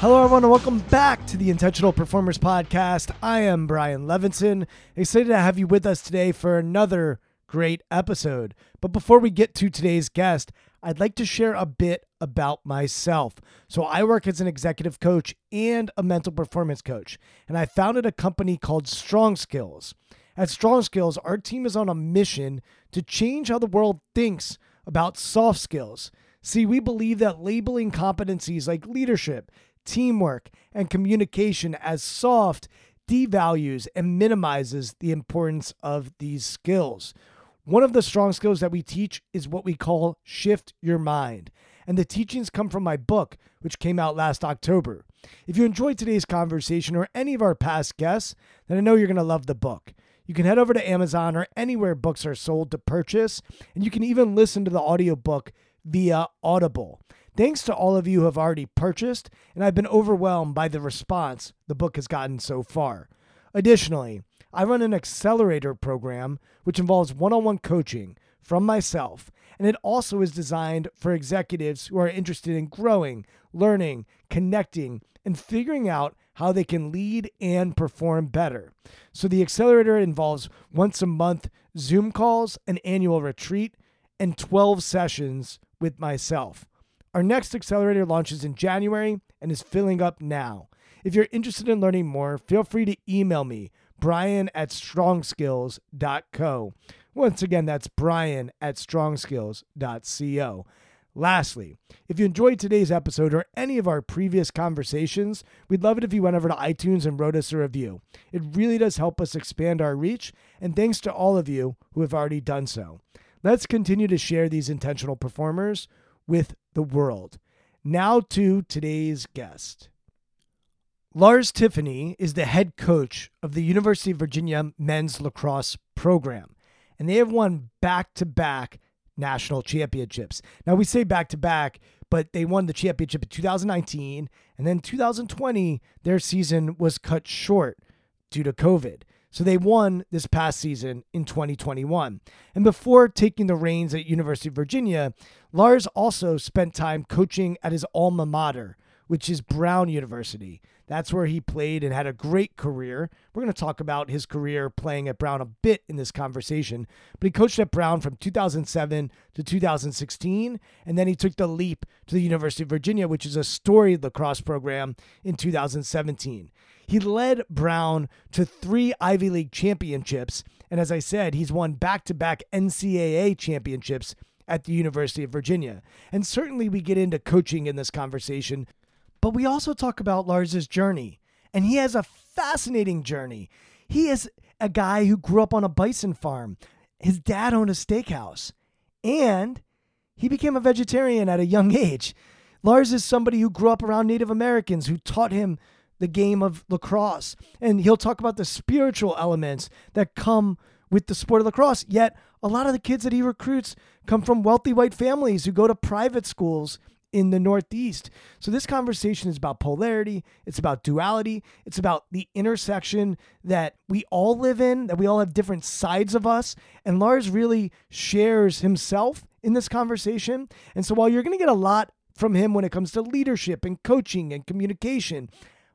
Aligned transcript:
Hello, 0.00 0.24
everyone, 0.24 0.44
and 0.44 0.50
welcome 0.50 0.78
back 0.88 1.26
to 1.26 1.36
the 1.36 1.50
Intentional 1.50 1.92
Performers 1.92 2.38
Podcast. 2.38 3.14
I 3.22 3.40
am 3.40 3.66
Brian 3.66 4.06
Levinson. 4.06 4.66
Excited 4.96 5.28
to 5.28 5.36
have 5.36 5.58
you 5.58 5.66
with 5.66 5.84
us 5.84 6.00
today 6.00 6.32
for 6.32 6.56
another 6.56 7.20
great 7.46 7.82
episode. 7.90 8.54
But 8.80 8.92
before 8.92 9.18
we 9.18 9.28
get 9.28 9.54
to 9.56 9.68
today's 9.68 10.08
guest, 10.08 10.52
I'd 10.82 11.00
like 11.00 11.16
to 11.16 11.26
share 11.26 11.52
a 11.52 11.66
bit 11.66 12.06
about 12.18 12.64
myself. 12.64 13.34
So, 13.68 13.82
I 13.82 14.02
work 14.04 14.26
as 14.26 14.40
an 14.40 14.46
executive 14.46 15.00
coach 15.00 15.34
and 15.52 15.90
a 15.98 16.02
mental 16.02 16.32
performance 16.32 16.80
coach, 16.80 17.18
and 17.46 17.58
I 17.58 17.66
founded 17.66 18.06
a 18.06 18.10
company 18.10 18.56
called 18.56 18.88
Strong 18.88 19.36
Skills. 19.36 19.94
At 20.34 20.48
Strong 20.48 20.80
Skills, 20.84 21.18
our 21.18 21.36
team 21.36 21.66
is 21.66 21.76
on 21.76 21.90
a 21.90 21.94
mission 21.94 22.62
to 22.92 23.02
change 23.02 23.48
how 23.48 23.58
the 23.58 23.66
world 23.66 24.00
thinks 24.14 24.56
about 24.86 25.18
soft 25.18 25.60
skills. 25.60 26.10
See, 26.42 26.64
we 26.64 26.80
believe 26.80 27.18
that 27.18 27.42
labeling 27.42 27.90
competencies 27.90 28.66
like 28.66 28.86
leadership, 28.86 29.52
teamwork, 29.84 30.50
and 30.72 30.90
communication 30.90 31.74
as 31.76 32.02
soft 32.02 32.68
devalues 33.08 33.88
and 33.94 34.18
minimizes 34.18 34.94
the 35.00 35.10
importance 35.10 35.74
of 35.82 36.12
these 36.18 36.46
skills. 36.46 37.12
One 37.64 37.82
of 37.82 37.92
the 37.92 38.02
strong 38.02 38.32
skills 38.32 38.60
that 38.60 38.70
we 38.70 38.82
teach 38.82 39.22
is 39.32 39.48
what 39.48 39.64
we 39.64 39.74
call 39.74 40.18
shift 40.22 40.74
your 40.80 40.98
mind. 40.98 41.50
And 41.86 41.98
the 41.98 42.04
teachings 42.04 42.50
come 42.50 42.68
from 42.68 42.82
my 42.82 42.96
book, 42.96 43.36
which 43.60 43.78
came 43.78 43.98
out 43.98 44.16
last 44.16 44.44
October. 44.44 45.04
If 45.46 45.56
you 45.56 45.64
enjoyed 45.64 45.98
today's 45.98 46.24
conversation 46.24 46.96
or 46.96 47.08
any 47.14 47.34
of 47.34 47.42
our 47.42 47.54
past 47.54 47.96
guests, 47.96 48.34
then 48.68 48.78
I 48.78 48.80
know 48.80 48.94
you're 48.94 49.06
going 49.06 49.16
to 49.16 49.22
love 49.22 49.46
the 49.46 49.54
book. 49.54 49.92
You 50.24 50.34
can 50.34 50.46
head 50.46 50.58
over 50.58 50.72
to 50.72 50.88
Amazon 50.88 51.36
or 51.36 51.48
anywhere 51.56 51.96
books 51.96 52.24
are 52.24 52.36
sold 52.36 52.70
to 52.70 52.78
purchase, 52.78 53.42
and 53.74 53.84
you 53.84 53.90
can 53.90 54.04
even 54.04 54.36
listen 54.36 54.64
to 54.64 54.70
the 54.70 54.78
audiobook 54.78 55.52
via 55.84 56.28
Audible. 56.42 57.00
Thanks 57.40 57.62
to 57.62 57.74
all 57.74 57.96
of 57.96 58.06
you 58.06 58.18
who 58.18 58.24
have 58.26 58.36
already 58.36 58.66
purchased, 58.66 59.30
and 59.54 59.64
I've 59.64 59.74
been 59.74 59.86
overwhelmed 59.86 60.54
by 60.54 60.68
the 60.68 60.78
response 60.78 61.54
the 61.68 61.74
book 61.74 61.96
has 61.96 62.06
gotten 62.06 62.38
so 62.38 62.62
far. 62.62 63.08
Additionally, 63.54 64.20
I 64.52 64.64
run 64.64 64.82
an 64.82 64.92
accelerator 64.92 65.74
program 65.74 66.38
which 66.64 66.78
involves 66.78 67.14
one 67.14 67.32
on 67.32 67.44
one 67.44 67.56
coaching 67.56 68.18
from 68.42 68.66
myself, 68.66 69.30
and 69.58 69.66
it 69.66 69.74
also 69.82 70.20
is 70.20 70.32
designed 70.32 70.88
for 70.94 71.14
executives 71.14 71.86
who 71.86 71.96
are 71.96 72.10
interested 72.10 72.56
in 72.56 72.66
growing, 72.66 73.24
learning, 73.54 74.04
connecting, 74.28 75.00
and 75.24 75.38
figuring 75.38 75.88
out 75.88 76.14
how 76.34 76.52
they 76.52 76.62
can 76.62 76.92
lead 76.92 77.30
and 77.40 77.74
perform 77.74 78.26
better. 78.26 78.74
So, 79.14 79.28
the 79.28 79.40
accelerator 79.40 79.96
involves 79.96 80.50
once 80.70 81.00
a 81.00 81.06
month 81.06 81.48
Zoom 81.78 82.12
calls, 82.12 82.58
an 82.66 82.76
annual 82.84 83.22
retreat, 83.22 83.78
and 84.18 84.36
12 84.36 84.82
sessions 84.82 85.58
with 85.80 85.98
myself. 85.98 86.66
Our 87.12 87.24
next 87.24 87.54
accelerator 87.54 88.06
launches 88.06 88.44
in 88.44 88.54
January 88.54 89.20
and 89.40 89.50
is 89.50 89.62
filling 89.62 90.00
up 90.00 90.20
now. 90.20 90.68
If 91.02 91.12
you're 91.14 91.26
interested 91.32 91.68
in 91.68 91.80
learning 91.80 92.06
more, 92.06 92.38
feel 92.38 92.62
free 92.62 92.84
to 92.84 92.96
email 93.08 93.42
me, 93.42 93.72
brian 93.98 94.48
at 94.54 94.70
strongskills.co. 94.70 96.74
Once 97.12 97.42
again, 97.42 97.66
that's 97.66 97.88
brian 97.88 98.52
at 98.60 98.76
strongskills.co. 98.76 100.66
Lastly, 101.16 101.76
if 102.08 102.20
you 102.20 102.26
enjoyed 102.26 102.60
today's 102.60 102.92
episode 102.92 103.34
or 103.34 103.46
any 103.56 103.78
of 103.78 103.88
our 103.88 104.00
previous 104.00 104.52
conversations, 104.52 105.42
we'd 105.68 105.82
love 105.82 105.98
it 105.98 106.04
if 106.04 106.12
you 106.12 106.22
went 106.22 106.36
over 106.36 106.48
to 106.48 106.54
iTunes 106.54 107.04
and 107.04 107.18
wrote 107.18 107.34
us 107.34 107.52
a 107.52 107.56
review. 107.56 108.00
It 108.30 108.42
really 108.52 108.78
does 108.78 108.98
help 108.98 109.20
us 109.20 109.34
expand 109.34 109.82
our 109.82 109.96
reach, 109.96 110.32
and 110.60 110.76
thanks 110.76 111.00
to 111.00 111.12
all 111.12 111.36
of 111.36 111.48
you 111.48 111.74
who 111.94 112.02
have 112.02 112.14
already 112.14 112.40
done 112.40 112.68
so. 112.68 113.00
Let's 113.42 113.66
continue 113.66 114.06
to 114.06 114.18
share 114.18 114.48
these 114.48 114.68
intentional 114.68 115.16
performers 115.16 115.88
with 116.30 116.54
the 116.74 116.82
world. 116.82 117.38
Now 117.82 118.20
to 118.20 118.62
today's 118.62 119.26
guest. 119.34 119.88
Lars 121.12 121.50
Tiffany 121.50 122.14
is 122.20 122.34
the 122.34 122.44
head 122.44 122.76
coach 122.76 123.32
of 123.42 123.54
the 123.54 123.64
University 123.64 124.12
of 124.12 124.18
Virginia 124.18 124.72
men's 124.78 125.20
lacrosse 125.20 125.76
program, 125.96 126.54
and 126.98 127.08
they 127.08 127.16
have 127.16 127.32
won 127.32 127.70
back 127.80 128.14
to 128.14 128.24
back 128.24 128.78
national 129.16 129.62
championships. 129.62 130.40
Now, 130.64 130.76
we 130.76 130.84
say 130.84 131.02
back 131.02 131.28
to 131.30 131.36
back, 131.36 131.80
but 132.10 132.32
they 132.32 132.44
won 132.44 132.66
the 132.66 132.72
championship 132.72 133.24
in 133.24 133.28
2019, 133.28 134.30
and 134.56 134.66
then 134.66 134.78
2020, 134.78 135.82
their 136.04 136.20
season 136.20 136.76
was 136.78 136.96
cut 136.96 137.26
short 137.26 137.78
due 138.30 138.44
to 138.44 138.52
COVID. 138.52 139.02
So 139.30 139.44
they 139.44 139.56
won 139.56 140.04
this 140.10 140.26
past 140.26 140.58
season 140.58 141.04
in 141.12 141.24
2021. 141.24 142.20
And 142.54 142.64
before 142.64 143.08
taking 143.08 143.46
the 143.46 143.54
reins 143.54 143.94
at 143.94 144.06
University 144.06 144.48
of 144.48 144.56
Virginia, 144.56 145.14
Lars 145.52 145.86
also 145.88 146.36
spent 146.36 146.74
time 146.74 147.04
coaching 147.04 147.56
at 147.62 147.72
his 147.72 147.86
alma 147.94 148.26
mater, 148.26 148.76
which 149.06 149.30
is 149.30 149.40
Brown 149.40 149.88
University. 149.88 150.60
That's 150.90 151.12
where 151.12 151.26
he 151.26 151.40
played 151.40 151.84
and 151.84 151.94
had 151.94 152.08
a 152.08 152.12
great 152.12 152.56
career. 152.56 153.10
We're 153.32 153.42
going 153.42 153.52
to 153.52 153.60
talk 153.60 153.78
about 153.78 154.10
his 154.10 154.26
career 154.26 154.68
playing 154.68 155.06
at 155.06 155.18
Brown 155.18 155.40
a 155.40 155.44
bit 155.44 155.84
in 155.88 155.94
this 155.94 156.10
conversation, 156.10 156.88
but 157.20 157.28
he 157.28 157.30
coached 157.30 157.60
at 157.60 157.70
Brown 157.70 158.00
from 158.00 158.16
2007 158.16 159.12
to 159.34 159.44
2016, 159.44 160.58
and 160.84 160.98
then 160.98 161.06
he 161.06 161.14
took 161.14 161.36
the 161.36 161.46
leap 161.46 161.86
to 162.08 162.16
the 162.16 162.20
University 162.20 162.64
of 162.64 162.68
Virginia, 162.68 163.06
which 163.06 163.24
is 163.24 163.36
a 163.36 163.44
storied 163.44 164.02
lacrosse 164.02 164.40
program, 164.40 164.96
in 165.22 165.36
2017. 165.36 166.50
He 166.90 166.98
led 166.98 167.44
Brown 167.48 168.08
to 168.32 168.44
three 168.44 168.92
Ivy 169.00 169.30
League 169.30 169.52
championships. 169.52 170.42
And 170.72 170.80
as 170.80 170.90
I 170.90 170.98
said, 170.98 171.34
he's 171.34 171.52
won 171.52 171.74
back 171.74 172.04
to 172.06 172.14
back 172.14 172.42
NCAA 172.52 173.38
championships 173.38 174.16
at 174.48 174.64
the 174.64 174.72
University 174.72 175.22
of 175.22 175.30
Virginia. 175.30 175.82
And 176.10 176.26
certainly 176.26 176.68
we 176.68 176.80
get 176.80 176.98
into 176.98 177.20
coaching 177.20 177.68
in 177.68 177.76
this 177.76 177.92
conversation, 177.92 178.66
but 179.20 179.34
we 179.34 179.46
also 179.46 179.72
talk 179.72 180.00
about 180.00 180.26
Lars's 180.26 180.66
journey. 180.66 181.20
And 181.54 181.64
he 181.64 181.76
has 181.76 181.94
a 181.94 182.02
fascinating 182.02 183.04
journey. 183.04 183.48
He 183.86 184.08
is 184.08 184.28
a 184.58 184.68
guy 184.68 185.04
who 185.04 185.16
grew 185.16 185.44
up 185.44 185.54
on 185.54 185.62
a 185.62 185.68
bison 185.68 186.12
farm. 186.12 186.56
His 186.98 187.20
dad 187.20 187.54
owned 187.54 187.70
a 187.70 187.74
steakhouse. 187.74 188.50
And 189.04 189.62
he 190.16 190.28
became 190.28 190.56
a 190.56 190.60
vegetarian 190.60 191.28
at 191.28 191.38
a 191.38 191.46
young 191.46 191.72
age. 191.72 192.16
Lars 192.64 192.92
is 192.92 193.04
somebody 193.04 193.38
who 193.38 193.48
grew 193.48 193.70
up 193.70 193.84
around 193.84 194.08
Native 194.08 194.28
Americans 194.28 194.88
who 194.88 194.98
taught 194.98 195.30
him 195.30 195.56
the 196.00 196.08
game 196.08 196.42
of 196.42 196.64
lacrosse. 196.68 197.36
And 197.60 197.80
he'll 197.80 197.96
talk 197.96 198.18
about 198.18 198.36
the 198.36 198.44
spiritual 198.44 199.14
elements 199.18 199.70
that 199.94 200.16
come 200.16 200.58
with 200.90 201.06
the 201.06 201.14
sport 201.14 201.40
of 201.40 201.46
lacrosse. 201.46 201.84
Yet, 201.88 202.16
a 202.42 202.48
lot 202.48 202.66
of 202.66 202.72
the 202.72 202.78
kids 202.78 203.04
that 203.04 203.12
he 203.12 203.22
recruits 203.22 203.76
come 204.06 204.22
from 204.22 204.42
wealthy 204.42 204.72
white 204.72 204.94
families 204.94 205.44
who 205.44 205.52
go 205.52 205.68
to 205.68 205.74
private 205.74 206.26
schools 206.26 206.78
in 207.12 207.30
the 207.30 207.40
Northeast. 207.40 208.10
So 208.38 208.50
this 208.50 208.66
conversation 208.66 209.30
is 209.30 209.36
about 209.36 209.60
polarity, 209.60 210.24
it's 210.46 210.58
about 210.58 210.84
duality, 210.84 211.42
it's 211.66 211.78
about 211.78 212.04
the 212.10 212.28
intersection 212.34 213.16
that 213.42 213.74
we 213.88 214.04
all 214.10 214.38
live 214.38 214.60
in, 214.60 214.86
that 214.86 214.98
we 214.98 215.06
all 215.06 215.18
have 215.18 215.34
different 215.34 215.64
sides 215.64 216.14
of 216.14 216.26
us. 216.26 216.54
And 216.84 217.00
Lars 217.00 217.28
really 217.28 217.72
shares 217.90 218.60
himself 218.60 219.24
in 219.42 219.54
this 219.54 219.68
conversation. 219.68 220.48
And 220.74 220.86
so 220.86 220.94
while 220.94 221.08
you're 221.08 221.22
going 221.22 221.36
to 221.36 221.42
get 221.42 221.48
a 221.48 221.54
lot 221.54 221.92
from 222.14 222.34
him 222.34 222.54
when 222.54 222.64
it 222.64 222.72
comes 222.72 222.92
to 222.92 223.02
leadership 223.02 223.64
and 223.64 223.82
coaching 223.82 224.32
and 224.32 224.46
communication, 224.46 225.30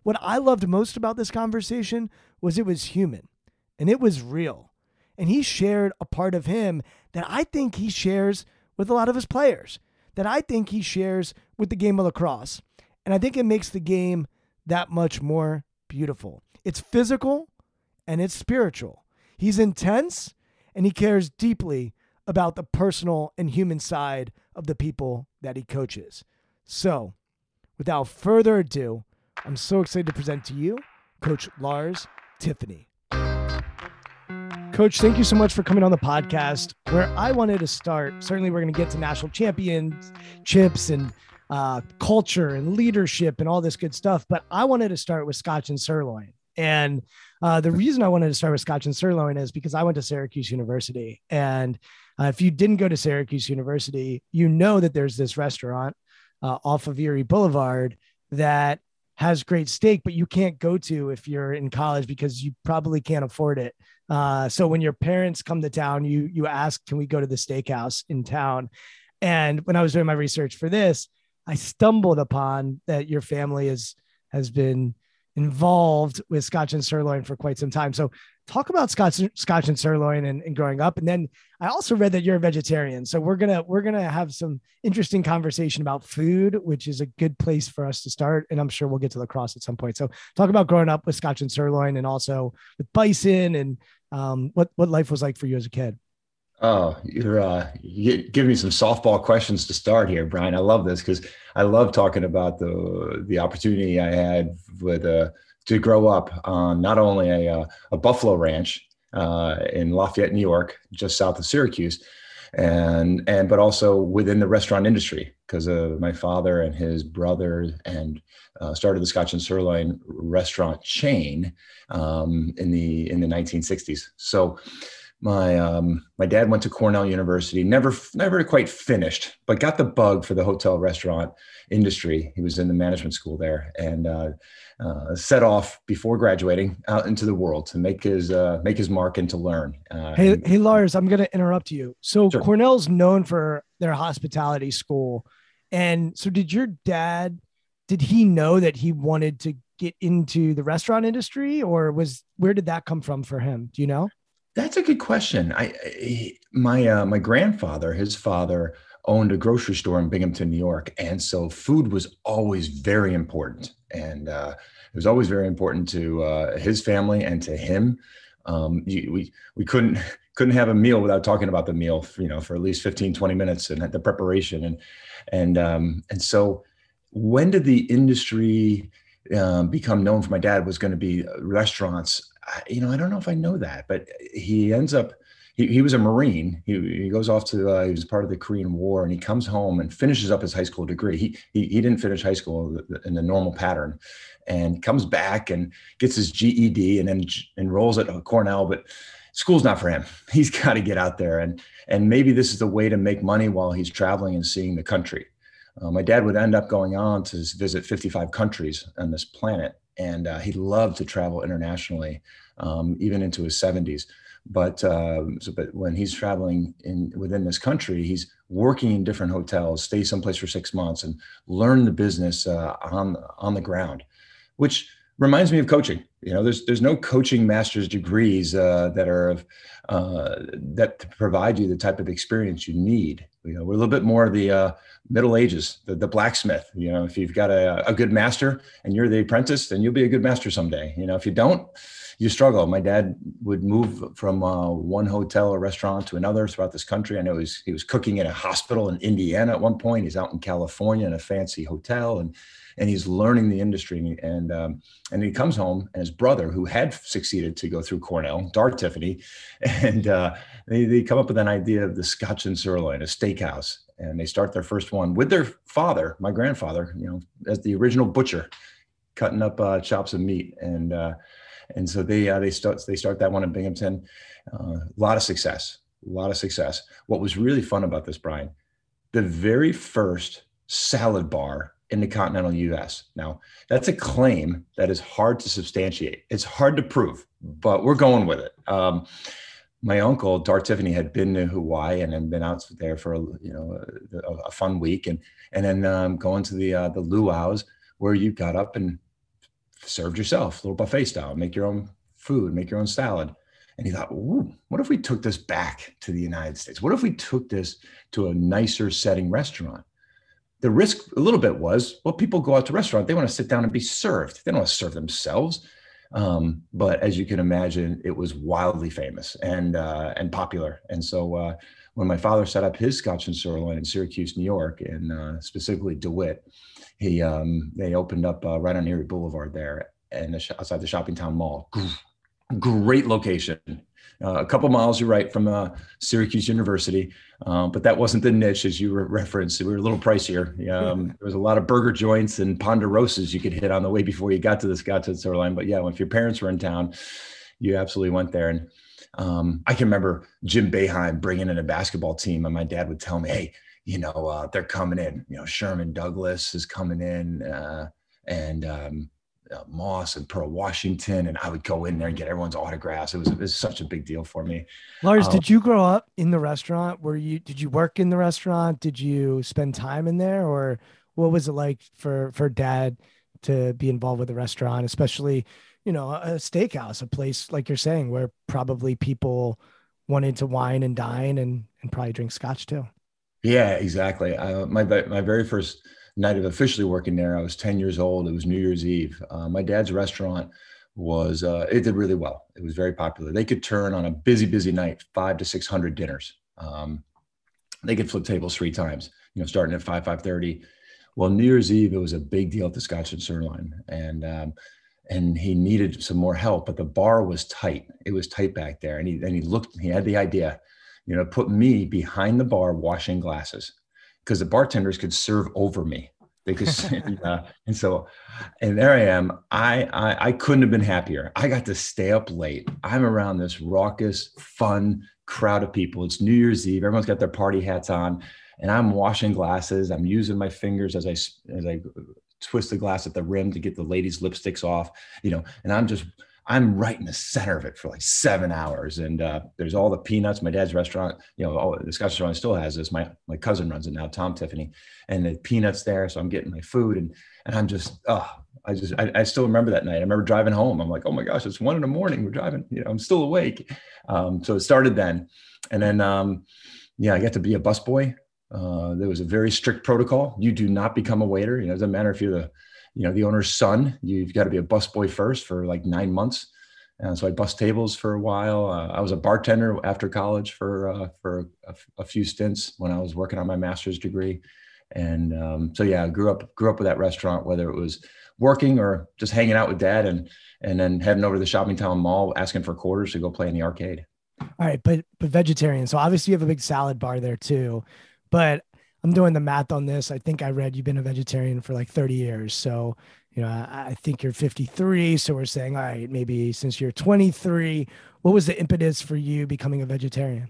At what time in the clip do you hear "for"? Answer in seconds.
35.53-35.61, 70.57-70.69, 77.23-77.35, 87.67-87.85, 95.37-95.47, 130.23-130.35, 143.23-143.63, 153.23-153.39, 172.41-172.55, 180.21-180.29, 199.79-199.89, 220.37-220.45, 292.97-293.13, 364.23-364.43, 371.95-372.31, 372.33-372.49, 437.77-437.89, 465.45-465.65, 467.95-468.13, 470.53-470.89, 471.21-471.49, 482.63-482.73, 491.61-491.75, 499.03-499.15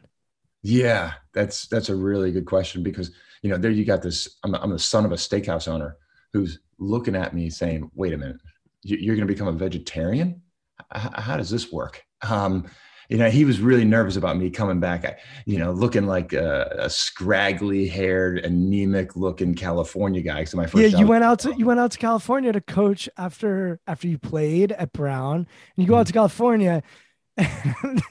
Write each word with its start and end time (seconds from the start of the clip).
Yeah, 0.64 1.12
that's 1.34 1.68
that's 1.68 1.90
a 1.90 1.96
really 1.96 2.32
good 2.32 2.46
question 2.46 2.82
because 2.82 3.12
you 3.42 3.50
know 3.50 3.58
there 3.58 3.72
you 3.72 3.84
got 3.84 4.02
this. 4.02 4.40
I'm, 4.46 4.56
I'm 4.56 4.72
the 4.72 4.80
son 4.80 5.04
of 5.04 5.12
a 5.12 5.16
steakhouse 5.16 5.68
owner 5.68 5.98
who's 6.32 6.60
looking 6.80 7.16
at 7.16 7.36
me 7.36 7.50
saying, 7.50 7.92
"Wait 7.94 8.14
a 8.14 8.18
minute, 8.18 8.38
you're 8.84 9.16
going 9.16 9.28
to 9.28 9.34
become 9.34 9.50
a 9.50 9.52
vegetarian? 9.52 10.42
How, 10.92 11.36
does 11.36 11.50
this 11.50 11.74
work?" 11.74 12.04
Um, 12.28 12.68
you 13.10 13.18
know, 13.18 13.30
he 13.30 13.46
was 13.46 13.60
really 13.60 13.86
nervous 13.86 14.16
about 14.16 14.38
me 14.38 14.50
coming 14.50 14.80
back, 14.80 15.20
you 15.46 15.58
know, 15.58 15.72
looking 15.72 16.06
like 16.06 16.34
a, 16.34 16.76
a 16.80 16.90
scraggly 16.90 17.88
haired, 17.88 18.40
anemic 18.40 19.16
looking 19.16 19.54
California 19.54 20.22
guy. 20.22 20.44
So 20.44 20.58
my 20.58 20.66
first 20.66 20.92
yeah, 20.94 21.00
you 21.00 21.08
went 21.08 21.24
out 21.24 21.40
to 21.40 21.54
you 21.56 21.66
went 21.66 21.80
out 21.80 21.92
to 21.92 21.98
California 21.98 22.52
to 22.52 22.62
coach 22.62 23.10
after 23.18 23.80
after 23.88 24.08
you 24.08 24.18
played 24.18 24.72
at 24.72 24.94
Brown, 24.94 25.38
and 25.38 25.48
you 25.76 25.88
go 25.88 25.96
out 25.96 26.08
to 26.08 26.12
mm-hmm. 26.12 26.20
California. 26.20 26.84
And 27.38 28.02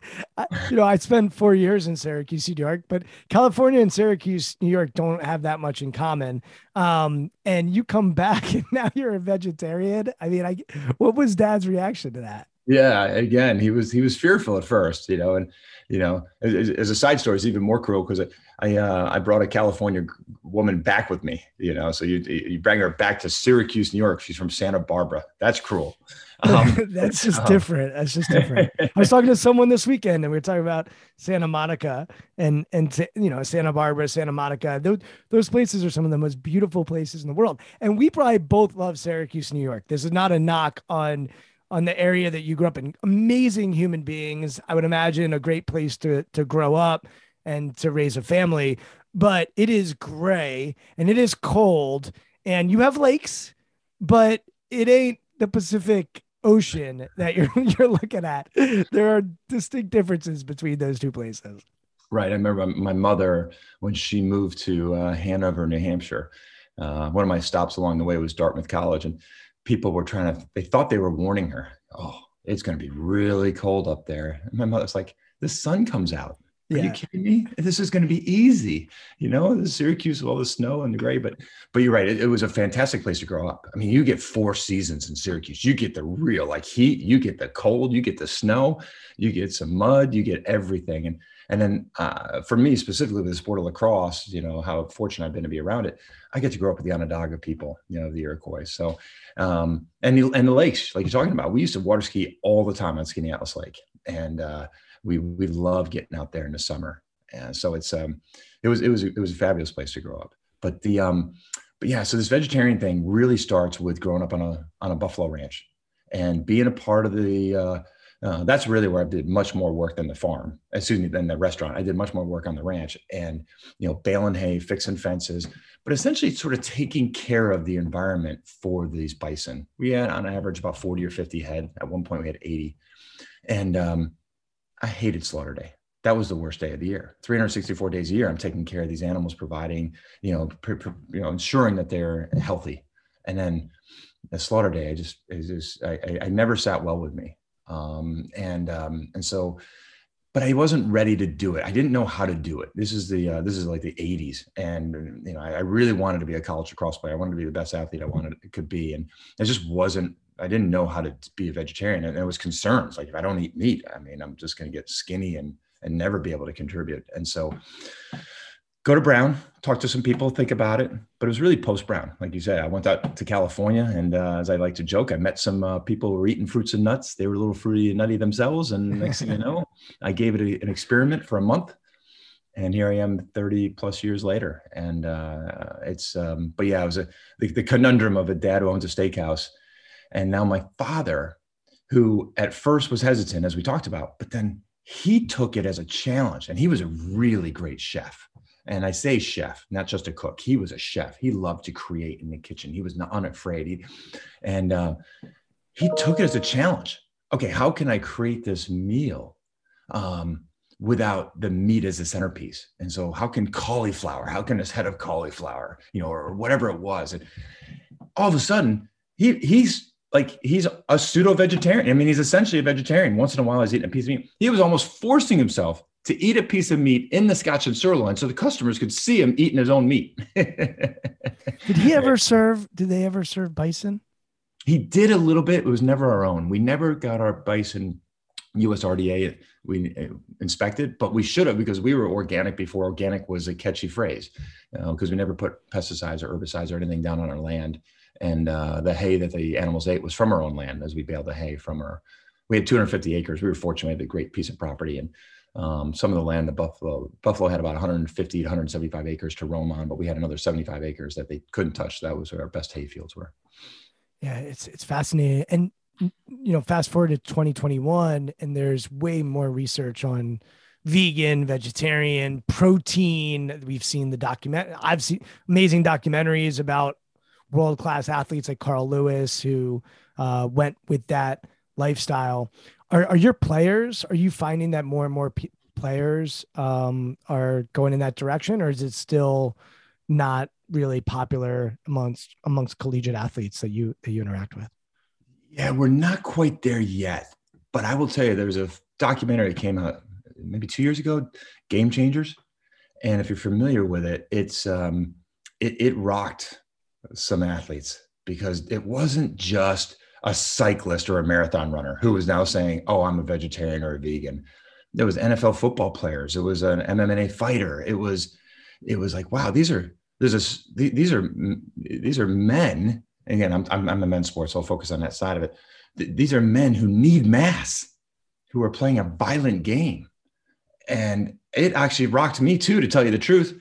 you 0.71 0.77
know, 0.77 0.85
I 0.85 0.97
spent 0.97 1.33
four 1.33 1.55
years 1.55 1.87
in 1.87 1.97
Syracuse, 1.97 2.47
New 2.47 2.57
York, 2.59 2.83
but 2.89 3.05
California 3.31 3.81
and 3.81 3.91
Syracuse, 3.91 4.57
New 4.61 4.69
York 4.69 4.93
don't 4.93 5.25
have 5.25 5.43
that 5.43 5.61
much 5.61 5.81
in 5.81 5.93
common. 5.93 6.43
Um, 6.75 7.31
and 7.47 7.75
you 7.75 7.85
come 7.85 8.13
back 8.15 8.53
and 8.53 8.65
now 8.71 8.91
you're 8.95 9.15
a 9.15 9.19
vegetarian. 9.19 10.13
I 10.21 10.29
mean, 10.29 10.45
I 10.45 10.57
what 10.99 11.15
was 11.15 11.37
Dad's 11.37 11.67
reaction 11.67 12.13
to 12.15 12.21
that? 12.21 12.49
Yeah 12.66 13.04
again 13.04 13.59
he 13.59 13.71
was 13.71 13.92
he 13.92 14.00
was 14.00 14.16
fearful 14.16 14.56
at 14.56 14.64
first 14.64 15.09
you 15.09 15.16
know 15.16 15.37
and 15.37 15.52
you 15.88 15.99
know 15.99 16.25
as, 16.42 16.71
as 16.71 16.90
a 16.90 16.94
side 16.94 17.21
story 17.21 17.37
it's 17.37 17.44
even 17.44 17.62
more 17.62 17.78
cruel 17.78 18.02
because 18.02 18.21
i 18.61 18.76
uh, 18.76 19.09
i 19.12 19.18
brought 19.18 19.42
a 19.42 19.47
california 19.47 20.06
woman 20.42 20.80
back 20.80 21.11
with 21.11 21.23
me 21.23 21.44
you 21.59 21.75
know 21.75 21.90
so 21.92 22.04
you 22.04 22.18
you 22.18 22.59
bring 22.59 22.80
her 22.80 22.90
back 22.90 23.18
to 23.18 23.28
syracuse 23.28 23.92
new 23.92 23.99
york 23.99 24.21
she's 24.21 24.37
from 24.37 24.50
santa 24.50 24.78
barbara. 24.78 25.25
That's 25.40 25.61
cruel. 25.61 25.97
Um, 26.42 26.90
that's 26.90 27.23
just 27.23 27.40
um, 27.40 27.47
different 27.47 27.94
that's 27.94 28.12
just 28.12 28.28
different. 28.28 28.71
I 28.80 28.90
was 28.97 29.09
talking 29.09 29.30
to 29.30 29.37
someone 29.37 29.71
this 29.71 29.87
weekend 29.87 30.25
and 30.25 30.33
we 30.33 30.37
were 30.37 30.42
talking 30.42 30.61
about 30.61 30.88
santa 31.16 31.49
monica 31.49 32.06
and 32.37 32.66
and 32.73 32.94
you 33.14 33.30
know 33.30 33.42
santa 33.44 33.73
barbara 33.73 34.09
santa 34.09 34.33
monica 34.33 34.78
those, 34.83 34.99
those 35.30 35.49
places 35.49 35.85
are 35.85 35.90
some 35.90 36.04
of 36.04 36.11
the 36.11 36.18
most 36.18 36.42
beautiful 36.42 36.85
places 36.85 37.23
in 37.23 37.28
the 37.28 37.35
world. 37.35 37.61
And 37.80 37.97
we 37.97 38.11
probably 38.11 38.38
both 38.38 38.75
love 38.75 38.99
syracuse 38.99 39.54
new 39.54 39.62
york. 39.62 39.85
This 39.87 40.04
is 40.04 40.12
not 40.12 40.33
a 40.33 40.38
knock 40.38 40.83
on 40.90 41.30
on 41.71 41.85
the 41.85 41.99
area 41.99 42.30
that 42.30 42.42
you 42.42 42.56
grew 42.56 42.66
up 42.66 42.78
in. 42.78 42.94
Amazing 43.02 43.73
human 43.73 44.02
beings. 44.02 44.61
I 44.68 44.75
would 44.75 44.85
imagine 44.85 45.33
a 45.33 45.38
great 45.40 45.66
place 45.66 45.97
to 45.99 46.25
to 46.33 46.44
grow 46.44 46.75
up 46.75 47.06
and 47.44 47.76
to 47.78 47.90
raise 47.90 48.16
a 48.16 48.23
family. 48.23 48.78
but 49.14 49.50
it 49.56 49.71
is 49.71 49.94
gray 49.94 50.75
and 50.99 51.09
it 51.09 51.16
is 51.16 51.35
cold, 51.35 52.11
and 52.44 52.71
you 52.71 52.80
have 52.80 52.97
lakes, 52.97 53.54
but 54.00 54.42
it 54.71 54.88
ain't 54.88 55.18
the 55.38 55.49
Pacific 55.49 56.23
Ocean 56.42 57.09
that 57.16 57.35
you're 57.35 57.49
you're 57.78 57.88
looking 57.88 58.25
at. 58.25 58.49
There 58.54 59.16
are 59.16 59.23
distinct 59.49 59.90
differences 59.90 60.44
between 60.44 60.78
those 60.78 60.99
two 60.99 61.12
places. 61.12 61.62
Right. 62.11 62.30
I 62.30 62.35
remember 62.35 62.66
my 62.66 62.92
mother 62.92 63.50
when 63.80 63.94
she 63.94 64.21
moved 64.23 64.59
to 64.59 64.94
uh, 64.94 65.14
Hanover, 65.14 65.66
New 65.66 65.78
Hampshire. 65.78 66.30
Uh, 66.78 67.11
one 67.11 67.23
of 67.23 67.28
my 67.28 67.40
stops 67.40 67.76
along 67.76 67.99
the 67.99 68.04
way 68.04 68.16
was 68.18 68.35
Dartmouth 68.35 68.68
College, 68.68 69.04
and 69.04 69.21
people 69.64 69.92
were 69.92 70.04
trying 70.04 70.35
to. 70.35 70.47
They 70.54 70.62
thought 70.62 70.90
they 70.90 70.99
were 70.99 71.11
warning 71.11 71.50
her. 71.50 71.68
Oh, 71.97 72.21
it's 72.44 72.62
going 72.62 72.78
to 72.78 72.83
be 72.83 72.90
really 72.90 73.52
cold 73.52 73.88
up 73.88 74.06
there. 74.06 74.40
And 74.44 74.54
my 74.54 74.64
mother's 74.64 74.94
like, 74.94 75.14
the 75.40 75.49
sun 75.49 75.87
comes 75.87 76.12
out. 76.12 76.38
Are 76.73 76.78
yeah. 76.78 76.85
you 76.85 76.90
kidding 76.92 77.23
me? 77.23 77.47
This 77.59 77.78
is 77.78 77.90
going 77.90 78.02
to 78.02 78.09
be 78.09 78.30
easy. 78.30 78.88
You 79.18 79.28
know, 79.28 79.54
the 79.54 79.68
Syracuse 79.68 80.23
with 80.23 80.30
all 80.30 80.38
the 80.38 80.47
snow 80.47 80.83
and 80.83 80.94
the 80.94 80.99
gray, 80.99 81.18
but 81.18 81.35
but 81.73 81.83
you're 81.83 81.92
right. 81.92 82.09
It, 82.09 82.23
it, 82.23 82.26
was 82.26 82.42
a 82.42 82.49
fantastic 82.49 83.02
place 83.02 83.18
to 83.18 83.26
grow 83.26 83.47
up. 83.49 83.66
I 83.75 83.76
mean, 83.76 83.90
you 83.90 84.02
get 84.02 84.21
four 84.21 84.54
seasons 84.54 85.11
in 85.11 85.16
Syracuse. 85.16 85.62
You 85.62 85.75
get 85.75 85.94
the 85.94 86.04
real 86.04 86.47
like 86.47 86.64
heat, 86.64 87.00
you 87.00 87.18
get 87.18 87.38
the 87.38 87.49
cold, 87.49 87.92
you 87.92 88.00
get 88.00 88.16
the 88.16 88.26
snow, 88.26 88.80
you 89.18 89.30
get 89.30 89.52
some 89.52 89.75
mud, 89.75 90.14
you 90.14 90.23
get 90.23 90.44
everything. 90.47 91.06
And 91.06 91.18
and 91.49 91.61
then 91.61 91.91
uh, 91.99 92.43
for 92.43 92.57
me 92.57 92.77
specifically 92.77 93.23
with 93.23 93.31
the 93.31 93.37
sport 93.37 93.59
of 93.59 93.65
lacrosse, 93.65 94.29
you 94.29 94.41
know 94.41 94.61
how 94.61 94.85
fortunate 94.87 95.27
I've 95.27 95.33
been 95.33 95.43
to 95.43 95.49
be 95.49 95.61
around 95.61 95.87
it. 95.87 95.99
I 96.33 96.41
get 96.41 96.53
to 96.53 96.59
grow 96.59 96.71
up 96.71 96.79
with 96.79 96.87
the 96.87 96.93
Onondaga 96.93 97.39
people, 97.39 97.79
you 97.89 98.01
know, 98.01 98.11
the 98.11 98.23
Iroquois. 98.23 98.65
So 98.65 98.99
um, 99.37 99.87
and 100.03 100.17
the 100.17 100.31
and 100.33 100.49
the 100.49 100.53
lakes, 100.53 100.95
like 100.95 101.05
you're 101.05 101.11
talking 101.11 101.33
about, 101.33 101.53
we 101.53 101.61
used 101.61 101.75
to 101.75 101.81
water 101.81 102.03
ski 102.03 102.39
all 102.43 102.65
the 102.65 102.75
time 102.75 102.99
on 102.99 103.05
Skaneateles 103.05 103.57
Lake, 103.57 103.79
and 104.07 104.41
uh, 104.41 104.69
we 105.03 105.19
we 105.19 105.47
love 105.47 105.91
getting 105.91 106.19
out 106.19 106.33
there 106.33 106.47
in 106.47 106.53
the 106.53 106.59
summer. 106.59 107.03
And 107.33 107.55
so 107.55 107.75
it's 107.75 107.93
um 107.93 108.21
it 108.63 108.69
was 108.69 108.81
it 108.81 108.89
was 108.89 109.03
it 109.03 109.19
was 109.19 109.33
a 109.33 109.37
fabulous 109.37 109.73
place 109.73 109.93
to 109.95 110.01
grow 110.01 110.19
up. 110.19 110.35
But 110.61 110.83
the 110.83 111.01
um 111.01 111.35
but 111.81 111.89
yeah, 111.89 112.03
so 112.03 112.17
this 112.17 112.29
vegetarian 112.29 112.79
thing 112.79 113.07
really 113.07 113.37
starts 113.37 113.79
with 113.79 114.01
growing 114.01 114.23
up 114.23 114.33
on 114.33 114.41
a 114.41 114.65
on 114.81 114.91
a 114.91 114.97
buffalo 114.97 115.29
ranch 115.29 115.67
and 116.13 116.47
being 116.47 116.67
a 116.67 116.71
part 116.71 117.07
of 117.07 117.13
the 117.13 117.57
uh, 117.57 117.79
uh, 118.25 118.43
that's 118.43 118.66
really 118.66 118.88
where 118.88 119.02
I 119.02 119.09
did 119.09 119.28
much 119.28 119.54
more 119.54 119.71
work 119.71 119.97
than 119.97 120.09
the 120.09 120.14
farm, 120.14 120.59
excuse 120.73 120.99
me, 120.99 121.09
than 121.09 121.26
the 121.26 121.37
restaurant. 121.37 121.76
I 121.76 121.83
did 121.83 121.95
much 121.95 122.14
more 122.14 122.25
work 122.25 122.47
on 122.47 122.54
the 122.54 122.62
ranch 122.62 122.97
and, 123.12 123.45
you 123.78 123.87
know, 123.87 123.95
baling 123.97 124.35
hay, 124.35 124.59
fixing 124.59 124.97
fences, 124.97 125.47
but 125.85 125.93
essentially 125.93 126.31
sort 126.31 126.54
of 126.54 126.62
taking 126.62 127.12
care 127.12 127.50
of 127.50 127.66
the 127.66 127.76
environment 127.76 128.40
for 128.62 128.88
these 128.88 129.12
bison. 129.12 129.66
We 129.78 129.90
had 129.90 130.09
on 130.09 130.26
average 130.26 130.59
about 130.59 130.78
40 130.78 131.04
or 131.04 131.11
50 131.11 131.40
head. 131.40 131.69
At 131.78 131.88
one 131.88 132.02
point 132.02 132.23
we 132.23 132.28
had 132.28 132.38
80. 132.40 132.76
And 133.47 133.76
um, 133.76 134.12
I 134.81 134.87
hated 134.87 135.26
slaughter 135.26 135.52
day. 135.52 135.75
That 136.02 136.16
was 136.16 136.31
the 136.31 136.37
worst 136.37 136.61
day 136.61 136.73
of 136.73 136.81
the 136.81 136.87
year. 136.87 137.16
364 137.25 137.90
days 137.90 138.11
a 138.11 138.14
year, 138.14 138.31
I'm 138.31 138.38
taking 138.38 138.64
care 138.64 138.83
of 138.83 138.88
these 138.88 139.02
animals, 139.02 139.35
providing, 139.35 139.97
you 140.23 140.33
know, 140.33 140.49
you 141.12 141.21
know, 141.21 141.28
ensuring 141.28 141.76
that 141.76 141.90
they're 141.90 142.31
healthy. 142.40 142.87
And 143.26 143.38
then 143.38 143.71
the 144.31 144.38
slaughter 144.38 144.71
day, 144.71 144.90
I 144.90 144.95
just, 144.95 145.19
it 145.28 145.43
just, 145.43 145.85
I, 145.85 145.93
I, 145.93 146.19
I 146.23 146.28
never 146.28 146.57
sat 146.57 146.83
well 146.83 146.99
with 146.99 147.12
me. 147.12 147.37
Um, 147.66 148.30
and, 148.37 148.71
um, 148.71 149.11
and 149.14 149.25
so, 149.25 149.59
but 150.33 150.42
I 150.42 150.52
wasn't 150.52 150.90
ready 150.90 151.16
to 151.16 151.26
do 151.26 151.56
it. 151.56 151.64
I 151.64 151.71
didn't 151.71 151.92
know 151.92 152.04
how 152.04 152.26
to 152.26 152.35
do 152.35 152.61
it. 152.61 152.71
This 152.75 152.92
is 152.92 153.09
the, 153.09 153.28
uh, 153.28 153.40
this 153.40 153.56
is 153.56 153.66
like 153.66 153.83
the 153.83 153.94
80s. 153.94 154.49
And, 154.56 155.23
you 155.25 155.33
know, 155.33 155.40
I, 155.40 155.52
I 155.52 155.61
really 155.61 155.92
wanted 155.92 156.18
to 156.18 156.26
be 156.26 156.35
a 156.35 156.40
college 156.40 156.71
lacrosse 156.71 156.99
player. 156.99 157.14
I 157.14 157.16
wanted 157.16 157.33
to 157.33 157.37
be 157.37 157.44
the 157.44 157.52
best 157.52 157.73
athlete 157.73 158.02
I 158.02 158.06
wanted 158.06 158.35
it 158.42 158.52
could 158.52 158.68
be. 158.68 158.94
And 158.94 159.09
I 159.40 159.44
just 159.44 159.68
wasn't 159.68 160.16
I 160.38 160.49
didn't 160.49 160.71
know 160.71 160.87
how 160.87 161.00
to 161.00 161.14
be 161.37 161.49
a 161.49 161.52
vegetarian, 161.52 162.04
and 162.04 162.18
it 162.18 162.25
was 162.25 162.38
concerns 162.38 162.99
like 162.99 163.09
if 163.09 163.14
I 163.14 163.21
don't 163.21 163.38
eat 163.38 163.56
meat, 163.56 163.85
I 163.94 163.99
mean, 164.00 164.21
I'm 164.21 164.35
just 164.37 164.59
going 164.59 164.71
to 164.71 164.76
get 164.76 164.88
skinny 164.88 165.37
and 165.37 165.54
and 165.83 165.97
never 165.97 166.18
be 166.18 166.33
able 166.33 166.47
to 166.47 166.52
contribute. 166.52 167.04
And 167.14 167.26
so, 167.28 167.56
go 168.85 168.95
to 168.95 169.00
Brown, 169.00 169.37
talk 169.62 169.81
to 169.81 169.88
some 169.88 170.03
people, 170.03 170.31
think 170.31 170.50
about 170.50 170.81
it. 170.81 170.91
But 171.19 171.26
it 171.26 171.29
was 171.29 171.41
really 171.41 171.57
post 171.57 171.87
Brown, 171.87 172.12
like 172.21 172.35
you 172.35 172.41
said. 172.41 172.61
I 172.61 172.69
went 172.69 172.87
out 172.87 173.17
to 173.17 173.25
California, 173.25 173.91
and 173.93 174.14
uh, 174.14 174.38
as 174.38 174.50
I 174.50 174.57
like 174.57 174.75
to 174.76 174.85
joke, 174.85 175.11
I 175.11 175.17
met 175.17 175.38
some 175.38 175.64
uh, 175.64 175.79
people 175.81 176.11
who 176.11 176.17
were 176.17 176.26
eating 176.29 176.47
fruits 176.47 176.75
and 176.75 176.85
nuts. 176.85 177.14
They 177.14 177.26
were 177.26 177.35
a 177.35 177.38
little 177.38 177.55
fruity 177.55 177.91
and 177.91 177.99
nutty 177.99 178.17
themselves, 178.17 178.73
and 178.73 179.00
next 179.00 179.21
thing 179.21 179.30
you 179.30 179.39
know, 179.39 179.65
I 180.02 180.13
gave 180.13 180.35
it 180.35 180.41
a, 180.41 180.63
an 180.63 180.69
experiment 180.69 181.25
for 181.25 181.39
a 181.39 181.43
month. 181.43 181.75
And 182.56 182.73
here 182.73 182.89
I 182.89 182.99
am 182.99 183.19
30 183.35 183.71
plus 183.71 184.04
years 184.04 184.23
later. 184.23 184.63
And 184.73 185.04
uh, 185.04 185.73
it's, 185.82 186.15
um, 186.15 186.54
but 186.56 186.67
yeah, 186.67 186.82
it 186.82 186.87
was 186.87 186.99
a, 186.99 187.08
the, 187.41 187.49
the 187.49 187.65
conundrum 187.65 188.17
of 188.17 188.30
a 188.30 188.35
dad 188.37 188.63
who 188.63 188.69
owns 188.69 188.85
a 188.85 188.87
steakhouse 188.87 189.49
and 190.15 190.30
now 190.30 190.45
my 190.45 190.65
father, 190.78 191.37
who 191.91 192.32
at 192.37 192.54
first 192.54 192.91
was 192.91 193.02
hesitant, 193.02 193.45
as 193.45 193.56
we 193.56 193.63
talked 193.63 193.87
about, 193.87 194.19
but 194.19 194.30
then 194.30 194.63
he 194.85 195.26
took 195.26 195.56
it 195.56 195.67
as 195.67 195.78
a 195.78 195.85
challenge 195.85 196.49
and 196.49 196.58
he 196.58 196.69
was 196.69 196.80
a 196.80 196.87
really 196.87 197.50
great 197.50 197.80
chef. 197.80 198.28
And 198.67 198.85
I 198.85 198.93
say 198.93 199.19
chef, 199.19 199.67
not 199.71 199.87
just 199.87 200.09
a 200.09 200.13
cook. 200.13 200.41
He 200.41 200.57
was 200.57 200.73
a 200.73 200.79
chef. 200.79 201.19
He 201.19 201.31
loved 201.31 201.65
to 201.65 201.73
create 201.73 202.21
in 202.21 202.31
the 202.31 202.39
kitchen. 202.39 202.73
He 202.73 202.83
was 202.83 202.97
not 202.97 203.13
unafraid. 203.13 203.67
He, 203.67 203.85
and 204.43 204.73
uh, 204.73 204.95
he 205.73 205.91
took 205.97 206.19
it 206.19 206.25
as 206.25 206.35
a 206.35 206.41
challenge. 206.41 207.00
Okay, 207.33 207.49
how 207.49 207.71
can 207.71 207.89
I 207.89 207.99
create 207.99 208.45
this 208.45 208.71
meal 208.71 209.37
um, 209.91 210.45
without 210.81 211.39
the 211.41 211.50
meat 211.50 211.85
as 211.85 212.00
a 212.00 212.07
centerpiece? 212.07 212.69
And 212.81 212.91
so, 212.91 213.13
how 213.13 213.27
can 213.27 213.50
cauliflower? 213.50 214.27
How 214.27 214.41
can 214.41 214.57
this 214.57 214.71
head 214.71 214.87
of 214.87 214.99
cauliflower, 214.99 215.79
you 215.93 216.00
know, 216.00 216.09
or 216.09 216.35
whatever 216.35 216.71
it 216.71 216.79
was? 216.79 217.13
And 217.13 217.27
all 218.17 218.29
of 218.29 218.35
a 218.35 218.41
sudden, 218.41 218.89
he 219.17 219.39
he's 219.39 219.93
like 220.13 220.39
he's 220.43 220.67
a 220.89 220.99
pseudo 220.99 221.35
vegetarian. 221.35 221.91
I 221.91 221.93
mean, 221.93 222.07
he's 222.07 222.19
essentially 222.19 222.61
a 222.61 222.63
vegetarian. 222.63 223.17
Once 223.17 223.35
in 223.35 223.41
a 223.41 223.43
while, 223.43 223.61
he's 223.61 223.75
eating 223.75 223.89
a 223.89 223.91
piece 223.91 224.05
of 224.05 224.11
meat. 224.11 224.31
He 224.39 224.49
was 224.49 224.61
almost 224.61 225.00
forcing 225.00 225.37
himself 225.37 225.83
to 226.04 226.23
eat 226.23 226.36
a 226.36 226.43
piece 226.43 226.71
of 226.71 226.78
meat 226.78 227.08
in 227.12 227.26
the 227.26 227.34
Scotch 227.34 227.67
and 227.67 227.76
sirloin, 227.76 228.17
so 228.17 228.26
the 228.26 228.34
customers 228.34 228.78
could 228.78 228.93
see 228.93 229.21
him 229.21 229.34
eating 229.38 229.58
his 229.58 229.71
own 229.71 229.88
meat. 229.88 230.19
did 230.34 231.76
he 231.76 231.95
ever 231.95 232.17
serve? 232.17 232.69
Did 232.75 232.88
they 232.88 233.04
ever 233.04 233.25
serve 233.25 233.54
bison? 233.54 234.00
He 234.67 234.78
did 234.78 235.10
a 235.10 235.17
little 235.17 235.43
bit. 235.43 235.60
It 235.60 235.67
was 235.67 235.82
never 235.82 236.10
our 236.10 236.25
own. 236.25 236.49
We 236.49 236.58
never 236.58 236.95
got 236.95 237.21
our 237.21 237.32
bison 237.32 238.00
USRDA 238.56 239.38
we 239.67 239.95
uh, 239.97 240.14
inspected, 240.40 240.99
but 240.99 241.14
we 241.14 241.23
should 241.23 241.47
have 241.47 241.58
because 241.58 241.80
we 241.80 241.95
were 241.95 242.08
organic 242.08 242.56
before 242.56 242.84
organic 242.84 243.28
was 243.28 243.49
a 243.49 243.54
catchy 243.54 243.88
phrase, 243.88 244.30
because 244.73 244.82
you 244.82 245.06
know, 245.08 245.10
we 245.10 245.17
never 245.17 245.34
put 245.34 245.69
pesticides 245.71 246.23
or 246.23 246.28
herbicides 246.28 246.71
or 246.71 246.76
anything 246.76 247.02
down 247.02 247.19
on 247.19 247.30
our 247.30 247.38
land 247.38 247.80
and 248.21 248.49
uh, 248.49 248.80
the 248.80 248.95
hay 248.95 249.17
that 249.17 249.32
the 249.32 249.58
animals 249.58 249.88
ate 249.88 250.02
was 250.02 250.14
from 250.14 250.32
our 250.32 250.43
own 250.43 250.54
land 250.54 250.82
as 250.82 250.95
we 250.95 251.02
baled 251.02 251.26
the 251.26 251.34
hay 251.34 251.56
from 251.56 251.80
our 251.80 252.02
we 252.49 252.56
had 252.56 252.67
250 252.67 253.14
acres 253.14 253.43
we 253.43 253.49
were 253.49 253.54
fortunate 253.54 253.88
we 253.88 253.95
had 253.95 254.00
a 254.02 254.06
great 254.06 254.32
piece 254.32 254.49
of 254.49 254.58
property 254.58 254.99
and 254.99 255.10
um, 255.56 255.95
some 255.95 256.10
of 256.10 256.17
the 256.17 256.23
land 256.23 256.49
the 256.49 256.52
buffalo 256.52 257.10
buffalo 257.23 257.49
had 257.49 257.60
about 257.60 257.75
150 257.75 258.38
to 258.38 258.45
175 258.45 259.06
acres 259.06 259.34
to 259.34 259.47
roam 259.47 259.71
on 259.73 259.88
but 259.88 259.99
we 259.99 260.06
had 260.06 260.17
another 260.17 260.36
75 260.36 260.82
acres 260.82 261.14
that 261.14 261.28
they 261.28 261.43
couldn't 261.52 261.73
touch 261.73 262.00
that 262.00 262.17
was 262.17 262.32
where 262.32 262.43
our 262.43 262.49
best 262.49 262.73
hay 262.73 262.86
fields 262.86 263.14
were 263.14 263.32
yeah 264.21 264.38
it's 264.38 264.67
it's 264.67 264.84
fascinating 264.84 265.45
and 265.50 265.71
you 266.00 266.52
know 266.52 266.60
fast 266.60 266.90
forward 266.90 267.08
to 267.08 267.19
2021 267.19 268.32
and 268.40 268.56
there's 268.56 268.90
way 268.90 269.23
more 269.23 269.50
research 269.50 270.04
on 270.04 270.40
vegan, 270.84 271.47
vegetarian, 271.47 272.43
protein. 272.47 273.62
We've 273.67 273.84
seen 273.84 274.10
the 274.10 274.17
document. 274.17 274.69
I've 274.80 275.02
seen 275.02 275.21
amazing 275.49 275.84
documentaries 275.84 276.60
about 276.60 276.99
world 277.50 277.78
class 277.78 278.08
athletes 278.08 278.49
like 278.49 278.58
Carl 278.58 278.88
Lewis 278.88 279.40
who 279.40 279.82
uh, 280.19 280.49
went 280.50 280.76
with 280.88 281.06
that 281.08 281.45
lifestyle. 281.76 282.52
Are, 282.95 283.07
are 283.09 283.17
your 283.17 283.33
players? 283.33 284.04
Are 284.04 284.15
you 284.15 284.30
finding 284.30 284.71
that 284.71 284.85
more 284.85 285.04
and 285.04 285.13
more 285.13 285.28
p- 285.28 285.50
players 285.75 286.45
um, 286.54 287.19
are 287.28 287.67
going 287.73 287.93
in 287.93 287.99
that 287.99 288.15
direction, 288.15 288.63
or 288.63 288.71
is 288.71 288.83
it 288.83 288.93
still 288.93 289.59
not 290.09 290.49
really 290.71 291.00
popular 291.00 291.76
amongst 291.89 292.37
amongst 292.45 292.78
collegiate 292.78 293.17
athletes 293.17 293.61
that 293.63 293.71
you 293.71 293.97
that 294.04 294.13
you 294.13 294.23
interact 294.23 294.54
with? 294.54 294.69
Yeah, 295.50 295.73
we're 295.73 295.89
not 295.89 296.23
quite 296.23 296.63
there 296.63 296.78
yet, 296.78 297.35
but 297.73 297.85
I 297.85 297.97
will 297.97 298.07
tell 298.07 298.26
you, 298.26 298.37
there 298.37 298.47
was 298.47 298.57
a 298.57 298.69
documentary 299.00 299.49
that 299.49 299.57
came 299.57 299.76
out 299.76 300.02
maybe 300.37 300.69
two 300.69 300.85
years 300.85 301.00
ago, 301.00 301.28
Game 301.71 301.91
Changers, 301.91 302.37
and 303.02 303.21
if 303.21 303.28
you're 303.28 303.37
familiar 303.37 303.85
with 303.85 304.07
it, 304.07 304.28
it's 304.30 304.69
um, 304.69 305.17
it, 305.59 305.80
it 305.80 305.97
rocked 305.97 306.61
some 307.13 307.43
athletes 307.43 308.00
because 308.25 308.69
it 308.69 308.87
wasn't 308.87 309.35
just 309.35 309.97
a 310.25 310.34
cyclist 310.34 311.08
or 311.08 311.19
a 311.19 311.26
marathon 311.26 311.71
runner 311.71 311.99
who 312.00 312.13
was 312.13 312.26
now 312.26 312.45
saying, 312.45 312.82
"Oh, 312.87 313.02
I'm 313.02 313.19
a 313.19 313.23
vegetarian 313.23 313.82
or 313.82 313.95
a 313.95 313.99
vegan." 313.99 314.45
There 314.93 315.06
was 315.06 315.17
NFL 315.17 315.56
football 315.56 315.91
players. 315.91 316.37
It 316.37 316.41
was 316.41 316.63
an 316.63 316.80
MMA 316.80 317.30
fighter. 317.30 317.82
It 317.82 317.95
was, 317.95 318.37
it 318.87 318.97
was 318.97 319.13
like, 319.13 319.32
wow, 319.32 319.50
these 319.50 319.71
are 319.71 319.95
there's 320.21 320.34
a 320.34 320.75
these 320.75 321.13
are 321.13 321.30
these 321.76 322.19
are 322.19 322.28
men. 322.28 323.04
Again, 323.26 323.52
I'm 323.52 323.67
I'm, 323.71 323.89
I'm 323.89 324.02
a 324.02 324.06
men's 324.06 324.28
sport, 324.28 324.50
so 324.50 324.60
I'll 324.60 324.67
focus 324.67 324.91
on 324.91 325.00
that 325.00 325.15
side 325.15 325.37
of 325.37 325.43
it. 325.43 325.54
These 325.97 326.32
are 326.32 326.41
men 326.41 326.75
who 326.75 326.89
need 326.89 327.26
mass, 327.26 327.87
who 328.52 328.63
are 328.63 328.71
playing 328.71 328.99
a 328.99 329.04
violent 329.04 329.63
game, 329.63 330.08
and 330.89 331.39
it 331.56 331.75
actually 331.75 332.06
rocked 332.06 332.41
me 332.41 332.58
too, 332.58 332.80
to 332.80 332.89
tell 332.89 333.04
you 333.04 333.10
the 333.10 333.19
truth 333.19 333.60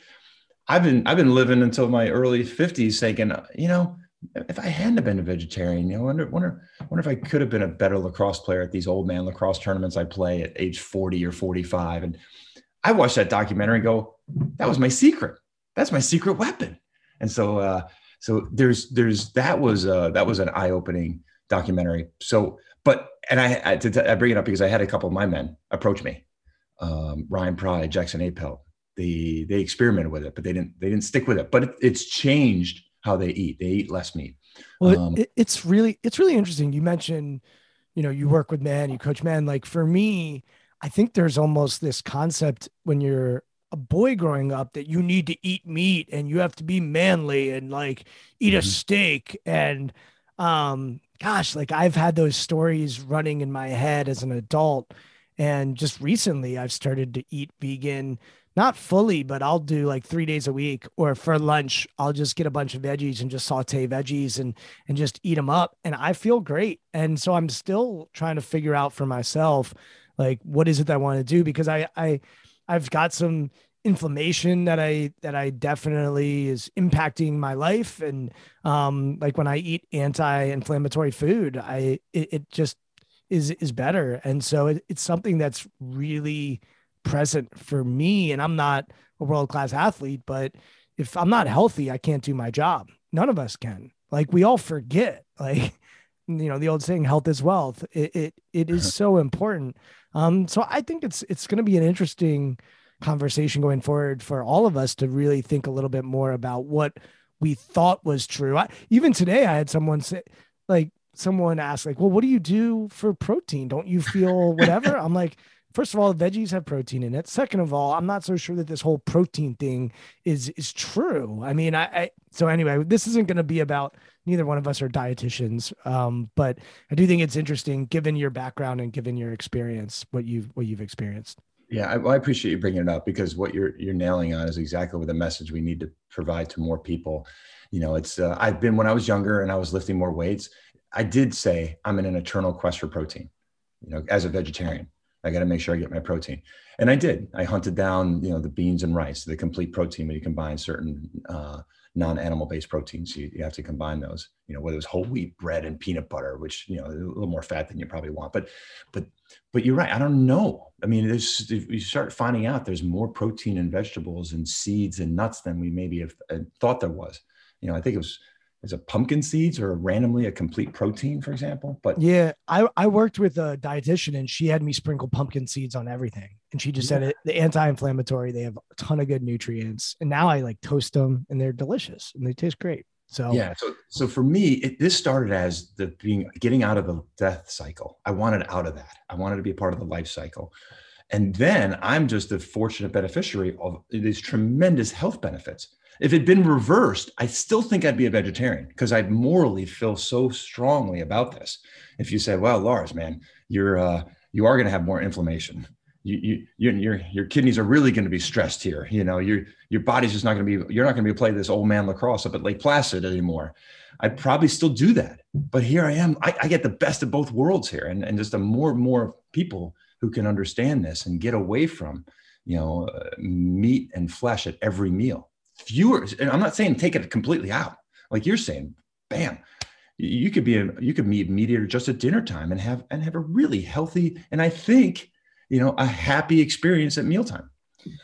I've 0.67 0.83
been 0.83 1.05
I've 1.07 1.17
been 1.17 1.35
living 1.35 1.61
until 1.61 1.89
my 1.89 2.09
early 2.09 2.43
50s 2.43 2.99
thinking, 2.99 3.31
you 3.55 3.67
know, 3.67 3.97
if 4.35 4.59
I 4.59 4.67
hadn't 4.67 5.03
been 5.03 5.19
a 5.19 5.23
vegetarian, 5.23 5.87
you 5.87 5.97
know, 5.97 6.03
wonder 6.03 6.27
wonder 6.27 6.67
wonder 6.89 6.99
if 6.99 7.07
I 7.07 7.15
could 7.15 7.41
have 7.41 7.49
been 7.49 7.63
a 7.63 7.67
better 7.67 7.97
lacrosse 7.97 8.39
player 8.39 8.61
at 8.61 8.71
these 8.71 8.87
old 8.87 9.07
man 9.07 9.25
lacrosse 9.25 9.59
tournaments 9.59 9.97
I 9.97 10.03
play 10.03 10.43
at 10.43 10.53
age 10.55 10.79
40 10.79 11.25
or 11.25 11.31
45. 11.31 12.03
And 12.03 12.17
I 12.83 12.91
watched 12.91 13.15
that 13.15 13.29
documentary 13.29 13.75
and 13.75 13.83
go, 13.83 14.15
that 14.57 14.67
was 14.67 14.79
my 14.79 14.89
secret. 14.89 15.37
that's 15.75 15.91
my 15.91 15.99
secret 15.99 16.33
weapon. 16.33 16.77
And 17.19 17.31
so, 17.31 17.59
uh, 17.59 17.87
so 18.19 18.47
there's, 18.51 18.89
there's, 18.89 19.31
that 19.33 19.59
was, 19.59 19.87
uh, 19.87 20.09
that 20.09 20.27
was 20.27 20.39
an 20.39 20.49
eye 20.49 20.71
opening 20.71 21.21
documentary. 21.49 22.07
So, 22.21 22.59
but, 22.83 23.09
and 23.29 23.39
I, 23.39 23.61
I 23.63 24.15
bring 24.15 24.31
it 24.31 24.37
up 24.37 24.45
because 24.45 24.61
I 24.61 24.67
had 24.67 24.81
a 24.81 24.87
couple 24.87 25.07
of 25.07 25.13
my 25.13 25.25
men 25.25 25.55
approach 25.71 26.03
me, 26.03 26.25
um, 26.79 27.25
Ryan 27.29 27.55
Pride, 27.55 27.91
Jackson 27.91 28.21
Apel, 28.21 28.59
they, 28.97 29.45
they 29.47 29.59
experimented 29.59 30.11
with 30.11 30.25
it, 30.25 30.35
but 30.35 30.43
they 30.43 30.53
didn't, 30.53 30.73
they 30.79 30.89
didn't 30.89 31.05
stick 31.05 31.27
with 31.27 31.37
it, 31.37 31.51
but 31.51 31.63
it, 31.63 31.75
it's 31.81 32.05
changed 32.05 32.83
how 33.03 33.17
they 33.17 33.29
eat. 33.29 33.59
They 33.59 33.67
eat 33.67 33.91
less 33.91 34.15
meat. 34.15 34.37
Well, 34.79 34.99
um, 34.99 35.17
it, 35.17 35.31
it's 35.35 35.65
really, 35.65 35.99
it's 36.03 36.19
really 36.19 36.35
interesting. 36.35 36.73
You 36.73 36.81
mentioned, 36.81 37.41
you 37.95 38.03
know, 38.03 38.09
you 38.09 38.27
work 38.27 38.51
with 38.51 38.61
men, 38.61 38.89
you 38.89 38.97
coach 38.97 39.23
men. 39.23 39.45
Like 39.45 39.65
for 39.65 39.85
me, 39.85 40.43
I 40.81 40.89
think 40.89 41.13
there's 41.13 41.37
almost 41.37 41.81
this 41.81 42.01
concept 42.01 42.69
when 42.83 43.01
you're 43.01 43.43
a 43.71 43.77
boy 43.77 44.15
growing 44.15 44.51
up 44.51 44.73
that 44.73 44.87
you 44.87 45.01
need 45.01 45.27
to 45.27 45.37
eat 45.41 45.65
meat 45.65 46.07
and 46.11 46.29
you 46.29 46.39
have 46.39 46.55
to 46.55 46.63
be 46.63 46.79
manly 46.79 47.51
and 47.51 47.71
like 47.71 48.05
eat 48.39 48.53
a 48.53 48.59
mm-hmm. 48.59 48.67
steak 48.67 49.39
and 49.47 49.91
um 50.37 50.99
gosh 51.19 51.55
like 51.55 51.71
I've 51.71 51.95
had 51.95 52.15
those 52.15 52.35
stories 52.35 53.01
running 53.01 53.41
in 53.41 53.51
my 53.51 53.69
head 53.69 54.09
as 54.09 54.21
an 54.21 54.31
adult 54.31 54.93
and 55.39 55.75
just 55.75 55.99
recently 55.99 56.57
I've 56.57 56.71
started 56.71 57.15
to 57.15 57.23
eat 57.31 57.49
vegan 57.59 58.19
not 58.55 58.77
fully 58.77 59.23
but 59.23 59.41
I'll 59.41 59.59
do 59.59 59.85
like 59.85 60.05
3 60.05 60.25
days 60.25 60.47
a 60.47 60.53
week 60.53 60.85
or 60.97 61.15
for 61.15 61.37
lunch 61.39 61.87
I'll 61.97 62.13
just 62.13 62.35
get 62.35 62.47
a 62.47 62.51
bunch 62.51 62.75
of 62.75 62.81
veggies 62.81 63.21
and 63.21 63.29
just 63.31 63.45
saute 63.45 63.87
veggies 63.87 64.39
and 64.39 64.55
and 64.87 64.97
just 64.97 65.19
eat 65.23 65.35
them 65.35 65.49
up 65.49 65.75
and 65.83 65.95
I 65.95 66.13
feel 66.13 66.39
great. 66.39 66.81
And 66.93 67.19
so 67.19 67.33
I'm 67.33 67.49
still 67.49 68.09
trying 68.13 68.35
to 68.35 68.41
figure 68.41 68.75
out 68.75 68.93
for 68.93 69.05
myself 69.05 69.73
like 70.17 70.39
what 70.43 70.67
is 70.67 70.79
it 70.79 70.87
that 70.87 70.93
I 70.93 70.97
want 70.97 71.19
to 71.19 71.23
do? 71.23 71.43
Because 71.43 71.67
I 71.67 71.87
I 71.95 72.21
I've 72.67 72.89
got 72.89 73.13
some 73.13 73.51
inflammation 73.83 74.65
that 74.65 74.79
I 74.79 75.13
that 75.21 75.35
I 75.35 75.49
definitely 75.49 76.47
is 76.47 76.71
impacting 76.77 77.33
my 77.33 77.53
life. 77.53 78.01
And 78.01 78.33
um 78.63 79.17
like 79.19 79.37
when 79.37 79.47
I 79.47 79.57
eat 79.57 79.85
anti-inflammatory 79.91 81.11
food 81.11 81.57
I 81.57 81.99
it, 82.13 82.29
it 82.33 82.49
just 82.49 82.77
is 83.29 83.51
is 83.51 83.71
better. 83.71 84.21
And 84.23 84.43
so 84.43 84.67
it, 84.67 84.85
it's 84.89 85.01
something 85.01 85.37
that's 85.37 85.67
really 85.79 86.61
present 87.03 87.57
for 87.57 87.83
me 87.83 88.31
and 88.31 88.41
I'm 88.41 88.55
not 88.55 88.85
a 89.19 89.23
world-class 89.23 89.73
athlete 89.73 90.21
but 90.25 90.53
if 90.97 91.15
I'm 91.17 91.29
not 91.29 91.47
healthy 91.47 91.91
I 91.91 91.97
can't 91.97 92.23
do 92.23 92.33
my 92.33 92.51
job 92.51 92.89
none 93.11 93.29
of 93.29 93.39
us 93.39 93.55
can 93.55 93.91
like 94.11 94.31
we 94.33 94.43
all 94.43 94.57
forget 94.57 95.25
like 95.39 95.73
you 96.27 96.49
know 96.49 96.57
the 96.57 96.69
old 96.69 96.83
saying 96.83 97.03
health 97.03 97.27
is 97.27 97.43
wealth 97.43 97.83
it 97.91 98.15
it, 98.15 98.33
it 98.53 98.69
is 98.69 98.93
so 98.95 99.17
important 99.17 99.77
um, 100.15 100.47
so 100.47 100.65
I 100.69 100.81
think 100.81 101.03
it's 101.03 101.23
it's 101.23 101.47
going 101.47 101.57
to 101.57 101.63
be 101.63 101.77
an 101.77 101.83
interesting 101.83 102.59
conversation 103.01 103.61
going 103.61 103.81
forward 103.81 104.23
for 104.23 104.43
all 104.43 104.65
of 104.65 104.77
us 104.77 104.95
to 104.95 105.07
really 105.07 105.41
think 105.41 105.67
a 105.67 105.71
little 105.71 105.89
bit 105.89 106.05
more 106.05 106.31
about 106.31 106.65
what 106.65 106.97
we 107.39 107.53
thought 107.53 108.05
was 108.05 108.25
true. 108.25 108.57
I, 108.57 108.69
even 108.89 109.13
today, 109.13 109.45
I 109.45 109.53
had 109.53 109.69
someone 109.69 110.01
say, 110.01 110.23
like, 110.67 110.89
someone 111.13 111.59
asked, 111.59 111.85
like, 111.85 111.99
well, 111.99 112.09
what 112.09 112.21
do 112.21 112.27
you 112.27 112.39
do 112.39 112.87
for 112.89 113.13
protein? 113.13 113.67
Don't 113.67 113.87
you 113.87 114.01
feel 114.01 114.53
whatever? 114.55 114.97
I'm 114.97 115.13
like, 115.13 115.37
first 115.73 115.93
of 115.93 115.99
all, 115.99 116.13
veggies 116.13 116.51
have 116.51 116.65
protein 116.65 117.03
in 117.03 117.15
it. 117.15 117.27
Second 117.27 117.59
of 117.59 117.73
all, 117.73 117.93
I'm 117.93 118.05
not 118.05 118.23
so 118.23 118.35
sure 118.35 118.55
that 118.55 118.67
this 118.67 118.81
whole 118.81 118.99
protein 118.99 119.55
thing 119.55 119.91
is 120.25 120.49
is 120.49 120.71
true. 120.71 121.41
I 121.43 121.53
mean, 121.53 121.75
I, 121.75 121.83
I 121.83 122.09
so 122.31 122.47
anyway, 122.47 122.83
this 122.83 123.07
isn't 123.07 123.27
going 123.27 123.37
to 123.37 123.43
be 123.43 123.59
about 123.59 123.95
neither 124.25 124.45
one 124.45 124.57
of 124.57 124.67
us 124.67 124.81
are 124.81 124.89
dietitians, 124.89 125.73
um, 125.85 126.29
but 126.35 126.59
I 126.91 126.95
do 126.95 127.05
think 127.05 127.21
it's 127.21 127.35
interesting, 127.35 127.85
given 127.85 128.15
your 128.15 128.29
background 128.29 128.81
and 128.81 128.93
given 128.93 129.17
your 129.17 129.33
experience, 129.33 130.05
what 130.11 130.25
you've 130.25 130.49
what 130.53 130.65
you've 130.65 130.81
experienced. 130.81 131.39
Yeah, 131.69 131.91
I, 131.91 131.97
I 131.97 132.15
appreciate 132.17 132.51
you 132.51 132.59
bringing 132.59 132.81
it 132.81 132.89
up 132.89 133.05
because 133.05 133.35
what 133.35 133.53
you're 133.53 133.77
you're 133.79 133.93
nailing 133.93 134.33
on 134.33 134.47
is 134.47 134.57
exactly 134.57 134.99
what 134.99 135.07
the 135.07 135.13
message 135.13 135.51
we 135.51 135.61
need 135.61 135.79
to 135.79 135.91
provide 136.09 136.49
to 136.51 136.59
more 136.59 136.77
people. 136.77 137.27
You 137.71 137.79
know, 137.79 137.95
it's 137.95 138.19
uh, 138.19 138.37
I've 138.39 138.59
been 138.59 138.77
when 138.77 138.87
I 138.87 138.93
was 138.93 139.07
younger 139.07 139.41
and 139.41 139.51
I 139.51 139.55
was 139.55 139.73
lifting 139.73 139.97
more 139.97 140.11
weights. 140.11 140.49
I 140.91 141.01
did 141.01 141.33
say 141.33 141.79
I'm 141.83 141.97
in 141.97 142.05
an 142.05 142.15
eternal 142.15 142.53
quest 142.53 142.79
for 142.79 142.87
protein. 142.87 143.29
You 143.81 143.89
know, 143.89 144.03
as 144.07 144.23
a 144.25 144.29
vegetarian, 144.29 144.87
I 145.23 145.31
got 145.31 145.39
to 145.39 145.45
make 145.45 145.61
sure 145.61 145.73
I 145.73 145.77
get 145.77 145.91
my 145.91 145.99
protein. 145.99 146.41
And 146.79 146.89
I 146.89 146.95
did. 146.95 147.27
I 147.33 147.43
hunted 147.43 147.75
down, 147.75 148.23
you 148.23 148.31
know, 148.31 148.39
the 148.39 148.49
beans 148.49 148.83
and 148.83 148.95
rice, 148.95 149.23
the 149.23 149.35
complete 149.35 149.71
protein 149.71 150.07
when 150.07 150.15
you 150.15 150.21
combine 150.21 150.57
certain 150.57 151.09
uh, 151.29 151.59
non-animal 151.95 152.47
based 152.47 152.69
proteins. 152.69 153.15
You, 153.15 153.29
you 153.33 153.43
have 153.43 153.53
to 153.53 153.63
combine 153.63 153.99
those, 153.99 154.29
you 154.47 154.55
know, 154.55 154.61
whether 154.61 154.75
it's 154.75 154.85
whole 154.85 155.05
wheat 155.05 155.37
bread 155.37 155.65
and 155.65 155.79
peanut 155.79 156.09
butter, 156.09 156.37
which, 156.37 156.65
you 156.67 156.77
know, 156.77 156.85
a 156.85 156.87
little 156.87 157.27
more 157.27 157.43
fat 157.43 157.69
than 157.69 157.77
you 157.77 157.85
probably 157.85 158.09
want. 158.09 158.33
But, 158.33 158.49
but, 158.91 159.05
but 159.53 159.63
you're 159.63 159.75
right. 159.75 159.93
I 159.93 159.99
don't 159.99 160.25
know. 160.25 160.71
I 160.83 160.87
mean, 160.87 161.07
there's, 161.07 161.49
you 161.49 161.79
start 161.79 162.11
finding 162.11 162.45
out 162.45 162.65
there's 162.65 162.83
more 162.83 163.07
protein 163.07 163.57
in 163.57 163.71
vegetables 163.71 164.33
and 164.33 164.47
seeds 164.47 164.99
and 164.99 165.15
nuts 165.15 165.41
than 165.41 165.59
we 165.59 165.69
maybe 165.69 165.99
have 165.99 166.13
uh, 166.29 166.39
thought 166.59 166.79
there 166.79 166.89
was. 166.89 167.21
You 167.61 167.69
know, 167.69 167.75
I 167.75 167.81
think 167.81 167.93
it 167.93 167.99
was 167.99 168.19
is 168.63 168.73
a 168.73 168.77
pumpkin 168.77 169.21
seeds 169.21 169.59
or 169.59 169.75
randomly 169.75 170.25
a 170.25 170.31
complete 170.31 170.73
protein, 170.73 171.21
for 171.21 171.31
example. 171.31 171.79
But 171.83 172.01
yeah, 172.01 172.31
I, 172.47 172.67
I 172.77 172.87
worked 172.87 173.19
with 173.19 173.37
a 173.37 173.57
dietitian 173.57 174.17
and 174.17 174.29
she 174.29 174.47
had 174.47 174.63
me 174.63 174.71
sprinkle 174.71 175.09
pumpkin 175.09 175.45
seeds 175.47 175.75
on 175.75 175.87
everything. 175.87 176.29
And 176.53 176.61
she 176.61 176.71
just 176.71 176.89
yeah. 176.89 176.97
said 176.97 177.03
it 177.03 177.15
the 177.25 177.35
anti-inflammatory, 177.35 178.31
they 178.31 178.43
have 178.43 178.57
a 178.57 178.75
ton 178.75 178.99
of 178.99 179.07
good 179.07 179.21
nutrients. 179.21 179.95
And 179.99 180.09
now 180.09 180.29
I 180.29 180.41
like 180.41 180.61
toast 180.61 180.93
them 180.93 181.25
and 181.29 181.39
they're 181.39 181.51
delicious 181.51 182.13
and 182.15 182.25
they 182.25 182.33
taste 182.33 182.57
great. 182.59 182.85
So 183.07 183.31
yeah, 183.31 183.53
so 183.57 183.75
so 183.89 184.07
for 184.07 184.23
me, 184.23 184.53
it, 184.53 184.79
this 184.79 184.97
started 184.97 185.31
as 185.33 185.73
the 185.75 185.87
being 186.01 186.31
getting 186.39 186.63
out 186.63 186.77
of 186.77 186.87
the 186.87 187.03
death 187.17 187.49
cycle. 187.49 187.99
I 188.05 188.11
wanted 188.11 188.45
out 188.49 188.65
of 188.65 188.75
that. 188.75 188.97
I 189.09 189.15
wanted 189.15 189.35
to 189.35 189.43
be 189.43 189.51
a 189.51 189.55
part 189.55 189.73
of 189.73 189.79
the 189.79 189.85
life 189.85 190.07
cycle. 190.07 190.51
And 191.11 191.35
then 191.35 191.77
I'm 191.81 192.07
just 192.07 192.29
the 192.29 192.39
fortunate 192.39 192.91
beneficiary 192.91 193.55
of 193.61 193.83
these 193.91 194.19
tremendous 194.19 194.91
health 194.91 195.21
benefits 195.21 195.75
if 195.99 196.13
it'd 196.13 196.25
been 196.25 196.47
reversed, 196.47 197.11
I 197.17 197.27
still 197.27 197.61
think 197.61 197.85
I'd 197.85 197.97
be 197.97 198.05
a 198.05 198.11
vegetarian 198.11 198.67
because 198.67 198.91
I'd 198.91 199.11
morally 199.11 199.65
feel 199.65 199.95
so 199.95 200.29
strongly 200.29 201.01
about 201.01 201.31
this. 201.37 201.59
If 201.99 202.11
you 202.11 202.19
say, 202.19 202.35
"Well, 202.35 202.59
Lars, 202.59 202.93
man, 202.93 203.21
you're 203.49 203.77
uh, 203.77 204.03
you 204.33 204.45
are 204.45 204.57
going 204.57 204.65
to 204.65 204.71
have 204.71 204.83
more 204.83 205.01
inflammation. 205.01 205.65
You, 206.03 206.17
you, 206.17 206.47
your, 206.57 206.73
your, 206.73 207.01
your 207.13 207.25
kidneys 207.25 207.57
are 207.57 207.63
really 207.63 207.91
going 207.91 208.03
to 208.03 208.09
be 208.09 208.19
stressed 208.19 208.61
here. 208.61 208.87
You 208.91 209.05
know, 209.05 209.19
your, 209.19 209.45
your 209.69 209.81
body's 209.81 210.11
just 210.11 210.25
not 210.25 210.33
going 210.33 210.45
to 210.45 210.65
be, 210.65 210.73
you're 210.73 210.83
not 210.83 210.95
going 210.95 211.05
to 211.05 211.13
be 211.13 211.17
playing 211.17 211.37
this 211.37 211.49
old 211.49 211.67
man 211.67 211.87
lacrosse 211.87 212.25
up 212.25 212.35
at 212.35 212.43
Lake 212.43 212.59
Placid 212.59 213.05
anymore. 213.05 213.53
I'd 214.01 214.17
probably 214.17 214.49
still 214.49 214.69
do 214.69 214.91
that. 214.93 215.21
But 215.33 215.63
here 215.63 215.85
I 215.85 215.93
am. 215.93 216.17
I, 216.21 216.35
I 216.41 216.47
get 216.49 216.63
the 216.63 216.69
best 216.69 217.03
of 217.03 217.11
both 217.11 217.31
worlds 217.31 217.69
here. 217.69 217.85
And, 217.85 218.03
and 218.03 218.17
just 218.17 218.33
a 218.33 218.39
more 218.39 218.71
and 218.71 218.79
more 218.79 219.15
people 219.31 219.75
who 220.01 220.09
can 220.09 220.27
understand 220.27 220.83
this 220.83 221.05
and 221.05 221.21
get 221.21 221.35
away 221.35 221.67
from, 221.67 222.05
you 222.43 222.57
know, 222.57 222.87
uh, 222.87 223.11
meat 223.19 223.89
and 223.93 224.11
flesh 224.11 224.45
at 224.45 224.57
every 224.61 224.91
meal 224.91 225.29
fewer 225.65 226.07
and 226.19 226.29
i'm 226.29 226.39
not 226.39 226.55
saying 226.55 226.75
take 226.75 226.95
it 226.95 227.09
completely 227.11 227.51
out. 227.51 227.75
Like 228.11 228.25
you're 228.25 228.37
saying 228.37 228.75
bam 229.09 229.39
you 229.97 230.31
could 230.31 230.43
be 230.43 230.57
a 230.57 230.69
you 230.79 230.93
could 230.93 231.07
meet 231.07 231.29
mediator 231.29 231.67
just 231.67 231.87
at 231.87 231.99
dinner 231.99 232.21
time 232.21 232.51
and 232.51 232.59
have 232.59 232.83
and 232.89 233.03
have 233.03 233.15
a 233.15 233.19
really 233.19 233.61
healthy 233.61 234.19
and 234.31 234.41
i 234.41 234.49
think 234.49 235.09
you 235.49 235.59
know 235.59 235.73
a 235.77 235.85
happy 235.85 236.41
experience 236.41 236.97
at 236.97 237.05
mealtime. 237.05 237.49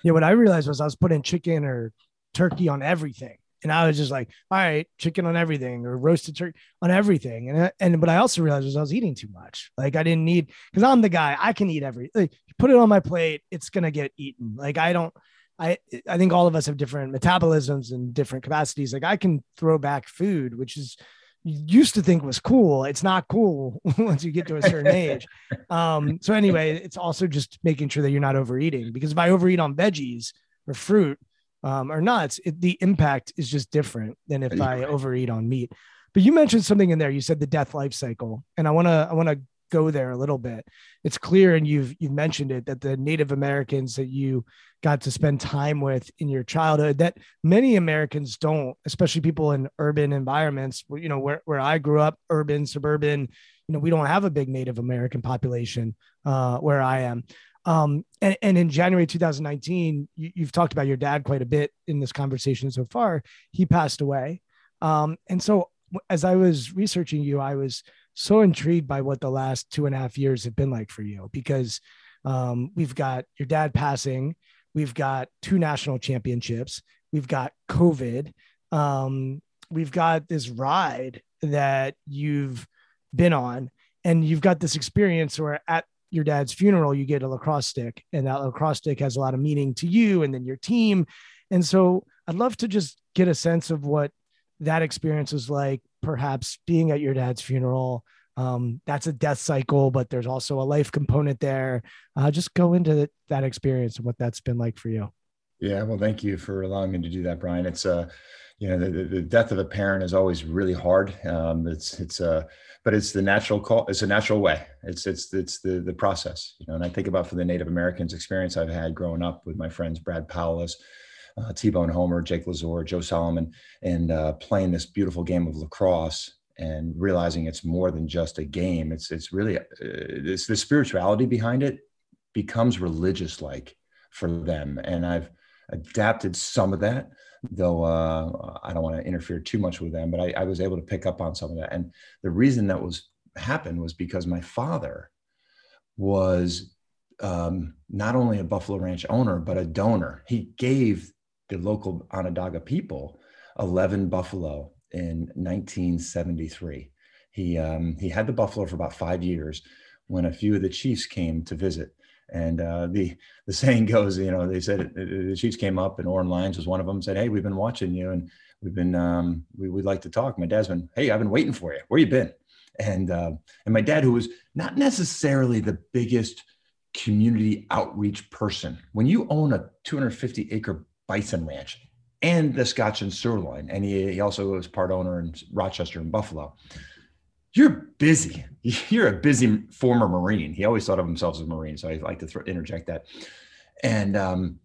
Yeah 0.03 0.11
what 0.11 0.23
i 0.23 0.31
realized 0.31 0.67
was 0.67 0.81
i 0.81 0.85
was 0.85 0.95
putting 0.95 1.21
chicken 1.21 1.65
or 1.65 1.93
turkey 2.33 2.69
on 2.69 2.81
everything. 2.81 3.37
And 3.63 3.71
i 3.71 3.87
was 3.87 3.97
just 3.97 4.11
like 4.11 4.29
all 4.51 4.57
right 4.57 4.87
chicken 4.97 5.25
on 5.25 5.35
everything 5.35 5.85
or 5.85 5.97
roasted 5.97 6.37
turkey 6.37 6.57
on 6.81 6.91
everything. 6.91 7.49
And 7.49 7.71
and 7.79 7.99
but 7.99 8.09
i 8.09 8.17
also 8.17 8.43
realized 8.43 8.65
was 8.65 8.77
i 8.77 8.81
was 8.81 8.93
eating 8.93 9.15
too 9.15 9.29
much. 9.33 9.71
Like 9.77 9.95
i 9.95 10.03
didn't 10.03 10.25
need 10.25 10.51
because 10.71 10.83
i'm 10.83 11.01
the 11.01 11.09
guy 11.09 11.35
i 11.39 11.53
can 11.53 11.69
eat 11.69 11.83
every 11.83 12.11
like, 12.13 12.33
put 12.57 12.69
it 12.69 12.75
on 12.75 12.89
my 12.89 12.99
plate 12.99 13.41
it's 13.51 13.69
gonna 13.69 13.91
get 13.91 14.11
eaten. 14.15 14.55
Like 14.55 14.77
i 14.77 14.93
don't 14.93 15.13
I 15.59 15.77
I 16.07 16.17
think 16.17 16.33
all 16.33 16.47
of 16.47 16.55
us 16.55 16.65
have 16.67 16.77
different 16.77 17.13
metabolisms 17.13 17.91
and 17.91 18.13
different 18.13 18.43
capacities. 18.43 18.93
Like 18.93 19.03
I 19.03 19.17
can 19.17 19.43
throw 19.57 19.77
back 19.77 20.07
food, 20.07 20.57
which 20.57 20.77
is 20.77 20.97
used 21.43 21.95
to 21.95 22.01
think 22.01 22.23
was 22.23 22.39
cool. 22.39 22.85
It's 22.85 23.03
not 23.03 23.27
cool 23.27 23.81
once 23.97 24.23
you 24.23 24.31
get 24.31 24.47
to 24.47 24.57
a 24.57 24.61
certain 24.61 24.87
age. 24.93 25.25
Um, 25.69 26.19
so 26.21 26.33
anyway, 26.33 26.81
it's 26.81 26.97
also 26.97 27.27
just 27.27 27.59
making 27.63 27.89
sure 27.89 28.03
that 28.03 28.11
you're 28.11 28.21
not 28.21 28.35
overeating 28.35 28.91
because 28.91 29.11
if 29.11 29.17
I 29.17 29.29
overeat 29.29 29.59
on 29.59 29.75
veggies 29.75 30.33
or 30.67 30.73
fruit 30.73 31.19
um, 31.63 31.91
or 31.91 32.01
nuts, 32.01 32.39
it, 32.45 32.59
the 32.59 32.77
impact 32.81 33.33
is 33.37 33.49
just 33.49 33.71
different 33.71 34.17
than 34.27 34.43
if 34.43 34.59
I 34.59 34.83
overeat 34.83 35.29
on 35.29 35.47
meat. 35.47 35.71
But 36.13 36.23
you 36.23 36.31
mentioned 36.31 36.65
something 36.65 36.89
in 36.89 36.99
there. 36.99 37.09
You 37.09 37.21
said 37.21 37.39
the 37.39 37.47
death 37.47 37.73
life 37.73 37.93
cycle, 37.93 38.43
and 38.57 38.67
I 38.67 38.71
want 38.71 38.87
to 38.87 39.07
I 39.09 39.13
want 39.13 39.29
to 39.29 39.39
go 39.69 39.91
there 39.91 40.11
a 40.11 40.17
little 40.17 40.37
bit. 40.37 40.65
It's 41.03 41.17
clear, 41.17 41.55
and 41.55 41.67
you've 41.67 41.95
you've 41.99 42.11
mentioned 42.11 42.51
it, 42.51 42.65
that 42.65 42.81
the 42.81 42.97
Native 42.97 43.31
Americans 43.31 43.95
that 43.95 44.07
you 44.07 44.45
got 44.81 45.01
to 45.01 45.11
spend 45.11 45.41
time 45.41 45.81
with 45.81 46.09
in 46.19 46.29
your 46.29 46.43
childhood 46.43 46.99
that 46.99 47.17
many 47.43 47.75
Americans 47.75 48.37
don't, 48.37 48.75
especially 48.85 49.21
people 49.21 49.51
in 49.51 49.69
urban 49.77 50.13
environments. 50.13 50.83
You 50.89 51.09
know, 51.09 51.19
where 51.19 51.41
where 51.45 51.59
I 51.59 51.77
grew 51.77 51.99
up, 51.99 52.19
urban, 52.29 52.65
suburban. 52.65 53.29
You 53.67 53.73
know, 53.73 53.79
we 53.79 53.89
don't 53.89 54.07
have 54.07 54.25
a 54.25 54.31
big 54.31 54.49
Native 54.49 54.79
American 54.79 55.21
population 55.21 55.95
uh, 56.25 56.57
where 56.57 56.81
I 56.81 57.01
am. 57.01 57.23
Um, 57.65 58.05
and, 58.21 58.37
and 58.41 58.57
in 58.57 58.69
January 58.69 59.05
2019, 59.05 60.07
you, 60.15 60.31
you've 60.33 60.51
talked 60.51 60.73
about 60.73 60.87
your 60.87 60.97
dad 60.97 61.23
quite 61.23 61.41
a 61.41 61.45
bit 61.45 61.71
in 61.87 61.99
this 61.99 62.11
conversation 62.11 62.71
so 62.71 62.87
far. 62.89 63.21
He 63.51 63.65
passed 63.65 64.01
away. 64.01 64.41
Um, 64.81 65.17
and 65.27 65.43
so 65.43 65.69
as 66.09 66.23
I 66.23 66.35
was 66.35 66.75
researching 66.75 67.21
you, 67.21 67.39
I 67.39 67.55
was 67.55 67.83
so 68.19 68.41
intrigued 68.41 68.85
by 68.85 68.99
what 68.99 69.21
the 69.21 69.31
last 69.31 69.71
two 69.71 69.85
and 69.85 69.95
a 69.95 69.97
half 69.97 70.17
years 70.17 70.43
have 70.43 70.53
been 70.53 70.69
like 70.69 70.91
for 70.91 71.03
you 71.03 71.29
because 71.31 71.79
um, 72.25 72.69
we've 72.75 72.93
got 72.93 73.23
your 73.37 73.45
dad 73.45 73.73
passing, 73.73 74.35
we've 74.75 74.93
got 74.93 75.29
two 75.41 75.57
national 75.57 75.99
championships, 75.99 76.81
we've 77.13 77.29
got 77.29 77.53
COVID, 77.69 78.33
um, 78.73 79.41
we've 79.71 79.93
got 79.93 80.27
this 80.27 80.49
ride 80.49 81.21
that 81.43 81.95
you've 82.05 82.67
been 83.15 83.31
on, 83.31 83.71
and 84.03 84.25
you've 84.25 84.41
got 84.41 84.59
this 84.59 84.75
experience 84.75 85.39
where 85.39 85.61
at 85.65 85.85
your 86.11 86.25
dad's 86.25 86.51
funeral 86.51 86.93
you 86.93 87.05
get 87.05 87.23
a 87.23 87.27
lacrosse 87.27 87.67
stick, 87.67 88.03
and 88.11 88.27
that 88.27 88.41
lacrosse 88.41 88.79
stick 88.79 88.99
has 88.99 89.15
a 89.15 89.19
lot 89.21 89.33
of 89.33 89.39
meaning 89.39 89.73
to 89.75 89.87
you 89.87 90.23
and 90.23 90.33
then 90.33 90.43
your 90.43 90.57
team. 90.57 91.07
And 91.51 91.63
so 91.63 92.03
I'd 92.27 92.35
love 92.35 92.57
to 92.57 92.67
just 92.67 92.99
get 93.15 93.29
a 93.29 93.33
sense 93.33 93.71
of 93.71 93.85
what 93.85 94.11
that 94.59 94.81
experience 94.81 95.31
was 95.31 95.49
like, 95.49 95.81
perhaps 96.01 96.59
being 96.65 96.91
at 96.91 96.99
your 96.99 97.13
dad's 97.13 97.41
funeral. 97.41 98.03
Um, 98.37 98.81
that's 98.85 99.07
a 99.07 99.13
death 99.13 99.39
cycle, 99.39 99.91
but 99.91 100.09
there's 100.09 100.27
also 100.27 100.61
a 100.61 100.63
life 100.63 100.91
component 100.91 101.39
there. 101.39 101.83
Uh, 102.15 102.31
just 102.31 102.53
go 102.53 102.73
into 102.73 103.09
that 103.27 103.43
experience 103.43 103.97
and 103.97 104.05
what 104.05 104.17
that's 104.17 104.39
been 104.39 104.57
like 104.57 104.77
for 104.77 104.89
you. 104.89 105.11
Yeah, 105.59 105.83
well, 105.83 105.97
thank 105.97 106.23
you 106.23 106.37
for 106.37 106.61
allowing 106.61 106.91
me 106.91 107.01
to 107.01 107.09
do 107.09 107.23
that, 107.23 107.39
Brian. 107.39 107.65
It's 107.65 107.85
uh, 107.85 108.09
you 108.59 108.69
know, 108.69 108.77
the, 108.77 109.03
the 109.03 109.21
death 109.21 109.51
of 109.51 109.57
a 109.57 109.65
parent 109.65 110.03
is 110.03 110.13
always 110.13 110.43
really 110.43 110.73
hard. 110.73 111.13
Um, 111.25 111.67
it's 111.67 111.99
it's 111.99 112.21
uh, 112.21 112.43
but 112.83 112.93
it's 112.93 113.11
the 113.11 113.21
natural 113.21 113.59
call. 113.59 113.85
It's 113.87 114.01
a 114.01 114.07
natural 114.07 114.39
way. 114.39 114.65
It's 114.83 115.07
it's 115.07 115.33
it's 115.33 115.61
the 115.61 115.81
the 115.81 115.93
process. 115.93 116.55
You 116.59 116.67
know, 116.67 116.75
and 116.75 116.83
I 116.83 116.89
think 116.89 117.07
about 117.07 117.27
for 117.27 117.35
the 117.35 117.45
Native 117.45 117.67
Americans 117.67 118.13
experience 118.13 118.57
I've 118.57 118.69
had 118.69 118.95
growing 118.95 119.23
up 119.23 119.45
with 119.45 119.57
my 119.57 119.69
friends 119.69 119.99
Brad 119.99 120.27
Powell, 120.27 120.65
uh, 121.39 121.53
T-Bone 121.53 121.89
Homer, 121.89 122.21
Jake 122.21 122.45
Lazor, 122.45 122.85
Joe 122.85 123.01
Solomon, 123.01 123.53
and 123.81 124.11
uh, 124.11 124.33
playing 124.33 124.71
this 124.71 124.85
beautiful 124.85 125.23
game 125.23 125.47
of 125.47 125.55
lacrosse 125.55 126.39
and 126.57 126.93
realizing 126.97 127.45
it's 127.45 127.63
more 127.63 127.89
than 127.89 128.07
just 128.07 128.37
a 128.37 128.43
game. 128.43 128.91
It's 128.91 129.11
it's 129.11 129.31
really 129.31 129.57
uh, 129.57 129.63
it's 129.79 130.47
the 130.47 130.55
spirituality 130.55 131.25
behind 131.25 131.63
it 131.63 131.79
becomes 132.33 132.79
religious 132.79 133.41
like 133.41 133.75
for 134.11 134.29
them, 134.29 134.79
and 134.83 135.05
I've 135.05 135.29
adapted 135.71 136.35
some 136.35 136.73
of 136.73 136.79
that, 136.81 137.09
though 137.51 137.83
uh, 137.83 138.59
I 138.63 138.73
don't 138.73 138.83
want 138.83 138.97
to 138.97 139.07
interfere 139.07 139.39
too 139.39 139.59
much 139.59 139.79
with 139.79 139.93
them. 139.93 140.11
But 140.11 140.19
I, 140.19 140.33
I 140.37 140.43
was 140.43 140.59
able 140.59 140.77
to 140.77 140.83
pick 140.83 141.05
up 141.05 141.21
on 141.21 141.35
some 141.35 141.51
of 141.51 141.57
that, 141.57 141.73
and 141.73 141.93
the 142.23 142.31
reason 142.31 142.67
that 142.67 142.81
was 142.81 143.09
happened 143.35 143.79
was 143.79 143.93
because 143.93 144.27
my 144.27 144.41
father 144.41 145.09
was 145.97 146.75
um, 147.21 147.75
not 147.89 148.15
only 148.15 148.39
a 148.39 148.43
Buffalo 148.43 148.77
Ranch 148.77 149.05
owner, 149.09 149.39
but 149.39 149.57
a 149.57 149.65
donor. 149.65 150.23
He 150.27 150.51
gave 150.57 151.11
the 151.49 151.57
local 151.57 152.07
Onondaga 152.11 152.59
people 152.59 153.19
11 153.59 154.07
buffalo 154.09 154.71
in 154.91 155.31
1973. 155.35 156.91
He, 157.31 157.57
um, 157.57 157.95
he 157.99 158.09
had 158.09 158.27
the 158.27 158.33
buffalo 158.33 158.65
for 158.65 158.75
about 158.75 158.93
five 158.93 159.21
years 159.21 159.61
when 160.07 160.25
a 160.25 160.33
few 160.33 160.55
of 160.55 160.61
the 160.61 160.69
chiefs 160.69 161.05
came 161.05 161.43
to 161.45 161.55
visit. 161.55 161.93
And 162.31 162.61
uh, 162.61 162.87
the 162.87 163.15
the 163.47 163.53
saying 163.53 163.85
goes, 163.85 164.17
you 164.17 164.31
know, 164.31 164.47
they 164.47 164.59
said 164.59 164.91
the 164.95 165.35
Chiefs 165.35 165.55
came 165.55 165.79
up 165.79 165.99
and 165.99 166.07
Oren 166.07 166.29
Lyons 166.29 166.57
was 166.57 166.67
one 166.67 166.79
of 166.79 166.85
them. 166.85 167.01
Said, 167.01 167.17
"Hey, 167.17 167.29
we've 167.29 167.43
been 167.43 167.55
watching 167.55 167.93
you, 167.93 168.11
and 168.11 168.29
we've 168.61 168.75
been 168.75 168.95
um, 168.95 169.45
we 169.57 169.69
would 169.69 169.85
like 169.85 170.01
to 170.01 170.09
talk." 170.09 170.37
My 170.37 170.45
dad's 170.45 170.67
been, 170.67 170.89
"Hey, 170.95 171.09
I've 171.09 171.19
been 171.19 171.29
waiting 171.29 171.53
for 171.53 171.73
you. 171.73 171.79
Where 171.87 171.99
you 171.99 172.07
been?" 172.07 172.31
And 172.79 173.09
uh, 173.09 173.31
and 173.65 173.73
my 173.73 173.81
dad, 173.81 174.03
who 174.03 174.11
was 174.11 174.29
not 174.55 174.77
necessarily 174.77 175.59
the 175.59 175.79
biggest 175.93 176.43
community 176.93 177.67
outreach 177.71 178.29
person, 178.29 178.77
when 178.93 179.07
you 179.07 179.27
own 179.29 179.53
a 179.53 179.69
250 179.83 180.49
acre 180.51 180.85
bison 181.09 181.45
ranch 181.45 181.81
and 182.21 182.53
the 182.53 182.65
Scotch 182.65 183.01
and 183.01 183.13
Sirloin, 183.13 183.69
and 183.69 183.83
he, 183.83 184.13
he 184.13 184.21
also 184.21 184.51
was 184.51 184.67
part 184.67 184.91
owner 184.91 185.19
in 185.19 185.33
Rochester 185.51 185.99
and 185.99 186.11
Buffalo 186.11 186.55
you're 187.53 187.89
busy. 187.97 188.45
You're 188.89 189.07
a 189.07 189.13
busy 189.13 189.63
former 189.71 190.07
Marine. 190.07 190.53
He 190.53 190.65
always 190.65 190.85
thought 190.85 190.99
of 190.99 191.05
himself 191.05 191.35
as 191.35 191.41
a 191.41 191.45
Marine, 191.45 191.77
so 191.77 191.89
I 191.89 191.95
like 191.95 192.19
to 192.19 192.27
th- 192.27 192.45
interject 192.45 192.87
that. 192.87 193.05
And 193.83 194.17
um, 194.17 194.59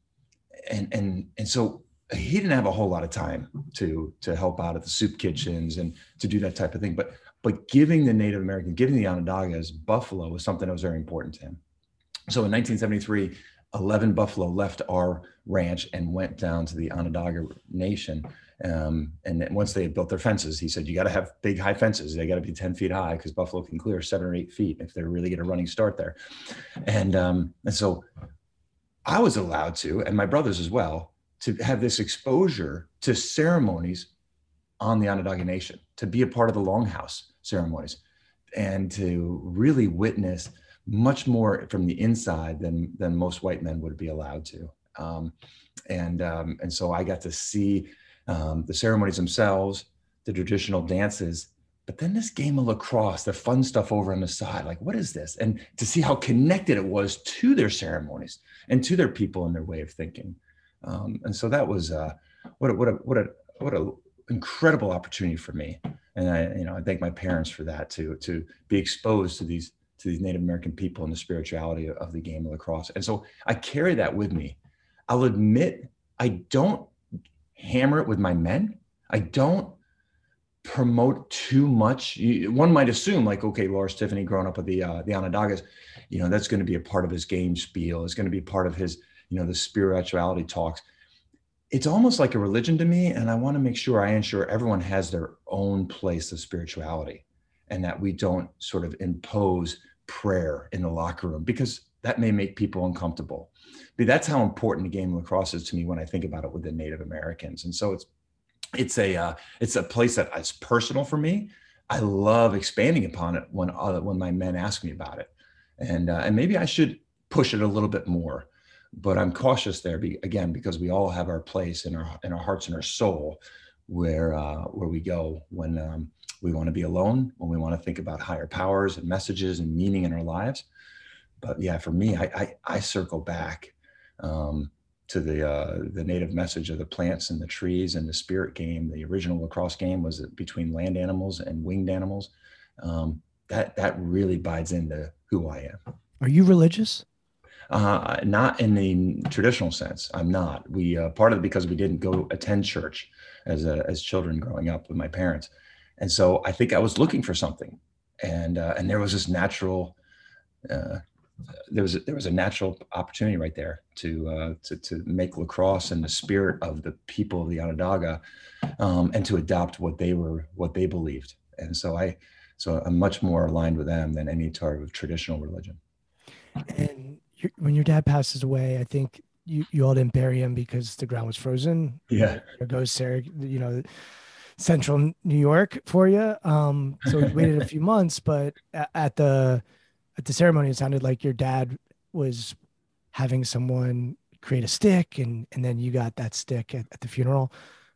and 0.69 0.89
and 0.93 1.29
and 1.39 1.49
so 1.49 1.85
he 2.13 2.37
didn't 2.37 2.51
have 2.51 2.67
a 2.67 2.73
whole 2.73 2.89
lot 2.89 3.05
of 3.05 3.11
time 3.11 3.49
to 3.75 4.13
to 4.21 4.35
help 4.35 4.61
out 4.61 4.75
at 4.75 4.83
the 4.83 4.91
soup 4.91 5.19
kitchens 5.19 5.79
and 5.79 5.95
to 6.19 6.27
do 6.27 6.41
that 6.41 6.57
type 6.57 6.75
of 6.75 6.81
thing. 6.81 6.95
But 6.95 7.13
but 7.43 7.69
giving 7.69 8.05
the 8.05 8.13
Native 8.13 8.43
American, 8.43 8.75
giving 8.75 8.97
the 8.97 9.05
Onondagas 9.05 9.71
buffalo 9.85 10.29
was 10.29 10.43
something 10.43 10.67
that 10.67 10.73
was 10.73 10.83
very 10.83 10.97
important 10.97 11.35
to 11.37 11.43
him. 11.43 11.59
So 12.31 12.45
in 12.45 12.51
1973, 12.51 13.37
11 13.75 14.13
buffalo 14.13 14.47
left 14.47 14.83
our 14.89 15.23
ranch 15.47 15.89
and 15.93 16.13
went 16.13 16.39
down 16.39 16.65
to 16.67 16.77
the 16.77 16.91
Onondaga 16.93 17.47
Nation 17.71 18.25
um, 18.63 19.13
and 19.25 19.41
then 19.41 19.53
once 19.53 19.73
they 19.73 19.83
had 19.83 19.95
built 19.95 20.09
their 20.09 20.19
fences, 20.19 20.61
he 20.61 20.69
said, 20.69 20.87
you 20.87 20.95
got 20.95 21.05
to 21.05 21.11
have 21.11 21.33
big 21.43 21.59
high 21.59 21.75
fences. 21.75 22.15
They 22.15 22.27
got 22.27 22.37
to 22.37 22.41
be 22.41 22.53
10 22.53 22.75
feet 22.75 22.93
high 22.93 23.17
because 23.17 23.33
buffalo 23.33 23.63
can 23.63 23.79
clear 23.79 24.01
seven 24.01 24.27
or 24.27 24.35
eight 24.35 24.53
feet 24.53 24.79
if 24.81 24.95
they're 24.95 25.09
really 25.09 25.31
get 25.31 25.41
a 25.41 25.45
running 25.45 25.67
start 25.67 25.97
there. 25.97 26.17
And, 26.87 27.17
um, 27.17 27.55
and 27.65 27.75
so 27.75 28.05
I 29.05 29.19
was 29.19 29.37
allowed 29.37 29.75
to, 29.77 30.03
and 30.03 30.17
my 30.17 30.27
brothers 30.27 30.61
as 30.61 30.71
well, 30.71 31.13
to 31.41 31.55
have 31.57 31.81
this 31.81 31.99
exposure 31.99 32.89
to 33.03 33.15
ceremonies 33.15 34.09
on 34.81 35.01
the 35.01 35.09
Onondaga 35.09 35.45
Nation, 35.45 35.79
to 35.97 36.07
be 36.07 36.23
a 36.23 36.27
part 36.27 36.49
of 36.49 36.55
the 36.55 36.61
Longhouse 36.61 37.25
ceremonies, 37.43 37.99
and 38.57 38.91
to 38.93 39.41
really 39.45 39.89
witness 39.89 40.51
much 40.87 41.27
more 41.27 41.67
from 41.71 41.87
the 41.87 41.99
inside 42.01 42.61
than 42.61 42.93
than 42.99 43.17
most 43.17 43.43
white 43.43 43.63
men 43.63 43.81
would 43.81 43.97
be 43.97 44.09
allowed 44.09 44.45
to. 44.45 44.69
Um, 44.99 45.33
and 45.89 46.23
um, 46.23 46.59
and 46.61 46.73
so 46.73 46.93
I 46.93 47.05
got 47.05 47.21
to 47.23 47.33
see 47.33 47.89
um, 48.29 48.65
the 48.67 48.75
ceremonies 48.75 49.17
themselves, 49.17 49.87
the 50.25 50.33
traditional 50.33 50.83
dances, 50.83 51.49
but 51.87 51.99
then 51.99 52.15
this 52.15 52.31
game 52.31 52.59
of 52.59 52.67
lacrosse, 52.67 53.25
the 53.25 53.33
fun 53.33 53.63
stuff 53.63 53.93
over 53.93 54.13
on 54.13 54.21
the 54.21 54.29
side, 54.29 54.65
like 54.65 54.81
what 54.81 54.97
is 54.97 55.13
this? 55.13 55.37
And 55.37 55.61
to 55.77 55.87
see 55.87 56.01
how 56.01 56.15
connected 56.15 56.77
it 56.77 56.85
was 56.85 57.23
to 57.23 57.55
their 57.55 57.71
ceremonies 57.71 58.39
and 58.69 58.83
to 58.85 58.97
their 58.97 59.09
people 59.09 59.47
and 59.47 59.55
their 59.55 59.65
way 59.65 59.81
of 59.81 59.91
thinking. 59.91 60.35
Um, 60.85 61.21
and 61.25 61.35
so 61.35 61.49
that 61.49 61.67
was 61.67 61.91
uh, 61.91 62.15
what 62.59 62.71
a, 62.71 62.75
what 62.75 62.89
a 62.89 62.93
what 62.93 63.19
a 63.19 63.27
what 63.59 63.75
a 63.75 63.91
incredible 64.31 64.91
opportunity 64.91 65.37
for 65.37 65.53
me. 65.53 65.81
And 66.17 66.31
I 66.31 66.55
you 66.57 66.65
know 66.65 66.77
I 66.77 66.81
thank 66.81 67.01
my 67.01 67.11
parents 67.11 67.51
for 67.51 67.65
that 67.65 67.91
to 67.91 68.17
to 68.17 68.45
be 68.69 68.79
exposed 68.79 69.39
to 69.39 69.45
these 69.45 69.73
to 70.05 70.11
these 70.11 70.21
Native 70.21 70.43
American 70.43 70.73
people 70.73 71.03
and 71.03 71.13
the 71.13 71.17
spirituality 71.17 71.89
of 71.89 72.13
the 72.13 72.21
game 72.21 72.47
of 72.47 72.53
lacrosse. 72.53 72.91
And 72.95 73.05
so 73.05 73.25
I 73.47 73.55
carry 73.55 73.95
that 73.97 74.15
with 74.15 74.33
me. 74.33 74.57
I'll 75.09 75.25
admit 75.25 75.89
I 76.21 76.29
don't 76.29 76.87
hammer 77.55 78.01
it 78.01 78.07
with 78.07 78.19
my 78.19 78.35
men. 78.35 78.79
I 79.11 79.19
don't 79.19 79.75
promote 80.63 81.29
too 81.31 81.67
much. 81.67 82.19
One 82.47 82.73
might 82.73 82.89
assume, 82.89 83.25
like, 83.25 83.45
okay, 83.45 83.67
Lars 83.67 83.95
Tiffany 83.95 84.25
growing 84.25 84.47
up 84.47 84.57
with 84.57 84.67
the 84.67 84.83
uh, 84.83 85.03
the 85.03 85.13
Onondagas, 85.13 85.63
you 86.11 86.19
know, 86.19 86.29
that's 86.29 86.49
going 86.49 86.61
to 86.61 86.67
be 86.67 86.77
a 86.77 86.81
part 86.81 87.05
of 87.05 87.11
his 87.11 87.25
game 87.25 87.57
spiel. 87.57 88.05
It's 88.05 88.15
going 88.15 88.27
to 88.27 88.31
be 88.31 88.41
part 88.41 88.67
of 88.67 88.75
his, 88.75 88.99
you 89.31 89.39
know, 89.39 89.47
the 89.47 89.55
spirituality 89.55 90.45
talks. 90.45 90.83
It's 91.71 91.87
almost 91.87 92.19
like 92.19 92.35
a 92.35 92.39
religion 92.39 92.79
to 92.79 92.85
me, 92.85 93.07
and 93.09 93.31
I 93.31 93.35
want 93.35 93.57
to 93.57 93.61
make 93.61 93.77
sure 93.77 94.05
I 94.05 94.13
ensure 94.13 94.49
everyone 94.49 94.81
has 94.83 95.11
their 95.11 95.33
own 95.47 95.87
place 95.87 96.33
of 96.33 96.41
spirituality, 96.41 97.25
and 97.69 97.83
that 97.85 98.01
we 98.01 98.13
don't 98.13 98.49
sort 98.59 98.85
of 98.85 98.95
impose 99.01 99.79
prayer 100.07 100.69
in 100.73 100.83
the 100.83 100.89
locker 100.89 101.29
room 101.29 101.45
because 101.45 101.83
that 102.03 102.19
may 102.19 102.31
make 102.31 102.57
people 102.57 102.87
uncomfortable. 102.87 103.51
But 103.97 104.07
that's 104.07 104.27
how 104.27 104.43
important 104.43 104.85
the 104.85 104.97
game 104.97 105.15
of 105.15 105.23
lacrosse 105.23 105.55
is 105.55 105.65
to 105.65 105.77
me 105.77 105.85
when 105.85 105.99
I 105.99 106.05
think 106.05 106.25
about 106.25 106.45
it 106.45 106.53
with 106.53 106.63
the 106.63 106.73
Native 106.73 107.01
Americans. 107.01 107.65
And 107.65 107.75
so 107.75 107.93
it's 107.93 108.07
it's 108.77 108.99
a 108.99 109.17
uh, 109.17 109.35
it's 109.61 109.77
a 109.77 109.83
place 109.83 110.17
that 110.17 110.37
is 110.37 110.53
personal 110.53 111.05
for 111.05 111.17
me. 111.17 111.51
I 111.91 111.99
love 112.01 112.55
expanding 112.55 113.05
upon 113.05 113.37
it 113.37 113.45
when 113.51 113.71
uh, 113.71 114.01
when 114.01 114.19
my 114.19 114.31
men 114.31 114.57
ask 114.57 114.85
me 114.85 114.93
about 114.93 115.19
it, 115.19 115.31
and 115.79 116.11
uh, 116.11 116.23
and 116.25 116.35
maybe 116.35 116.57
I 116.57 116.65
should 116.65 116.99
push 117.29 117.55
it 117.55 117.63
a 117.63 117.67
little 117.67 117.89
bit 117.89 118.07
more. 118.07 118.49
But 118.97 119.19
I'm 119.19 119.33
cautious 119.33 119.81
there, 119.81 119.99
be, 119.99 120.19
again, 120.23 120.53
because 120.53 120.79
we 120.79 120.91
all 120.91 121.11
have 121.11 121.29
our 121.29 121.41
place 121.41 121.85
in 121.85 121.97
our 121.97 122.19
in 122.23 122.33
our 122.33 122.43
hearts 122.43 122.67
and 122.67 122.77
our 122.77 122.83
soul, 122.83 123.41
where 123.87 124.35
uh, 124.35 124.65
where 124.65 124.89
we 124.89 125.01
go 125.01 125.43
when 125.51 125.79
um, 125.79 126.11
we 126.45 126.53
want 126.53 126.67
to 126.67 126.73
be 126.73 126.83
alone, 126.83 127.33
when 127.39 127.51
we 127.51 127.57
want 127.57 127.75
to 127.75 127.85
think 127.85 127.99
about 127.99 128.21
higher 128.21 128.47
powers 128.47 128.99
and 128.99 129.09
messages 129.09 129.59
and 129.59 129.75
meaning 129.75 130.05
in 130.05 130.13
our 130.13 130.23
lives 130.23 130.65
but 131.45 131.61
yeah, 131.61 131.79
for 131.79 131.93
me, 131.93 132.17
I 132.17 132.25
I, 132.35 132.55
I 132.77 132.81
circle 132.81 133.21
back 133.21 133.75
um, 134.21 134.71
to 135.09 135.21
the 135.21 135.49
uh, 135.49 135.79
the 135.93 136.03
native 136.03 136.33
message 136.33 136.71
of 136.71 136.79
the 136.79 136.87
plants 136.87 137.31
and 137.31 137.41
the 137.41 137.47
trees 137.47 137.97
and 137.97 138.09
the 138.09 138.15
spirit 138.15 138.55
game. 138.55 138.91
The 138.91 139.05
original 139.05 139.41
lacrosse 139.41 139.77
game 139.77 140.03
was 140.03 140.25
between 140.35 140.73
land 140.73 140.97
animals 140.97 141.41
and 141.41 141.63
winged 141.63 141.91
animals. 141.91 142.31
Um, 142.83 143.21
that 143.49 143.77
that 143.77 143.95
really 143.99 144.39
bides 144.39 144.73
into 144.73 145.13
who 145.27 145.49
I 145.49 145.71
am. 145.87 145.95
Are 146.23 146.29
you 146.29 146.45
religious? 146.45 147.05
Uh, 147.71 148.21
not 148.25 148.61
in 148.61 148.75
the 148.75 149.23
traditional 149.29 149.71
sense. 149.71 150.11
I'm 150.15 150.31
not. 150.31 150.69
We 150.71 150.97
uh, 150.97 151.11
part 151.11 151.33
of 151.33 151.41
it 151.41 151.43
because 151.43 151.67
we 151.67 151.77
didn't 151.77 151.99
go 151.99 152.27
attend 152.31 152.65
church 152.65 153.11
as 153.45 153.67
a, 153.67 153.85
as 153.87 154.03
children 154.03 154.39
growing 154.39 154.71
up 154.71 154.89
with 154.89 154.97
my 154.97 155.09
parents, 155.09 155.51
and 155.99 156.11
so 156.11 156.43
I 156.45 156.53
think 156.53 156.73
I 156.73 156.79
was 156.79 156.99
looking 156.99 157.23
for 157.23 157.35
something, 157.35 157.79
and 158.23 158.59
uh, 158.59 158.75
and 158.77 158.89
there 158.89 159.01
was 159.01 159.13
this 159.13 159.29
natural 159.29 159.97
uh, 160.71 160.99
there 161.71 161.83
was 161.83 161.97
a, 161.97 162.01
there 162.01 162.15
was 162.15 162.27
a 162.27 162.31
natural 162.31 162.79
opportunity 162.93 163.37
right 163.37 163.55
there 163.55 163.83
to 163.97 164.29
uh, 164.29 164.55
to 164.63 164.77
to 164.77 165.03
make 165.05 165.37
lacrosse 165.37 165.91
in 165.91 166.01
the 166.01 166.09
spirit 166.09 166.63
of 166.63 166.83
the 166.83 166.93
people 167.07 167.43
of 167.43 167.49
the 167.49 167.61
Onondaga, 167.61 168.21
um, 168.79 169.11
and 169.15 169.27
to 169.27 169.37
adopt 169.37 169.81
what 169.81 169.99
they 169.99 170.15
were 170.15 170.47
what 170.55 170.75
they 170.75 170.87
believed. 170.87 171.35
And 171.59 171.77
so 171.77 171.97
I 171.97 172.17
so 172.57 172.83
I'm 172.85 172.99
much 172.99 173.23
more 173.23 173.47
aligned 173.47 173.77
with 173.77 173.87
them 173.87 174.13
than 174.13 174.29
any 174.29 174.53
sort 174.53 174.83
of 174.83 174.93
traditional 174.93 175.41
religion. 175.41 175.79
And 176.77 177.19
when 177.59 177.75
your 177.75 177.85
dad 177.85 178.07
passes 178.07 178.43
away, 178.43 178.79
I 178.79 178.85
think 178.85 179.21
you 179.45 179.67
you 179.73 179.85
all 179.85 179.95
didn't 179.95 180.13
bury 180.13 180.41
him 180.41 180.55
because 180.55 180.97
the 180.97 181.07
ground 181.07 181.27
was 181.27 181.37
frozen. 181.37 182.01
Yeah. 182.11 182.41
There 182.59 182.67
goes 182.67 182.93
Sarah, 182.93 183.23
you 183.41 183.59
know, 183.59 183.83
central 184.57 185.13
New 185.25 185.39
York 185.39 185.81
for 185.87 186.09
you. 186.09 186.37
Um, 186.45 186.99
so 187.07 187.19
we 187.19 187.33
waited 187.33 187.63
a 187.63 187.67
few 187.67 187.81
months, 187.81 188.21
but 188.21 188.55
at 188.73 189.17
the 189.17 189.63
at 190.17 190.25
the 190.25 190.33
ceremony, 190.33 190.71
it 190.71 190.77
sounded 190.77 191.03
like 191.03 191.25
your 191.25 191.33
dad 191.33 191.79
was 192.13 192.55
having 193.11 193.45
someone 193.45 194.17
create 194.41 194.65
a 194.65 194.69
stick, 194.69 195.19
and 195.19 195.47
and 195.53 195.65
then 195.65 195.79
you 195.79 195.91
got 195.91 196.17
that 196.17 196.35
stick 196.35 196.75
at, 196.75 196.87
at 196.93 197.01
the 197.01 197.09
funeral. 197.09 197.53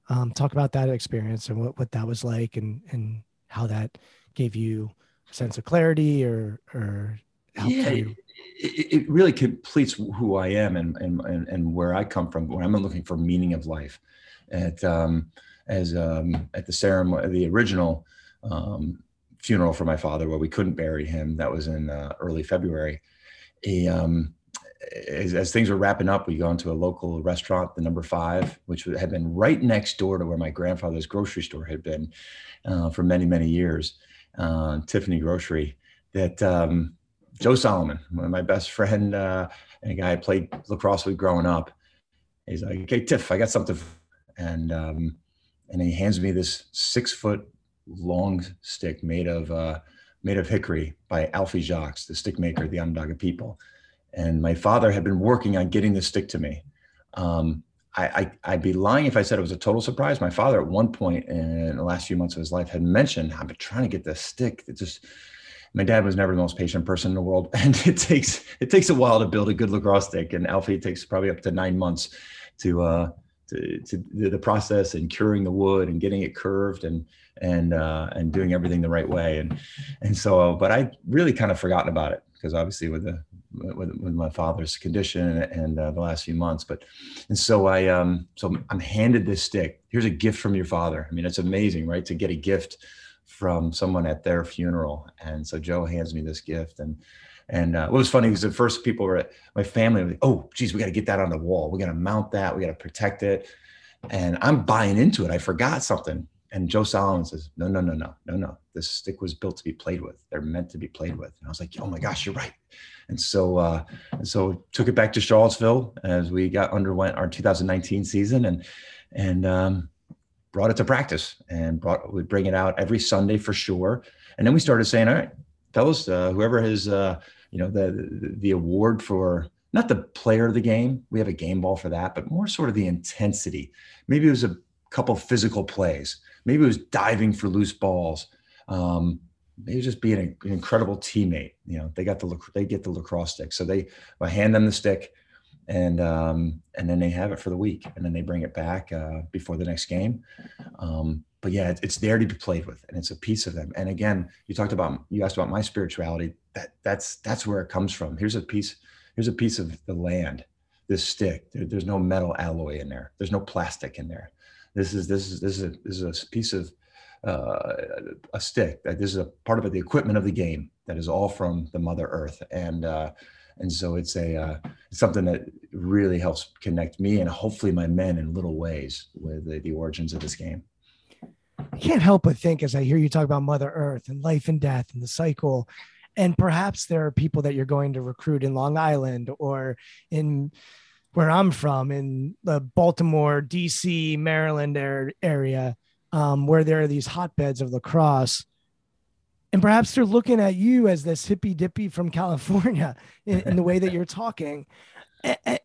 Um, 0.08 0.32
talk 0.32 0.52
about 0.52 0.72
that 0.72 0.88
experience 0.88 1.50
and 1.50 1.60
what, 1.60 1.78
what 1.78 1.92
that 1.92 2.06
was 2.06 2.24
like, 2.24 2.56
and 2.56 2.82
and 2.90 3.22
how 3.48 3.66
that 3.66 3.98
gave 4.34 4.56
you 4.56 4.90
a 5.30 5.34
sense 5.34 5.58
of 5.58 5.64
clarity 5.64 6.24
or 6.24 6.60
or 6.74 7.20
yeah, 7.66 7.90
you. 7.90 8.16
It, 8.60 9.02
it 9.02 9.10
really 9.10 9.32
completes 9.32 9.92
who 9.92 10.36
I 10.36 10.48
am 10.48 10.76
and, 10.76 10.96
and 10.96 11.20
and 11.20 11.48
and 11.48 11.74
where 11.74 11.94
I 11.94 12.04
come 12.04 12.30
from. 12.30 12.48
When 12.48 12.64
I'm 12.64 12.72
looking 12.72 13.04
for 13.04 13.16
meaning 13.16 13.52
of 13.52 13.66
life, 13.66 14.00
and 14.50 14.82
um, 14.84 15.30
as 15.68 15.96
um, 15.96 16.48
at 16.54 16.66
the 16.66 16.72
ceremony, 16.72 17.28
the 17.28 17.48
original 17.48 18.06
um, 18.42 19.02
funeral 19.42 19.72
for 19.72 19.84
my 19.84 19.96
father, 19.96 20.28
where 20.28 20.38
we 20.38 20.48
couldn't 20.48 20.74
bury 20.74 21.04
him. 21.04 21.36
That 21.36 21.50
was 21.50 21.68
in 21.68 21.90
uh, 21.90 22.14
early 22.20 22.42
February. 22.42 23.00
He, 23.62 23.88
um, 23.88 24.34
as, 25.08 25.34
as, 25.34 25.52
things 25.52 25.68
were 25.68 25.76
wrapping 25.76 26.08
up, 26.08 26.26
we 26.26 26.36
go 26.36 26.50
into 26.50 26.70
a 26.70 26.72
local 26.72 27.22
restaurant, 27.22 27.74
the 27.74 27.82
number 27.82 28.02
five, 28.02 28.58
which 28.66 28.84
had 28.84 29.10
been 29.10 29.34
right 29.34 29.60
next 29.60 29.98
door 29.98 30.18
to 30.18 30.24
where 30.24 30.38
my 30.38 30.50
grandfather's 30.50 31.06
grocery 31.06 31.42
store 31.42 31.64
had 31.64 31.82
been 31.82 32.12
uh, 32.64 32.88
for 32.90 33.02
many, 33.02 33.26
many 33.26 33.48
years, 33.48 33.94
uh, 34.38 34.80
Tiffany 34.86 35.18
Grocery. 35.18 35.76
That 36.12 36.42
um, 36.42 36.94
Joe 37.38 37.54
Solomon, 37.54 37.98
one 38.10 38.24
of 38.24 38.30
my 38.30 38.42
best 38.42 38.70
friend, 38.70 39.14
uh, 39.14 39.48
and 39.82 39.92
a 39.92 39.94
guy 39.94 40.12
I 40.12 40.16
played 40.16 40.48
lacrosse 40.68 41.04
with 41.04 41.16
growing 41.16 41.46
up. 41.46 41.70
He's 42.46 42.62
like, 42.62 42.80
"Okay, 42.80 43.04
Tiff, 43.04 43.30
I 43.30 43.36
got 43.36 43.50
something," 43.50 43.78
and 44.38 44.72
um, 44.72 45.16
and 45.70 45.82
he 45.82 45.92
hands 45.92 46.20
me 46.20 46.30
this 46.30 46.64
six 46.72 47.12
foot 47.12 47.46
long 47.86 48.44
stick 48.62 49.02
made 49.02 49.26
of 49.26 49.50
uh, 49.50 49.80
made 50.22 50.38
of 50.38 50.48
hickory 50.48 50.94
by 51.08 51.26
Alfie 51.32 51.60
Jacques, 51.60 52.00
the 52.06 52.14
stick 52.14 52.38
maker, 52.38 52.64
of 52.64 52.70
the 52.70 52.78
Onondaga 52.78 53.14
people. 53.14 53.58
And 54.14 54.42
my 54.42 54.54
father 54.54 54.90
had 54.90 55.04
been 55.04 55.20
working 55.20 55.56
on 55.56 55.68
getting 55.68 55.92
this 55.92 56.06
stick 56.06 56.28
to 56.28 56.38
me. 56.38 56.62
Um, 57.14 57.62
I, 57.96 58.30
would 58.48 58.62
be 58.62 58.72
lying 58.72 59.06
if 59.06 59.16
I 59.16 59.22
said 59.22 59.38
it 59.38 59.42
was 59.42 59.50
a 59.50 59.56
total 59.56 59.80
surprise. 59.80 60.20
My 60.20 60.30
father, 60.30 60.60
at 60.60 60.68
one 60.68 60.92
point 60.92 61.28
in 61.28 61.76
the 61.76 61.82
last 61.82 62.06
few 62.06 62.16
months 62.16 62.36
of 62.36 62.40
his 62.40 62.52
life, 62.52 62.68
had 62.68 62.82
mentioned, 62.82 63.32
"I've 63.32 63.48
been 63.48 63.56
trying 63.56 63.82
to 63.82 63.88
get 63.88 64.04
this 64.04 64.20
stick." 64.20 64.62
It 64.68 64.76
just 64.76 65.04
my 65.74 65.82
dad 65.82 66.04
was 66.04 66.14
never 66.14 66.34
the 66.34 66.40
most 66.40 66.56
patient 66.56 66.84
person 66.84 67.10
in 67.10 67.14
the 67.16 67.22
world, 67.22 67.48
and 67.54 67.74
it 67.86 67.96
takes 67.96 68.44
it 68.60 68.70
takes 68.70 68.90
a 68.90 68.94
while 68.94 69.18
to 69.18 69.26
build 69.26 69.48
a 69.48 69.54
good 69.54 69.70
lacrosse 69.70 70.06
stick. 70.06 70.32
And 70.32 70.46
Alfie 70.46 70.78
takes 70.78 71.04
probably 71.04 71.30
up 71.30 71.40
to 71.40 71.50
nine 71.50 71.76
months 71.76 72.10
to 72.58 72.82
uh, 72.82 73.10
to, 73.48 73.80
to 73.80 74.30
the 74.30 74.38
process 74.38 74.94
and 74.94 75.10
curing 75.10 75.44
the 75.44 75.50
wood 75.50 75.88
and 75.88 76.00
getting 76.00 76.22
it 76.22 76.34
curved 76.34 76.84
and 76.84 77.04
and 77.40 77.72
uh, 77.72 78.08
and 78.12 78.32
doing 78.32 78.52
everything 78.52 78.80
the 78.80 78.88
right 78.88 79.08
way. 79.08 79.38
And 79.38 79.58
and 80.02 80.16
so 80.16 80.54
but 80.54 80.72
I 80.72 80.90
really 81.06 81.32
kind 81.32 81.50
of 81.50 81.58
forgotten 81.58 81.88
about 81.88 82.12
it 82.12 82.22
because 82.34 82.54
obviously 82.54 82.88
with 82.88 83.04
the 83.04 83.22
with, 83.52 83.90
with 84.00 84.14
my 84.14 84.28
father's 84.28 84.76
condition 84.76 85.42
and 85.42 85.78
uh, 85.78 85.90
the 85.90 86.00
last 86.00 86.24
few 86.24 86.34
months 86.34 86.64
but 86.64 86.84
and 87.28 87.38
so 87.38 87.66
I 87.66 87.88
um 87.88 88.28
so 88.36 88.54
I'm 88.70 88.80
handed 88.80 89.26
this 89.26 89.42
stick. 89.42 89.82
Here's 89.88 90.04
a 90.04 90.10
gift 90.10 90.38
from 90.38 90.54
your 90.54 90.66
father. 90.66 91.08
I 91.10 91.14
mean 91.14 91.26
it's 91.26 91.38
amazing 91.38 91.86
right 91.86 92.04
to 92.04 92.14
get 92.14 92.30
a 92.30 92.36
gift 92.36 92.78
from 93.24 93.72
someone 93.72 94.06
at 94.06 94.24
their 94.24 94.44
funeral. 94.44 95.06
And 95.20 95.46
so 95.46 95.58
Joe 95.58 95.84
hands 95.84 96.14
me 96.14 96.22
this 96.22 96.40
gift 96.40 96.80
and 96.80 96.96
and 97.48 97.76
uh, 97.76 97.88
what 97.88 97.98
was 97.98 98.10
funny 98.10 98.28
was 98.28 98.42
the 98.42 98.50
first 98.50 98.84
people 98.84 99.06
were 99.06 99.16
at 99.16 99.32
my 99.54 99.62
family 99.62 100.04
like, 100.04 100.18
oh, 100.22 100.50
geez, 100.54 100.74
we 100.74 100.80
got 100.80 100.86
to 100.86 100.92
get 100.92 101.06
that 101.06 101.18
on 101.18 101.30
the 101.30 101.38
wall. 101.38 101.70
We 101.70 101.78
got 101.78 101.86
to 101.86 101.94
mount 101.94 102.30
that. 102.32 102.54
We 102.54 102.60
got 102.60 102.68
to 102.68 102.74
protect 102.74 103.22
it. 103.22 103.48
And 104.10 104.38
I'm 104.42 104.64
buying 104.64 104.98
into 104.98 105.24
it. 105.24 105.30
I 105.30 105.38
forgot 105.38 105.82
something. 105.82 106.26
And 106.52 106.68
Joe 106.68 106.84
Solomon 106.84 107.24
says, 107.24 107.50
no, 107.56 107.68
no, 107.68 107.80
no, 107.80 107.94
no, 107.94 108.14
no, 108.26 108.36
no. 108.36 108.58
This 108.74 108.90
stick 108.90 109.20
was 109.20 109.34
built 109.34 109.56
to 109.58 109.64
be 109.64 109.72
played 109.72 110.00
with. 110.00 110.16
They're 110.30 110.40
meant 110.40 110.70
to 110.70 110.78
be 110.78 110.88
played 110.88 111.16
with. 111.16 111.32
And 111.38 111.46
I 111.46 111.48
was 111.48 111.60
like, 111.60 111.72
oh 111.80 111.86
my 111.86 111.98
gosh, 111.98 112.26
you're 112.26 112.34
right. 112.34 112.52
And 113.08 113.20
so, 113.20 113.56
uh, 113.56 113.84
and 114.12 114.26
so 114.26 114.64
took 114.72 114.88
it 114.88 114.94
back 114.94 115.12
to 115.14 115.20
Charlottesville 115.20 115.94
as 116.04 116.30
we 116.30 116.48
got 116.48 116.72
underwent 116.72 117.16
our 117.16 117.28
2019 117.28 118.04
season 118.04 118.44
and, 118.44 118.64
and, 119.12 119.46
um, 119.46 119.88
brought 120.52 120.70
it 120.70 120.76
to 120.78 120.84
practice 120.84 121.36
and 121.50 121.80
brought, 121.80 122.12
would 122.12 122.28
bring 122.28 122.46
it 122.46 122.54
out 122.54 122.78
every 122.78 122.98
Sunday 122.98 123.36
for 123.36 123.52
sure. 123.52 124.02
And 124.36 124.46
then 124.46 124.54
we 124.54 124.60
started 124.60 124.84
saying, 124.86 125.08
all 125.08 125.14
right, 125.14 125.30
fellas, 125.72 126.08
uh, 126.08 126.32
whoever 126.32 126.60
has, 126.62 126.88
uh, 126.88 127.20
you 127.50 127.58
know 127.58 127.70
the, 127.70 128.34
the 128.38 128.50
award 128.50 129.02
for 129.02 129.48
not 129.72 129.88
the 129.88 129.96
player 129.96 130.46
of 130.46 130.54
the 130.54 130.60
game 130.60 131.04
we 131.10 131.18
have 131.18 131.28
a 131.28 131.32
game 131.32 131.60
ball 131.60 131.76
for 131.76 131.88
that 131.88 132.14
but 132.14 132.30
more 132.30 132.46
sort 132.46 132.68
of 132.68 132.74
the 132.74 132.86
intensity. 132.86 133.72
Maybe 134.06 134.26
it 134.26 134.30
was 134.30 134.44
a 134.44 134.56
couple 134.90 135.14
physical 135.16 135.64
plays. 135.64 136.20
Maybe 136.44 136.62
it 136.62 136.66
was 136.66 136.78
diving 136.78 137.32
for 137.32 137.48
loose 137.48 137.72
balls. 137.72 138.28
Um, 138.68 139.20
maybe 139.64 139.80
just 139.80 140.00
being 140.00 140.18
an 140.18 140.36
incredible 140.44 140.96
teammate 140.96 141.54
you 141.66 141.78
know 141.78 141.90
they 141.94 142.04
got 142.04 142.20
the 142.20 142.38
they 142.54 142.64
get 142.64 142.82
the 142.82 142.90
lacrosse 142.90 143.34
stick. 143.34 143.52
So 143.52 143.64
they 143.64 143.88
I 144.20 144.28
hand 144.28 144.54
them 144.54 144.66
the 144.66 144.72
stick 144.72 145.12
and 145.68 146.00
um, 146.00 146.62
and 146.76 146.88
then 146.88 146.98
they 146.98 147.10
have 147.10 147.30
it 147.30 147.38
for 147.38 147.50
the 147.50 147.56
week 147.56 147.86
and 147.94 148.04
then 148.04 148.12
they 148.12 148.22
bring 148.22 148.42
it 148.42 148.54
back 148.54 148.90
uh, 148.92 149.22
before 149.30 149.56
the 149.56 149.64
next 149.64 149.86
game. 149.86 150.22
Um, 150.78 151.24
but 151.40 151.52
yeah 151.52 151.74
it's 151.82 151.98
there 151.98 152.18
to 152.18 152.26
be 152.26 152.34
played 152.34 152.66
with 152.66 152.84
and 152.88 152.98
it's 152.98 153.10
a 153.10 153.16
piece 153.16 153.46
of 153.46 153.54
them 153.54 153.72
and 153.76 153.88
again 153.88 154.28
you 154.46 154.54
talked 154.54 154.72
about 154.72 155.04
you 155.10 155.22
asked 155.22 155.36
about 155.36 155.48
my 155.48 155.60
spirituality 155.60 156.34
that 156.58 156.74
that's 156.82 157.16
that's 157.16 157.46
where 157.46 157.60
it 157.60 157.68
comes 157.68 157.92
from. 157.92 158.16
Here's 158.16 158.34
a 158.34 158.40
piece. 158.40 158.76
Here's 159.14 159.28
a 159.28 159.32
piece 159.32 159.58
of 159.58 159.78
the 159.86 159.94
land. 159.94 160.44
This 160.88 161.04
stick. 161.04 161.50
There, 161.52 161.64
there's 161.64 161.86
no 161.86 161.98
metal 161.98 162.34
alloy 162.38 162.80
in 162.80 162.88
there. 162.88 163.12
There's 163.18 163.32
no 163.32 163.40
plastic 163.40 163.98
in 163.98 164.08
there. 164.08 164.30
This 164.74 164.94
is 164.94 165.06
this 165.06 165.30
is 165.30 165.40
this 165.40 165.58
is 165.58 165.62
a, 165.62 165.68
this 165.84 166.00
is 166.00 166.24
a 166.24 166.26
piece 166.26 166.52
of 166.52 166.72
uh, 167.24 167.74
a 168.34 168.40
stick. 168.40 168.82
That 168.84 168.98
this 168.98 169.10
is 169.10 169.18
a 169.18 169.26
part 169.44 169.58
of 169.58 169.66
it, 169.66 169.72
the 169.72 169.78
equipment 169.78 170.18
of 170.18 170.24
the 170.24 170.32
game 170.32 170.70
that 170.86 170.96
is 170.96 171.08
all 171.08 171.28
from 171.28 171.68
the 171.72 171.78
Mother 171.78 172.06
Earth, 172.06 172.42
and 172.50 172.84
uh, 172.84 173.12
and 173.58 173.72
so 173.72 173.96
it's 173.96 174.16
a 174.16 174.36
uh, 174.36 174.58
something 174.90 175.24
that 175.26 175.44
really 175.72 176.18
helps 176.18 176.50
connect 176.60 176.98
me 176.98 177.20
and 177.20 177.28
hopefully 177.28 177.72
my 177.72 177.86
men 177.86 178.18
in 178.18 178.34
little 178.34 178.56
ways 178.56 179.08
with 179.14 179.44
the, 179.46 179.58
the 179.60 179.72
origins 179.72 180.12
of 180.12 180.20
this 180.20 180.34
game. 180.34 180.62
I 181.58 181.76
can't 181.78 182.02
help 182.02 182.22
but 182.22 182.36
think 182.36 182.62
as 182.62 182.74
I 182.74 182.84
hear 182.84 182.96
you 182.96 183.08
talk 183.08 183.24
about 183.24 183.42
Mother 183.42 183.70
Earth 183.70 184.08
and 184.08 184.22
life 184.22 184.48
and 184.48 184.60
death 184.60 184.86
and 184.92 185.02
the 185.02 185.08
cycle 185.08 185.68
and 186.18 186.36
perhaps 186.36 186.86
there 186.86 187.06
are 187.06 187.12
people 187.12 187.42
that 187.42 187.54
you're 187.54 187.64
going 187.64 187.92
to 187.92 188.02
recruit 188.02 188.42
in 188.42 188.52
Long 188.52 188.76
Island 188.76 189.30
or 189.38 189.76
in 190.10 190.50
where 191.12 191.30
I'm 191.30 191.52
from 191.52 191.92
in 191.92 192.36
the 192.42 192.60
Baltimore, 192.60 193.40
DC, 193.40 194.18
Maryland 194.18 194.76
area, 195.22 195.76
um, 196.12 196.48
where 196.48 196.64
there 196.64 196.80
are 196.80 196.88
these 196.88 197.06
hotbeds 197.06 197.60
of 197.60 197.72
lacrosse. 197.72 198.44
And 199.52 199.62
perhaps 199.62 199.94
they're 199.94 200.04
looking 200.04 200.40
at 200.40 200.56
you 200.56 200.88
as 200.88 201.04
this 201.04 201.24
hippy 201.24 201.54
dippy 201.54 201.88
from 201.88 202.10
California 202.20 202.96
in, 203.24 203.40
in 203.42 203.56
the 203.56 203.62
way 203.62 203.78
that 203.78 203.92
you're 203.92 204.04
talking. 204.04 204.66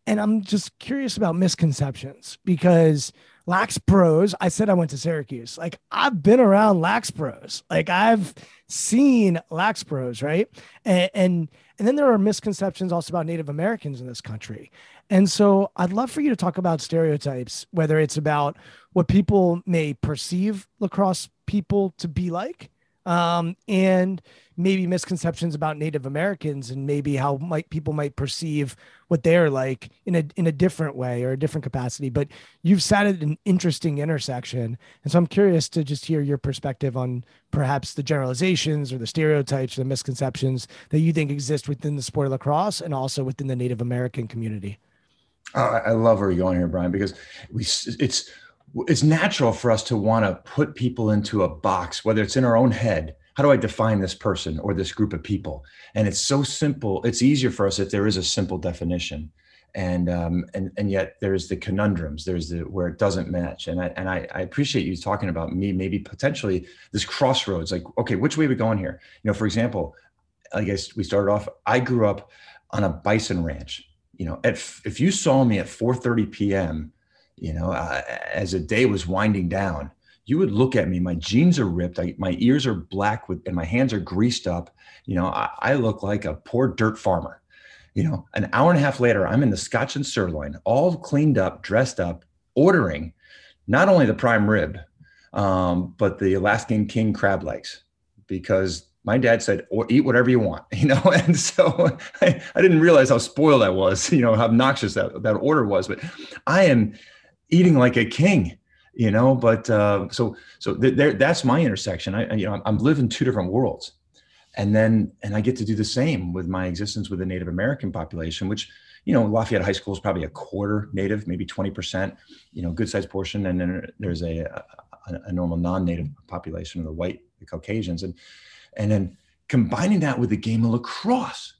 And 0.06 0.20
I'm 0.20 0.42
just 0.42 0.78
curious 0.78 1.16
about 1.16 1.34
misconceptions 1.36 2.38
because 2.44 3.12
Lax 3.46 3.78
Bros, 3.78 4.34
I 4.40 4.48
said 4.48 4.68
I 4.68 4.74
went 4.74 4.90
to 4.90 4.98
Syracuse. 4.98 5.58
Like 5.58 5.78
I've 5.90 6.22
been 6.22 6.40
around 6.40 6.80
Lax 6.80 7.10
Bros. 7.10 7.62
Like 7.70 7.88
I've 7.88 8.34
seen 8.68 9.40
Lax 9.50 9.82
Bros, 9.82 10.22
right? 10.22 10.48
And, 10.84 11.10
and 11.14 11.50
and 11.78 11.88
then 11.88 11.96
there 11.96 12.12
are 12.12 12.18
misconceptions 12.18 12.92
also 12.92 13.10
about 13.12 13.26
Native 13.26 13.48
Americans 13.48 14.00
in 14.00 14.06
this 14.06 14.20
country. 14.20 14.70
And 15.10 15.28
so 15.28 15.70
I'd 15.76 15.92
love 15.92 16.10
for 16.10 16.20
you 16.20 16.30
to 16.30 16.36
talk 16.36 16.56
about 16.56 16.80
stereotypes, 16.80 17.66
whether 17.72 17.98
it's 17.98 18.16
about 18.16 18.56
what 18.92 19.08
people 19.08 19.60
may 19.66 19.94
perceive 19.94 20.68
lacrosse 20.78 21.28
people 21.46 21.92
to 21.98 22.08
be 22.08 22.30
like, 22.30 22.70
um, 23.06 23.56
and 23.68 24.20
maybe 24.56 24.86
misconceptions 24.86 25.54
about 25.54 25.76
Native 25.76 26.06
Americans 26.06 26.70
and 26.70 26.86
maybe 26.86 27.16
how 27.16 27.36
might 27.38 27.68
people 27.70 27.92
might 27.92 28.14
perceive 28.16 28.76
what 29.08 29.22
they're 29.22 29.50
like 29.50 29.90
in 30.06 30.14
a 30.14 30.24
in 30.36 30.46
a 30.46 30.52
different 30.52 30.96
way 30.96 31.24
or 31.24 31.32
a 31.32 31.38
different 31.38 31.64
capacity. 31.64 32.08
But 32.08 32.28
you've 32.62 32.82
sat 32.82 33.06
at 33.06 33.22
an 33.22 33.36
interesting 33.44 33.98
intersection, 33.98 34.78
and 35.02 35.12
so 35.12 35.18
I'm 35.18 35.26
curious 35.26 35.68
to 35.70 35.84
just 35.84 36.06
hear 36.06 36.20
your 36.20 36.38
perspective 36.38 36.96
on 36.96 37.24
perhaps 37.50 37.94
the 37.94 38.02
generalizations 38.02 38.92
or 38.92 38.98
the 38.98 39.06
stereotypes 39.06 39.76
or 39.76 39.82
the 39.82 39.88
misconceptions 39.88 40.68
that 40.90 41.00
you 41.00 41.12
think 41.12 41.30
exist 41.30 41.68
within 41.68 41.96
the 41.96 42.02
sport 42.02 42.26
of 42.26 42.32
lacrosse 42.32 42.80
and 42.80 42.94
also 42.94 43.24
within 43.24 43.46
the 43.46 43.56
Native 43.56 43.80
American 43.80 44.28
community. 44.28 44.78
Uh, 45.54 45.80
I 45.86 45.92
love 45.92 46.18
where 46.18 46.30
you're 46.30 46.38
going 46.38 46.58
here, 46.58 46.66
Brian, 46.66 46.90
because 46.90 47.14
we 47.50 47.62
it's 47.62 48.30
it's 48.74 49.02
natural 49.02 49.52
for 49.52 49.70
us 49.70 49.82
to 49.84 49.96
want 49.96 50.24
to 50.24 50.34
put 50.50 50.74
people 50.74 51.10
into 51.10 51.42
a 51.42 51.48
box, 51.48 52.04
whether 52.04 52.22
it's 52.22 52.36
in 52.36 52.44
our 52.44 52.56
own 52.56 52.70
head. 52.70 53.16
How 53.34 53.42
do 53.42 53.50
I 53.50 53.56
define 53.56 54.00
this 54.00 54.14
person 54.14 54.58
or 54.60 54.74
this 54.74 54.92
group 54.92 55.12
of 55.12 55.22
people? 55.22 55.64
And 55.94 56.06
it's 56.06 56.20
so 56.20 56.42
simple. 56.42 57.02
It's 57.02 57.22
easier 57.22 57.50
for 57.50 57.66
us 57.66 57.78
if 57.78 57.90
there 57.90 58.06
is 58.06 58.16
a 58.16 58.22
simple 58.22 58.58
definition, 58.58 59.30
and 59.74 60.08
um, 60.08 60.44
and 60.54 60.70
and 60.76 60.88
yet 60.88 61.16
there's 61.20 61.48
the 61.48 61.56
conundrums. 61.56 62.24
There's 62.24 62.50
the 62.50 62.60
where 62.60 62.86
it 62.86 62.98
doesn't 62.98 63.30
match. 63.30 63.66
And 63.66 63.80
I 63.80 63.86
and 63.96 64.08
I, 64.08 64.28
I 64.32 64.42
appreciate 64.42 64.86
you 64.86 64.96
talking 64.96 65.28
about 65.28 65.52
me. 65.52 65.72
Maybe 65.72 65.98
potentially 65.98 66.66
this 66.92 67.04
crossroads. 67.04 67.72
Like, 67.72 67.82
okay, 67.98 68.14
which 68.14 68.36
way 68.36 68.46
we 68.46 68.54
going 68.54 68.78
here? 68.78 69.00
You 69.22 69.30
know, 69.30 69.34
for 69.34 69.46
example, 69.46 69.96
I 70.52 70.62
guess 70.62 70.94
we 70.94 71.02
started 71.02 71.32
off. 71.32 71.48
I 71.66 71.80
grew 71.80 72.06
up 72.06 72.30
on 72.70 72.84
a 72.84 72.88
bison 72.88 73.42
ranch 73.42 73.88
you 74.16 74.26
know, 74.26 74.40
at, 74.44 74.54
if 74.84 75.00
you 75.00 75.10
saw 75.10 75.44
me 75.44 75.58
at 75.58 75.66
4:30 75.66 76.30
p.m., 76.30 76.92
you 77.36 77.52
know, 77.52 77.72
uh, 77.72 78.02
as 78.32 78.52
the 78.52 78.60
day 78.60 78.86
was 78.86 79.06
winding 79.06 79.48
down, 79.48 79.90
you 80.26 80.38
would 80.38 80.52
look 80.52 80.74
at 80.76 80.88
me. 80.88 81.00
My 81.00 81.14
jeans 81.14 81.58
are 81.58 81.68
ripped. 81.68 81.98
I, 81.98 82.14
my 82.18 82.36
ears 82.38 82.66
are 82.66 82.74
black 82.74 83.28
with, 83.28 83.42
and 83.46 83.54
my 83.54 83.64
hands 83.64 83.92
are 83.92 84.00
greased 84.00 84.46
up. 84.46 84.74
You 85.04 85.16
know, 85.16 85.26
I, 85.26 85.50
I 85.58 85.74
look 85.74 86.02
like 86.02 86.24
a 86.24 86.34
poor 86.34 86.68
dirt 86.68 86.98
farmer. 86.98 87.42
You 87.94 88.04
know, 88.04 88.26
an 88.34 88.48
hour 88.52 88.70
and 88.70 88.78
a 88.78 88.82
half 88.82 88.98
later, 88.98 89.26
I'm 89.26 89.42
in 89.42 89.50
the 89.50 89.56
Scotch 89.56 89.94
and 89.94 90.04
sirloin, 90.04 90.58
all 90.64 90.96
cleaned 90.96 91.38
up, 91.38 91.62
dressed 91.62 92.00
up, 92.00 92.24
ordering 92.54 93.12
not 93.68 93.88
only 93.88 94.06
the 94.06 94.14
prime 94.14 94.48
rib, 94.50 94.78
um, 95.32 95.94
but 95.96 96.18
the 96.18 96.34
Alaskan 96.34 96.86
king 96.86 97.12
crab 97.12 97.42
legs, 97.42 97.84
because 98.26 98.88
my 99.04 99.18
dad 99.18 99.42
said, 99.42 99.66
or 99.70 99.86
eat 99.90 100.00
whatever 100.00 100.30
you 100.30 100.40
want, 100.40 100.64
you 100.72 100.88
know? 100.88 101.00
And 101.12 101.38
so 101.38 101.96
I, 102.20 102.42
I 102.54 102.62
didn't 102.62 102.80
realize 102.80 103.10
how 103.10 103.18
spoiled 103.18 103.62
I 103.62 103.68
was, 103.68 104.10
you 104.10 104.22
know, 104.22 104.34
how 104.34 104.46
obnoxious 104.46 104.94
that, 104.94 105.22
that 105.22 105.34
order 105.34 105.64
was, 105.64 105.86
but 105.88 106.00
I 106.46 106.64
am 106.64 106.94
eating 107.54 107.76
like 107.78 107.96
a 107.96 108.04
king, 108.04 108.58
you 108.94 109.10
know, 109.10 109.34
but, 109.34 109.68
uh, 109.70 110.08
so, 110.10 110.36
so 110.58 110.74
th- 110.74 110.94
there, 110.96 111.12
that's 111.12 111.44
my 111.44 111.60
intersection. 111.60 112.14
I, 112.14 112.34
you 112.34 112.46
know, 112.46 112.60
I'm 112.64 112.78
living 112.78 113.08
two 113.08 113.24
different 113.24 113.52
worlds 113.52 113.92
and 114.56 114.74
then, 114.74 115.12
and 115.22 115.34
I 115.34 115.40
get 115.40 115.56
to 115.56 115.64
do 115.64 115.74
the 115.74 115.84
same 115.84 116.32
with 116.32 116.48
my 116.48 116.66
existence 116.66 117.10
with 117.10 117.18
the 117.18 117.26
Native 117.26 117.48
American 117.48 117.90
population, 117.90 118.48
which, 118.48 118.70
you 119.04 119.12
know, 119.12 119.24
Lafayette 119.26 119.64
High 119.64 119.72
School 119.72 119.92
is 119.94 120.00
probably 120.00 120.24
a 120.24 120.28
quarter 120.28 120.88
Native, 120.92 121.26
maybe 121.26 121.44
20%, 121.44 122.16
you 122.52 122.62
know, 122.62 122.70
good 122.70 122.88
sized 122.88 123.10
portion. 123.10 123.46
And 123.46 123.60
then 123.60 123.86
there's 123.98 124.22
a, 124.22 124.40
a, 124.40 124.64
a 125.26 125.32
normal 125.32 125.56
non-Native 125.56 126.08
population 126.26 126.80
of 126.80 126.86
the 126.86 126.92
white, 126.92 127.20
the 127.40 127.46
Caucasians. 127.46 128.02
And, 128.02 128.14
and 128.76 128.90
then 128.90 129.16
combining 129.48 130.00
that 130.00 130.18
with 130.18 130.30
the 130.30 130.36
game 130.36 130.64
of 130.64 130.70
lacrosse. 130.70 131.54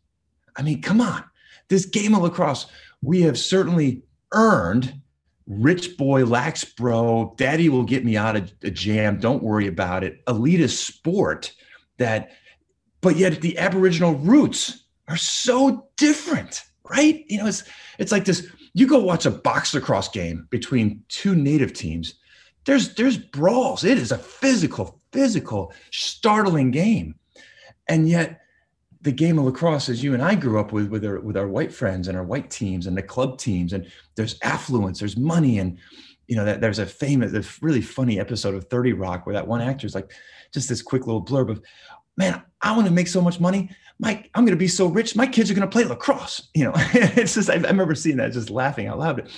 I 0.56 0.62
mean, 0.62 0.80
come 0.80 1.00
on, 1.00 1.24
this 1.68 1.84
game 1.84 2.14
of 2.14 2.22
lacrosse, 2.22 2.66
we 3.02 3.22
have 3.22 3.38
certainly 3.38 4.02
earned 4.32 5.00
rich 5.46 5.96
boy, 5.96 6.24
lax 6.24 6.64
bro, 6.64 7.34
daddy 7.36 7.68
will 7.68 7.84
get 7.84 8.04
me 8.04 8.16
out 8.16 8.36
of 8.36 8.52
a 8.62 8.70
jam. 8.70 9.18
Don't 9.18 9.42
worry 9.42 9.66
about 9.66 10.04
it. 10.04 10.24
Elitist 10.26 10.84
sport 10.84 11.52
that, 11.98 12.30
but 13.00 13.16
yet 13.16 13.40
the 13.40 13.58
Aboriginal 13.58 14.14
roots 14.14 14.84
are 15.08 15.16
so 15.16 15.88
different, 15.96 16.62
right? 16.88 17.24
You 17.28 17.38
know, 17.38 17.46
it's 17.46 17.64
it's 17.98 18.12
like 18.12 18.24
this. 18.24 18.46
You 18.72 18.86
go 18.86 18.98
watch 18.98 19.26
a 19.26 19.30
box 19.30 19.74
lacrosse 19.74 20.08
game 20.08 20.48
between 20.50 21.02
two 21.08 21.34
native 21.34 21.72
teams. 21.72 22.14
There's 22.64 22.94
there's 22.94 23.18
brawls. 23.18 23.84
It 23.84 23.98
is 23.98 24.12
a 24.12 24.18
physical, 24.18 25.00
physical, 25.12 25.72
startling 25.90 26.70
game. 26.70 27.16
And 27.86 28.08
yet, 28.08 28.40
the 29.04 29.12
game 29.12 29.38
of 29.38 29.44
lacrosse, 29.44 29.90
as 29.90 30.02
you 30.02 30.14
and 30.14 30.22
I 30.22 30.34
grew 30.34 30.58
up 30.58 30.72
with, 30.72 30.88
with 30.88 31.04
our 31.04 31.20
with 31.20 31.36
our 31.36 31.46
white 31.46 31.72
friends 31.72 32.08
and 32.08 32.16
our 32.16 32.24
white 32.24 32.50
teams 32.50 32.86
and 32.86 32.96
the 32.96 33.02
club 33.02 33.38
teams, 33.38 33.74
and 33.74 33.86
there's 34.16 34.38
affluence, 34.42 34.98
there's 34.98 35.16
money, 35.16 35.58
and 35.58 35.78
you 36.26 36.34
know 36.34 36.44
that 36.44 36.62
there's 36.62 36.78
a 36.78 36.86
famous, 36.86 37.32
a 37.34 37.64
really 37.64 37.82
funny 37.82 38.18
episode 38.18 38.54
of 38.54 38.64
Thirty 38.64 38.94
Rock 38.94 39.26
where 39.26 39.34
that 39.34 39.46
one 39.46 39.60
actor 39.60 39.86
is 39.86 39.94
like, 39.94 40.10
just 40.52 40.70
this 40.70 40.80
quick 40.80 41.06
little 41.06 41.22
blurb 41.22 41.50
of, 41.50 41.62
man, 42.16 42.42
I 42.62 42.74
want 42.74 42.88
to 42.88 42.92
make 42.92 43.08
so 43.08 43.20
much 43.20 43.40
money. 43.40 43.70
Mike, 43.98 44.30
I'm 44.34 44.44
going 44.44 44.56
to 44.56 44.58
be 44.58 44.68
so 44.68 44.86
rich. 44.86 45.14
My 45.14 45.26
kids 45.26 45.50
are 45.50 45.54
going 45.54 45.68
to 45.68 45.72
play 45.72 45.84
lacrosse. 45.84 46.48
You 46.54 46.64
know, 46.64 46.72
it's 46.94 47.34
just 47.34 47.50
I, 47.50 47.54
I, 47.54 47.58
remember 47.58 47.94
seeing 47.94 48.16
that, 48.16 48.32
just 48.32 48.50
laughing 48.50 48.86
out 48.86 48.98
loud. 48.98 49.30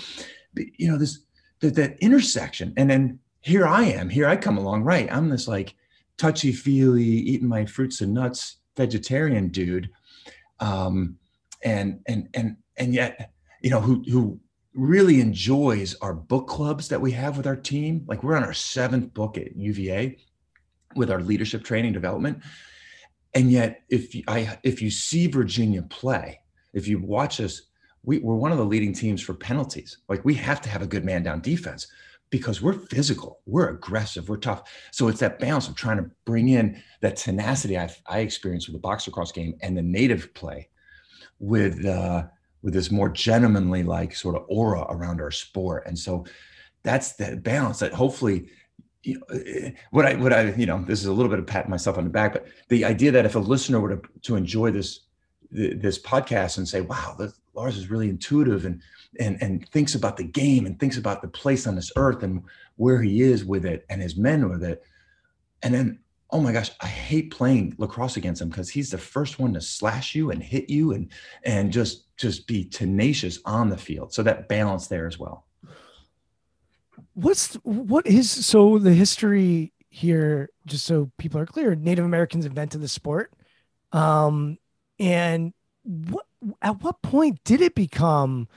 But, 0.55 0.65
you 0.79 0.89
know, 0.89 0.97
this 0.97 1.19
that, 1.61 1.75
that 1.75 1.99
intersection, 1.99 2.73
and 2.77 2.89
then 2.89 3.19
here 3.41 3.67
I 3.67 3.85
am, 3.85 4.09
here 4.11 4.29
I 4.29 4.37
come 4.37 4.59
along, 4.59 4.85
right? 4.85 5.13
I'm 5.13 5.29
this 5.29 5.49
like 5.49 5.75
touchy 6.19 6.53
feely, 6.53 7.03
eating 7.03 7.49
my 7.49 7.67
fruits 7.67 8.01
and 8.01 8.15
nuts 8.15 8.59
vegetarian 8.77 9.49
dude, 9.49 9.91
um, 10.61 11.17
and 11.63 12.01
and 12.07 12.29
and 12.35 12.57
and 12.77 12.95
yet, 12.95 13.33
you 13.63 13.71
know, 13.71 13.81
who 13.81 14.03
who 14.11 14.41
really 14.75 15.21
enjoys 15.21 15.95
our 15.97 16.13
book 16.13 16.47
clubs 16.47 16.89
that 16.89 17.01
we 17.01 17.13
have 17.13 17.37
with 17.37 17.47
our 17.47 17.57
team. 17.57 18.05
Like 18.07 18.23
we're 18.23 18.37
on 18.37 18.45
our 18.45 18.53
seventh 18.53 19.15
book 19.15 19.39
at 19.39 19.57
UVA 19.57 20.19
with 20.95 21.11
our 21.11 21.21
leadership 21.21 21.65
training 21.65 21.93
development, 21.93 22.43
and 23.35 23.51
yet 23.51 23.83
if 23.89 24.15
you, 24.15 24.23
I 24.29 24.59
if 24.63 24.81
you 24.83 24.91
see 24.91 25.27
Virginia 25.27 25.83
play, 25.83 26.41
if 26.73 26.87
you 26.87 26.99
watch 26.99 27.41
us, 27.41 27.63
we, 28.03 28.19
we're 28.19 28.37
one 28.37 28.53
of 28.53 28.59
the 28.59 28.65
leading 28.65 28.93
teams 28.93 29.23
for 29.23 29.35
penalties. 29.35 29.99
Like 30.09 30.25
we 30.25 30.35
have 30.35 30.61
to 30.63 30.69
have 30.69 30.83
a 30.83 30.87
good 30.87 31.05
man 31.05 31.23
down 31.23 31.41
defense 31.41 31.87
because 32.31 32.61
we're 32.61 32.73
physical, 32.73 33.41
we're 33.47 33.69
aggressive, 33.69 34.29
we're 34.29 34.37
tough. 34.37 34.65
So 34.91 35.09
it's 35.09 35.21
that 35.21 35.39
balance 35.39 35.69
of 35.69 35.77
trying 35.77 35.99
to 35.99 36.11
bring 36.25 36.49
in 36.49 36.83
that 37.01 37.17
tenacity 37.17 37.79
I, 37.79 37.89
I 38.07 38.21
experienced 38.21 38.69
with 38.69 38.75
the 38.75 38.81
box 38.81 39.07
lacrosse 39.07 39.33
game 39.33 39.55
and 39.63 39.77
the 39.77 39.83
native 39.83 40.35
play 40.35 40.69
with 41.39 41.85
uh, 41.85 42.25
with 42.63 42.75
this 42.75 42.91
more 42.91 43.09
gentlemanly 43.09 43.83
like 43.83 44.15
sort 44.15 44.35
of 44.35 44.45
aura 44.49 44.87
around 44.89 45.21
our 45.21 45.31
sport. 45.31 45.85
And 45.87 45.99
so 45.99 46.25
that's 46.83 47.13
the 47.13 47.37
balance 47.37 47.79
that 47.79 47.93
hopefully 47.93 48.49
you 49.03 49.15
know, 49.15 49.37
eh, 49.37 49.71
what 49.93 50.05
I 50.05 50.15
what 50.15 50.33
I 50.33 50.53
you 50.55 50.67
know 50.67 50.83
this 50.85 51.01
is 51.01 51.07
a 51.07 51.13
little 51.13 51.31
bit 51.31 51.39
of 51.39 51.47
patting 51.47 51.71
myself 51.71 51.97
on 51.97 52.05
the 52.05 52.11
back, 52.11 52.33
but 52.33 52.47
the 52.69 52.85
idea 52.85 53.13
that 53.13 53.25
if 53.25 53.37
a 53.37 53.41
listener 53.41 53.79
were 53.79 53.97
to 53.97 54.03
to 54.23 54.37
enjoy 54.37 54.71
this 54.73 55.01
this 55.51 55.99
podcast 55.99 56.59
and 56.59 56.69
say, 56.69 56.81
wow, 56.81 57.15
the, 57.17 57.33
Lars 57.55 57.77
is 57.77 57.89
really 57.89 58.09
intuitive 58.09 58.67
and 58.67 58.83
and 59.21 59.41
and 59.43 59.69
thinks 59.69 59.95
about 59.95 60.17
the 60.17 60.25
game 60.25 60.67
and 60.67 60.79
thinks 60.79 60.97
about 60.97 61.23
the 61.23 61.29
place 61.29 61.67
on 61.67 61.77
this 61.77 61.93
earth 61.97 62.23
and 62.23 62.43
where 62.77 63.01
he 63.01 63.23
is 63.23 63.45
with 63.45 63.65
it 63.65 63.85
and 63.89 64.01
his 64.03 64.17
men 64.17 64.49
with 64.49 64.63
it. 64.63 64.83
And 65.63 65.75
then, 65.75 65.99
oh 66.31 66.41
my 66.41 66.53
gosh, 66.53 66.71
I 66.81 66.87
hate 66.87 67.31
playing 67.31 67.75
lacrosse 67.79 68.17
against 68.17 68.43
him 68.43 68.49
because 68.49 68.69
he's 68.69 68.91
the 68.91 68.99
first 68.99 69.39
one 69.39 69.55
to 69.55 69.61
slash 69.61 70.15
you 70.15 70.31
and 70.31 70.43
hit 70.43 70.71
you 70.71 70.93
and 70.93 71.11
and 71.45 71.73
just 71.73 72.17
just 72.17 72.47
be 72.47 72.65
tenacious 72.65 73.39
on 73.45 73.69
the 73.69 73.77
field. 73.77 74.13
So 74.13 74.23
that 74.23 74.49
balance 74.49 74.87
there 74.87 75.07
as 75.07 75.19
well. 75.19 75.47
What's 77.15 77.55
what 77.63 78.07
is 78.07 78.31
so 78.31 78.79
the 78.79 78.93
history 78.93 79.73
here, 79.89 80.51
just 80.67 80.85
so 80.85 81.11
people 81.17 81.41
are 81.41 81.47
clear, 81.47 81.75
Native 81.75 82.05
Americans 82.05 82.45
invented 82.45 82.83
the 82.83 82.89
sport. 82.89 83.33
Um, 83.93 84.59
and 84.99 85.55
what 85.85 86.27
at 86.61 86.83
what 86.83 87.03
point 87.03 87.43
did 87.45 87.61
it 87.61 87.75
become 87.75 88.49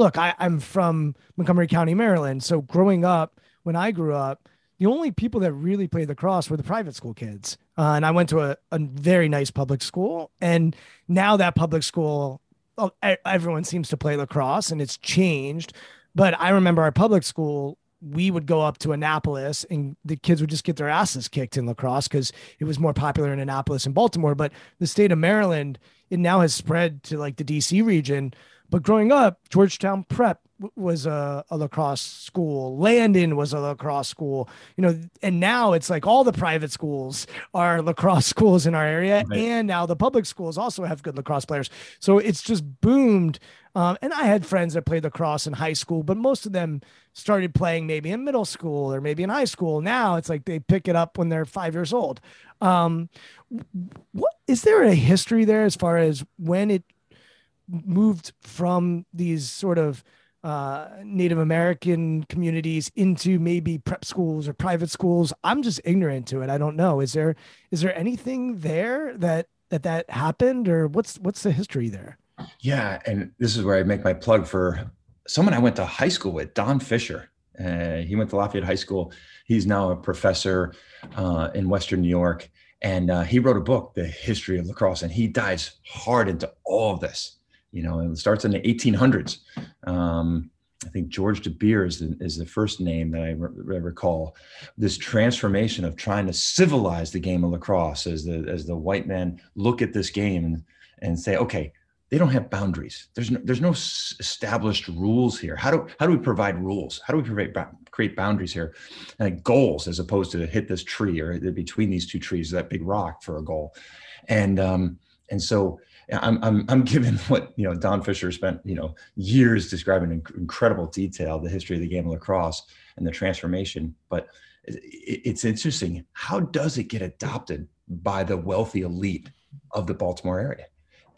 look, 0.00 0.16
I, 0.16 0.34
I'm 0.38 0.58
from 0.58 1.14
Montgomery 1.36 1.66
County, 1.66 1.94
Maryland. 1.94 2.42
So 2.42 2.62
growing 2.62 3.04
up, 3.04 3.38
when 3.62 3.76
I 3.76 3.90
grew 3.90 4.14
up, 4.14 4.48
the 4.78 4.86
only 4.86 5.10
people 5.10 5.40
that 5.42 5.52
really 5.52 5.86
played 5.86 6.08
lacrosse 6.08 6.48
were 6.48 6.56
the 6.56 6.62
private 6.62 6.94
school 6.94 7.12
kids. 7.12 7.58
Uh, 7.76 7.92
and 7.96 8.06
I 8.06 8.10
went 8.10 8.30
to 8.30 8.40
a, 8.40 8.56
a 8.72 8.78
very 8.78 9.28
nice 9.28 9.50
public 9.50 9.82
school. 9.82 10.30
And 10.40 10.74
now 11.06 11.36
that 11.36 11.54
public 11.54 11.82
school, 11.82 12.40
oh, 12.78 12.90
everyone 13.26 13.64
seems 13.64 13.90
to 13.90 13.98
play 13.98 14.16
lacrosse 14.16 14.70
and 14.72 14.80
it's 14.80 14.96
changed. 14.96 15.74
But 16.14 16.34
I 16.40 16.48
remember 16.48 16.80
our 16.80 16.92
public 16.92 17.22
school, 17.22 17.76
we 18.00 18.30
would 18.30 18.46
go 18.46 18.62
up 18.62 18.78
to 18.78 18.92
Annapolis 18.92 19.66
and 19.68 19.96
the 20.02 20.16
kids 20.16 20.40
would 20.40 20.48
just 20.48 20.64
get 20.64 20.76
their 20.76 20.88
asses 20.88 21.28
kicked 21.28 21.58
in 21.58 21.66
lacrosse 21.66 22.08
because 22.08 22.32
it 22.58 22.64
was 22.64 22.78
more 22.78 22.94
popular 22.94 23.34
in 23.34 23.38
Annapolis 23.38 23.84
and 23.84 23.94
Baltimore. 23.94 24.34
But 24.34 24.52
the 24.78 24.86
state 24.86 25.12
of 25.12 25.18
Maryland, 25.18 25.78
it 26.08 26.18
now 26.18 26.40
has 26.40 26.54
spread 26.54 27.02
to 27.04 27.18
like 27.18 27.36
the 27.36 27.44
DC 27.44 27.84
region. 27.84 28.32
But 28.70 28.82
growing 28.82 29.12
up, 29.12 29.40
Georgetown 29.48 30.04
Prep 30.04 30.40
was 30.76 31.06
a, 31.06 31.44
a, 31.50 31.56
lacrosse 31.56 32.00
school. 32.00 32.76
Landon 32.78 33.36
was 33.36 33.52
a 33.52 33.60
lacrosse 33.60 34.08
school. 34.08 34.48
You 34.76 34.82
know, 34.82 35.00
and 35.22 35.40
now 35.40 35.72
it's 35.72 35.90
like 35.90 36.06
all 36.06 36.24
the 36.24 36.32
private 36.32 36.70
schools 36.70 37.26
are 37.54 37.82
lacrosse 37.82 38.26
schools 38.26 38.66
in 38.66 38.74
our 38.74 38.84
area, 38.84 39.24
right. 39.26 39.38
and 39.38 39.66
now 39.66 39.86
the 39.86 39.96
public 39.96 40.26
schools 40.26 40.58
also 40.58 40.84
have 40.84 41.02
good 41.02 41.16
lacrosse 41.16 41.44
players. 41.44 41.70
So 41.98 42.18
it's 42.18 42.42
just 42.42 42.64
boomed. 42.80 43.38
Um, 43.74 43.96
and 44.02 44.12
I 44.12 44.24
had 44.24 44.44
friends 44.44 44.74
that 44.74 44.84
played 44.84 45.04
lacrosse 45.04 45.46
in 45.46 45.52
high 45.52 45.74
school, 45.74 46.02
but 46.02 46.16
most 46.16 46.44
of 46.44 46.52
them 46.52 46.80
started 47.12 47.54
playing 47.54 47.86
maybe 47.86 48.10
in 48.10 48.24
middle 48.24 48.44
school 48.44 48.92
or 48.92 49.00
maybe 49.00 49.22
in 49.22 49.30
high 49.30 49.44
school. 49.44 49.80
Now 49.80 50.16
it's 50.16 50.28
like 50.28 50.44
they 50.44 50.58
pick 50.58 50.88
it 50.88 50.96
up 50.96 51.18
when 51.18 51.28
they're 51.28 51.44
five 51.44 51.74
years 51.74 51.92
old. 51.92 52.20
Um, 52.60 53.08
what 54.12 54.34
is 54.48 54.62
there 54.62 54.82
a 54.82 54.94
history 54.94 55.44
there 55.44 55.64
as 55.64 55.76
far 55.76 55.98
as 55.98 56.24
when 56.36 56.70
it 56.70 56.82
moved 57.70 58.32
from 58.42 59.06
these 59.12 59.50
sort 59.50 59.78
of 59.78 60.02
uh, 60.42 60.88
Native 61.04 61.38
American 61.38 62.24
communities 62.24 62.90
into 62.96 63.38
maybe 63.38 63.78
prep 63.78 64.04
schools 64.04 64.48
or 64.48 64.54
private 64.54 64.90
schools. 64.90 65.32
I'm 65.44 65.62
just 65.62 65.80
ignorant 65.84 66.26
to 66.28 66.42
it. 66.42 66.50
I 66.50 66.58
don't 66.58 66.76
know. 66.76 67.00
Is 67.00 67.12
there 67.12 67.36
is 67.70 67.82
there 67.82 67.96
anything 67.96 68.58
there 68.60 69.16
that 69.18 69.46
that 69.68 69.82
that 69.82 70.08
happened, 70.10 70.68
or 70.68 70.88
what's 70.88 71.18
what's 71.18 71.42
the 71.42 71.52
history 71.52 71.88
there? 71.88 72.18
Yeah, 72.60 73.00
and 73.06 73.32
this 73.38 73.56
is 73.56 73.64
where 73.64 73.76
I 73.76 73.82
make 73.82 74.02
my 74.02 74.14
plug 74.14 74.46
for 74.46 74.90
someone 75.28 75.54
I 75.54 75.58
went 75.58 75.76
to 75.76 75.84
high 75.84 76.08
school 76.08 76.32
with, 76.32 76.54
Don 76.54 76.80
Fisher. 76.80 77.30
Uh, 77.62 77.96
he 77.96 78.16
went 78.16 78.30
to 78.30 78.36
Lafayette 78.36 78.64
High 78.64 78.74
School. 78.74 79.12
He's 79.44 79.66
now 79.66 79.90
a 79.90 79.96
professor 79.96 80.72
uh, 81.16 81.50
in 81.54 81.68
Western 81.68 82.00
New 82.00 82.08
York, 82.08 82.48
and 82.80 83.10
uh, 83.10 83.22
he 83.22 83.38
wrote 83.38 83.58
a 83.58 83.60
book, 83.60 83.92
The 83.94 84.06
History 84.06 84.58
of 84.58 84.66
Lacrosse, 84.66 85.02
and 85.02 85.12
he 85.12 85.28
dives 85.28 85.78
hard 85.86 86.30
into 86.30 86.50
all 86.64 86.94
of 86.94 87.00
this 87.00 87.39
you 87.72 87.82
know, 87.82 88.00
it 88.00 88.16
starts 88.18 88.44
in 88.44 88.50
the 88.50 88.60
1800s. 88.60 89.38
Um, 89.84 90.50
I 90.84 90.88
think 90.88 91.08
George 91.08 91.42
de 91.42 91.50
Beer 91.50 91.84
is 91.84 91.98
the, 91.98 92.16
is 92.20 92.38
the 92.38 92.46
first 92.46 92.80
name 92.80 93.10
that 93.10 93.22
I 93.22 93.30
re- 93.30 93.78
recall. 93.78 94.34
This 94.78 94.96
transformation 94.96 95.84
of 95.84 95.94
trying 95.94 96.26
to 96.26 96.32
civilize 96.32 97.10
the 97.10 97.20
game 97.20 97.44
of 97.44 97.50
lacrosse 97.50 98.06
as 98.06 98.24
the 98.24 98.46
as 98.48 98.64
the 98.64 98.76
white 98.76 99.06
men 99.06 99.40
look 99.56 99.82
at 99.82 99.92
this 99.92 100.08
game 100.08 100.64
and, 101.02 101.18
say, 101.18 101.36
okay, 101.36 101.72
they 102.08 102.18
don't 102.18 102.30
have 102.30 102.50
boundaries. 102.50 103.08
There's 103.14 103.30
no, 103.30 103.40
there's 103.44 103.60
no 103.60 103.70
established 103.70 104.88
rules 104.88 105.38
here. 105.38 105.54
How 105.54 105.70
do 105.70 105.86
how 105.98 106.06
do 106.06 106.12
we 106.12 106.18
provide 106.18 106.58
rules? 106.58 107.00
How 107.06 107.12
do 107.12 107.20
we 107.20 107.28
create 107.28 107.54
create 107.90 108.16
boundaries 108.16 108.52
here, 108.52 108.74
and 109.18 109.42
goals 109.44 109.86
as 109.86 109.98
opposed 109.98 110.32
to 110.32 110.46
hit 110.46 110.66
this 110.66 110.82
tree 110.82 111.20
or 111.20 111.38
between 111.52 111.90
these 111.90 112.10
two 112.10 112.18
trees, 112.18 112.50
that 112.50 112.70
big 112.70 112.82
rock 112.82 113.22
for 113.22 113.36
a 113.36 113.42
goal, 113.42 113.74
and 114.28 114.58
um, 114.58 114.98
and 115.30 115.42
so 115.42 115.78
I'm 116.12 116.42
I'm 116.42 116.64
I'm 116.68 116.82
given 116.82 117.16
what 117.28 117.52
you 117.56 117.64
know 117.64 117.74
Don 117.74 118.02
Fisher 118.02 118.32
spent 118.32 118.60
you 118.64 118.74
know 118.74 118.94
years 119.16 119.70
describing 119.70 120.10
in 120.10 120.22
incredible 120.36 120.86
detail 120.86 121.38
the 121.38 121.50
history 121.50 121.76
of 121.76 121.82
the 121.82 121.88
game 121.88 122.06
of 122.06 122.12
lacrosse 122.12 122.62
and 122.96 123.06
the 123.06 123.10
transformation, 123.10 123.94
but 124.08 124.28
it's 124.64 125.44
interesting 125.44 126.04
how 126.12 126.40
does 126.40 126.78
it 126.78 126.84
get 126.84 127.02
adopted 127.02 127.66
by 127.88 128.22
the 128.22 128.36
wealthy 128.36 128.82
elite 128.82 129.30
of 129.72 129.86
the 129.86 129.94
Baltimore 129.94 130.40
area? 130.40 130.66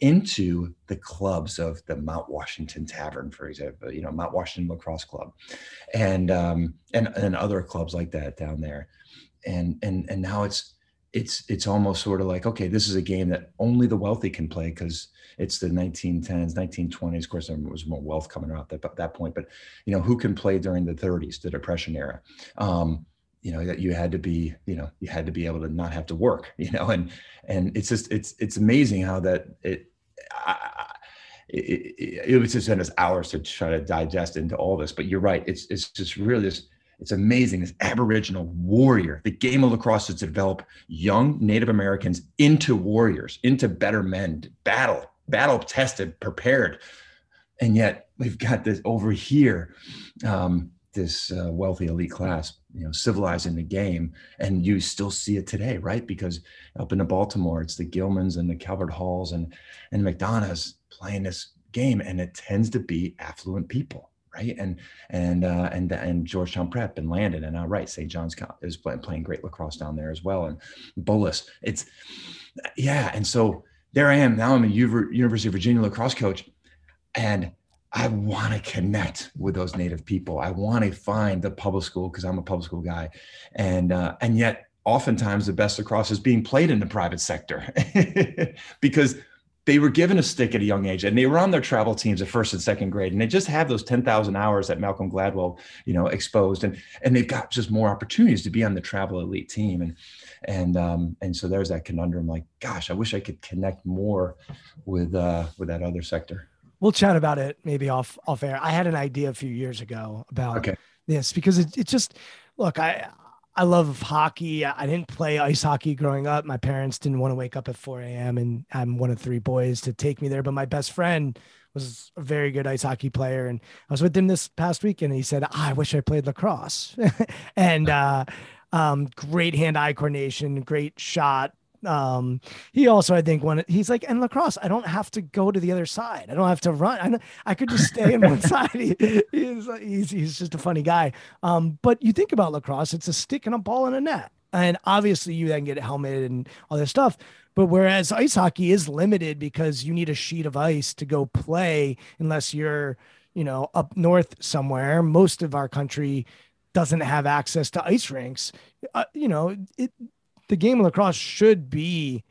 into 0.03 0.75
the 0.87 0.97
clubs 0.97 1.59
of 1.59 1.81
the 1.85 1.95
Mount 1.95 2.29
Washington 2.29 2.85
Tavern, 2.85 3.31
for 3.31 3.47
example, 3.47 3.89
you 3.89 4.01
know, 4.01 4.11
Mount 4.11 4.33
Washington 4.33 4.69
Lacrosse 4.69 5.05
Club, 5.05 5.31
and 5.93 6.29
um, 6.29 6.73
and 6.93 7.07
and 7.15 7.37
other 7.37 7.61
clubs 7.61 7.93
like 7.93 8.11
that 8.11 8.35
down 8.35 8.59
there, 8.59 8.89
and 9.45 9.77
and 9.81 10.05
and 10.09 10.21
now 10.21 10.43
it's 10.43 10.73
it's 11.13 11.43
it's 11.47 11.67
almost 11.67 12.03
sort 12.03 12.21
of 12.21 12.27
like 12.27 12.45
okay, 12.45 12.67
this 12.67 12.87
is 12.87 12.95
a 12.95 13.01
game 13.01 13.29
that 13.29 13.51
only 13.59 13.87
the 13.87 13.97
wealthy 13.97 14.29
can 14.29 14.47
play 14.47 14.69
because 14.69 15.07
it's 15.37 15.59
the 15.59 15.67
1910s, 15.67 16.53
1920s. 16.53 17.23
Of 17.23 17.29
course, 17.29 17.47
there 17.47 17.57
was 17.57 17.85
more 17.85 18.01
wealth 18.01 18.29
coming 18.29 18.51
out 18.51 18.71
at 18.71 18.81
that, 18.81 18.95
that 18.95 19.13
point, 19.13 19.33
but 19.33 19.45
you 19.85 19.93
know, 19.93 20.01
who 20.01 20.17
can 20.17 20.35
play 20.35 20.59
during 20.59 20.85
the 20.85 20.93
30s, 20.93 21.41
the 21.41 21.49
Depression 21.49 21.95
era? 21.95 22.21
Um, 22.57 23.05
you 23.41 23.51
know 23.51 23.65
that 23.65 23.79
you 23.79 23.93
had 23.93 24.09
to 24.13 24.17
be 24.17 24.55
you 24.65 24.75
know 24.75 24.89
you 25.01 25.09
had 25.09 25.25
to 25.25 25.31
be 25.31 25.45
able 25.45 25.59
to 25.59 25.67
not 25.67 25.91
have 25.91 26.05
to 26.05 26.15
work 26.15 26.53
you 26.57 26.71
know 26.71 26.89
and 26.91 27.11
and 27.43 27.75
it's 27.75 27.89
just 27.89 28.09
it's 28.09 28.35
it's 28.39 28.55
amazing 28.55 29.01
how 29.01 29.19
that 29.19 29.47
it 29.63 29.91
I, 30.31 30.83
it, 31.53 31.95
it, 31.97 32.25
it 32.25 32.37
was 32.37 32.53
just 32.53 32.65
spend 32.65 32.81
us 32.81 32.89
hours 32.97 33.29
to 33.29 33.39
try 33.39 33.69
to 33.69 33.79
digest 33.79 34.37
into 34.37 34.55
all 34.55 34.75
this. 34.75 34.91
But 34.91 35.05
you're 35.05 35.19
right. 35.19 35.43
It's 35.45 35.65
it's 35.67 35.89
just 35.91 36.17
really 36.17 36.43
this. 36.43 36.67
It's 36.99 37.11
amazing. 37.11 37.61
This 37.61 37.73
Aboriginal 37.81 38.45
warrior. 38.45 39.21
The 39.23 39.31
game 39.31 39.63
of 39.63 39.71
lacrosse 39.71 40.07
has 40.07 40.17
developed 40.17 40.65
young 40.87 41.37
Native 41.39 41.69
Americans 41.69 42.21
into 42.37 42.75
warriors, 42.75 43.39
into 43.43 43.67
better 43.67 44.03
men, 44.03 44.43
battle, 44.63 45.09
battle 45.27 45.59
tested, 45.59 46.19
prepared, 46.19 46.79
and 47.61 47.75
yet 47.75 48.09
we've 48.17 48.37
got 48.37 48.63
this 48.63 48.81
over 48.85 49.11
here. 49.11 49.75
Um, 50.25 50.71
this 50.93 51.31
uh, 51.31 51.49
wealthy 51.51 51.87
elite 51.87 52.11
class, 52.11 52.53
you 52.73 52.85
know, 52.85 52.91
civilizing 52.91 53.55
the 53.55 53.63
game, 53.63 54.13
and 54.39 54.65
you 54.65 54.79
still 54.79 55.09
see 55.11 55.37
it 55.37 55.47
today, 55.47 55.77
right? 55.77 56.05
Because 56.05 56.41
up 56.79 56.91
in 56.91 57.03
Baltimore, 57.05 57.61
it's 57.61 57.75
the 57.75 57.85
Gilmans 57.85 58.37
and 58.37 58.49
the 58.49 58.55
Calvert 58.55 58.91
Halls 58.91 59.31
and 59.31 59.53
and 59.91 60.03
McDonogh's 60.03 60.75
playing 60.91 61.23
this 61.23 61.53
game, 61.71 62.01
and 62.01 62.21
it 62.21 62.33
tends 62.35 62.69
to 62.71 62.79
be 62.79 63.15
affluent 63.19 63.67
people, 63.67 64.11
right? 64.33 64.55
And 64.57 64.77
and 65.09 65.43
uh, 65.43 65.69
and 65.71 65.91
and 65.91 66.25
Georgetown 66.25 66.69
Prep 66.69 66.97
and 66.97 67.09
Landon 67.09 67.43
and 67.43 67.57
uh, 67.57 67.65
right, 67.67 67.89
St. 67.89 68.09
John's 68.09 68.35
is 68.61 68.77
playing 68.77 69.23
great 69.23 69.43
lacrosse 69.43 69.77
down 69.77 69.95
there 69.95 70.11
as 70.11 70.23
well, 70.23 70.45
and 70.45 70.57
Bullis. 70.99 71.45
It's 71.61 71.85
yeah, 72.77 73.11
and 73.13 73.25
so 73.25 73.63
there 73.93 74.09
I 74.09 74.15
am 74.15 74.35
now. 74.35 74.55
I'm 74.55 74.63
a 74.63 74.67
University 74.67 75.47
of 75.47 75.53
Virginia 75.53 75.81
lacrosse 75.81 76.15
coach, 76.15 76.49
and 77.15 77.51
I 77.91 78.07
want 78.07 78.53
to 78.53 78.71
connect 78.71 79.31
with 79.37 79.53
those 79.53 79.75
native 79.75 80.03
people. 80.03 80.39
I 80.39 80.49
want 80.49 80.83
to 80.83 80.91
find 80.91 81.41
the 81.41 81.51
public 81.51 81.83
school 81.83 82.09
because 82.09 82.25
I'm 82.25 82.39
a 82.39 82.43
public 82.43 82.65
school 82.65 82.81
guy, 82.81 83.09
and 83.55 83.91
uh, 83.91 84.15
and 84.21 84.37
yet 84.37 84.65
oftentimes 84.85 85.45
the 85.45 85.53
best 85.53 85.77
lacrosse 85.79 86.11
is 86.11 86.19
being 86.19 86.43
played 86.43 86.71
in 86.71 86.79
the 86.79 86.85
private 86.85 87.19
sector 87.19 87.71
because 88.81 89.15
they 89.65 89.79
were 89.79 89.89
given 89.89 90.17
a 90.17 90.23
stick 90.23 90.55
at 90.55 90.61
a 90.61 90.65
young 90.65 90.85
age 90.85 91.03
and 91.03 91.17
they 91.17 91.25
were 91.25 91.39
on 91.39 91.51
their 91.51 91.61
travel 91.61 91.95
teams 91.95 92.21
at 92.21 92.27
first 92.27 92.53
and 92.53 92.61
second 92.61 92.89
grade 92.89 93.13
and 93.13 93.21
they 93.21 93.27
just 93.27 93.47
have 93.47 93.69
those 93.69 93.83
10,000 93.83 94.35
hours 94.35 94.67
that 94.67 94.79
Malcolm 94.79 95.09
Gladwell, 95.09 95.57
you 95.85 95.93
know, 95.93 96.07
exposed 96.07 96.63
and 96.63 96.77
and 97.01 97.15
they've 97.15 97.27
got 97.27 97.49
just 97.49 97.71
more 97.71 97.89
opportunities 97.89 98.43
to 98.43 98.49
be 98.49 98.63
on 98.63 98.73
the 98.73 98.81
travel 98.81 99.19
elite 99.19 99.49
team 99.49 99.81
and 99.81 99.95
and 100.45 100.77
um 100.77 101.15
and 101.21 101.35
so 101.35 101.47
there's 101.47 101.69
that 101.69 101.85
conundrum 101.85 102.27
like 102.27 102.43
gosh, 102.59 102.89
I 102.89 102.93
wish 102.93 103.13
I 103.13 103.19
could 103.19 103.41
connect 103.41 103.85
more 103.85 104.35
with 104.85 105.15
uh 105.15 105.47
with 105.57 105.69
that 105.69 105.83
other 105.83 106.01
sector 106.01 106.49
we'll 106.83 106.91
chat 106.91 107.15
about 107.15 107.39
it 107.39 107.57
maybe 107.63 107.89
off 107.89 108.19
off 108.27 108.43
air. 108.43 108.59
I 108.61 108.71
had 108.71 108.87
an 108.87 108.95
idea 108.95 109.29
a 109.29 109.33
few 109.33 109.49
years 109.49 109.79
ago 109.79 110.25
about 110.29 110.57
okay. 110.57 110.75
this 111.07 111.31
because 111.31 111.57
it, 111.57 111.77
it 111.77 111.87
just 111.87 112.15
look 112.57 112.77
I 112.77 113.07
I 113.55 113.63
love 113.63 114.01
hockey. 114.01 114.65
I 114.65 114.87
didn't 114.87 115.07
play 115.07 115.37
ice 115.37 115.61
hockey 115.61 115.93
growing 115.93 116.25
up. 116.25 116.43
My 116.43 116.57
parents 116.57 116.97
didn't 116.97 117.19
want 117.19 117.31
to 117.31 117.35
wake 117.35 117.55
up 117.55 117.69
at 117.69 117.77
4 117.77 118.01
a.m. 118.01 118.37
and 118.37 118.65
I'm 118.71 118.97
one 118.97 119.11
of 119.11 119.19
three 119.19 119.39
boys 119.39 119.81
to 119.81 119.93
take 119.93 120.21
me 120.21 120.27
there. 120.27 120.41
But 120.41 120.53
my 120.53 120.65
best 120.65 120.91
friend 120.91 121.37
was 121.75 122.11
a 122.17 122.21
very 122.21 122.51
good 122.51 122.65
ice 122.65 122.81
hockey 122.81 123.09
player. 123.09 123.45
And 123.45 123.59
I 123.89 123.93
was 123.93 124.01
with 124.01 124.17
him 124.17 124.27
this 124.27 124.47
past 124.47 124.83
week 124.83 125.03
and 125.03 125.13
he 125.13 125.21
said, 125.21 125.43
oh, 125.43 125.49
I 125.53 125.73
wish 125.73 125.93
I 125.93 126.01
played 126.01 126.25
lacrosse. 126.25 126.95
and 127.55 127.89
uh, 127.91 128.25
um, 128.71 129.09
great 129.15 129.53
hand 129.53 129.77
eye 129.77 129.93
coordination, 129.93 130.61
great 130.61 130.99
shot, 130.99 131.53
um, 131.85 132.41
he 132.71 132.87
also, 132.87 133.15
I 133.15 133.21
think, 133.21 133.43
wanted. 133.43 133.65
He's 133.67 133.89
like, 133.89 134.05
and 134.07 134.21
lacrosse, 134.21 134.57
I 134.61 134.67
don't 134.67 134.85
have 134.85 135.11
to 135.11 135.21
go 135.21 135.51
to 135.51 135.59
the 135.59 135.71
other 135.71 135.85
side. 135.85 136.27
I 136.29 136.35
don't 136.35 136.47
have 136.47 136.61
to 136.61 136.71
run. 136.71 137.15
I, 137.15 137.19
I 137.51 137.55
could 137.55 137.69
just 137.69 137.85
stay 137.85 138.13
in 138.13 138.21
one 138.21 138.41
side. 138.41 138.69
He, 138.71 138.95
he's, 139.31 139.67
he's 139.79 140.11
he's 140.11 140.37
just 140.39 140.55
a 140.55 140.57
funny 140.57 140.81
guy. 140.81 141.13
Um, 141.41 141.77
but 141.81 142.01
you 142.01 142.13
think 142.13 142.31
about 142.31 142.51
lacrosse, 142.51 142.93
it's 142.93 143.07
a 143.07 143.13
stick 143.13 143.45
and 143.45 143.55
a 143.55 143.59
ball 143.59 143.85
and 143.85 143.95
a 143.95 144.01
net, 144.01 144.31
and 144.51 144.77
obviously 144.85 145.33
you 145.33 145.47
then 145.47 145.63
get 145.63 145.77
a 145.77 145.81
helmet 145.81 146.29
and 146.29 146.49
all 146.69 146.77
this 146.77 146.89
stuff. 146.89 147.17
But 147.55 147.67
whereas 147.67 148.11
ice 148.11 148.35
hockey 148.35 148.71
is 148.71 148.89
limited 148.89 149.37
because 149.37 149.83
you 149.83 149.93
need 149.93 150.09
a 150.09 150.15
sheet 150.15 150.45
of 150.45 150.57
ice 150.57 150.93
to 150.95 151.05
go 151.05 151.25
play, 151.27 151.97
unless 152.19 152.53
you're, 152.53 152.97
you 153.33 153.43
know, 153.43 153.69
up 153.73 153.95
north 153.95 154.35
somewhere. 154.43 155.03
Most 155.03 155.43
of 155.43 155.53
our 155.53 155.69
country 155.69 156.25
doesn't 156.73 157.01
have 157.01 157.25
access 157.25 157.69
to 157.71 157.85
ice 157.85 158.09
rinks. 158.09 158.51
Uh, 158.93 159.05
you 159.13 159.27
know, 159.27 159.55
it 159.77 159.91
the 160.49 160.55
game 160.55 160.79
of 160.79 160.85
lacrosse 160.85 161.15
should 161.15 161.69
be 161.69 162.23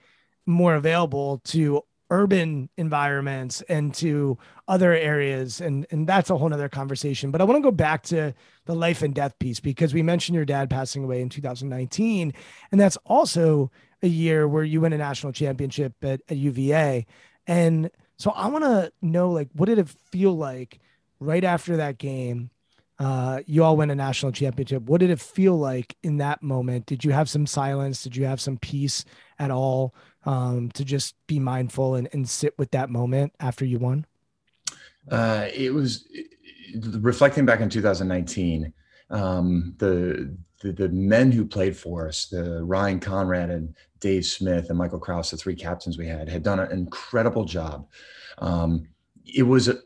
more 0.47 0.75
available 0.75 1.41
to 1.45 1.83
urban 2.11 2.69
environments 2.77 3.63
and 3.63 3.95
to 3.95 4.37
other 4.69 4.93
areas 4.93 5.63
and 5.63 5.87
and 5.91 6.07
that's 6.07 6.29
a 6.29 6.37
whole 6.37 6.53
other 6.53 6.69
conversation. 6.69 7.31
But 7.31 7.41
i 7.41 7.45
want 7.45 7.57
to 7.57 7.63
go 7.63 7.71
back 7.71 8.03
to 8.05 8.35
the 8.67 8.75
life 8.75 9.03
and 9.03 9.15
death 9.15 9.39
piece 9.39 9.61
because 9.61 9.95
we 9.95 10.03
mentioned 10.03 10.37
your 10.37 10.45
dad 10.45 10.71
passing 10.71 11.05
away 11.05 11.21
in 11.21 11.29
2019 11.29 12.33
and 12.71 12.81
that's 12.81 12.99
also 13.07 13.71
a 14.03 14.09
year 14.09 14.47
where 14.47 14.65
you 14.65 14.81
win 14.81 14.93
a 14.93 14.99
national 14.99 15.33
championship 15.33 15.95
at, 16.03 16.21
at 16.29 16.37
uva 16.37 17.05
and 17.47 17.91
so 18.19 18.31
i 18.33 18.47
want 18.47 18.65
to 18.65 18.93
know 19.01 19.31
like 19.31 19.49
what 19.55 19.67
did 19.67 19.79
it 19.79 19.89
feel 19.89 20.37
like 20.37 20.79
right 21.19 21.45
after 21.45 21.77
that 21.77 21.99
game 21.99 22.51
uh, 23.03 23.41
you 23.47 23.65
all 23.65 23.77
win 23.77 23.91
a 23.91 23.97
national 23.97 24.31
championship. 24.31 24.85
What 24.85 25.01
did 25.01 25.11
it 25.11 25.19
feel 25.19 25.57
like 25.57 25.97
in 26.05 26.19
that 26.19 26.41
moment? 26.41 26.87
Did 26.87 27.05
you 27.05 27.11
have 27.11 27.29
some 27.29 27.49
silence? 27.49 28.05
Did 28.05 28.15
you 28.15 28.27
have 28.27 28.41
some 28.41 28.59
peace 28.59 29.05
at 29.41 29.51
all 29.51 29.93
um, 30.25 30.71
to 30.75 30.85
just 30.85 31.17
be 31.27 31.41
mindful 31.41 31.97
and, 31.97 32.09
and 32.13 32.29
sit 32.29 32.57
with 32.59 32.71
that 32.71 32.91
moment 32.91 33.33
after 33.41 33.65
you 33.65 33.81
won? 33.81 34.07
Uh, 35.11 35.49
it 35.53 35.75
was 35.75 36.07
reflecting 37.01 37.45
back 37.45 37.59
in 37.59 37.69
2019. 37.69 38.73
Um, 39.11 39.75
the, 39.79 40.37
the, 40.63 40.73
the 40.73 40.89
men 40.91 41.33
who 41.33 41.45
played 41.45 41.77
for 41.77 42.07
us, 42.07 42.27
the 42.27 42.63
Ryan 42.63 43.01
Conrad 43.01 43.51
and 43.51 43.75
Dave 43.99 44.25
Smith 44.27 44.69
and 44.69 44.79
Michael 44.79 45.01
Kraus, 45.01 45.33
the 45.33 45.37
three 45.37 45.57
captains 45.57 45.99
we 45.99 46.07
had, 46.07 46.29
had 46.29 46.45
done 46.45 46.61
an 46.61 46.71
incredible 46.71 47.47
job. 47.47 47.89
Um, 48.39 48.87
it 49.27 49.43
was 49.43 49.67
a, 49.67 49.79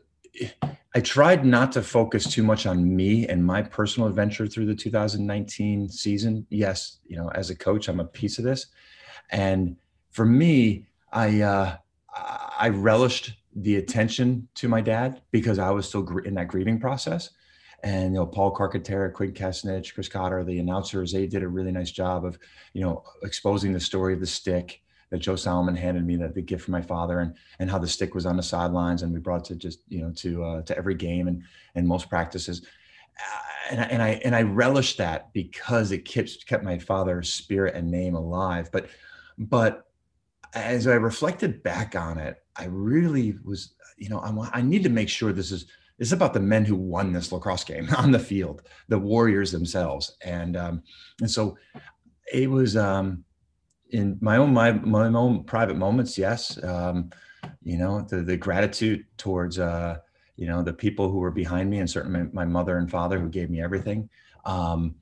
I 0.95 1.01
tried 1.01 1.45
not 1.45 1.71
to 1.73 1.81
focus 1.81 2.31
too 2.31 2.43
much 2.43 2.65
on 2.65 2.95
me 2.95 3.27
and 3.27 3.45
my 3.45 3.61
personal 3.61 4.07
adventure 4.07 4.47
through 4.47 4.67
the 4.67 4.75
2019 4.75 5.89
season. 5.89 6.47
Yes, 6.49 6.99
you 7.05 7.17
know, 7.17 7.29
as 7.35 7.49
a 7.49 7.55
coach, 7.55 7.87
I'm 7.87 7.99
a 7.99 8.05
piece 8.05 8.39
of 8.39 8.45
this, 8.45 8.67
and 9.29 9.75
for 10.11 10.25
me, 10.25 10.87
I 11.11 11.41
uh, 11.41 11.77
I 12.57 12.69
relished 12.69 13.33
the 13.55 13.77
attention 13.77 14.47
to 14.55 14.67
my 14.67 14.81
dad 14.81 15.21
because 15.31 15.59
I 15.59 15.71
was 15.71 15.87
still 15.87 16.07
in 16.19 16.35
that 16.35 16.47
grieving 16.47 16.79
process. 16.79 17.31
And 17.83 18.13
you 18.13 18.19
know, 18.19 18.25
Paul 18.25 18.55
Carcaterra, 18.55 19.13
Quint 19.13 19.35
Kessenich, 19.35 19.93
Chris 19.93 20.09
Cotter, 20.09 20.43
the 20.43 20.59
announcers, 20.59 21.11
they 21.11 21.27
did 21.27 21.43
a 21.43 21.47
really 21.47 21.71
nice 21.71 21.91
job 21.91 22.25
of 22.25 22.39
you 22.73 22.81
know 22.81 23.03
exposing 23.23 23.73
the 23.73 23.79
story 23.79 24.13
of 24.13 24.19
the 24.19 24.25
stick 24.25 24.81
that 25.09 25.19
Joe 25.19 25.35
Solomon 25.35 25.75
handed 25.75 26.05
me 26.05 26.15
that 26.17 26.33
the 26.33 26.41
gift 26.41 26.65
from 26.65 26.73
my 26.73 26.81
father 26.81 27.19
and 27.19 27.35
and 27.59 27.69
how 27.69 27.77
the 27.77 27.87
stick 27.87 28.13
was 28.13 28.25
on 28.25 28.37
the 28.37 28.43
sidelines 28.43 29.03
and 29.03 29.13
we 29.13 29.19
brought 29.19 29.45
to 29.45 29.55
just 29.55 29.79
you 29.87 30.01
know 30.01 30.11
to 30.17 30.43
uh, 30.43 30.61
to 30.63 30.77
every 30.77 30.95
game 30.95 31.27
and 31.27 31.43
and 31.75 31.87
most 31.87 32.09
practices. 32.09 32.65
Uh, 33.19 33.71
and, 33.71 33.81
I, 33.81 33.83
and 33.85 34.01
I 34.01 34.09
and 34.25 34.35
I 34.35 34.41
relished 34.43 34.97
that 34.97 35.33
because 35.33 35.91
it 35.91 36.05
kept 36.05 36.45
kept 36.45 36.63
my 36.63 36.77
father's 36.77 37.33
spirit 37.33 37.75
and 37.75 37.89
name 37.89 38.15
alive. 38.15 38.69
But 38.71 38.87
but 39.37 39.85
as 40.53 40.87
I 40.87 40.93
reflected 40.93 41.61
back 41.61 41.95
on 41.95 42.17
it 42.17 42.41
I 42.57 42.65
really 42.65 43.37
was 43.43 43.73
you 43.97 44.09
know 44.09 44.19
I, 44.19 44.59
I 44.59 44.61
need 44.61 44.83
to 44.83 44.89
make 44.89 45.09
sure 45.09 45.31
this 45.31 45.51
is 45.51 45.65
is 45.99 46.13
about 46.13 46.33
the 46.33 46.39
men 46.39 46.63
who 46.63 46.75
won 46.75 47.11
this 47.11 47.31
lacrosse 47.31 47.63
game 47.63 47.87
on 47.97 48.11
the 48.11 48.19
field 48.19 48.63
the 48.87 48.99
warriors 48.99 49.51
themselves. 49.51 50.17
And 50.21 50.57
um 50.57 50.83
and 51.21 51.29
so 51.29 51.57
it 52.31 52.49
was 52.49 52.75
um 52.75 53.23
in 53.91 54.17
my 54.21 54.37
own 54.37 54.53
my, 54.53 54.71
my 54.71 55.07
own 55.07 55.43
private 55.43 55.77
moments 55.77 56.17
yes 56.17 56.61
um, 56.63 57.09
you 57.63 57.77
know, 57.77 58.01
the, 58.01 58.21
the 58.21 58.37
gratitude 58.37 59.05
towards, 59.17 59.59
uh, 59.59 59.97
you 60.35 60.47
know, 60.47 60.63
the 60.63 60.73
people 60.73 61.09
who 61.09 61.17
were 61.17 61.31
behind 61.31 61.69
me 61.69 61.79
and 61.79 61.89
certainly 61.89 62.21
my, 62.21 62.29
my 62.31 62.45
mother 62.45 62.77
and 62.77 62.89
father 62.89 63.19
who 63.19 63.29
gave 63.29 63.49
me 63.49 63.61
everything. 63.61 64.09
Um, 64.45 64.95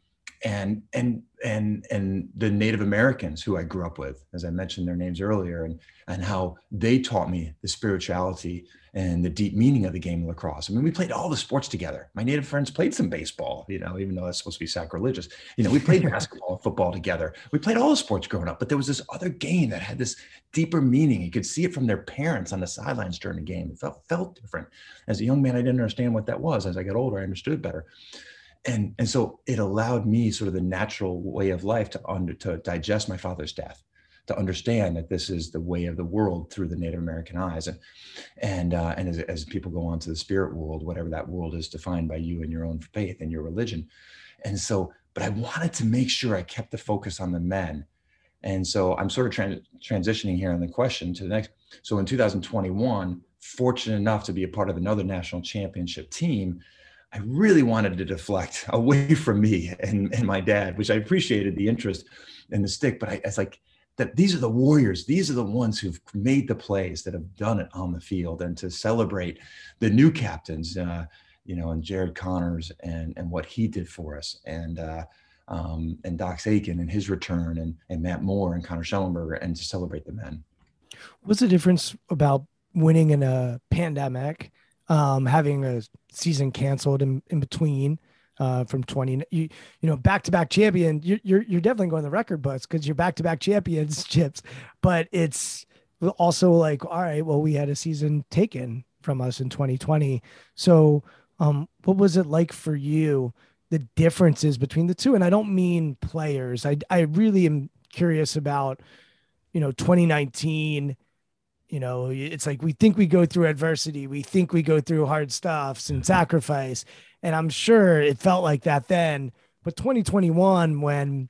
and 0.46 0.84
and 0.94 1.24
and 1.44 1.86
and 1.92 2.30
the 2.38 2.50
Native 2.50 2.82
Americans 2.82 3.42
who 3.44 3.58
I 3.58 3.64
grew 3.64 3.86
up 3.86 3.98
with, 3.98 4.24
as 4.34 4.46
I 4.46 4.52
mentioned 4.52 4.88
their 4.88 4.96
names 4.96 5.20
earlier, 5.20 5.66
and 5.66 5.80
and 6.08 6.24
how 6.24 6.56
they 6.72 7.00
taught 7.00 7.32
me 7.32 7.54
the 7.62 7.68
spirituality 7.68 8.66
and 8.94 9.26
the 9.26 9.30
deep 9.30 9.56
meaning 9.56 9.86
of 9.86 9.92
the 9.92 10.00
game 10.00 10.22
of 10.22 10.30
lacrosse. 10.30 10.70
I 10.70 10.74
mean, 10.74 10.84
we 10.84 10.92
played 10.92 11.12
all 11.12 11.28
the 11.28 11.36
sports 11.36 11.68
together. 11.68 12.10
My 12.14 12.24
Native 12.24 12.48
friends 12.48 12.72
played 12.72 12.94
some 12.94 13.10
baseball, 13.10 13.66
you 13.68 13.78
know, 13.78 14.00
even 14.00 14.16
though 14.16 14.24
that's 14.24 14.38
supposed 14.38 14.58
to 14.58 14.64
be 14.64 14.68
sacrilegious. 14.68 15.28
You 15.58 15.66
know, 15.66 15.72
we 15.72 15.80
played 15.80 16.04
basketball 16.10 16.54
and 16.54 16.64
football 16.64 16.94
together. 16.94 17.34
We 17.52 17.60
played 17.60 17.76
all 17.76 17.90
the 17.90 17.98
sports 17.98 18.28
growing 18.28 18.48
up, 18.48 18.60
but 18.60 18.70
there 18.70 18.78
was 18.78 18.88
this 18.88 19.02
other 19.10 19.28
game 19.28 19.70
that 19.72 19.82
had 19.82 19.98
this 19.98 20.16
deeper 20.54 20.80
meaning. 20.80 21.22
You 21.22 21.32
could 21.32 21.46
see 21.46 21.66
it 21.66 21.74
from 21.74 21.88
their 21.88 22.04
parents 22.04 22.54
on 22.54 22.62
the 22.62 22.68
sidelines 22.68 23.20
during 23.20 23.38
the 23.38 23.44
game. 23.44 23.72
It 23.72 23.80
felt 23.80 24.04
felt 24.08 24.40
different. 24.40 24.68
As 25.08 25.20
a 25.20 25.26
young 25.26 25.42
man, 25.42 25.56
I 25.56 25.60
didn't 25.60 25.82
understand 25.82 26.14
what 26.14 26.28
that 26.28 26.40
was. 26.40 26.66
As 26.66 26.78
I 26.78 26.84
got 26.84 26.96
older, 26.96 27.20
I 27.20 27.24
understood 27.24 27.62
better 27.62 27.86
and 28.68 28.96
and 28.98 29.08
so 29.08 29.40
it 29.46 29.60
allowed 29.60 30.06
me 30.06 30.32
sort 30.32 30.48
of 30.48 30.54
the 30.54 30.62
natural 30.62 31.22
way 31.22 31.50
of 31.50 31.64
life 31.64 31.90
to 31.92 32.02
under 32.08 32.34
to 32.34 32.58
digest 32.58 33.08
my 33.10 33.18
father's 33.18 33.54
death 33.54 33.84
to 34.28 34.38
understand 34.38 34.98
that 34.98 35.10
this 35.10 35.30
is 35.30 35.52
the 35.52 35.60
way 35.60 35.86
of 35.86 35.98
the 35.98 36.04
world 36.04 36.52
through 36.52 36.68
the 36.68 36.76
Native 36.76 37.00
American 37.00 37.38
eyes, 37.38 37.68
and 37.68 37.80
and 38.42 38.74
uh, 38.74 38.96
and 38.98 39.08
as, 39.08 39.20
as 39.20 39.46
people 39.46 39.72
go 39.72 39.86
on 39.86 40.00
to 40.00 40.10
the 40.10 40.16
spirit 40.16 40.56
world, 40.56 40.84
whatever 40.84 41.10
that 41.10 41.28
world 41.28 41.56
is 41.56 41.70
defined 41.70 42.08
by 42.08 42.16
you 42.16 42.42
and 42.42 42.52
your 42.52 42.66
own 42.66 42.80
faith 42.80 43.18
and 43.22 43.32
your 43.32 43.44
religion, 43.44 43.88
and 44.44 44.60
so, 44.60 44.92
but 45.14 45.24
I 45.24 45.30
wanted 45.30 45.74
to 45.74 45.86
make 45.86 46.10
sure 46.10 46.36
I 46.36 46.44
kept 46.44 46.72
the 46.72 46.78
focus 46.78 47.20
on 47.20 47.32
the 47.32 47.40
men, 47.40 47.86
and 48.44 48.66
so 48.66 48.96
I'm 48.98 49.10
sort 49.10 49.28
of 49.28 49.34
tra- 49.34 49.60
transitioning 49.80 50.38
here 50.38 50.52
on 50.52 50.60
the 50.60 50.68
question 50.68 51.14
to 51.16 51.24
the 51.24 51.30
next. 51.30 51.52
So 51.84 52.00
in 52.00 52.06
2021, 52.06 53.22
fortunate 53.40 53.98
enough 53.98 54.24
to 54.24 54.34
be 54.34 54.44
a 54.44 54.48
part 54.48 54.70
of 54.70 54.78
another 54.78 55.04
national 55.04 55.42
championship 55.42 56.10
team 56.10 56.60
I 57.16 57.20
really 57.26 57.64
wanted 57.64 57.98
to 57.98 58.06
deflect 58.06 58.66
away 58.70 59.16
from 59.16 59.40
me 59.40 59.74
and, 59.80 60.14
and 60.14 60.28
my 60.28 60.42
dad, 60.42 60.78
which 60.78 60.92
I 60.92 60.96
appreciated 60.96 61.56
the 61.56 61.68
interest 61.68 62.06
in 62.52 62.62
the 62.62 62.68
stick, 62.68 63.00
but 63.00 63.10
I, 63.10 63.22
it's 63.24 63.38
like 63.38 63.62
that 63.96 64.18
these 64.18 64.36
are 64.36 64.40
the 64.40 64.50
warriors. 64.50 65.06
These 65.06 65.32
are 65.32 65.36
the 65.36 65.44
ones 65.44 65.80
who've 65.80 66.00
made 66.14 66.50
the 66.50 66.56
plays 66.56 67.04
that 67.04 67.14
have 67.14 67.36
done 67.38 67.60
it 67.60 67.70
on 67.74 67.94
the 67.94 68.02
field 68.02 68.42
and 68.42 68.58
to 68.58 68.70
celebrate 68.70 69.40
the 69.80 69.90
new 69.90 70.12
captains, 70.12 70.76
uh, 70.78 71.06
you 71.46 71.56
know, 71.56 71.72
and 71.72 71.82
Jared 71.82 72.16
Conners 72.16 72.74
and, 72.82 73.14
and 73.16 73.32
what 73.32 73.46
he 73.46 73.70
did 73.70 73.88
for 73.88 74.18
us 74.18 74.42
and, 74.46 74.80
uh, 74.80 75.06
um, 75.48 75.98
and 76.04 76.18
Dox 76.18 76.48
Aitken 76.48 76.82
and 76.82 76.92
his 76.92 77.10
return 77.10 77.60
and, 77.60 77.76
and 77.90 78.02
Matt 78.02 78.24
Moore 78.24 78.56
and 78.56 78.64
Connor 78.64 78.84
Shellenberger 78.84 79.38
and 79.42 79.56
to 79.56 79.64
celebrate 79.64 80.06
the 80.06 80.12
men. 80.12 80.44
What's 81.22 81.40
the 81.40 81.48
difference 81.48 81.96
about 82.10 82.46
winning 82.74 83.12
in 83.12 83.24
a 83.24 83.62
pandemic 83.70 84.52
um, 84.88 85.26
having 85.26 85.66
a 85.66 85.82
season 86.12 86.52
canceled 86.52 87.02
in, 87.02 87.22
in 87.28 87.40
between 87.40 88.00
uh, 88.38 88.66
from 88.66 88.84
20 88.84 89.24
you 89.32 89.48
you 89.80 89.90
know 89.90 89.96
back 89.96 90.22
to 90.22 90.30
back 90.30 90.50
champion 90.50 91.00
you're, 91.02 91.42
you're 91.44 91.62
definitely 91.62 91.88
going 91.88 92.04
the 92.04 92.10
record 92.10 92.42
books 92.42 92.66
because 92.66 92.86
you're 92.86 92.94
back 92.94 93.16
to 93.16 93.24
back 93.24 93.40
championships 93.40 94.42
but 94.82 95.08
it's 95.14 95.66
also 96.18 96.52
like 96.52 96.84
all 96.84 97.02
right 97.02 97.26
well 97.26 97.42
we 97.42 97.54
had 97.54 97.70
a 97.70 97.76
season 97.76 98.26
taken 98.30 98.84
from 99.02 99.22
us 99.22 99.40
in 99.40 99.48
2020 99.48 100.22
so 100.54 101.02
um 101.40 101.70
what 101.86 101.96
was 101.96 102.18
it 102.18 102.26
like 102.26 102.52
for 102.52 102.76
you 102.76 103.34
the 103.70 103.80
differences 103.96 104.58
between 104.58 104.88
the 104.88 104.96
two? 104.96 105.16
And 105.16 105.24
I 105.24 105.30
don't 105.30 105.54
mean 105.54 105.96
players. 106.02 106.66
I 106.66 106.78
I 106.90 107.02
really 107.02 107.46
am 107.46 107.70
curious 107.92 108.36
about 108.36 108.82
you 109.54 109.60
know 109.60 109.72
2019 109.72 110.96
you 111.70 111.80
know 111.80 112.08
it's 112.12 112.46
like 112.46 112.62
we 112.62 112.74
think 112.74 112.98
we 112.98 113.08
go 113.08 113.26
through 113.26 113.48
adversity 113.48 114.08
we 114.08 114.22
think 114.22 114.54
we 114.54 114.62
go 114.62 114.80
through 114.80 115.06
hard 115.06 115.32
stuffs 115.32 115.90
and 115.90 116.06
sacrifice. 116.06 116.86
And 117.24 117.36
i'm 117.36 117.50
sure 117.50 118.02
it 118.02 118.20
felt 118.20 118.44
like 118.44 118.64
that 118.64 118.88
then. 118.88 119.32
But 119.64 119.76
2021 119.76 120.82
when 120.82 121.30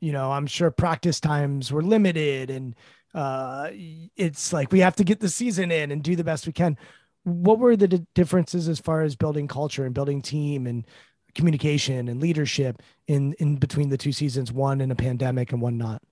you 0.00 0.12
know 0.12 0.32
i'm 0.32 0.46
sure 0.46 0.70
practice 0.70 1.20
times 1.20 1.72
were 1.72 1.82
limited 1.82 2.50
and 2.50 2.74
uh 3.14 3.68
it's 3.72 4.52
like 4.52 4.72
we 4.72 4.80
have 4.80 4.96
to 4.96 5.04
get 5.04 5.20
the 5.20 5.28
season 5.28 5.70
in 5.70 5.90
and 5.90 6.02
do 6.02 6.16
the 6.16 6.24
best 6.24 6.46
we 6.46 6.52
can. 6.52 6.76
What 7.24 7.58
were 7.58 7.76
the 7.76 7.88
d- 7.88 8.06
differences 8.14 8.66
as 8.68 8.80
far 8.80 9.02
as 9.02 9.14
building 9.14 9.46
culture 9.46 9.84
and 9.84 9.94
building 9.94 10.22
team 10.22 10.66
and 10.66 10.86
communication 11.34 12.08
and 12.08 12.20
leadership 12.20 12.82
in 13.06 13.34
in 13.34 13.56
between 13.56 13.88
the 13.88 13.98
two 13.98 14.12
seasons 14.12 14.52
one 14.52 14.80
in 14.80 14.90
a 14.90 14.96
pandemic 14.96 15.52
and 15.52 15.60
one 15.62 15.78
not 15.78 16.02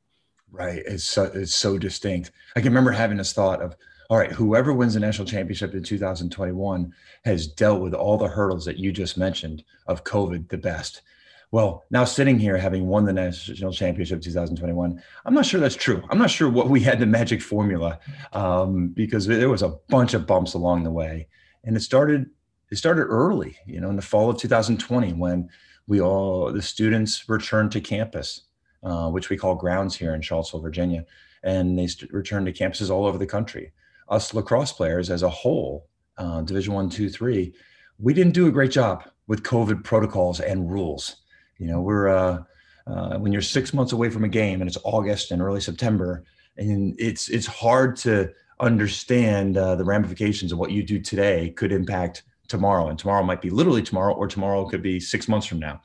Right. 0.51 0.83
It's 0.87 1.05
so, 1.05 1.25
it's 1.25 1.55
so 1.55 1.79
distinct. 1.79 2.33
I 2.57 2.61
can 2.61 2.71
remember 2.71 2.91
having 2.91 3.19
this 3.19 3.33
thought 3.33 3.61
of, 3.61 3.77
all 4.11 4.17
right, 4.17 4.33
whoever 4.33 4.73
wins 4.73 4.95
the 4.95 5.01
national 5.01 5.29
championship 5.29 5.75
in 5.75 5.83
2021 5.83 6.93
has 7.25 7.47
dealt 7.47 7.83
with 7.83 7.93
all 7.93 8.17
the 8.17 8.29
hurdles 8.29 8.65
that 8.65 8.79
you 8.79 8.91
just 8.91 9.19
mentioned 9.19 9.63
of 9.87 10.05
COVID 10.05 10.49
the 10.49 10.57
best. 10.57 11.03
Well, 11.51 11.85
now 11.91 12.05
sitting 12.05 12.39
here 12.39 12.59
having 12.59 12.87
won 12.87 13.05
the 13.05 13.13
national 13.13 13.73
championship 13.73 14.21
2021, 14.21 15.03
I'm 15.25 15.35
not 15.35 15.47
sure 15.47 15.61
that's 15.61 15.75
true. 15.75 16.03
I'm 16.11 16.19
not 16.19 16.31
sure 16.31 16.51
what 16.51 16.69
we 16.69 16.81
had 16.81 17.01
the 17.01 17.07
magic 17.07 17.41
formula 17.41 17.99
um, 18.33 18.89
because 18.89 19.27
there 19.27 19.49
was 19.49 19.63
a 19.63 19.77
bunch 19.89 20.13
of 20.13 20.27
bumps 20.27 20.55
along 20.55 20.85
the 20.85 20.91
way, 20.91 21.29
and 21.65 21.77
it 21.77 21.81
started 21.81 22.31
it 22.71 22.77
started 22.77 23.05
early. 23.05 23.57
You 23.67 23.81
know, 23.81 23.89
in 23.89 23.97
the 23.97 24.03
fall 24.03 24.29
of 24.29 24.37
2020 24.37 25.15
when 25.15 25.49
we 25.87 26.03
all 26.03 26.53
the 26.53 26.61
students 26.61 27.29
returned 27.31 27.73
to 27.73 27.81
campus 27.81 28.43
uh, 28.83 29.09
which 29.11 29.31
we 29.31 29.37
call 29.37 29.55
grounds 29.55 29.97
here 29.97 30.15
in 30.15 30.23
Charlottesville, 30.23 30.61
Virginia. 30.61 31.05
And 31.43 31.79
they 31.79 31.87
st- 31.87 32.13
return 32.13 32.45
to 32.45 32.53
campuses 32.53 32.91
all 32.91 33.07
over 33.07 33.19
the 33.19 33.27
country. 33.27 33.73
Us 34.09 34.35
lacrosse 34.35 34.73
players 34.73 35.11
as 35.11 35.23
a 35.23 35.29
whole, 35.29 35.87
uh, 36.17 36.43
Division 36.43 36.75
One, 36.75 36.89
Two, 36.89 37.09
Three, 37.09 37.55
we 37.99 38.15
didn't 38.15 38.35
do 38.35 38.47
a 38.47 38.53
great 38.53 38.71
job 38.71 39.05
with 39.27 39.43
COVID 39.43 39.85
protocols 39.85 40.41
and 40.41 40.71
rules. 40.71 41.17
You 41.59 41.67
know, 41.67 41.81
we're 41.81 42.09
uh, 42.09 42.43
uh, 42.87 43.19
when 43.19 43.33
you're 43.33 43.43
six 43.43 43.75
months 43.75 43.93
away 43.93 44.11
from 44.11 44.25
a 44.25 44.29
game 44.29 44.61
and 44.61 44.69
it's 44.69 44.79
August 44.85 45.31
and 45.31 45.43
early 45.43 45.61
September, 45.61 46.25
and 46.57 46.95
it's 46.99 47.29
it's 47.29 47.47
hard 47.47 47.97
to 47.97 48.31
understand 48.61 49.57
uh, 49.57 49.75
the 49.77 49.85
ramifications 49.85 50.53
of 50.53 50.59
what 50.59 50.71
you 50.71 50.83
do 50.83 50.99
today 51.01 51.51
could 51.51 51.73
impact 51.73 52.23
tomorrow, 52.49 52.89
and 52.89 52.99
tomorrow 52.99 53.23
might 53.23 53.43
be 53.43 53.51
literally 53.51 53.83
tomorrow, 53.83 54.15
or 54.15 54.27
tomorrow 54.27 54.65
could 54.69 54.83
be 54.83 54.99
six 54.99 55.29
months 55.29 55.47
from 55.47 55.59
now. 55.59 55.81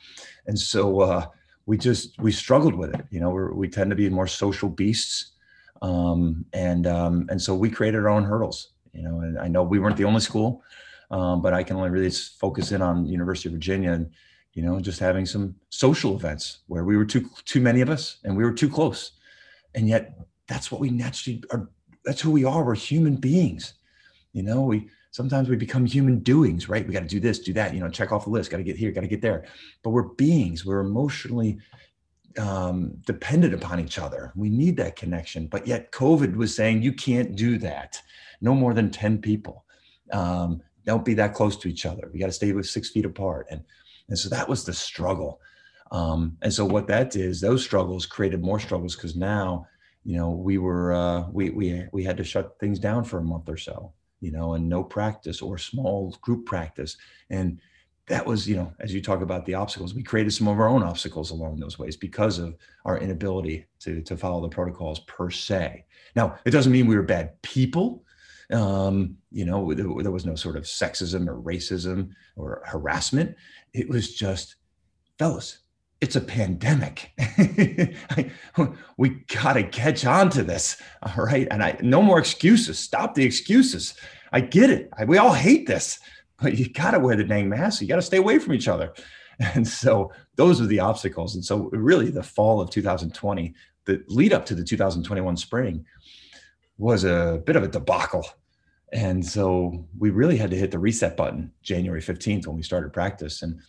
And 0.47 0.57
so 0.57 1.01
uh, 1.01 1.25
we 1.65 1.77
just 1.77 2.19
we 2.19 2.31
struggled 2.31 2.75
with 2.75 2.93
it. 2.93 3.05
You 3.09 3.19
know, 3.19 3.29
we 3.31 3.69
tend 3.69 3.89
to 3.89 3.95
be 3.95 4.09
more 4.09 4.27
social 4.27 4.69
beasts, 4.69 5.31
um, 5.81 6.45
and 6.53 6.87
um, 6.87 7.27
and 7.29 7.41
so 7.41 7.55
we 7.55 7.69
created 7.69 7.99
our 7.99 8.09
own 8.09 8.23
hurdles. 8.23 8.69
You 8.93 9.03
know, 9.03 9.21
and 9.21 9.39
I 9.39 9.47
know 9.47 9.63
we 9.63 9.79
weren't 9.79 9.97
the 9.97 10.05
only 10.05 10.19
school, 10.19 10.63
um, 11.09 11.41
but 11.41 11.53
I 11.53 11.63
can 11.63 11.77
only 11.77 11.89
really 11.89 12.11
focus 12.11 12.71
in 12.71 12.81
on 12.81 13.05
University 13.05 13.49
of 13.49 13.53
Virginia 13.53 13.93
and 13.93 14.11
you 14.53 14.61
know 14.61 14.79
just 14.79 14.99
having 14.99 15.25
some 15.25 15.55
social 15.69 16.15
events 16.15 16.59
where 16.67 16.83
we 16.83 16.97
were 16.97 17.05
too 17.05 17.29
too 17.45 17.61
many 17.61 17.81
of 17.81 17.89
us 17.89 18.17
and 18.23 18.35
we 18.35 18.43
were 18.43 18.53
too 18.53 18.69
close, 18.69 19.11
and 19.75 19.87
yet 19.87 20.17
that's 20.47 20.71
what 20.71 20.81
we 20.81 20.89
naturally 20.89 21.43
are. 21.51 21.69
That's 22.05 22.19
who 22.19 22.31
we 22.31 22.43
are. 22.43 22.63
We're 22.63 22.75
human 22.75 23.15
beings. 23.15 23.75
You 24.33 24.43
know, 24.43 24.61
we 24.61 24.89
sometimes 25.13 25.47
we 25.47 25.55
become 25.55 25.85
human 25.85 26.19
doings, 26.19 26.67
right? 26.67 26.85
We 26.85 26.91
got 26.91 27.01
to 27.01 27.07
do 27.07 27.19
this, 27.19 27.37
do 27.37 27.53
that, 27.53 27.73
you 27.73 27.79
know, 27.79 27.89
check 27.89 28.11
off 28.11 28.25
the 28.25 28.31
list, 28.31 28.49
got 28.49 28.57
to 28.57 28.63
get 28.63 28.75
here, 28.75 28.91
got 28.91 29.01
to 29.01 29.07
get 29.07 29.21
there. 29.21 29.45
But 29.83 29.91
we're 29.91 30.09
beings, 30.15 30.65
we're 30.65 30.79
emotionally 30.79 31.59
um, 32.39 32.95
dependent 33.05 33.53
upon 33.53 33.79
each 33.79 33.99
other. 33.99 34.33
We 34.35 34.49
need 34.49 34.75
that 34.77 34.95
connection. 34.95 35.45
But 35.45 35.67
yet, 35.67 35.91
COVID 35.91 36.35
was 36.35 36.55
saying 36.55 36.81
you 36.81 36.93
can't 36.93 37.35
do 37.35 37.59
that. 37.59 38.01
No 38.41 38.55
more 38.55 38.73
than 38.73 38.89
10 38.89 39.19
people. 39.19 39.65
Um, 40.11 40.61
don't 40.83 41.05
be 41.05 41.13
that 41.13 41.35
close 41.35 41.57
to 41.57 41.69
each 41.69 41.85
other. 41.85 42.09
We 42.11 42.19
got 42.19 42.25
to 42.25 42.31
stay 42.31 42.51
with 42.51 42.65
six 42.65 42.89
feet 42.89 43.05
apart. 43.05 43.45
And, 43.51 43.63
and 44.09 44.17
so 44.17 44.29
that 44.29 44.49
was 44.49 44.65
the 44.65 44.73
struggle. 44.73 45.39
Um, 45.91 46.37
and 46.41 46.51
so 46.51 46.65
what 46.65 46.87
that 46.87 47.15
is, 47.15 47.39
those 47.39 47.63
struggles 47.63 48.07
created 48.07 48.43
more 48.43 48.59
struggles 48.59 48.95
because 48.95 49.15
now, 49.15 49.67
you 50.03 50.17
know, 50.17 50.31
we 50.31 50.57
were, 50.57 50.91
uh, 50.91 51.29
we, 51.31 51.51
we, 51.51 51.85
we 51.91 52.03
had 52.03 52.17
to 52.17 52.23
shut 52.23 52.57
things 52.59 52.79
down 52.79 53.03
for 53.03 53.19
a 53.19 53.23
month 53.23 53.47
or 53.47 53.57
so 53.57 53.93
you 54.23 54.31
know, 54.31 54.53
and 54.53 54.69
no 54.69 54.81
practice 54.83 55.41
or 55.41 55.57
small 55.57 56.17
group 56.21 56.45
practice. 56.45 56.95
And 57.29 57.59
that 58.07 58.25
was, 58.25 58.47
you 58.47 58.55
know, 58.55 58.73
as 58.79 58.93
you 58.93 59.01
talk 59.01 59.21
about 59.21 59.45
the 59.45 59.53
obstacles, 59.53 59.93
we 59.93 60.01
created 60.01 60.31
some 60.31 60.47
of 60.47 60.59
our 60.59 60.69
own 60.69 60.81
obstacles 60.81 61.31
along 61.31 61.59
those 61.59 61.77
ways 61.77 61.97
because 61.97 62.39
of 62.39 62.55
our 62.85 62.97
inability 62.97 63.65
to, 63.79 64.01
to 64.01 64.15
follow 64.15 64.41
the 64.41 64.55
protocols 64.55 65.01
per 65.01 65.29
se. 65.29 65.85
Now, 66.15 66.37
it 66.45 66.51
doesn't 66.51 66.71
mean 66.71 66.87
we 66.87 66.95
were 66.95 67.03
bad 67.03 67.41
people. 67.41 68.03
Um, 68.51 69.17
you 69.31 69.45
know, 69.45 69.73
there, 69.73 69.87
there 69.99 70.11
was 70.11 70.25
no 70.25 70.35
sort 70.35 70.55
of 70.55 70.63
sexism 70.63 71.27
or 71.27 71.41
racism 71.41 72.11
or 72.37 72.61
harassment. 72.65 73.35
It 73.73 73.89
was 73.89 74.15
just, 74.15 74.55
fellas, 75.19 75.59
it's 76.03 76.17
a 76.17 76.21
pandemic. 76.21 77.13
we 78.97 79.09
got 79.33 79.53
to 79.53 79.63
catch 79.63 80.05
on 80.05 80.29
to 80.31 80.43
this. 80.43 80.75
All 81.01 81.23
right. 81.23 81.47
And 81.49 81.63
I, 81.63 81.77
no 81.81 82.01
more 82.01 82.19
excuses. 82.19 82.77
Stop 82.77 83.15
the 83.15 83.23
excuses. 83.23 83.93
I 84.33 84.41
get 84.41 84.69
it. 84.69 84.89
I, 84.97 85.05
we 85.05 85.17
all 85.17 85.31
hate 85.31 85.65
this, 85.65 86.01
but 86.41 86.57
you 86.57 86.67
got 86.69 86.91
to 86.91 86.99
wear 86.99 87.15
the 87.15 87.23
dang 87.23 87.47
mask. 87.47 87.81
You 87.81 87.87
got 87.87 87.95
to 87.95 88.01
stay 88.01 88.17
away 88.17 88.37
from 88.37 88.53
each 88.53 88.67
other. 88.67 88.93
And 89.55 89.67
so 89.67 90.11
those 90.35 90.61
are 90.61 90.67
the 90.67 90.79
obstacles. 90.79 91.33
And 91.33 91.43
so, 91.43 91.71
really, 91.71 92.11
the 92.11 92.21
fall 92.21 92.61
of 92.61 92.69
2020, 92.69 93.55
the 93.85 94.03
lead 94.07 94.31
up 94.31 94.45
to 94.45 94.53
the 94.53 94.63
2021 94.63 95.37
spring 95.37 95.83
was 96.77 97.03
a 97.03 97.41
bit 97.43 97.55
of 97.55 97.63
a 97.63 97.67
debacle. 97.67 98.25
And 98.93 99.25
so 99.25 99.87
we 99.97 100.11
really 100.11 100.37
had 100.37 100.51
to 100.51 100.55
hit 100.55 100.69
the 100.69 100.77
reset 100.77 101.17
button 101.17 101.51
January 101.63 101.99
15th 101.99 102.45
when 102.45 102.55
we 102.55 102.61
started 102.61 102.93
practice. 102.93 103.41
And 103.41 103.59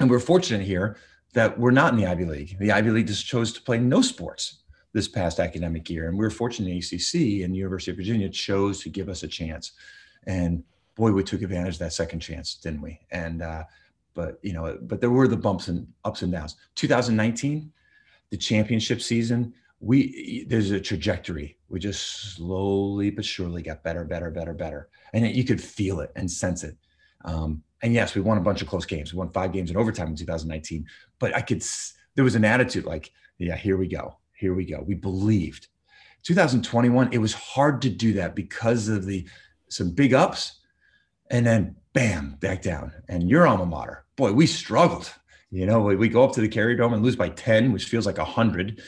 and 0.00 0.10
we're 0.10 0.18
fortunate 0.18 0.66
here 0.66 0.96
that 1.32 1.58
we're 1.58 1.70
not 1.70 1.92
in 1.92 1.98
the 1.98 2.06
Ivy 2.06 2.24
League. 2.24 2.58
The 2.58 2.72
Ivy 2.72 2.90
League 2.90 3.06
just 3.06 3.26
chose 3.26 3.52
to 3.52 3.62
play 3.62 3.78
no 3.78 4.02
sports 4.02 4.62
this 4.92 5.08
past 5.08 5.38
academic 5.38 5.88
year. 5.88 6.08
And 6.08 6.18
we 6.18 6.26
are 6.26 6.30
fortunate 6.30 6.66
The 6.66 6.96
ACC 6.96 7.44
and 7.44 7.56
University 7.56 7.92
of 7.92 7.96
Virginia 7.96 8.28
chose 8.28 8.82
to 8.82 8.88
give 8.88 9.08
us 9.08 9.22
a 9.22 9.28
chance. 9.28 9.72
And 10.26 10.64
boy, 10.96 11.12
we 11.12 11.22
took 11.22 11.42
advantage 11.42 11.74
of 11.74 11.80
that 11.80 11.92
second 11.92 12.20
chance, 12.20 12.54
didn't 12.54 12.82
we? 12.82 13.00
And 13.10 13.42
uh, 13.42 13.64
but 14.14 14.38
you 14.42 14.52
know, 14.52 14.78
but 14.82 15.00
there 15.00 15.10
were 15.10 15.28
the 15.28 15.36
bumps 15.36 15.68
and 15.68 15.86
ups 16.04 16.22
and 16.22 16.32
downs. 16.32 16.56
2019, 16.74 17.72
the 18.30 18.36
championship 18.36 19.00
season, 19.00 19.54
we 19.78 20.44
there's 20.48 20.72
a 20.72 20.80
trajectory. 20.80 21.56
We 21.68 21.78
just 21.78 22.34
slowly 22.34 23.10
but 23.10 23.24
surely 23.24 23.62
got 23.62 23.82
better, 23.84 24.04
better, 24.04 24.30
better, 24.30 24.52
better, 24.52 24.88
and 25.12 25.26
you 25.34 25.44
could 25.44 25.60
feel 25.62 26.00
it 26.00 26.10
and 26.16 26.30
sense 26.30 26.64
it. 26.64 26.76
Um, 27.24 27.62
and 27.82 27.94
yes, 27.94 28.14
we 28.14 28.20
won 28.20 28.38
a 28.38 28.42
bunch 28.42 28.62
of 28.62 28.68
close 28.68 28.84
games. 28.84 29.12
We 29.12 29.18
won 29.18 29.30
five 29.30 29.52
games 29.52 29.70
in 29.70 29.76
overtime 29.76 30.08
in 30.08 30.16
2019. 30.16 30.86
But 31.18 31.34
I 31.34 31.40
could, 31.40 31.64
there 32.14 32.24
was 32.24 32.34
an 32.34 32.44
attitude 32.44 32.84
like, 32.84 33.10
yeah, 33.38 33.56
here 33.56 33.76
we 33.76 33.88
go, 33.88 34.18
here 34.32 34.54
we 34.54 34.64
go. 34.64 34.84
We 34.86 34.94
believed. 34.94 35.68
2021, 36.22 37.12
it 37.12 37.18
was 37.18 37.32
hard 37.32 37.80
to 37.82 37.90
do 37.90 38.12
that 38.14 38.34
because 38.34 38.88
of 38.88 39.06
the 39.06 39.26
some 39.68 39.92
big 39.92 40.12
ups, 40.12 40.60
and 41.30 41.46
then 41.46 41.76
bam, 41.92 42.36
back 42.40 42.60
down. 42.60 42.92
And 43.08 43.30
your 43.30 43.46
alma 43.46 43.64
mater, 43.64 44.04
boy, 44.16 44.32
we 44.32 44.46
struggled. 44.46 45.12
You 45.50 45.66
know, 45.66 45.80
we, 45.80 46.08
go 46.08 46.24
up 46.24 46.32
to 46.34 46.40
the 46.40 46.48
Carrier 46.48 46.76
Dome 46.76 46.92
and 46.92 47.02
lose 47.02 47.16
by 47.16 47.28
10, 47.28 47.72
which 47.72 47.86
feels 47.86 48.06
like 48.06 48.18
hundred, 48.18 48.80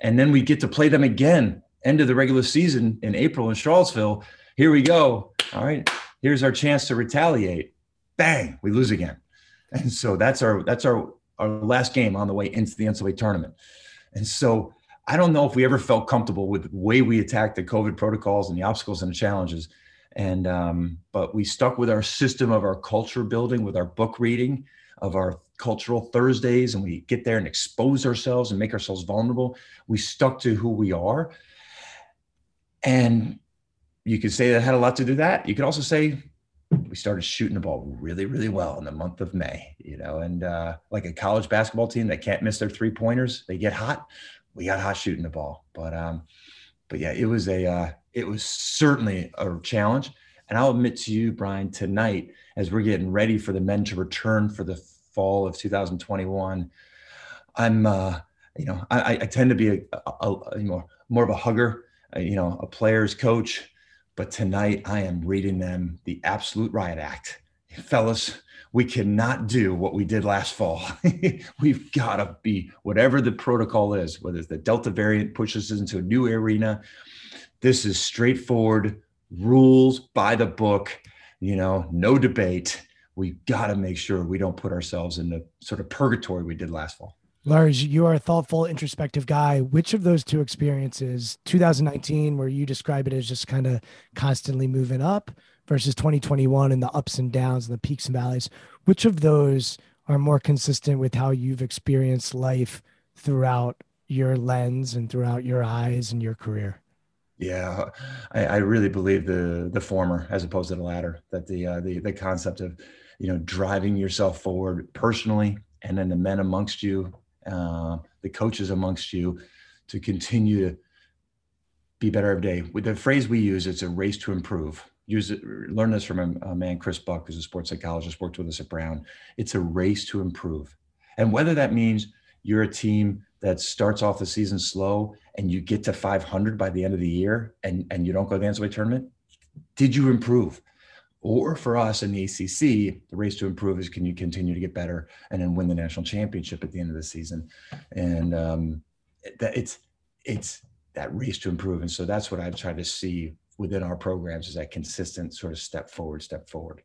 and 0.00 0.18
then 0.18 0.32
we 0.32 0.42
get 0.42 0.60
to 0.60 0.68
play 0.68 0.88
them 0.88 1.04
again 1.04 1.62
end 1.84 2.00
of 2.00 2.06
the 2.06 2.14
regular 2.14 2.42
season 2.42 2.98
in 3.02 3.14
April 3.14 3.48
in 3.48 3.54
Charlottesville. 3.54 4.24
Here 4.56 4.70
we 4.70 4.82
go. 4.82 5.32
All 5.52 5.64
right, 5.64 5.88
here's 6.22 6.42
our 6.42 6.52
chance 6.52 6.86
to 6.88 6.96
retaliate 6.96 7.74
bang, 8.16 8.58
we 8.62 8.70
lose 8.70 8.90
again. 8.90 9.16
And 9.72 9.90
so 9.90 10.16
that's 10.16 10.42
our 10.42 10.62
that's 10.62 10.84
our 10.84 11.14
our 11.38 11.48
last 11.48 11.94
game 11.94 12.14
on 12.14 12.26
the 12.26 12.34
way 12.34 12.52
into 12.52 12.76
the 12.76 12.84
NCAA 12.84 13.16
tournament. 13.16 13.54
And 14.14 14.26
so 14.26 14.74
I 15.08 15.16
don't 15.16 15.32
know 15.32 15.46
if 15.46 15.56
we 15.56 15.64
ever 15.64 15.78
felt 15.78 16.06
comfortable 16.06 16.46
with 16.46 16.70
the 16.70 16.76
way 16.76 17.02
we 17.02 17.20
attacked 17.20 17.56
the 17.56 17.64
COVID 17.64 17.96
protocols 17.96 18.48
and 18.48 18.58
the 18.58 18.62
obstacles 18.62 19.02
and 19.02 19.10
the 19.10 19.16
challenges. 19.16 19.68
And 20.14 20.46
um, 20.46 20.98
but 21.10 21.34
we 21.34 21.44
stuck 21.44 21.78
with 21.78 21.88
our 21.88 22.02
system 22.02 22.52
of 22.52 22.64
our 22.64 22.76
culture 22.76 23.24
building, 23.24 23.64
with 23.64 23.76
our 23.76 23.86
book 23.86 24.20
reading, 24.20 24.66
of 24.98 25.16
our 25.16 25.40
cultural 25.56 26.02
Thursdays, 26.12 26.74
and 26.74 26.84
we 26.84 27.00
get 27.02 27.24
there 27.24 27.38
and 27.38 27.46
expose 27.46 28.04
ourselves 28.04 28.50
and 28.50 28.58
make 28.58 28.72
ourselves 28.72 29.04
vulnerable. 29.04 29.56
We 29.86 29.96
stuck 29.96 30.38
to 30.40 30.54
who 30.54 30.70
we 30.70 30.92
are. 30.92 31.30
And 32.82 33.38
you 34.04 34.18
could 34.18 34.32
say 34.32 34.52
that 34.52 34.60
had 34.60 34.74
a 34.74 34.78
lot 34.78 34.96
to 34.96 35.04
do 35.04 35.14
that. 35.16 35.48
You 35.48 35.54
could 35.54 35.64
also 35.64 35.80
say 35.80 36.18
we 36.92 36.96
started 36.96 37.24
shooting 37.24 37.54
the 37.54 37.60
ball 37.60 37.90
really, 38.02 38.26
really 38.26 38.50
well 38.50 38.76
in 38.76 38.84
the 38.84 38.92
month 38.92 39.22
of 39.22 39.32
May, 39.32 39.74
you 39.78 39.96
know, 39.96 40.18
and 40.18 40.44
uh, 40.44 40.76
like 40.90 41.06
a 41.06 41.12
college 41.14 41.48
basketball 41.48 41.88
team 41.88 42.06
that 42.08 42.20
can't 42.20 42.42
miss 42.42 42.58
their 42.58 42.68
three 42.68 42.90
pointers, 42.90 43.44
they 43.48 43.56
get 43.56 43.72
hot. 43.72 44.06
We 44.54 44.66
got 44.66 44.78
hot 44.78 44.98
shooting 44.98 45.22
the 45.22 45.30
ball, 45.30 45.64
but 45.72 45.94
um, 45.94 46.24
but 46.88 46.98
yeah, 46.98 47.12
it 47.12 47.24
was 47.24 47.48
a 47.48 47.64
uh, 47.64 47.90
it 48.12 48.28
was 48.28 48.44
certainly 48.44 49.30
a 49.38 49.58
challenge. 49.62 50.10
And 50.50 50.58
I'll 50.58 50.72
admit 50.72 50.98
to 50.98 51.14
you, 51.14 51.32
Brian, 51.32 51.70
tonight 51.70 52.32
as 52.58 52.70
we're 52.70 52.82
getting 52.82 53.10
ready 53.10 53.38
for 53.38 53.54
the 53.54 53.60
men 53.62 53.84
to 53.84 53.96
return 53.96 54.50
for 54.50 54.62
the 54.62 54.76
fall 54.76 55.46
of 55.48 55.56
2021, 55.56 56.70
I'm 57.56 57.86
uh, 57.86 58.20
you 58.58 58.66
know 58.66 58.84
I, 58.90 59.12
I 59.12 59.26
tend 59.26 59.48
to 59.48 59.56
be 59.56 59.68
a, 59.68 59.78
a, 59.94 60.30
a 60.30 60.58
you 60.58 60.68
know 60.68 60.84
more 61.08 61.24
of 61.24 61.30
a 61.30 61.36
hugger, 61.36 61.86
you 62.18 62.36
know, 62.36 62.58
a 62.60 62.66
player's 62.66 63.14
coach 63.14 63.71
but 64.16 64.30
tonight 64.30 64.82
I 64.84 65.02
am 65.02 65.22
reading 65.22 65.58
them 65.58 65.98
the 66.04 66.20
absolute 66.24 66.72
riot 66.72 66.98
act. 66.98 67.42
Fellas, 67.70 68.42
we 68.72 68.84
cannot 68.84 69.46
do 69.46 69.74
what 69.74 69.94
we 69.94 70.04
did 70.04 70.24
last 70.24 70.54
fall. 70.54 70.82
We've 71.60 71.92
got 71.92 72.16
to 72.16 72.36
be 72.42 72.70
whatever 72.82 73.20
the 73.20 73.32
protocol 73.32 73.94
is, 73.94 74.22
whether 74.22 74.42
the 74.42 74.58
Delta 74.58 74.90
variant 74.90 75.34
pushes 75.34 75.70
us 75.70 75.80
into 75.80 75.98
a 75.98 76.02
new 76.02 76.26
arena. 76.26 76.80
This 77.60 77.84
is 77.84 78.00
straightforward 78.00 79.02
rules 79.30 80.00
by 80.00 80.36
the 80.36 80.46
book, 80.46 80.98
you 81.40 81.56
know, 81.56 81.86
no 81.92 82.18
debate. 82.18 82.82
We've 83.14 83.44
got 83.44 83.68
to 83.68 83.76
make 83.76 83.98
sure 83.98 84.24
we 84.24 84.38
don't 84.38 84.56
put 84.56 84.72
ourselves 84.72 85.18
in 85.18 85.28
the 85.28 85.46
sort 85.60 85.80
of 85.80 85.88
purgatory 85.90 86.42
we 86.42 86.54
did 86.54 86.70
last 86.70 86.96
fall. 86.96 87.18
Lars, 87.44 87.84
you 87.84 88.06
are 88.06 88.14
a 88.14 88.20
thoughtful, 88.20 88.66
introspective 88.66 89.26
guy. 89.26 89.60
Which 89.60 89.94
of 89.94 90.04
those 90.04 90.22
two 90.22 90.40
experiences, 90.40 91.38
2019, 91.44 92.36
where 92.36 92.48
you 92.48 92.64
describe 92.64 93.08
it 93.08 93.12
as 93.12 93.28
just 93.28 93.48
kind 93.48 93.66
of 93.66 93.80
constantly 94.14 94.68
moving 94.68 95.02
up, 95.02 95.32
versus 95.66 95.94
2021 95.94 96.72
and 96.72 96.82
the 96.82 96.90
ups 96.90 97.18
and 97.18 97.32
downs 97.32 97.66
and 97.66 97.74
the 97.74 97.80
peaks 97.80 98.06
and 98.06 98.14
valleys, 98.14 98.50
which 98.84 99.04
of 99.04 99.20
those 99.20 99.78
are 100.08 100.18
more 100.18 100.40
consistent 100.40 100.98
with 100.98 101.14
how 101.14 101.30
you've 101.30 101.62
experienced 101.62 102.34
life 102.34 102.82
throughout 103.14 103.82
your 104.08 104.36
lens 104.36 104.94
and 104.94 105.08
throughout 105.08 105.44
your 105.44 105.62
eyes 105.62 106.12
and 106.12 106.22
your 106.22 106.34
career? 106.34 106.80
Yeah, 107.38 107.86
I, 108.32 108.44
I 108.44 108.56
really 108.58 108.88
believe 108.88 109.26
the 109.26 109.68
the 109.72 109.80
former 109.80 110.28
as 110.30 110.44
opposed 110.44 110.68
to 110.68 110.76
the 110.76 110.82
latter. 110.82 111.20
That 111.30 111.46
the 111.46 111.66
uh, 111.66 111.80
the 111.80 111.98
the 111.98 112.12
concept 112.12 112.60
of 112.60 112.78
you 113.18 113.28
know 113.28 113.38
driving 113.38 113.96
yourself 113.96 114.42
forward 114.42 114.92
personally, 114.92 115.58
and 115.82 115.96
then 115.98 116.08
the 116.08 116.16
men 116.16 116.38
amongst 116.38 116.82
you 116.82 117.12
uh, 117.46 117.98
the 118.22 118.28
coaches 118.28 118.70
amongst 118.70 119.12
you 119.12 119.40
to 119.88 120.00
continue 120.00 120.70
to 120.70 120.76
be 121.98 122.10
better 122.10 122.30
every 122.30 122.42
day. 122.42 122.62
With 122.72 122.84
the 122.84 122.96
phrase 122.96 123.28
we 123.28 123.40
use, 123.40 123.66
it's 123.66 123.82
a 123.82 123.88
race 123.88 124.18
to 124.18 124.32
improve. 124.32 124.84
Use 125.06 125.30
it, 125.30 125.44
learn 125.44 125.90
this 125.90 126.04
from 126.04 126.18
a, 126.18 126.50
a 126.50 126.54
man, 126.54 126.78
Chris 126.78 126.98
Buck, 126.98 127.26
who's 127.26 127.36
a 127.36 127.42
sports 127.42 127.70
psychologist, 127.70 128.20
worked 128.20 128.38
with 128.38 128.48
us 128.48 128.60
at 128.60 128.68
Brown. 128.68 129.04
It's 129.36 129.54
a 129.54 129.60
race 129.60 130.06
to 130.06 130.20
improve. 130.20 130.76
And 131.18 131.32
whether 131.32 131.54
that 131.54 131.72
means 131.72 132.08
you're 132.42 132.62
a 132.62 132.68
team 132.68 133.24
that 133.40 133.60
starts 133.60 134.02
off 134.02 134.18
the 134.18 134.26
season 134.26 134.58
slow 134.58 135.14
and 135.36 135.50
you 135.50 135.60
get 135.60 135.84
to 135.84 135.92
500 135.92 136.56
by 136.56 136.70
the 136.70 136.84
end 136.84 136.94
of 136.94 137.00
the 137.00 137.08
year 137.08 137.54
and, 137.62 137.86
and 137.90 138.06
you 138.06 138.12
don't 138.12 138.28
go 138.28 138.36
to 138.36 138.38
the 138.38 138.46
NCAA 138.46 138.72
tournament, 138.72 139.08
did 139.76 139.94
you 139.94 140.10
improve? 140.10 140.60
Or 141.22 141.54
for 141.54 141.76
us 141.76 142.02
in 142.02 142.10
the 142.10 142.24
ACC, 142.24 143.00
the 143.08 143.16
race 143.16 143.36
to 143.36 143.46
improve 143.46 143.78
is 143.78 143.88
can 143.88 144.04
you 144.04 144.14
continue 144.14 144.54
to 144.54 144.60
get 144.60 144.74
better 144.74 145.08
and 145.30 145.40
then 145.40 145.54
win 145.54 145.68
the 145.68 145.74
national 145.74 146.04
championship 146.04 146.64
at 146.64 146.72
the 146.72 146.80
end 146.80 146.90
of 146.90 146.96
the 146.96 147.02
season? 147.02 147.48
And 147.92 148.34
um, 148.34 148.82
that 149.38 149.56
it's 149.56 149.78
it's 150.24 150.62
that 150.94 151.14
race 151.14 151.38
to 151.38 151.48
improve. 151.48 151.80
And 151.80 151.90
so 151.90 152.04
that's 152.04 152.30
what 152.30 152.40
I've 152.40 152.56
tried 152.56 152.76
to 152.78 152.84
see 152.84 153.34
within 153.56 153.82
our 153.82 153.96
programs 153.96 154.48
is 154.48 154.54
that 154.54 154.70
consistent 154.70 155.34
sort 155.34 155.52
of 155.52 155.58
step 155.58 155.90
forward, 155.90 156.22
step 156.22 156.48
forward. 156.48 156.82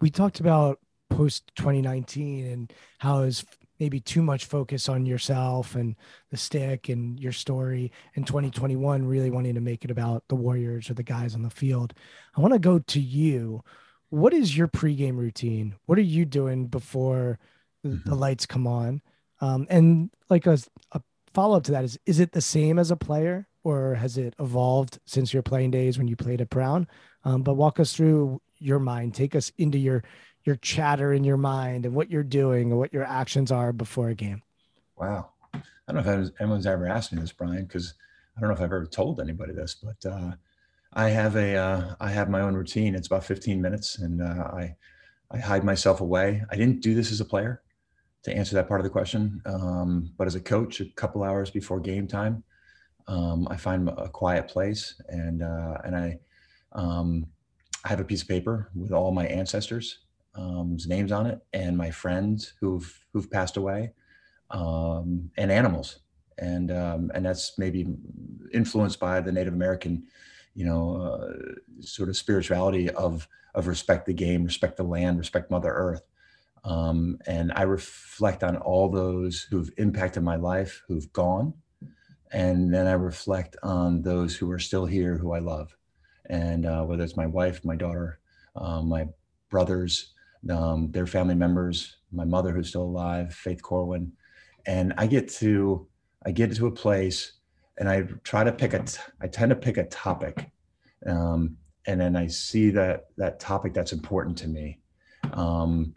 We 0.00 0.10
talked 0.10 0.40
about 0.40 0.80
post 1.10 1.50
2019 1.56 2.46
and 2.46 2.72
how 2.98 3.20
is 3.20 3.44
maybe 3.78 4.00
too 4.00 4.22
much 4.22 4.44
focus 4.44 4.88
on 4.88 5.06
yourself 5.06 5.74
and 5.74 5.96
the 6.30 6.36
stick 6.36 6.88
and 6.88 7.18
your 7.20 7.32
story 7.32 7.92
in 8.14 8.24
2021 8.24 9.06
really 9.06 9.30
wanting 9.30 9.54
to 9.54 9.60
make 9.60 9.84
it 9.84 9.90
about 9.90 10.24
the 10.28 10.34
warriors 10.34 10.90
or 10.90 10.94
the 10.94 11.02
guys 11.02 11.34
on 11.34 11.42
the 11.42 11.50
field. 11.50 11.94
I 12.36 12.40
want 12.40 12.54
to 12.54 12.58
go 12.58 12.78
to 12.78 13.00
you. 13.00 13.62
What 14.10 14.32
is 14.32 14.56
your 14.56 14.68
pregame 14.68 15.16
routine? 15.16 15.74
What 15.86 15.98
are 15.98 16.02
you 16.02 16.24
doing 16.24 16.66
before 16.66 17.38
mm-hmm. 17.86 18.08
the 18.08 18.16
lights 18.16 18.46
come 18.46 18.66
on? 18.66 19.02
Um, 19.40 19.66
and 19.70 20.10
like 20.28 20.46
a, 20.46 20.58
a 20.92 21.00
follow-up 21.34 21.64
to 21.64 21.72
that 21.72 21.84
is 21.84 21.98
is 22.06 22.18
it 22.18 22.32
the 22.32 22.40
same 22.40 22.78
as 22.78 22.90
a 22.90 22.96
player 22.96 23.46
or 23.62 23.94
has 23.94 24.16
it 24.16 24.34
evolved 24.40 24.98
since 25.06 25.32
your 25.32 25.42
playing 25.42 25.70
days 25.70 25.98
when 25.98 26.08
you 26.08 26.16
played 26.16 26.40
at 26.40 26.50
brown? 26.50 26.88
Um, 27.24 27.42
but 27.42 27.54
walk 27.54 27.78
us 27.78 27.92
through 27.92 28.40
your 28.58 28.78
mind. 28.78 29.14
Take 29.14 29.36
us 29.36 29.52
into 29.58 29.78
your 29.78 30.02
your 30.44 30.56
chatter 30.56 31.12
in 31.12 31.24
your 31.24 31.36
mind 31.36 31.86
and 31.86 31.94
what 31.94 32.10
you're 32.10 32.22
doing 32.22 32.70
and 32.70 32.78
what 32.78 32.92
your 32.92 33.04
actions 33.04 33.52
are 33.52 33.72
before 33.72 34.08
a 34.08 34.14
game? 34.14 34.42
Wow. 34.96 35.30
I 35.54 35.92
don't 35.92 36.04
know 36.04 36.22
if 36.22 36.30
anyone's 36.40 36.66
ever 36.66 36.86
asked 36.86 37.12
me 37.12 37.20
this, 37.20 37.32
Brian, 37.32 37.64
because 37.64 37.94
I 38.36 38.40
don't 38.40 38.48
know 38.50 38.54
if 38.54 38.60
I've 38.60 38.66
ever 38.66 38.86
told 38.86 39.20
anybody 39.20 39.52
this, 39.52 39.74
but 39.74 40.10
uh, 40.10 40.32
I 40.92 41.08
have 41.10 41.36
a 41.36 41.56
uh, 41.56 41.94
I 42.00 42.10
have 42.10 42.28
my 42.28 42.40
own 42.40 42.54
routine. 42.54 42.94
It's 42.94 43.06
about 43.06 43.24
15 43.24 43.60
minutes, 43.60 43.98
and 43.98 44.22
uh, 44.22 44.48
I 44.52 44.76
I 45.30 45.38
hide 45.38 45.64
myself 45.64 46.00
away. 46.00 46.42
I 46.50 46.56
didn't 46.56 46.80
do 46.80 46.94
this 46.94 47.10
as 47.10 47.20
a 47.20 47.24
player, 47.24 47.62
to 48.24 48.36
answer 48.36 48.54
that 48.54 48.68
part 48.68 48.80
of 48.80 48.84
the 48.84 48.90
question, 48.90 49.40
um, 49.46 50.12
but 50.16 50.26
as 50.26 50.34
a 50.34 50.40
coach, 50.40 50.80
a 50.80 50.86
couple 50.96 51.22
hours 51.22 51.50
before 51.50 51.80
game 51.80 52.06
time, 52.06 52.42
um, 53.06 53.48
I 53.50 53.56
find 53.56 53.88
a 53.88 54.08
quiet 54.08 54.48
place, 54.48 55.00
and 55.08 55.42
uh, 55.42 55.78
and 55.84 55.96
I 55.96 56.18
um, 56.72 57.26
I 57.84 57.88
have 57.88 58.00
a 58.00 58.04
piece 58.04 58.22
of 58.22 58.28
paper 58.28 58.70
with 58.74 58.92
all 58.92 59.10
my 59.10 59.26
ancestors 59.26 60.00
um, 60.38 60.76
names 60.86 61.12
on 61.12 61.26
it, 61.26 61.40
and 61.52 61.76
my 61.76 61.90
friends 61.90 62.54
who've 62.60 63.06
who've 63.12 63.30
passed 63.30 63.56
away, 63.56 63.92
um, 64.50 65.30
and 65.36 65.50
animals, 65.50 66.00
and 66.38 66.70
um, 66.70 67.10
and 67.14 67.26
that's 67.26 67.58
maybe 67.58 67.86
influenced 68.52 69.00
by 69.00 69.20
the 69.20 69.32
Native 69.32 69.54
American, 69.54 70.04
you 70.54 70.64
know, 70.64 70.96
uh, 70.96 71.32
sort 71.80 72.08
of 72.08 72.16
spirituality 72.16 72.88
of 72.90 73.28
of 73.54 73.66
respect 73.66 74.06
the 74.06 74.14
game, 74.14 74.44
respect 74.44 74.76
the 74.76 74.84
land, 74.84 75.18
respect 75.18 75.50
Mother 75.50 75.72
Earth. 75.72 76.02
Um, 76.64 77.18
and 77.26 77.52
I 77.54 77.62
reflect 77.62 78.44
on 78.44 78.56
all 78.56 78.88
those 78.88 79.42
who've 79.42 79.70
impacted 79.78 80.22
my 80.22 80.36
life, 80.36 80.82
who've 80.86 81.12
gone, 81.12 81.54
and 82.30 82.72
then 82.72 82.86
I 82.86 82.92
reflect 82.92 83.56
on 83.62 84.02
those 84.02 84.36
who 84.36 84.50
are 84.50 84.58
still 84.58 84.86
here, 84.86 85.16
who 85.16 85.32
I 85.32 85.38
love 85.38 85.78
and 86.28 86.66
uh, 86.66 86.84
whether 86.84 87.02
it's 87.02 87.16
my 87.16 87.26
wife, 87.26 87.64
my 87.64 87.76
daughter, 87.76 88.18
um, 88.54 88.88
my 88.88 89.06
brothers, 89.50 90.12
um, 90.50 90.90
their 90.90 91.06
family 91.06 91.34
members, 91.34 91.96
my 92.12 92.24
mother 92.24 92.52
who's 92.52 92.68
still 92.68 92.82
alive, 92.82 93.34
Faith 93.34 93.62
Corwin, 93.62 94.12
and 94.66 94.94
I 94.96 95.06
get 95.06 95.28
to 95.34 95.86
I 96.26 96.32
get 96.32 96.54
to 96.56 96.66
a 96.66 96.70
place 96.70 97.32
and 97.78 97.88
I 97.88 98.02
try 98.24 98.44
to 98.44 98.52
pick 98.52 98.74
a 98.74 98.84
I 99.20 99.28
tend 99.28 99.50
to 99.50 99.56
pick 99.56 99.76
a 99.76 99.84
topic, 99.84 100.50
um, 101.06 101.56
and 101.86 102.00
then 102.00 102.16
I 102.16 102.26
see 102.26 102.70
that 102.70 103.06
that 103.16 103.40
topic 103.40 103.74
that's 103.74 103.92
important 103.92 104.36
to 104.38 104.48
me, 104.48 104.80
um, 105.32 105.94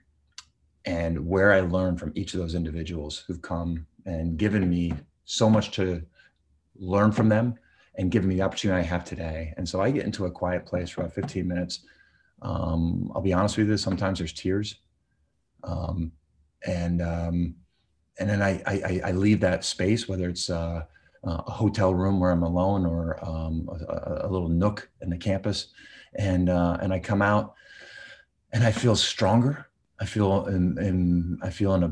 and 0.85 1.25
where 1.25 1.51
I 1.51 1.61
learn 1.61 1.97
from 1.97 2.11
each 2.15 2.33
of 2.33 2.39
those 2.39 2.55
individuals 2.55 3.23
who've 3.27 3.41
come 3.41 3.85
and 4.05 4.37
given 4.37 4.67
me 4.69 4.93
so 5.25 5.49
much 5.49 5.71
to 5.71 6.01
learn 6.75 7.11
from 7.11 7.29
them 7.29 7.55
and 7.95 8.11
given 8.11 8.29
me 8.29 8.35
the 8.35 8.41
opportunity 8.41 8.79
I 8.79 8.83
have 8.83 9.03
today. 9.03 9.53
And 9.57 9.67
so 9.67 9.81
I 9.81 9.91
get 9.91 10.05
into 10.05 10.25
a 10.25 10.31
quiet 10.31 10.65
place 10.65 10.89
for 10.89 11.01
about 11.01 11.13
15 11.13 11.47
minutes. 11.47 11.81
Um, 12.41 13.11
I'll 13.13 13.21
be 13.21 13.33
honest 13.33 13.57
with 13.57 13.69
you, 13.69 13.77
sometimes 13.77 14.19
there's 14.19 14.33
tears. 14.33 14.75
Um, 15.63 16.11
and 16.65 17.01
um, 17.01 17.55
and 18.19 18.29
then 18.29 18.41
I, 18.41 18.61
I, 18.67 19.01
I 19.05 19.11
leave 19.11 19.39
that 19.39 19.63
space, 19.63 20.07
whether 20.07 20.29
it's 20.29 20.49
uh, 20.49 20.83
a 21.23 21.51
hotel 21.51 21.93
room 21.93 22.19
where 22.19 22.31
I'm 22.31 22.43
alone 22.43 22.85
or 22.85 23.23
um, 23.27 23.69
a, 23.69 24.27
a, 24.27 24.29
little 24.29 24.49
nook 24.49 24.89
in 25.01 25.09
the 25.09 25.17
campus, 25.17 25.67
and 26.15 26.49
uh, 26.49 26.77
and 26.81 26.93
I 26.93 26.99
come 26.99 27.21
out 27.21 27.55
and 28.53 28.63
I 28.63 28.71
feel 28.71 28.95
stronger. 28.95 29.67
I 29.99 30.05
feel 30.05 30.45
in, 30.47 30.77
in 30.79 31.39
I 31.41 31.49
feel 31.49 31.73
in 31.75 31.83
a 31.83 31.91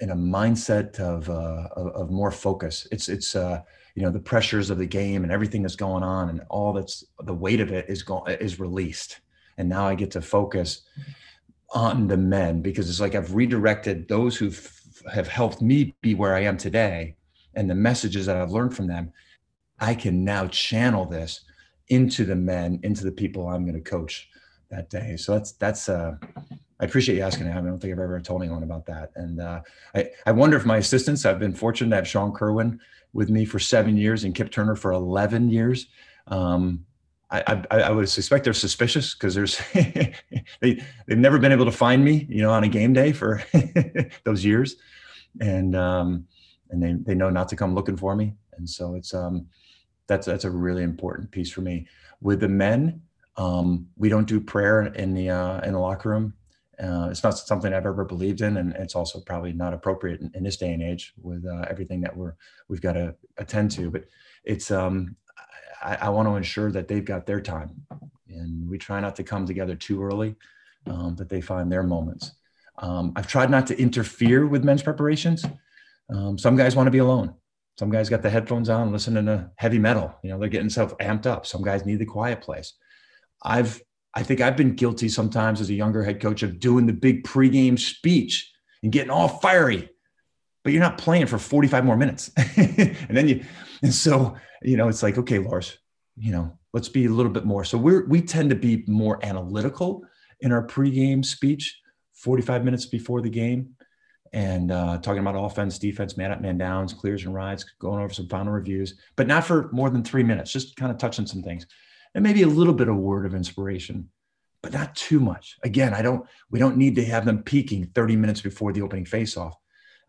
in 0.00 0.10
a 0.10 0.16
mindset 0.16 0.98
of, 0.98 1.28
uh, 1.28 1.68
of, 1.76 2.10
more 2.10 2.30
focus. 2.30 2.86
It's 2.90 3.08
it's 3.08 3.36
uh, 3.36 3.60
you 3.94 4.02
know 4.02 4.10
the 4.10 4.20
pressures 4.20 4.70
of 4.70 4.78
the 4.78 4.86
game 4.86 5.24
and 5.24 5.32
everything 5.32 5.62
that's 5.62 5.76
going 5.76 6.02
on 6.02 6.30
and 6.30 6.40
all 6.48 6.72
that's 6.72 7.04
the 7.20 7.34
weight 7.34 7.60
of 7.60 7.70
it 7.70 7.88
is 7.88 8.02
going 8.02 8.34
is 8.36 8.58
released, 8.58 9.20
and 9.58 9.68
now 9.68 9.86
I 9.86 9.94
get 9.94 10.10
to 10.12 10.22
focus 10.22 10.82
on 11.72 12.08
the 12.08 12.16
men 12.16 12.62
because 12.62 12.88
it's 12.88 13.00
like 13.00 13.14
I've 13.14 13.34
redirected 13.34 14.08
those 14.08 14.36
who 14.36 14.50
have 15.10 15.28
helped 15.28 15.62
me 15.62 15.94
be 16.00 16.14
where 16.14 16.34
I 16.34 16.40
am 16.40 16.56
today 16.56 17.16
and 17.54 17.68
the 17.68 17.74
messages 17.74 18.26
that 18.26 18.36
I've 18.36 18.50
learned 18.50 18.74
from 18.74 18.86
them. 18.86 19.12
I 19.78 19.94
can 19.94 20.24
now 20.24 20.46
channel 20.48 21.04
this 21.04 21.42
into 21.88 22.24
the 22.24 22.36
men, 22.36 22.80
into 22.82 23.04
the 23.04 23.12
people 23.12 23.48
I'm 23.48 23.64
going 23.64 23.82
to 23.82 23.90
coach 23.90 24.28
that 24.70 24.90
day. 24.90 25.16
So 25.16 25.32
that's 25.32 25.52
that's 25.52 25.88
uh 25.88 26.16
I 26.80 26.84
appreciate 26.84 27.16
you 27.16 27.22
asking. 27.22 27.48
I 27.48 27.60
don't 27.60 27.78
think 27.78 27.92
I've 27.92 27.98
ever 27.98 28.20
told 28.20 28.42
anyone 28.42 28.62
about 28.62 28.86
that. 28.86 29.10
And 29.14 29.38
uh, 29.38 29.60
I, 29.94 30.10
I 30.24 30.32
wonder 30.32 30.56
if 30.56 30.64
my 30.64 30.78
assistants, 30.78 31.26
I've 31.26 31.38
been 31.38 31.52
fortunate 31.52 31.90
to 31.90 31.96
have 31.96 32.08
Sean 32.08 32.32
Kirwan 32.32 32.80
with 33.12 33.28
me 33.28 33.44
for 33.44 33.58
seven 33.58 33.98
years 33.98 34.24
and 34.24 34.34
Kip 34.34 34.50
Turner 34.50 34.74
for 34.74 34.92
11 34.92 35.50
years. 35.50 35.88
Um, 36.28 36.86
I, 37.30 37.64
I, 37.70 37.80
I, 37.82 37.90
would 37.90 38.08
suspect 38.08 38.44
they're 38.44 38.52
suspicious 38.52 39.14
because 39.14 39.34
there's 39.34 39.60
they 39.72 40.82
they've 41.06 41.18
never 41.18 41.38
been 41.38 41.52
able 41.52 41.64
to 41.64 41.72
find 41.72 42.04
me, 42.04 42.26
you 42.28 42.42
know, 42.42 42.50
on 42.50 42.64
a 42.64 42.68
game 42.68 42.92
day 42.92 43.12
for 43.12 43.42
those 44.24 44.44
years, 44.44 44.76
and 45.40 45.76
um, 45.76 46.26
and 46.70 46.82
they 46.82 46.94
they 46.94 47.14
know 47.14 47.30
not 47.30 47.48
to 47.50 47.56
come 47.56 47.74
looking 47.74 47.96
for 47.96 48.16
me, 48.16 48.34
and 48.56 48.68
so 48.68 48.94
it's 48.96 49.14
um 49.14 49.46
that's 50.08 50.26
that's 50.26 50.44
a 50.44 50.50
really 50.50 50.82
important 50.82 51.30
piece 51.30 51.50
for 51.50 51.60
me. 51.60 51.86
With 52.20 52.40
the 52.40 52.48
men, 52.48 53.00
um, 53.36 53.86
we 53.96 54.08
don't 54.08 54.26
do 54.26 54.40
prayer 54.40 54.82
in 54.86 55.14
the 55.14 55.30
uh, 55.30 55.60
in 55.60 55.72
the 55.72 55.78
locker 55.78 56.10
room. 56.10 56.34
Uh, 56.82 57.08
it's 57.10 57.22
not 57.22 57.38
something 57.38 57.72
I've 57.72 57.86
ever 57.86 58.04
believed 58.04 58.40
in, 58.40 58.56
and 58.56 58.74
it's 58.74 58.94
also 58.94 59.20
probably 59.20 59.52
not 59.52 59.74
appropriate 59.74 60.20
in, 60.20 60.30
in 60.34 60.42
this 60.42 60.56
day 60.56 60.72
and 60.72 60.82
age 60.82 61.12
with 61.20 61.46
uh, 61.46 61.64
everything 61.70 62.00
that 62.00 62.16
we're 62.16 62.34
we've 62.68 62.80
got 62.80 62.94
to 62.94 63.14
attend 63.38 63.70
to. 63.72 63.90
But 63.90 64.06
it's 64.44 64.70
um, 64.70 65.14
I, 65.82 65.96
I 65.96 66.08
want 66.10 66.28
to 66.28 66.36
ensure 66.36 66.70
that 66.72 66.88
they've 66.88 67.04
got 67.04 67.26
their 67.26 67.40
time, 67.40 67.70
and 68.28 68.68
we 68.68 68.78
try 68.78 69.00
not 69.00 69.16
to 69.16 69.22
come 69.22 69.46
together 69.46 69.74
too 69.74 70.02
early, 70.02 70.36
um, 70.86 71.16
that 71.16 71.28
they 71.28 71.40
find 71.40 71.70
their 71.70 71.82
moments. 71.82 72.32
Um, 72.78 73.12
I've 73.16 73.26
tried 73.26 73.50
not 73.50 73.66
to 73.68 73.78
interfere 73.78 74.46
with 74.46 74.64
men's 74.64 74.82
preparations. 74.82 75.44
Um, 76.12 76.38
some 76.38 76.56
guys 76.56 76.74
want 76.74 76.86
to 76.86 76.90
be 76.90 76.98
alone. 76.98 77.34
Some 77.78 77.90
guys 77.90 78.08
got 78.08 78.22
the 78.22 78.30
headphones 78.30 78.68
on, 78.68 78.92
listening 78.92 79.26
to 79.26 79.50
heavy 79.56 79.78
metal. 79.78 80.14
You 80.22 80.30
know, 80.30 80.38
they're 80.38 80.48
getting 80.48 80.70
self 80.70 80.96
amped 80.98 81.26
up. 81.26 81.46
Some 81.46 81.62
guys 81.62 81.86
need 81.86 81.98
the 81.98 82.06
quiet 82.06 82.40
place. 82.42 82.74
I've 83.42 83.80
I 84.12 84.22
think 84.22 84.40
I've 84.40 84.56
been 84.56 84.74
guilty 84.74 85.08
sometimes 85.08 85.60
as 85.60 85.70
a 85.70 85.74
younger 85.74 86.02
head 86.02 86.20
coach 86.20 86.42
of 86.42 86.58
doing 86.58 86.86
the 86.86 86.92
big 86.92 87.22
pregame 87.22 87.78
speech 87.78 88.50
and 88.82 88.90
getting 88.90 89.10
all 89.10 89.28
fiery, 89.28 89.88
but 90.62 90.72
you're 90.72 90.82
not 90.82 90.98
playing 90.98 91.26
for 91.26 91.38
45 91.38 91.84
more 91.84 91.96
minutes. 91.96 92.30
and 92.56 92.96
then 93.10 93.28
you, 93.28 93.44
and 93.82 93.92
so, 93.92 94.36
you 94.62 94.76
know, 94.76 94.88
it's 94.88 95.02
like, 95.02 95.18
okay, 95.18 95.38
Lars, 95.38 95.78
you 96.16 96.32
know, 96.32 96.52
let's 96.72 96.88
be 96.88 97.06
a 97.06 97.10
little 97.10 97.32
bit 97.32 97.44
more. 97.44 97.64
So 97.64 97.78
we're, 97.78 98.06
we 98.06 98.20
tend 98.20 98.50
to 98.50 98.56
be 98.56 98.84
more 98.86 99.24
analytical 99.24 100.04
in 100.40 100.52
our 100.52 100.66
pregame 100.66 101.24
speech, 101.24 101.78
45 102.14 102.64
minutes 102.64 102.86
before 102.86 103.22
the 103.22 103.30
game 103.30 103.74
and 104.32 104.70
uh, 104.70 104.98
talking 104.98 105.20
about 105.20 105.34
offense, 105.34 105.78
defense, 105.78 106.16
man 106.16 106.30
up, 106.30 106.40
man 106.40 106.56
downs, 106.56 106.92
clears 106.92 107.24
and 107.24 107.34
rides, 107.34 107.64
going 107.80 108.00
over 108.00 108.12
some 108.12 108.28
final 108.28 108.52
reviews, 108.52 108.94
but 109.16 109.26
not 109.26 109.44
for 109.44 109.68
more 109.72 109.90
than 109.90 110.04
three 110.04 110.22
minutes, 110.22 110.52
just 110.52 110.76
kind 110.76 110.92
of 110.92 110.98
touching 110.98 111.26
some 111.26 111.42
things 111.42 111.66
and 112.14 112.22
maybe 112.22 112.42
a 112.42 112.48
little 112.48 112.72
bit 112.72 112.88
of 112.88 112.96
word 112.96 113.26
of 113.26 113.34
inspiration, 113.34 114.08
but 114.62 114.72
not 114.72 114.94
too 114.94 115.20
much. 115.20 115.56
Again, 115.62 115.94
I 115.94 116.02
don't. 116.02 116.26
We 116.50 116.58
don't 116.58 116.76
need 116.76 116.96
to 116.96 117.04
have 117.04 117.24
them 117.24 117.42
peaking 117.42 117.86
30 117.94 118.16
minutes 118.16 118.40
before 118.40 118.72
the 118.72 118.82
opening 118.82 119.04
faceoff. 119.04 119.54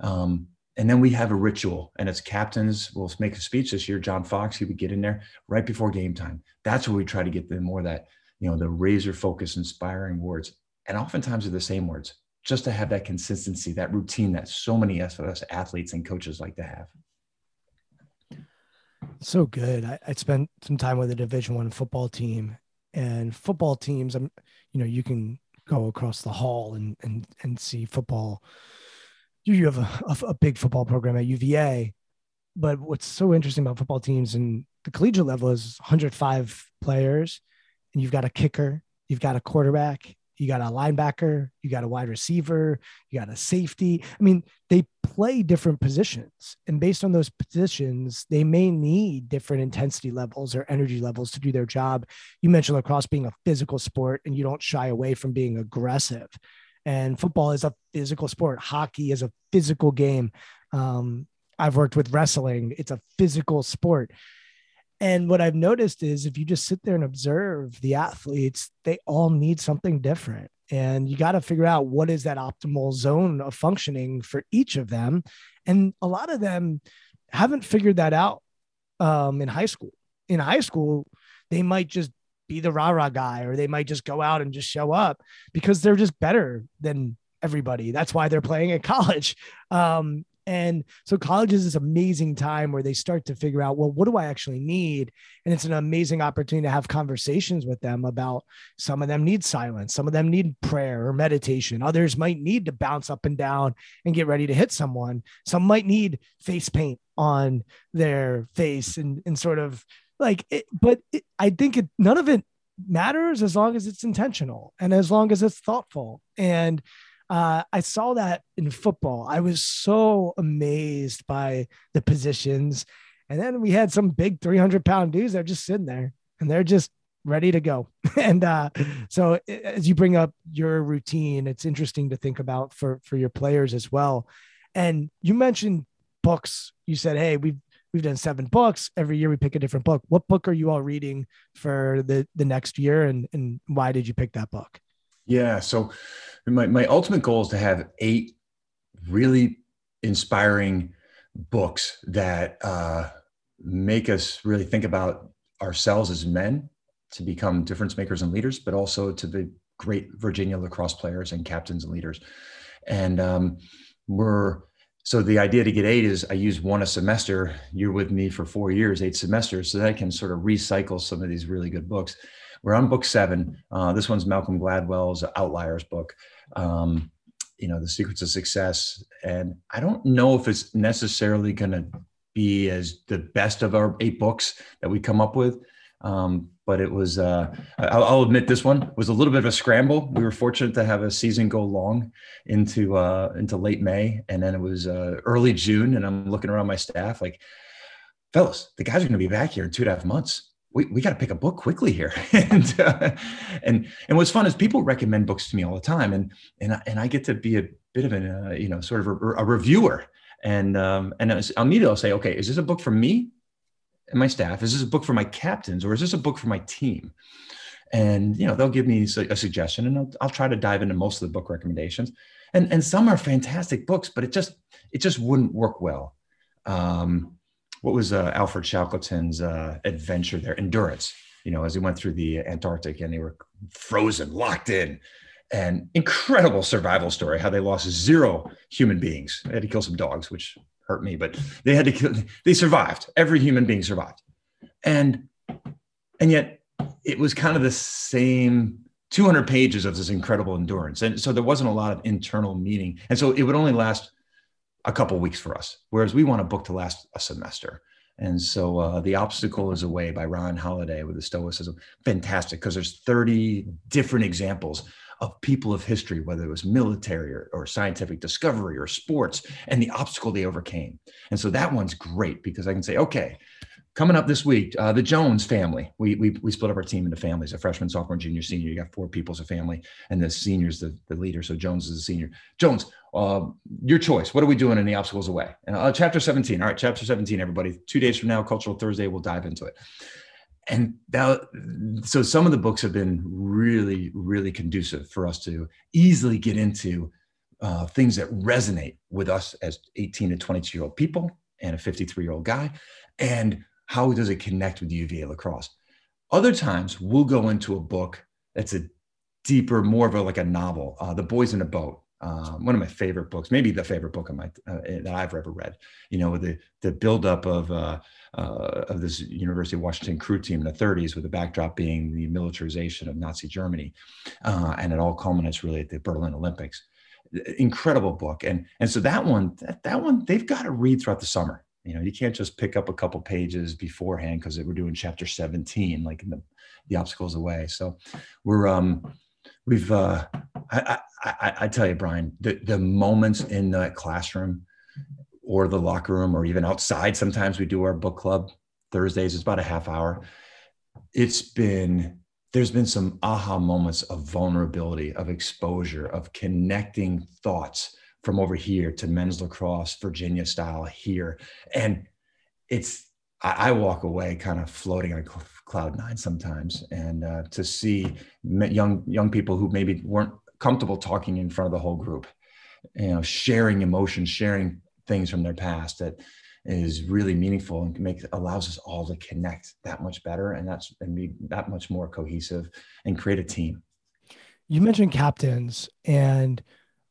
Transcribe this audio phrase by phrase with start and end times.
[0.02, 0.48] Um,
[0.78, 4.00] and then we have a ritual, and it's captains will make a speech this year.
[4.00, 6.42] John Fox, he would get in there right before game time.
[6.64, 8.08] That's where we try to get them more that
[8.40, 10.56] you know the razor focus, inspiring words,
[10.88, 14.78] and oftentimes they're the same words, just to have that consistency, that routine that so
[14.78, 16.88] many of us athletes and coaches like to have.
[19.20, 19.86] So good.
[19.86, 22.58] I, I spent some time with a Division One football team,
[22.94, 24.16] and football teams.
[24.16, 24.32] I'm,
[24.72, 25.38] you know, you can
[25.68, 28.42] go across the hall and and and see football.
[29.46, 31.94] You have a, a, big football program at UVA,
[32.56, 37.42] but what's so interesting about football teams and the collegiate level is 105 players,
[37.94, 41.84] and you've got a kicker, you've got a quarterback, you got a linebacker, you got
[41.84, 42.80] a wide receiver,
[43.12, 44.04] you got a safety.
[44.20, 46.58] I mean, they play different positions.
[46.66, 51.40] And based on those positions, they may need different intensity levels or energy levels to
[51.40, 52.08] do their job.
[52.42, 56.28] You mentioned lacrosse being a physical sport, and you don't shy away from being aggressive.
[56.86, 60.32] And football is a physical sport, hockey is a physical game.
[60.74, 61.28] Um,
[61.60, 64.12] I've worked with wrestling, it's a physical sport.
[65.00, 69.00] And what I've noticed is if you just sit there and observe the athletes, they
[69.08, 70.52] all need something different.
[70.70, 74.78] And you got to figure out what is that optimal zone of functioning for each
[74.78, 75.24] of them.
[75.66, 76.82] And a lot of them
[77.32, 78.44] haven't figured that out
[79.00, 79.92] um, in high school.
[80.30, 81.08] In high school,
[81.50, 82.12] they might just
[82.52, 85.22] be the rah rah guy or they might just go out and just show up
[85.54, 87.92] because they're just better than everybody.
[87.92, 89.38] That's why they're playing at college.
[89.72, 93.92] Um, and so college is this amazing time where they start to figure out, well,
[93.92, 95.14] what do I actually need?
[95.46, 98.44] And it's an amazing opportunity to have conversations with them about
[98.78, 101.82] some of them need silence, some of them need prayer or meditation.
[101.82, 105.24] Others might need to bounce up and down and get ready to hit someone.
[105.46, 109.86] Some might need face paint on their face and, and sort of
[110.22, 112.46] like it, but it, I think it, none of it
[112.88, 116.22] matters as long as it's intentional and as long as it's thoughtful.
[116.38, 116.82] And
[117.30, 119.26] uh, I saw that in football.
[119.30, 122.86] I was so amazed by the positions.
[123.30, 126.50] And then we had some big 300 pound dudes that are just sitting there and
[126.50, 126.92] they're just
[127.24, 127.88] ready to go.
[128.18, 128.70] and uh,
[129.10, 133.30] so as you bring up your routine, it's interesting to think about for for your
[133.30, 134.28] players as well.
[134.76, 135.86] And you mentioned
[136.24, 136.74] books.
[136.86, 137.58] You said, "Hey, we've
[137.94, 138.90] we've done seven books.
[138.96, 140.02] Every year we pick a different book.
[140.08, 144.08] What book are you all reading for the the next year, and and why did
[144.08, 144.80] you pick that book?"
[145.26, 145.92] Yeah, so
[146.48, 148.36] my my ultimate goal is to have eight
[149.10, 149.60] really
[150.04, 150.94] inspiring
[151.36, 153.10] books that uh,
[153.60, 155.30] make us really think about
[155.62, 156.70] ourselves as men
[157.12, 161.46] to become difference makers and leaders, but also to be great Virginia lacrosse players and
[161.46, 162.20] captains and leaders.
[162.88, 163.58] And um,
[164.08, 164.60] we're
[165.04, 167.56] so the idea to get eight is I use one a semester.
[167.74, 171.02] You're with me for four years, eight semesters, so that I can sort of recycle
[171.02, 172.16] some of these really good books.
[172.64, 173.58] We're on book seven.
[173.72, 176.14] Uh, this one's Malcolm Gladwell's Outliers book.
[176.56, 177.12] Um,
[177.58, 179.04] you know, the secrets of success.
[179.24, 181.86] And I don't know if it's necessarily going to
[182.34, 185.60] be as the best of our eight books that we come up with.
[186.04, 189.46] Um, but it was, uh, I'll, I'll, admit this one was a little bit of
[189.46, 190.10] a scramble.
[190.14, 192.12] We were fortunate to have a season go long
[192.46, 194.22] into, uh, into late May.
[194.30, 195.96] And then it was uh, early June.
[195.96, 197.42] And I'm looking around my staff like,
[198.34, 200.50] fellas, the guys are going to be back here in two and a half months.
[200.74, 202.14] We, we got to pick a book quickly here.
[202.32, 203.12] and, uh,
[203.64, 206.14] and, and what's fun is people recommend books to me all the time.
[206.14, 206.32] And,
[206.62, 209.02] and, I, and I get to be a bit of a, uh, you know, sort
[209.02, 210.06] of a, a reviewer.
[210.44, 213.32] And, um, and immediately I'll say, okay, is this a book for me
[214.20, 214.64] my staff?
[214.64, 217.14] Is this a book for my captains or is this a book for my team?
[217.94, 220.94] And you know they'll give me a suggestion, and I'll, I'll try to dive into
[220.94, 222.12] most of the book recommendations.
[222.54, 224.54] And and some are fantastic books, but it just
[224.94, 226.16] it just wouldn't work well.
[226.66, 227.38] Um,
[227.82, 230.58] what was uh, Alfred Shackleton's uh, adventure there?
[230.58, 231.14] Endurance.
[231.44, 233.36] You know, as he went through the Antarctic and they were
[233.72, 235.00] frozen, locked in,
[235.52, 237.40] and incredible survival story.
[237.40, 239.42] How they lost zero human beings.
[239.46, 240.58] They had to kill some dogs, which
[240.92, 242.14] hurt me, but they had to kill,
[242.44, 243.10] they survived.
[243.16, 244.22] Every human being survived.
[244.84, 245.30] And
[246.20, 246.60] and yet
[247.06, 248.80] it was kind of the same
[249.12, 251.02] 200 pages of this incredible endurance.
[251.02, 253.00] And so there wasn't a lot of internal meaning.
[253.10, 254.12] And so it would only last
[254.86, 257.82] a couple weeks for us, whereas we want a book to last a semester.
[258.18, 261.76] And so uh, The Obstacle is Away by Ryan Holiday with the Stoicism,
[262.06, 264.90] fantastic because there's 30 different examples
[265.22, 269.82] of people of history, whether it was military or, or, scientific discovery or sports, and
[269.82, 271.00] the obstacle they overcame.
[271.30, 273.38] And so that one's great because I can say, okay,
[273.94, 275.92] coming up this week, uh, the Jones family.
[276.00, 278.70] We, we we split up our team into families: a freshman, sophomore, junior, senior.
[278.70, 281.44] You got four people as a family, and the senior's the, the leader.
[281.44, 282.32] So Jones is the senior.
[282.58, 283.42] Jones, uh,
[283.84, 284.34] your choice.
[284.34, 285.50] What are we doing in the obstacles away?
[285.68, 286.62] And uh, chapter 17.
[286.62, 287.40] All right, chapter 17.
[287.40, 289.08] Everybody, two days from now, Cultural Thursday.
[289.08, 289.78] We'll dive into it
[290.70, 291.42] and that,
[292.04, 296.58] so some of the books have been really really conducive for us to easily get
[296.58, 297.12] into
[297.62, 301.30] uh, things that resonate with us as 18 to 22 year old people
[301.62, 302.72] and a 53 year old guy
[303.20, 305.70] and how does it connect with uva lacrosse
[306.32, 308.82] other times we'll go into a book that's a
[309.44, 312.76] deeper more of a like a novel uh, the boys in a boat um, one
[312.76, 315.76] of my favorite books, maybe the favorite book of my uh, that I've ever read.
[316.10, 318.00] You know, the the buildup of uh,
[318.38, 322.14] uh, of this University of Washington crew team in the 30s, with the backdrop being
[322.14, 323.94] the militarization of Nazi Germany,
[324.46, 326.84] uh, and it all culminates really at the Berlin Olympics.
[327.58, 331.20] Incredible book, and and so that one that, that one they've got to read throughout
[331.20, 331.64] the summer.
[331.86, 335.26] You know, you can't just pick up a couple pages beforehand because we're doing chapter
[335.26, 336.42] 17, like in the
[336.90, 337.68] the obstacles away.
[337.68, 337.98] So
[338.44, 339.14] we're um
[339.66, 340.26] we've uh,
[340.72, 344.66] I, I, I tell you, Brian, the, the moments in the classroom
[345.52, 348.50] or the locker room or even outside, sometimes we do our book club
[348.94, 349.34] Thursdays.
[349.34, 350.22] It's about a half hour.
[351.14, 352.20] It's been
[352.54, 358.94] there's been some aha moments of vulnerability, of exposure, of connecting thoughts from over here
[358.94, 361.38] to men's lacrosse, Virginia style here,
[361.76, 362.08] and
[362.70, 363.08] it's
[363.42, 365.26] I, I walk away kind of floating on
[365.66, 371.38] cloud nine sometimes and uh, to see young young people who maybe weren't comfortable talking
[371.38, 372.26] in front of the whole group
[372.96, 376.20] you know sharing emotions sharing things from their past that
[376.66, 380.94] is really meaningful and make allows us all to connect that much better and that's
[381.02, 382.70] and be that much more cohesive
[383.06, 383.82] and create a team
[384.68, 386.62] you mentioned captains and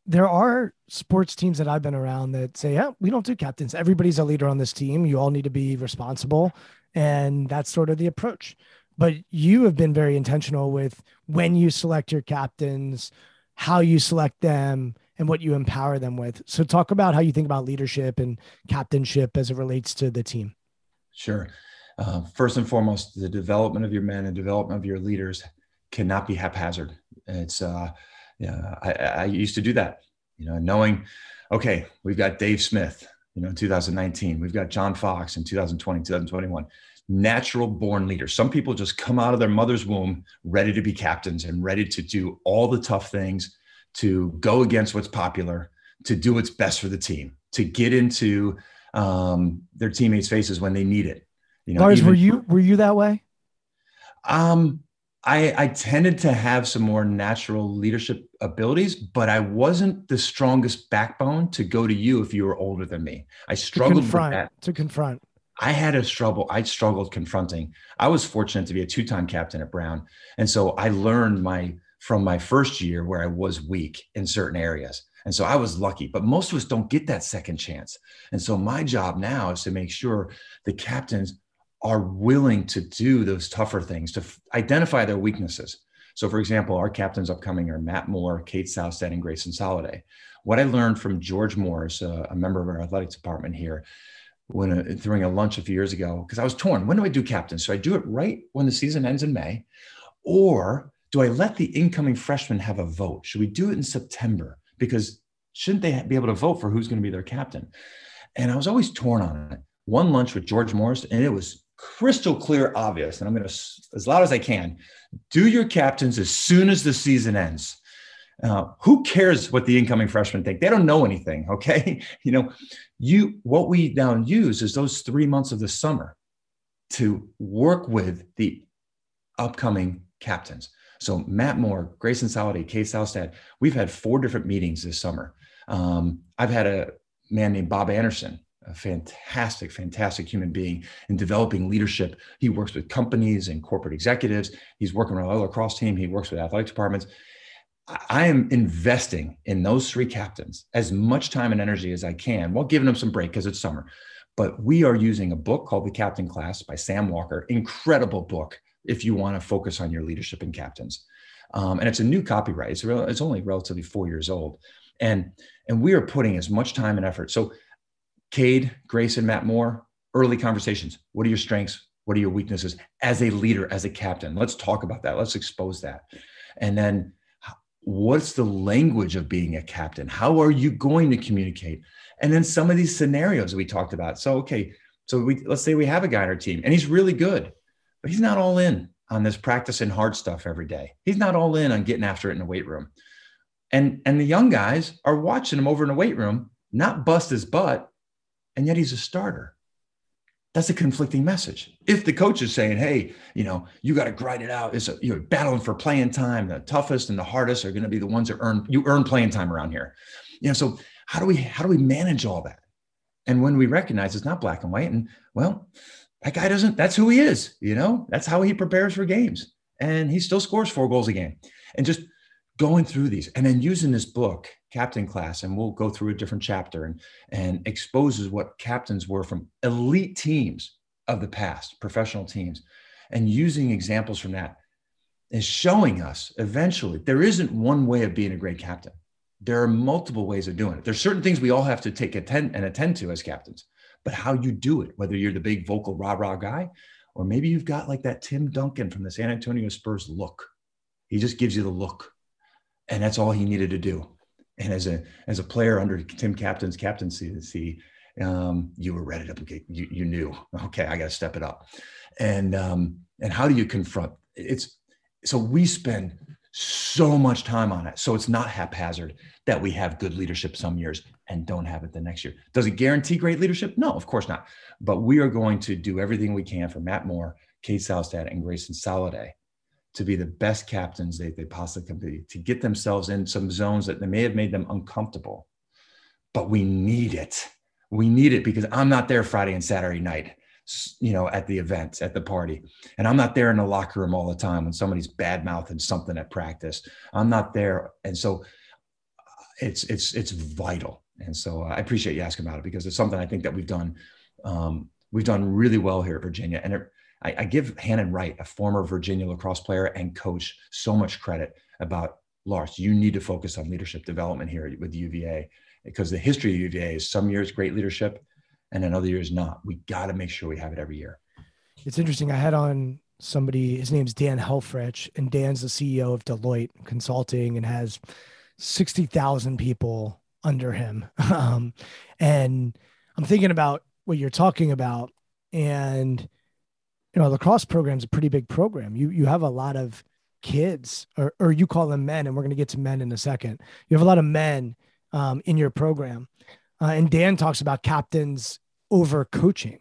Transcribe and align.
there 0.07 0.29
are 0.29 0.75
sports 0.89 1.37
teams 1.37 1.59
that 1.59 1.69
I've 1.69 1.83
been 1.83 1.95
around 1.95 2.33
that 2.33 2.57
say, 2.57 2.75
yeah, 2.75 2.91
we 2.99 3.11
don't 3.11 3.25
do 3.25 3.37
captains. 3.37 3.77
Everybody's 3.77 4.19
a 4.19 4.25
leader 4.25 4.49
on 4.49 4.59
this 4.59 4.73
team. 4.73 5.07
You 5.07 5.21
all 5.21 5.31
need 5.31 5.45
to 5.45 5.51
be 5.51 5.77
responsible. 5.77 6.53
And 6.97 7.49
that's 7.49 7.71
sort 7.71 7.91
of 7.91 7.99
the 7.99 8.09
approach. 8.09 8.57
But 8.99 9.15
you 9.31 9.65
have 9.65 9.77
been 9.77 9.95
very 9.95 10.17
intentional 10.17 10.73
with 10.73 11.01
when 11.27 11.55
you 11.55 11.71
select 11.71 12.11
your 12.11 12.23
captains, 12.23 13.13
how 13.55 13.79
you 13.79 14.01
select 14.01 14.41
them, 14.41 14.97
and 15.21 15.29
what 15.29 15.41
you 15.41 15.55
empower 15.55 16.01
them 16.01 16.17
with. 16.17 16.43
So, 16.47 16.65
talk 16.65 16.91
about 16.91 17.15
how 17.15 17.21
you 17.21 17.31
think 17.31 17.45
about 17.45 17.67
leadership 17.67 18.19
and 18.19 18.41
captainship 18.69 19.37
as 19.37 19.51
it 19.51 19.57
relates 19.57 19.95
to 19.97 20.11
the 20.11 20.25
team. 20.25 20.55
Sure. 21.13 21.49
Uh, 21.99 22.23
first 22.35 22.57
and 22.57 22.67
foremost, 22.67 23.21
the 23.21 23.29
development 23.29 23.85
of 23.85 23.93
your 23.93 24.03
men 24.03 24.25
and 24.25 24.35
development 24.35 24.79
of 24.79 24.87
your 24.87 24.99
leaders 24.99 25.45
cannot 25.93 26.27
be 26.27 26.35
haphazard. 26.35 26.97
It's, 27.27 27.61
uh, 27.61 27.91
yeah, 28.39 28.77
I, 28.83 28.93
I 28.93 29.25
used 29.27 29.55
to 29.57 29.61
do 29.61 29.75
that, 29.75 30.01
you 30.39 30.47
know, 30.47 30.59
knowing, 30.59 31.05
okay, 31.53 31.87
we've 32.03 32.17
got 32.17 32.39
Dave 32.39 32.63
Smith, 32.63 33.07
you 33.35 33.43
know, 33.43 33.51
in 33.51 33.55
2019. 33.55 34.41
We've 34.41 34.53
got 34.53 34.71
John 34.71 34.95
Fox 34.95 35.37
in 35.37 35.45
2020, 35.45 36.01
2021. 36.01 36.65
natural 37.11 37.67
born 37.67 38.07
leaders. 38.07 38.33
Some 38.33 38.49
people 38.49 38.73
just 38.73 38.97
come 38.97 39.19
out 39.19 39.35
of 39.35 39.41
their 39.41 39.49
mother's 39.51 39.85
womb 39.85 40.25
ready 40.45 40.73
to 40.73 40.81
be 40.81 40.93
captains 40.95 41.45
and 41.45 41.63
ready 41.63 41.85
to 41.85 42.01
do 42.01 42.41
all 42.45 42.69
the 42.69 42.81
tough 42.81 43.11
things, 43.11 43.57
to 43.95 44.31
go 44.41 44.63
against 44.63 44.95
what's 44.95 45.09
popular, 45.09 45.71
to 46.05 46.17
do 46.17 46.35
what's 46.35 46.51
best 46.51 46.81
for 46.81 46.89
the 46.89 46.99
team, 46.99 47.37
to 47.53 47.65
get 47.65 47.93
into 47.93 48.57
um, 48.95 49.63
their 49.75 49.91
teammates' 49.91 50.29
faces 50.29 50.61
when 50.61 50.73
they 50.73 50.85
need 50.85 51.07
it. 51.07 51.27
You 51.67 51.75
know, 51.75 51.83
Lars, 51.83 51.99
even, 51.99 52.09
were 52.09 52.15
you 52.15 52.45
were 52.49 52.59
you 52.59 52.77
that 52.77 52.97
way? 52.97 53.23
Um, 54.25 54.81
I, 55.23 55.55
I 55.57 55.67
tended 55.69 56.19
to 56.19 56.33
have 56.33 56.67
some 56.67 56.83
more 56.83 57.05
natural 57.05 57.77
leadership 57.77 58.27
abilities, 58.41 58.95
but 58.95 59.29
I 59.29 59.41
wasn't 59.41 60.09
the 60.09 60.17
strongest 60.17 60.89
backbone 60.89 61.51
to 61.53 61.65
go 61.65 61.87
to 61.87 61.95
you 61.95 62.23
if 62.23 62.33
you 62.33 62.47
were 62.47 62.57
older 62.57 62.87
than 62.87 63.05
me. 63.05 63.27
I 63.47 63.55
struggled 63.55 63.97
to 63.97 64.01
confront, 64.01 64.35
with 64.35 64.45
that. 64.45 64.61
To 64.63 64.73
confront. 64.73 65.23
I 65.61 65.73
had 65.73 65.95
a 65.95 66.03
struggle. 66.03 66.47
I 66.49 66.63
struggled 66.63 67.13
confronting. 67.13 67.75
I 67.99 68.09
was 68.09 68.25
fortunate 68.25 68.67
to 68.69 68.75
be 68.75 68.81
a 68.81 68.87
two-time 68.87 69.27
captain 69.27 69.61
at 69.61 69.71
Brown, 69.71 70.07
and 70.39 70.49
so 70.49 70.71
I 70.71 70.89
learned 70.89 71.43
my 71.43 71.75
from 72.01 72.25
my 72.25 72.39
first 72.39 72.81
year 72.81 73.05
where 73.05 73.23
I 73.23 73.27
was 73.27 73.63
weak 73.63 74.03
in 74.15 74.27
certain 74.27 74.61
areas. 74.61 75.03
And 75.25 75.35
so 75.35 75.45
I 75.45 75.57
was 75.57 75.79
lucky, 75.79 76.07
but 76.07 76.25
most 76.25 76.51
of 76.51 76.57
us 76.57 76.65
don't 76.65 76.91
get 76.91 77.07
that 77.07 77.23
second 77.23 77.59
chance. 77.59 77.97
And 78.33 78.41
so 78.41 78.57
my 78.57 78.83
job 78.83 79.19
now 79.19 79.51
is 79.51 79.63
to 79.65 79.71
make 79.71 79.91
sure 79.91 80.31
the 80.65 80.73
captains 80.73 81.39
are 81.83 82.01
willing 82.01 82.67
to 82.67 82.81
do 82.81 83.25
those 83.25 83.49
tougher 83.49 83.81
things 83.81 84.13
to 84.13 84.21
f- 84.21 84.41
identify 84.55 85.05
their 85.05 85.19
weaknesses. 85.19 85.79
So, 86.15 86.29
for 86.29 86.41
example, 86.41 86.77
our 86.77 86.91
captains 86.91 87.31
upcoming 87.31 87.71
are 87.71 87.79
Matt 87.79 88.09
Moore, 88.09 88.43
Cade 88.43 88.67
Saustad, 88.67 89.13
and 89.13 89.23
Grayson 89.23 89.53
Sallade. 89.53 90.03
What 90.45 90.59
I 90.59 90.65
learned 90.65 90.99
from 90.99 91.21
George 91.21 91.57
Morris, 91.57 92.03
uh, 92.03 92.27
a 92.31 92.37
member 92.37 92.61
of 92.61 92.69
our 92.69 92.81
athletics 92.81 93.15
department 93.15 93.55
here, 93.55 93.85
when 94.49 94.73
uh, 94.73 94.95
during 95.01 95.23
a 95.25 95.29
lunch 95.29 95.59
a 95.59 95.63
few 95.63 95.75
years 95.75 95.93
ago, 95.93 96.25
because 96.27 96.39
I 96.39 96.45
was 96.45 96.55
torn. 96.55 96.87
When 96.87 96.97
do 96.97 97.05
I 97.05 97.09
do 97.09 97.23
captain? 97.23 97.59
So 97.59 97.73
I 97.73 97.77
do 97.77 97.95
it 97.95 98.03
right 98.07 98.41
when 98.53 98.67
the 98.67 98.73
season 98.73 99.07
ends 99.07 99.23
in 99.23 99.33
May, 99.33 99.65
or 100.25 100.93
do 101.13 101.23
I 101.23 101.29
let 101.29 101.57
the 101.57 101.67
incoming 101.67 102.15
freshmen 102.15 102.59
have 102.61 102.79
a 102.79 102.85
vote? 102.85 103.27
Should 103.27 103.41
we 103.41 103.47
do 103.47 103.71
it 103.71 103.75
in 103.75 103.83
September? 103.83 104.59
Because 104.79 105.21
shouldn't 105.53 105.83
they 105.83 106.03
be 106.07 106.15
able 106.15 106.29
to 106.29 106.35
vote 106.35 106.61
for 106.61 106.71
who's 106.71 106.89
going 106.89 107.01
to 107.01 107.07
be 107.07 107.11
their 107.11 107.23
captain? 107.23 107.71
And 108.37 108.51
I 108.51 108.57
was 108.57 108.69
always 108.69 108.93
torn 108.93 109.23
on 109.23 109.53
it. 109.53 109.59
One 109.87 110.13
lunch 110.13 110.35
with 110.35 110.47
George 110.47 110.73
Morris, 110.73 111.05
and 111.05 111.23
it 111.23 111.31
was 111.31 111.65
crystal 111.77 112.37
clear, 112.37 112.73
obvious. 112.77 113.21
And 113.21 113.29
I'm 113.29 113.35
going 113.35 113.49
to, 113.49 113.55
as 113.95 114.07
loud 114.07 114.23
as 114.23 114.33
I 114.33 114.39
can, 114.39 114.79
do 115.31 115.49
your 115.49 115.65
captains 115.65 116.19
as 116.19 116.31
soon 116.31 116.69
as 116.71 116.85
the 116.85 116.93
season 116.93 117.35
ends. 117.35 117.81
Uh, 118.43 118.67
who 118.81 119.03
cares 119.03 119.53
what 119.53 119.67
the 119.67 119.77
incoming 119.77 120.09
freshmen 120.09 120.45
think? 120.45 120.61
They 120.61 120.71
don't 120.71 120.87
know 120.87 121.05
anything. 121.05 121.47
Okay, 121.51 122.03
you 122.23 122.33
know, 122.33 122.53
you 122.99 123.41
what 123.43 123.69
we 123.69 123.93
now 123.93 124.17
use 124.17 124.63
is 124.63 124.75
those 124.75 125.03
three 125.03 125.27
months 125.27 125.53
of 125.53 125.59
the 125.59 125.69
summer 125.69 126.17
to 126.91 127.29
work 127.39 127.89
with 127.89 128.25
the 128.37 128.63
upcoming 129.39 130.03
captains. 130.21 130.71
So 131.01 131.25
Matt 131.27 131.59
Moore, 131.59 131.95
Grayson 131.99 132.29
Sallade, 132.29 132.69
Cade 132.69 132.87
Saustad, 132.87 133.33
we've 133.61 133.75
had 133.75 133.91
four 133.91 134.19
different 134.19 134.47
meetings 134.47 134.83
this 134.83 135.01
summer. 135.01 135.35
Um, 135.69 136.21
I've 136.39 136.51
had 136.51 136.67
a 136.67 136.93
man 137.31 137.53
named 137.53 137.69
Bob 137.69 137.91
Anderson 137.91 138.41
a 138.67 138.75
fantastic, 138.75 139.73
fantastic 139.73 140.29
human 140.29 140.51
being 140.51 140.85
in 141.09 141.17
developing 141.17 141.69
leadership. 141.69 142.17
He 142.39 142.49
works 142.49 142.75
with 142.75 142.89
companies 142.89 143.49
and 143.49 143.63
corporate 143.63 143.95
executives. 143.95 144.51
He's 144.79 144.95
working 144.95 145.17
with 145.17 145.25
our 145.25 145.37
lacrosse 145.37 145.79
team. 145.79 145.97
He 145.97 146.07
works 146.07 146.31
with 146.31 146.41
athletic 146.41 146.67
departments. 146.67 147.07
I 148.09 148.27
am 148.27 148.49
investing 148.51 149.37
in 149.47 149.63
those 149.63 149.91
three 149.91 150.07
captains 150.07 150.67
as 150.75 150.93
much 150.93 151.31
time 151.31 151.53
and 151.53 151.61
energy 151.61 151.93
as 151.93 152.05
I 152.05 152.13
can 152.13 152.53
while 152.53 152.65
giving 152.65 152.87
them 152.87 152.95
some 152.95 153.11
break 153.11 153.31
because 153.31 153.47
it's 153.47 153.59
summer. 153.59 153.87
But 154.37 154.63
we 154.63 154.85
are 154.85 154.95
using 154.95 155.33
a 155.33 155.37
book 155.37 155.67
called 155.67 155.87
The 155.87 155.91
Captain 155.91 156.29
Class 156.29 156.63
by 156.63 156.77
Sam 156.77 157.09
Walker. 157.09 157.47
Incredible 157.49 158.23
book 158.23 158.61
if 158.85 159.05
you 159.05 159.15
want 159.15 159.41
to 159.41 159.47
focus 159.47 159.81
on 159.81 159.91
your 159.91 160.03
leadership 160.03 160.43
and 160.43 160.55
captains. 160.55 161.05
Um, 161.55 161.81
and 161.81 161.89
it's 161.89 162.01
a 162.01 162.05
new 162.05 162.23
copyright. 162.23 162.71
It's, 162.71 162.85
real, 162.85 163.03
it's 163.03 163.21
only 163.21 163.43
relatively 163.43 163.83
four 163.83 164.09
years 164.09 164.31
old. 164.31 164.59
And, 165.01 165.33
and 165.69 165.81
we 165.81 165.95
are 165.95 166.01
putting 166.01 166.37
as 166.37 166.51
much 166.51 166.75
time 166.75 166.97
and 166.97 167.07
effort. 167.07 167.31
So 167.31 167.53
Cade, 168.31 168.75
Grace, 168.87 169.17
and 169.17 169.27
Matt 169.27 169.47
Moore, 169.47 169.85
early 170.15 170.37
conversations. 170.37 170.99
What 171.13 171.27
are 171.27 171.31
your 171.31 171.39
strengths? 171.39 171.87
What 172.05 172.17
are 172.17 172.21
your 172.21 172.31
weaknesses 172.31 172.77
as 173.03 173.23
a 173.23 173.31
leader, 173.31 173.73
as 173.73 173.85
a 173.85 173.91
captain? 173.91 174.35
Let's 174.35 174.55
talk 174.55 174.83
about 174.83 175.03
that. 175.03 175.17
Let's 175.17 175.35
expose 175.35 175.81
that. 175.81 176.03
And 176.59 176.77
then 176.77 177.13
what's 177.83 178.33
the 178.33 178.45
language 178.45 179.17
of 179.17 179.29
being 179.29 179.57
a 179.57 179.63
captain? 179.63 180.09
How 180.09 180.41
are 180.41 180.51
you 180.51 180.71
going 180.71 181.11
to 181.11 181.17
communicate? 181.17 181.83
And 182.21 182.33
then 182.33 182.45
some 182.45 182.71
of 182.71 182.77
these 182.77 182.97
scenarios 182.97 183.55
we 183.55 183.65
talked 183.65 183.93
about. 183.93 184.19
So, 184.19 184.37
okay, 184.39 184.73
so 185.07 185.21
we 185.21 185.43
let's 185.47 185.63
say 185.63 185.75
we 185.75 185.87
have 185.87 186.05
a 186.05 186.09
guy 186.09 186.23
on 186.23 186.29
our 186.29 186.37
team 186.37 186.61
and 186.63 186.73
he's 186.73 186.87
really 186.87 187.13
good, 187.13 187.53
but 188.03 188.11
he's 188.11 188.21
not 188.21 188.39
all 188.39 188.59
in 188.59 188.89
on 189.11 189.23
this 189.23 189.37
practicing 189.37 189.91
hard 189.91 190.17
stuff 190.17 190.47
every 190.47 190.67
day. 190.67 190.95
He's 191.05 191.17
not 191.17 191.35
all 191.35 191.57
in 191.57 191.73
on 191.73 191.85
getting 191.85 192.05
after 192.05 192.29
it 192.31 192.35
in 192.35 192.39
the 192.39 192.45
weight 192.45 192.67
room. 192.67 192.91
And 193.73 194.03
and 194.05 194.21
the 194.21 194.25
young 194.25 194.51
guys 194.51 194.99
are 195.05 195.21
watching 195.21 195.59
him 195.59 195.69
over 195.69 195.85
in 195.85 195.89
the 195.89 195.95
weight 195.95 196.17
room, 196.17 196.51
not 196.73 197.05
bust 197.05 197.31
his 197.31 197.45
butt, 197.45 197.89
and 198.57 198.67
yet 198.67 198.77
he's 198.77 198.93
a 198.93 198.97
starter. 198.97 199.55
That's 200.53 200.71
a 200.71 200.75
conflicting 200.75 201.25
message. 201.25 201.73
If 201.87 202.05
the 202.05 202.13
coach 202.13 202.43
is 202.43 202.53
saying, 202.53 202.79
"Hey, 202.79 203.15
you 203.35 203.45
know, 203.45 203.67
you 203.83 203.95
got 203.95 204.05
to 204.05 204.13
grind 204.13 204.43
it 204.43 204.51
out. 204.51 204.75
It's 204.75 204.89
a, 204.89 204.97
you're 205.01 205.21
battling 205.21 205.61
for 205.61 205.75
playing 205.75 206.11
time. 206.11 206.49
The 206.49 206.59
toughest 206.61 207.11
and 207.11 207.19
the 207.19 207.25
hardest 207.25 207.65
are 207.65 207.71
going 207.71 207.85
to 207.85 207.89
be 207.89 208.01
the 208.01 208.07
ones 208.07 208.29
that 208.29 208.39
earn 208.41 208.67
you 208.69 208.83
earn 208.87 209.05
playing 209.05 209.31
time 209.31 209.53
around 209.53 209.71
here." 209.71 209.95
You 210.41 210.49
know, 210.49 210.55
so 210.55 210.79
how 211.07 211.21
do 211.21 211.27
we 211.27 211.37
how 211.37 211.63
do 211.63 211.69
we 211.69 211.77
manage 211.77 212.27
all 212.27 212.43
that? 212.43 212.61
And 213.27 213.43
when 213.43 213.57
we 213.57 213.67
recognize 213.67 214.17
it's 214.17 214.25
not 214.25 214.41
black 214.41 214.65
and 214.65 214.73
white, 214.73 214.91
and 214.91 215.09
well, 215.35 215.69
that 216.23 216.35
guy 216.35 216.49
doesn't. 216.49 216.77
That's 216.77 216.97
who 216.97 217.09
he 217.09 217.21
is. 217.21 217.55
You 217.61 217.75
know, 217.75 218.07
that's 218.11 218.27
how 218.27 218.43
he 218.43 218.55
prepares 218.55 218.95
for 218.95 219.05
games, 219.05 219.55
and 219.81 220.11
he 220.11 220.21
still 220.21 220.41
scores 220.41 220.69
four 220.69 220.89
goals 220.89 221.09
a 221.09 221.13
game. 221.13 221.37
And 221.75 221.87
just 221.87 222.01
going 222.61 222.85
through 222.85 223.09
these 223.09 223.29
and 223.29 223.47
then 223.47 223.63
using 223.63 223.91
this 223.91 224.05
book 224.05 224.47
captain 224.71 225.07
class 225.07 225.45
and 225.45 225.57
we'll 225.57 225.71
go 225.71 225.89
through 225.89 226.11
a 226.11 226.15
different 226.15 226.43
chapter 226.43 226.85
and 226.85 227.01
and 227.31 227.67
exposes 227.67 228.29
what 228.29 228.59
captains 228.59 229.09
were 229.09 229.25
from 229.25 229.47
elite 229.63 230.15
teams 230.15 230.77
of 231.09 231.23
the 231.23 231.27
past 231.27 231.81
professional 231.81 232.23
teams 232.23 232.63
and 233.13 233.31
using 233.31 233.71
examples 233.71 234.19
from 234.19 234.33
that 234.33 234.59
is 235.31 235.43
showing 235.43 236.03
us 236.03 236.35
eventually 236.37 236.99
there 236.99 237.23
isn't 237.23 237.51
one 237.51 237.87
way 237.87 238.03
of 238.03 238.15
being 238.15 238.33
a 238.33 238.37
great 238.37 238.59
captain 238.59 238.93
there 239.41 239.63
are 239.63 239.67
multiple 239.67 240.27
ways 240.27 240.47
of 240.47 240.55
doing 240.55 240.77
it 240.77 240.85
there's 240.85 241.01
certain 241.01 241.23
things 241.23 241.41
we 241.41 241.51
all 241.51 241.63
have 241.63 241.81
to 241.81 241.91
take 241.91 242.15
attend 242.15 242.55
and 242.55 242.67
attend 242.67 242.95
to 242.95 243.11
as 243.11 243.23
captains 243.23 243.69
but 244.05 244.15
how 244.15 244.33
you 244.33 244.53
do 244.53 244.83
it 244.83 244.93
whether 244.97 245.17
you're 245.17 245.33
the 245.33 245.41
big 245.41 245.67
vocal 245.67 245.97
rah 245.97 246.13
rah 246.13 246.37
guy 246.37 246.69
or 247.15 247.25
maybe 247.25 247.49
you've 247.49 247.65
got 247.65 247.89
like 247.89 248.03
that 248.03 248.23
tim 248.23 248.51
duncan 248.51 248.91
from 248.91 249.03
the 249.03 249.11
san 249.11 249.31
antonio 249.31 249.69
spurs 249.69 250.09
look 250.09 250.47
he 251.09 251.19
just 251.19 251.39
gives 251.39 251.57
you 251.57 251.63
the 251.63 251.69
look 251.69 252.13
and 252.91 253.03
that's 253.03 253.19
all 253.19 253.31
he 253.31 253.45
needed 253.45 253.71
to 253.71 253.79
do. 253.79 254.07
And 254.59 254.73
as 254.73 254.87
a 254.87 255.03
as 255.27 255.39
a 255.39 255.45
player 255.45 255.81
under 255.81 256.03
Tim 256.03 256.35
Captain's 256.35 256.77
captaincy, 256.77 257.81
um, 258.21 258.73
you 258.77 258.93
were 258.93 259.05
ready 259.05 259.27
to 259.27 259.33
okay, 259.33 259.65
you, 259.69 259.89
you 259.91 260.05
knew 260.05 260.37
okay, 260.67 260.85
I 260.85 260.97
got 260.99 261.05
to 261.05 261.11
step 261.11 261.37
it 261.37 261.43
up. 261.43 261.67
And 262.19 262.55
um, 262.55 262.99
and 263.21 263.33
how 263.33 263.49
do 263.49 263.55
you 263.55 263.65
confront? 263.65 264.13
It's 264.37 264.77
so 265.25 265.39
we 265.39 265.65
spend 265.65 266.19
so 266.53 267.17
much 267.17 267.45
time 267.45 267.73
on 267.73 267.87
it. 267.87 267.99
So 267.99 268.15
it's 268.15 268.29
not 268.29 268.51
haphazard 268.51 269.15
that 269.47 269.63
we 269.63 269.71
have 269.73 270.01
good 270.01 270.15
leadership 270.15 270.57
some 270.57 270.77
years 270.77 271.03
and 271.31 271.47
don't 271.47 271.65
have 271.65 271.85
it 271.85 271.93
the 271.93 272.01
next 272.01 272.25
year. 272.25 272.35
Does 272.53 272.67
it 272.67 272.73
guarantee 272.73 273.17
great 273.17 273.41
leadership? 273.41 273.75
No, 273.79 273.93
of 273.93 274.07
course 274.07 274.29
not. 274.29 274.47
But 274.81 275.01
we 275.01 275.19
are 275.19 275.29
going 275.29 275.59
to 275.61 275.77
do 275.77 276.01
everything 276.01 276.35
we 276.35 276.43
can 276.43 276.69
for 276.69 276.81
Matt 276.81 277.07
Moore, 277.07 277.37
Cade 277.63 277.81
Saustad, 277.81 278.31
and 278.31 278.43
Grayson 278.43 278.75
Sallade 278.75 279.31
to 279.95 280.05
be 280.05 280.17
the 280.17 280.27
best 280.27 280.67
captains 280.67 281.19
they, 281.19 281.31
they 281.31 281.45
possibly 281.45 281.87
can 281.87 281.99
be, 281.99 282.23
to 282.29 282.39
get 282.39 282.61
themselves 282.61 283.09
in 283.09 283.27
some 283.27 283.51
zones 283.51 283.87
that 283.87 284.01
they 284.01 284.07
may 284.07 284.23
have 284.23 284.35
made 284.35 284.53
them 284.53 284.67
uncomfortable. 284.71 285.47
But 286.33 286.49
we 286.49 286.63
need 286.63 287.15
it. 287.15 287.49
We 287.91 288.09
need 288.09 288.33
it 288.33 288.45
because 288.45 288.67
I'm 288.71 288.89
not 288.89 289.09
there 289.09 289.25
Friday 289.25 289.53
and 289.53 289.65
Saturday 289.65 289.99
night, 289.99 290.37
you 291.01 291.13
know, 291.13 291.29
at 291.29 291.49
the 291.49 291.59
event, 291.59 292.03
at 292.03 292.15
the 292.15 292.21
party. 292.21 292.63
And 292.99 293.09
I'm 293.09 293.17
not 293.17 293.35
there 293.35 293.51
in 293.51 293.57
the 293.57 293.65
locker 293.65 294.01
room 294.01 294.15
all 294.15 294.29
the 294.29 294.37
time 294.37 294.65
when 294.65 294.73
somebody's 294.73 295.09
bad 295.09 295.45
mouthing 295.45 295.81
something 295.81 296.17
at 296.17 296.31
practice. 296.31 296.89
I'm 297.13 297.29
not 297.29 297.53
there. 297.53 297.91
And 298.05 298.17
so 298.17 298.45
uh, 299.19 299.43
it's 299.61 299.83
it's 299.85 300.15
it's 300.15 300.31
vital. 300.31 301.03
And 301.21 301.37
so 301.37 301.63
I 301.63 301.77
appreciate 301.77 302.17
you 302.17 302.23
asking 302.23 302.47
about 302.47 302.59
it 302.59 302.65
because 302.65 302.87
it's 302.87 302.97
something 302.97 303.19
I 303.19 303.27
think 303.27 303.43
that 303.43 303.55
we've 303.55 303.67
done 303.67 303.97
um, 304.45 304.89
we've 305.13 305.25
done 305.25 305.45
really 305.45 305.79
well 305.79 306.03
here 306.03 306.17
at 306.17 306.23
Virginia. 306.23 306.61
And 306.63 306.73
it 306.73 306.91
I, 307.23 307.35
I 307.39 307.45
give 307.45 307.79
Hannon 307.79 308.13
Wright, 308.13 308.37
a 308.39 308.45
former 308.45 308.83
Virginia 308.83 309.27
lacrosse 309.27 309.61
player 309.61 309.87
and 309.87 310.15
coach, 310.15 310.59
so 310.71 310.97
much 310.97 311.21
credit 311.21 311.55
about 311.81 312.17
Lars. 312.47 312.79
You 312.79 312.95
need 312.95 313.15
to 313.15 313.21
focus 313.21 313.59
on 313.59 313.71
leadership 313.71 314.05
development 314.05 314.51
here 314.51 314.75
with 314.81 314.95
UVA 314.95 315.51
because 315.85 316.11
the 316.11 316.19
history 316.19 316.55
of 316.55 316.61
UVA 316.61 316.97
is 316.97 317.11
some 317.11 317.31
years 317.31 317.53
great 317.53 317.75
leadership 317.75 318.25
and 318.73 318.85
in 318.85 318.95
other 318.95 319.09
years 319.09 319.31
not. 319.31 319.61
We 319.65 319.77
got 319.87 320.07
to 320.07 320.15
make 320.15 320.31
sure 320.31 320.49
we 320.49 320.59
have 320.59 320.73
it 320.73 320.79
every 320.79 320.97
year. 320.97 321.19
It's 321.85 321.99
interesting. 321.99 322.31
I 322.31 322.37
had 322.37 322.55
on 322.55 323.01
somebody, 323.19 323.77
his 323.77 323.93
name's 323.93 324.15
Dan 324.15 324.39
Helfrich, 324.39 325.11
and 325.17 325.31
Dan's 325.31 325.63
the 325.63 325.69
CEO 325.69 326.15
of 326.15 326.25
Deloitte 326.25 326.71
Consulting 326.85 327.57
and 327.57 327.67
has 327.67 327.99
60,000 328.59 329.59
people 329.59 330.21
under 330.45 330.73
him. 330.73 331.07
Um, 331.31 331.75
and 332.19 332.77
I'm 333.17 333.25
thinking 333.25 333.51
about 333.51 333.83
what 334.05 334.19
you're 334.19 334.31
talking 334.31 334.73
about. 334.73 335.13
And 335.53 336.21
you 337.15 337.23
know, 337.23 337.29
lacrosse 337.29 337.65
program 337.65 337.99
is 337.99 338.05
a 338.05 338.09
pretty 338.09 338.29
big 338.29 338.49
program. 338.49 338.97
You 338.97 339.11
you 339.11 339.27
have 339.27 339.43
a 339.43 339.49
lot 339.49 339.77
of 339.77 340.05
kids, 340.43 341.07
or 341.17 341.33
or 341.39 341.53
you 341.53 341.67
call 341.67 341.89
them 341.89 342.07
men, 342.07 342.27
and 342.27 342.37
we're 342.37 342.43
going 342.43 342.51
to 342.51 342.57
get 342.57 342.69
to 342.71 342.81
men 342.81 343.01
in 343.01 343.13
a 343.13 343.17
second. 343.17 343.61
You 343.89 343.97
have 343.97 344.03
a 344.03 344.09
lot 344.09 344.19
of 344.19 344.25
men 344.25 344.77
um, 345.13 345.43
in 345.45 345.57
your 345.57 345.71
program, 345.71 346.29
uh, 346.81 346.87
and 346.87 347.11
Dan 347.11 347.37
talks 347.37 347.61
about 347.61 347.83
captains 347.83 348.61
over 348.91 349.25
coaching, 349.25 349.81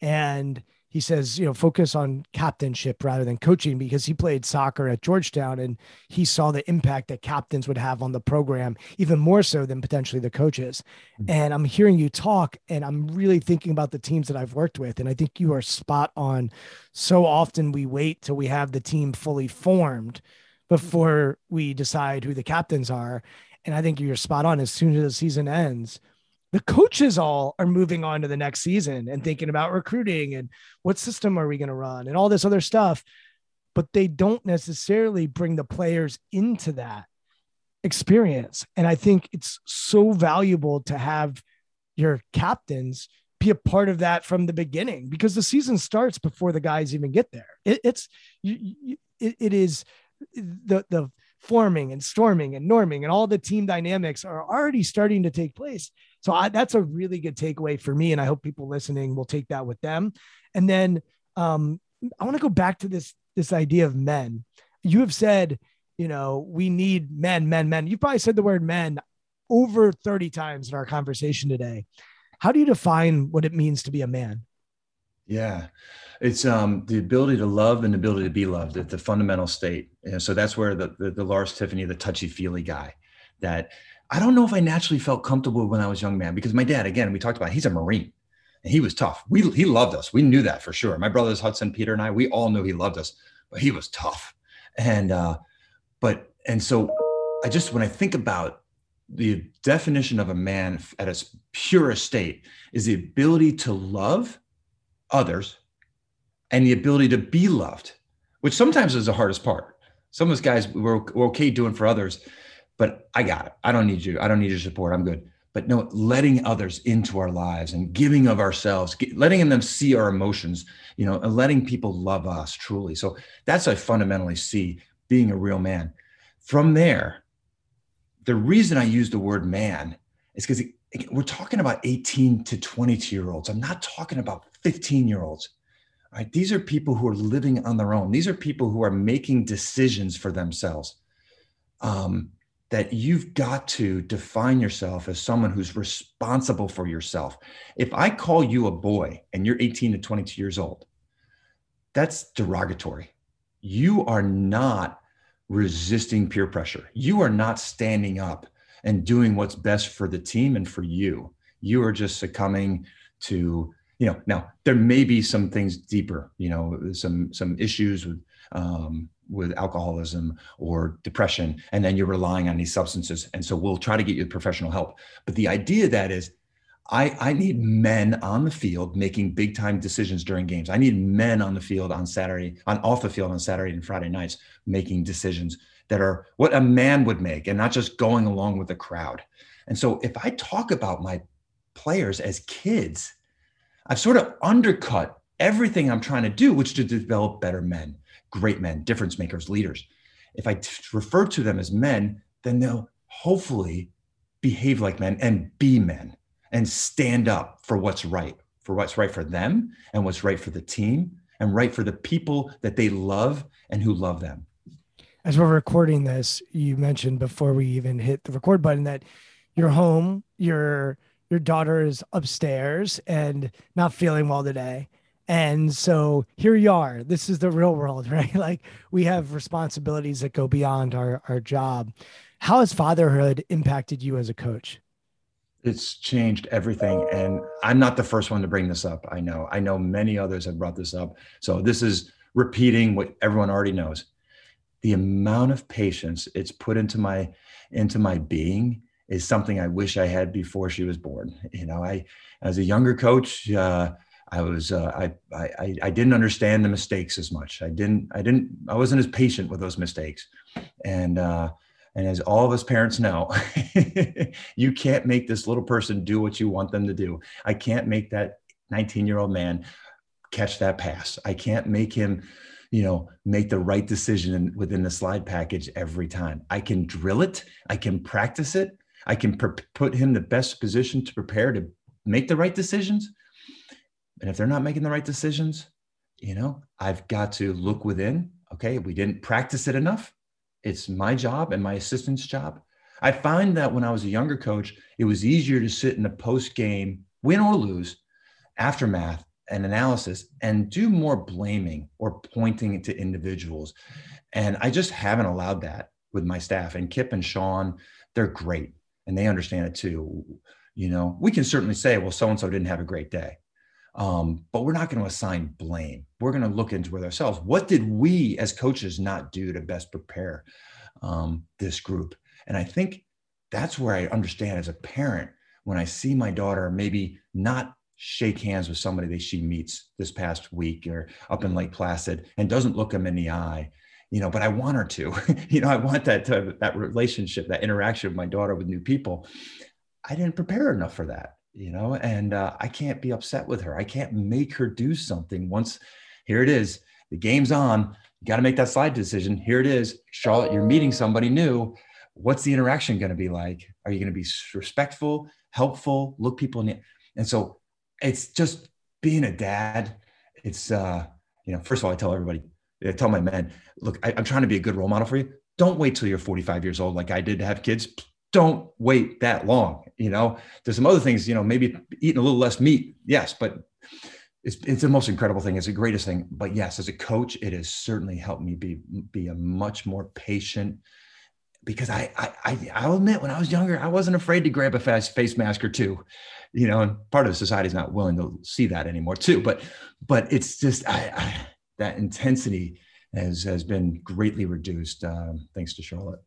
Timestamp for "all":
27.16-27.54, 32.16-32.28, 53.10-53.26, 92.30-92.50, 262.20-262.46, 361.86-361.92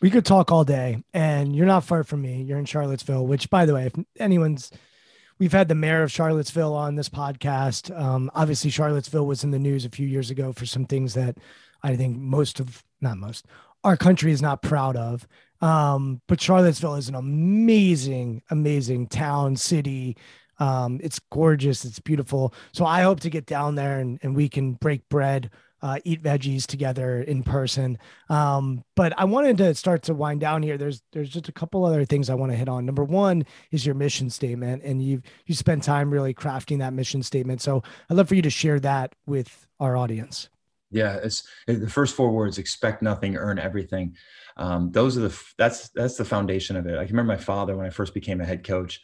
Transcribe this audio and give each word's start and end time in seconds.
we 0.00 0.10
could 0.10 0.24
talk 0.24 0.52
all 0.52 0.64
day 0.64 1.02
and 1.12 1.54
you're 1.54 1.66
not 1.66 1.84
far 1.84 2.04
from 2.04 2.22
me. 2.22 2.42
You're 2.42 2.58
in 2.58 2.64
charlottesville 2.64 3.26
which 3.26 3.50
by 3.50 3.66
the 3.66 3.74
way 3.74 3.86
if 3.86 3.92
anyone's 4.18 4.70
we've 5.38 5.52
had 5.52 5.68
the 5.68 5.74
mayor 5.74 6.02
of 6.02 6.12
charlottesville 6.12 6.74
on 6.74 6.96
this 6.96 7.08
podcast. 7.08 7.96
Um, 7.98 8.30
obviously 8.34 8.70
charlottesville 8.70 9.26
was 9.26 9.44
in 9.44 9.50
the 9.50 9.58
news 9.58 9.84
a 9.84 9.90
few 9.90 10.06
years 10.06 10.30
ago 10.30 10.52
for 10.52 10.66
some 10.66 10.84
things 10.84 11.14
that 11.14 11.38
i 11.82 11.96
think 11.96 12.16
most 12.16 12.60
of 12.60 12.84
not 13.00 13.18
most 13.18 13.46
our 13.84 13.96
country 13.96 14.32
is 14.32 14.42
not 14.42 14.62
proud 14.62 14.96
of. 14.96 15.26
Um, 15.60 16.20
but 16.28 16.40
charlottesville 16.40 16.94
is 16.96 17.08
an 17.08 17.14
amazing 17.14 18.42
amazing 18.50 19.08
town 19.08 19.56
city. 19.56 20.16
Um, 20.60 21.00
it's 21.02 21.20
gorgeous. 21.30 21.84
It's 21.84 22.00
beautiful. 22.00 22.54
So 22.72 22.84
i 22.84 23.02
hope 23.02 23.20
to 23.20 23.30
get 23.30 23.46
down 23.46 23.74
there 23.74 24.00
and, 24.00 24.18
and 24.22 24.36
we 24.36 24.48
can 24.48 24.74
break 24.74 25.08
bread 25.08 25.50
uh, 25.82 25.98
eat 26.04 26.22
veggies 26.22 26.66
together 26.66 27.22
in 27.22 27.42
person. 27.42 27.98
Um, 28.28 28.84
but 28.96 29.12
I 29.18 29.24
wanted 29.24 29.58
to 29.58 29.74
start 29.74 30.02
to 30.04 30.14
wind 30.14 30.40
down 30.40 30.62
here. 30.62 30.76
There's 30.76 31.02
there's 31.12 31.30
just 31.30 31.48
a 31.48 31.52
couple 31.52 31.84
other 31.84 32.04
things 32.04 32.30
I 32.30 32.34
want 32.34 32.52
to 32.52 32.58
hit 32.58 32.68
on. 32.68 32.84
Number 32.84 33.04
one 33.04 33.44
is 33.70 33.86
your 33.86 33.94
mission 33.94 34.30
statement, 34.30 34.82
and 34.82 35.02
you've 35.02 35.22
you 35.46 35.54
spent 35.54 35.82
time 35.82 36.10
really 36.10 36.34
crafting 36.34 36.78
that 36.78 36.92
mission 36.92 37.22
statement. 37.22 37.60
So 37.60 37.82
I'd 38.10 38.16
love 38.16 38.28
for 38.28 38.34
you 38.34 38.42
to 38.42 38.50
share 38.50 38.80
that 38.80 39.14
with 39.26 39.66
our 39.80 39.96
audience. 39.96 40.48
Yeah, 40.90 41.16
it's 41.22 41.46
the 41.66 41.88
first 41.88 42.14
four 42.14 42.30
words: 42.30 42.58
expect 42.58 43.02
nothing, 43.02 43.36
earn 43.36 43.58
everything. 43.58 44.16
Um, 44.56 44.90
those 44.90 45.16
are 45.16 45.28
the 45.28 45.42
that's 45.58 45.90
that's 45.90 46.16
the 46.16 46.24
foundation 46.24 46.76
of 46.76 46.86
it. 46.86 46.98
I 46.98 47.04
can 47.04 47.14
remember 47.14 47.34
my 47.34 47.38
father 47.38 47.76
when 47.76 47.86
I 47.86 47.90
first 47.90 48.14
became 48.14 48.40
a 48.40 48.46
head 48.46 48.64
coach. 48.64 49.00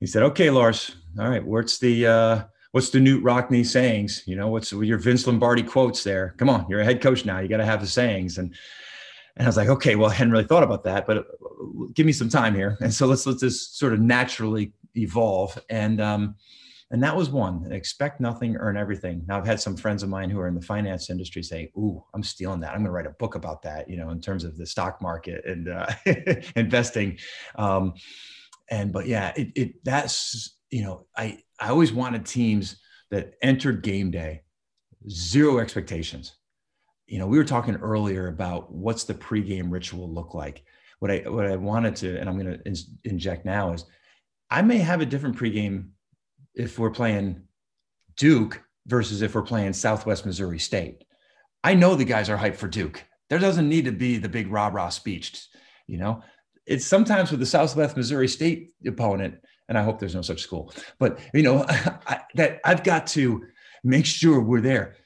He 0.00 0.06
said, 0.06 0.22
"Okay, 0.22 0.50
Lars, 0.50 0.94
all 1.18 1.28
right, 1.28 1.44
what's 1.44 1.78
the 1.78 2.06
uh, 2.06 2.44
what's 2.72 2.90
the 2.90 2.98
Knute 2.98 3.22
Rockne 3.22 3.64
sayings? 3.64 4.22
You 4.26 4.36
know, 4.36 4.48
what's 4.48 4.72
your 4.72 4.98
Vince 4.98 5.26
Lombardi 5.26 5.62
quotes 5.62 6.04
there? 6.04 6.34
Come 6.38 6.48
on, 6.48 6.66
you're 6.68 6.80
a 6.80 6.84
head 6.84 7.00
coach 7.00 7.24
now. 7.24 7.38
You 7.38 7.48
got 7.48 7.58
to 7.58 7.64
have 7.64 7.80
the 7.80 7.86
sayings. 7.86 8.38
And 8.38 8.54
and 9.36 9.46
I 9.46 9.48
was 9.48 9.56
like, 9.56 9.68
okay, 9.68 9.96
well, 9.96 10.10
I 10.10 10.14
hadn't 10.14 10.32
really 10.32 10.44
thought 10.44 10.62
about 10.62 10.84
that, 10.84 11.06
but 11.06 11.26
give 11.92 12.06
me 12.06 12.12
some 12.12 12.30
time 12.30 12.54
here. 12.54 12.78
And 12.80 12.92
so 12.92 13.06
let's 13.06 13.26
let 13.26 13.38
this 13.38 13.68
sort 13.68 13.92
of 13.92 14.00
naturally 14.00 14.72
evolve. 14.94 15.58
And 15.68 16.00
um, 16.00 16.36
and 16.90 17.02
that 17.02 17.16
was 17.16 17.30
one. 17.30 17.70
Expect 17.72 18.20
nothing, 18.20 18.56
earn 18.56 18.76
everything. 18.76 19.24
Now 19.26 19.38
I've 19.38 19.46
had 19.46 19.60
some 19.60 19.76
friends 19.76 20.02
of 20.02 20.08
mine 20.08 20.30
who 20.30 20.38
are 20.38 20.46
in 20.46 20.54
the 20.54 20.62
finance 20.62 21.10
industry 21.10 21.42
say, 21.42 21.70
"Ooh, 21.76 22.02
I'm 22.14 22.22
stealing 22.22 22.60
that. 22.60 22.70
I'm 22.70 22.78
going 22.78 22.86
to 22.86 22.92
write 22.92 23.06
a 23.06 23.10
book 23.10 23.34
about 23.34 23.62
that." 23.62 23.90
You 23.90 23.96
know, 23.96 24.10
in 24.10 24.20
terms 24.20 24.44
of 24.44 24.56
the 24.56 24.66
stock 24.66 25.02
market 25.02 25.44
and 25.44 25.68
uh, 25.68 25.86
investing. 26.56 27.18
Um, 27.56 27.94
and 28.70 28.92
but 28.92 29.06
yeah, 29.06 29.32
it, 29.36 29.48
it 29.54 29.84
that's 29.84 30.56
you 30.70 30.82
know, 30.82 31.06
I 31.16 31.38
I 31.58 31.68
always 31.68 31.92
wanted 31.92 32.26
teams 32.26 32.80
that 33.10 33.34
entered 33.42 33.82
game 33.82 34.10
day 34.10 34.42
zero 35.08 35.58
expectations. 35.58 36.36
You 37.06 37.18
know, 37.18 37.26
we 37.26 37.38
were 37.38 37.44
talking 37.44 37.76
earlier 37.76 38.28
about 38.28 38.72
what's 38.72 39.04
the 39.04 39.14
pregame 39.14 39.70
ritual 39.70 40.12
look 40.12 40.34
like. 40.34 40.64
What 40.98 41.10
I 41.10 41.18
what 41.26 41.46
I 41.46 41.56
wanted 41.56 41.96
to, 41.96 42.18
and 42.18 42.28
I'm 42.28 42.38
going 42.38 42.58
to 42.58 42.66
in, 42.66 42.74
inject 43.04 43.44
now 43.44 43.72
is, 43.72 43.84
I 44.50 44.62
may 44.62 44.78
have 44.78 45.00
a 45.00 45.06
different 45.06 45.36
pregame 45.36 45.90
if 46.54 46.78
we're 46.78 46.90
playing 46.90 47.42
Duke 48.16 48.62
versus 48.86 49.22
if 49.22 49.34
we're 49.34 49.42
playing 49.42 49.72
Southwest 49.72 50.24
Missouri 50.26 50.58
State. 50.58 51.04
I 51.62 51.74
know 51.74 51.94
the 51.94 52.04
guys 52.04 52.30
are 52.30 52.38
hyped 52.38 52.56
for 52.56 52.68
Duke. 52.68 53.04
There 53.28 53.38
doesn't 53.38 53.68
need 53.68 53.84
to 53.84 53.92
be 53.92 54.18
the 54.18 54.28
big 54.28 54.50
rah 54.50 54.68
rah 54.68 54.88
speech. 54.88 55.46
You 55.86 55.98
know, 55.98 56.22
it's 56.66 56.86
sometimes 56.86 57.30
with 57.30 57.40
the 57.40 57.46
Southwest 57.46 57.96
Missouri 57.96 58.28
State 58.28 58.72
opponent 58.86 59.36
and 59.68 59.76
I 59.78 59.82
hope 59.82 59.98
there's 59.98 60.14
no 60.14 60.22
such 60.22 60.42
school. 60.42 60.72
But 60.98 61.18
you 61.34 61.42
know, 61.42 61.64
I, 61.68 62.20
that 62.34 62.60
I've 62.64 62.84
got 62.84 63.06
to 63.08 63.44
make 63.84 64.06
sure 64.06 64.40
we're 64.40 64.60
there. 64.60 64.96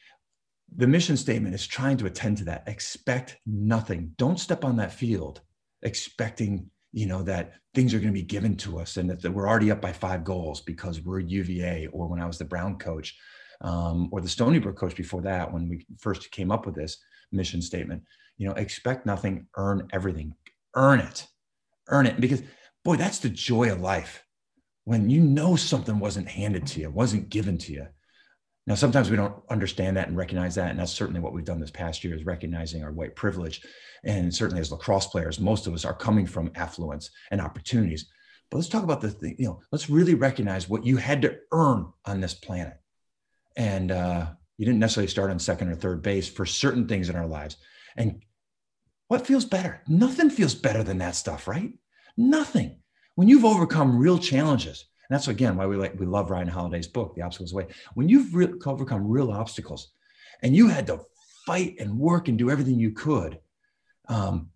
The 0.77 0.87
mission 0.87 1.17
statement 1.17 1.55
is 1.55 1.67
trying 1.67 1.97
to 1.99 2.07
attend 2.07 2.39
to 2.39 2.45
that. 2.45 2.65
Expect 2.67 3.39
nothing. 3.47 4.13
Don't 4.17 4.39
step 4.39 4.65
on 4.65 4.77
that 4.77 4.93
field 4.93 5.41
expecting 5.83 6.71
you 6.93 7.07
know 7.07 7.23
that 7.23 7.55
things 7.75 7.95
are 7.95 7.99
going 7.99 8.13
to 8.13 8.21
be 8.21 8.23
given 8.23 8.57
to 8.57 8.79
us 8.79 8.97
and 8.97 9.11
that, 9.11 9.33
we're 9.33 9.49
already 9.49 9.71
up 9.71 9.81
by 9.81 9.93
five 9.93 10.25
goals 10.25 10.61
because 10.61 11.01
we're 11.01 11.21
UVA 11.21 11.87
or 11.93 12.09
when 12.09 12.21
I 12.21 12.27
was 12.27 12.39
the 12.39 12.45
Brown 12.45 12.79
coach 12.79 13.17
um, 13.61 14.09
or 14.11 14.21
the 14.21 14.29
Stony 14.29 14.59
Brook 14.59 14.77
coach 14.77 14.97
before 14.97 15.23
that 15.23 15.53
when 15.53 15.69
we 15.69 15.87
first 15.99 16.31
came 16.31 16.51
up 16.51 16.67
with 16.67 16.75
this 16.75 16.97
mission 17.31 17.63
statement. 17.63 18.03
You 18.39 18.49
know, 18.49 18.55
expect 18.55 19.07
nothing, 19.07 19.47
earn 19.57 19.87
everything, 19.93 20.35
earn 20.75 21.01
it, 21.01 21.27
earn 21.89 22.07
it 22.07 22.21
because 22.21 22.43
boy, 22.85 22.97
that's 22.97 23.19
the 23.19 23.29
joy 23.29 23.71
of 23.71 23.81
life 23.81 24.25
when 24.85 25.11
you 25.11 25.21
know 25.21 25.57
something 25.57 25.99
wasn't 25.99 26.29
handed 26.29 26.67
to 26.69 26.81
you, 26.81 26.91
wasn't 26.91 27.29
given 27.29 27.59
to 27.59 27.73
you. 27.73 27.87
Now, 28.67 28.75
sometimes 28.75 29.11
we 29.11 29.17
don't 29.17 29.43
understand 29.51 29.97
that 29.97 30.09
and 30.09 30.17
recognize 30.17 30.55
that. 30.55 30.71
And 30.71 30.79
that's 30.79 30.93
certainly 30.93 31.21
what 31.21 31.33
we've 31.33 31.45
done 31.45 31.61
this 31.61 31.71
past 31.71 32.05
year 32.05 32.15
is 32.15 32.25
recognizing 32.25 32.85
our 32.85 32.93
white 32.93 33.17
privilege. 33.17 33.63
And 34.05 34.35
certainly 34.35 34.61
as 34.61 34.71
lacrosse 34.71 35.07
players, 35.07 35.41
most 35.41 35.67
of 35.67 35.75
us 35.75 35.85
are 35.85 35.95
coming 35.95 36.27
from 36.27 36.53
affluence 36.55 37.11
and 37.31 37.41
opportunities. 37.41 38.09
But 38.51 38.59
let's 38.59 38.69
talk 38.69 38.83
about 38.83 39.01
the 39.01 39.11
thing, 39.11 39.37
you 39.39 39.47
know, 39.47 39.61
let's 39.71 39.89
really 39.89 40.15
recognize 40.15 40.69
what 40.69 40.85
you 40.85 40.97
had 40.97 41.23
to 41.23 41.39
earn 41.53 41.93
on 42.05 42.21
this 42.21 42.35
planet. 42.35 42.75
And 43.57 43.93
uh, 43.93 44.27
you 44.59 44.67
didn't 44.67 44.81
necessarily 44.81 45.09
start 45.09 45.31
on 45.31 45.39
second 45.39 45.69
or 45.69 45.75
third 45.75 46.03
base 46.03 46.29
for 46.29 46.45
certain 46.45 46.87
things 46.87 47.09
in 47.09 47.17
our 47.17 47.27
lives. 47.27 47.57
And 47.97 48.23
what 49.09 49.27
feels 49.27 49.45
better? 49.45 49.83
Nothing 49.89 50.31
feels 50.31 50.55
better 50.55 50.83
than 50.83 50.99
that 50.99 51.15
stuff, 51.15 51.49
right? 51.49 51.73
Nothing 52.17 52.80
when 53.21 53.29
you've 53.29 53.45
overcome 53.45 53.99
real 53.99 54.17
challenges, 54.17 54.87
and 55.07 55.15
that's 55.15 55.29
again 55.29 55.55
why 55.55 55.67
we 55.67 55.77
like 55.77 55.93
we 56.01 56.07
love 56.07 56.31
Ryan 56.31 56.49
Holiday's 56.49 56.89
book, 56.89 57.15
The 57.15 57.21
Obstacles 57.21 57.53
Way. 57.53 57.67
When 57.93 58.09
you've 58.09 58.35
re- 58.35 58.55
overcome 58.65 59.07
real 59.07 59.31
obstacles, 59.31 59.93
and 60.43 60.57
you 60.57 60.69
had 60.69 60.87
to 60.87 61.01
fight 61.45 61.75
and 61.79 61.99
work 61.99 62.29
and 62.29 62.39
do 62.39 62.49
everything 62.49 62.81
you 62.81 62.93
could, 62.93 63.39
um, 64.09 64.49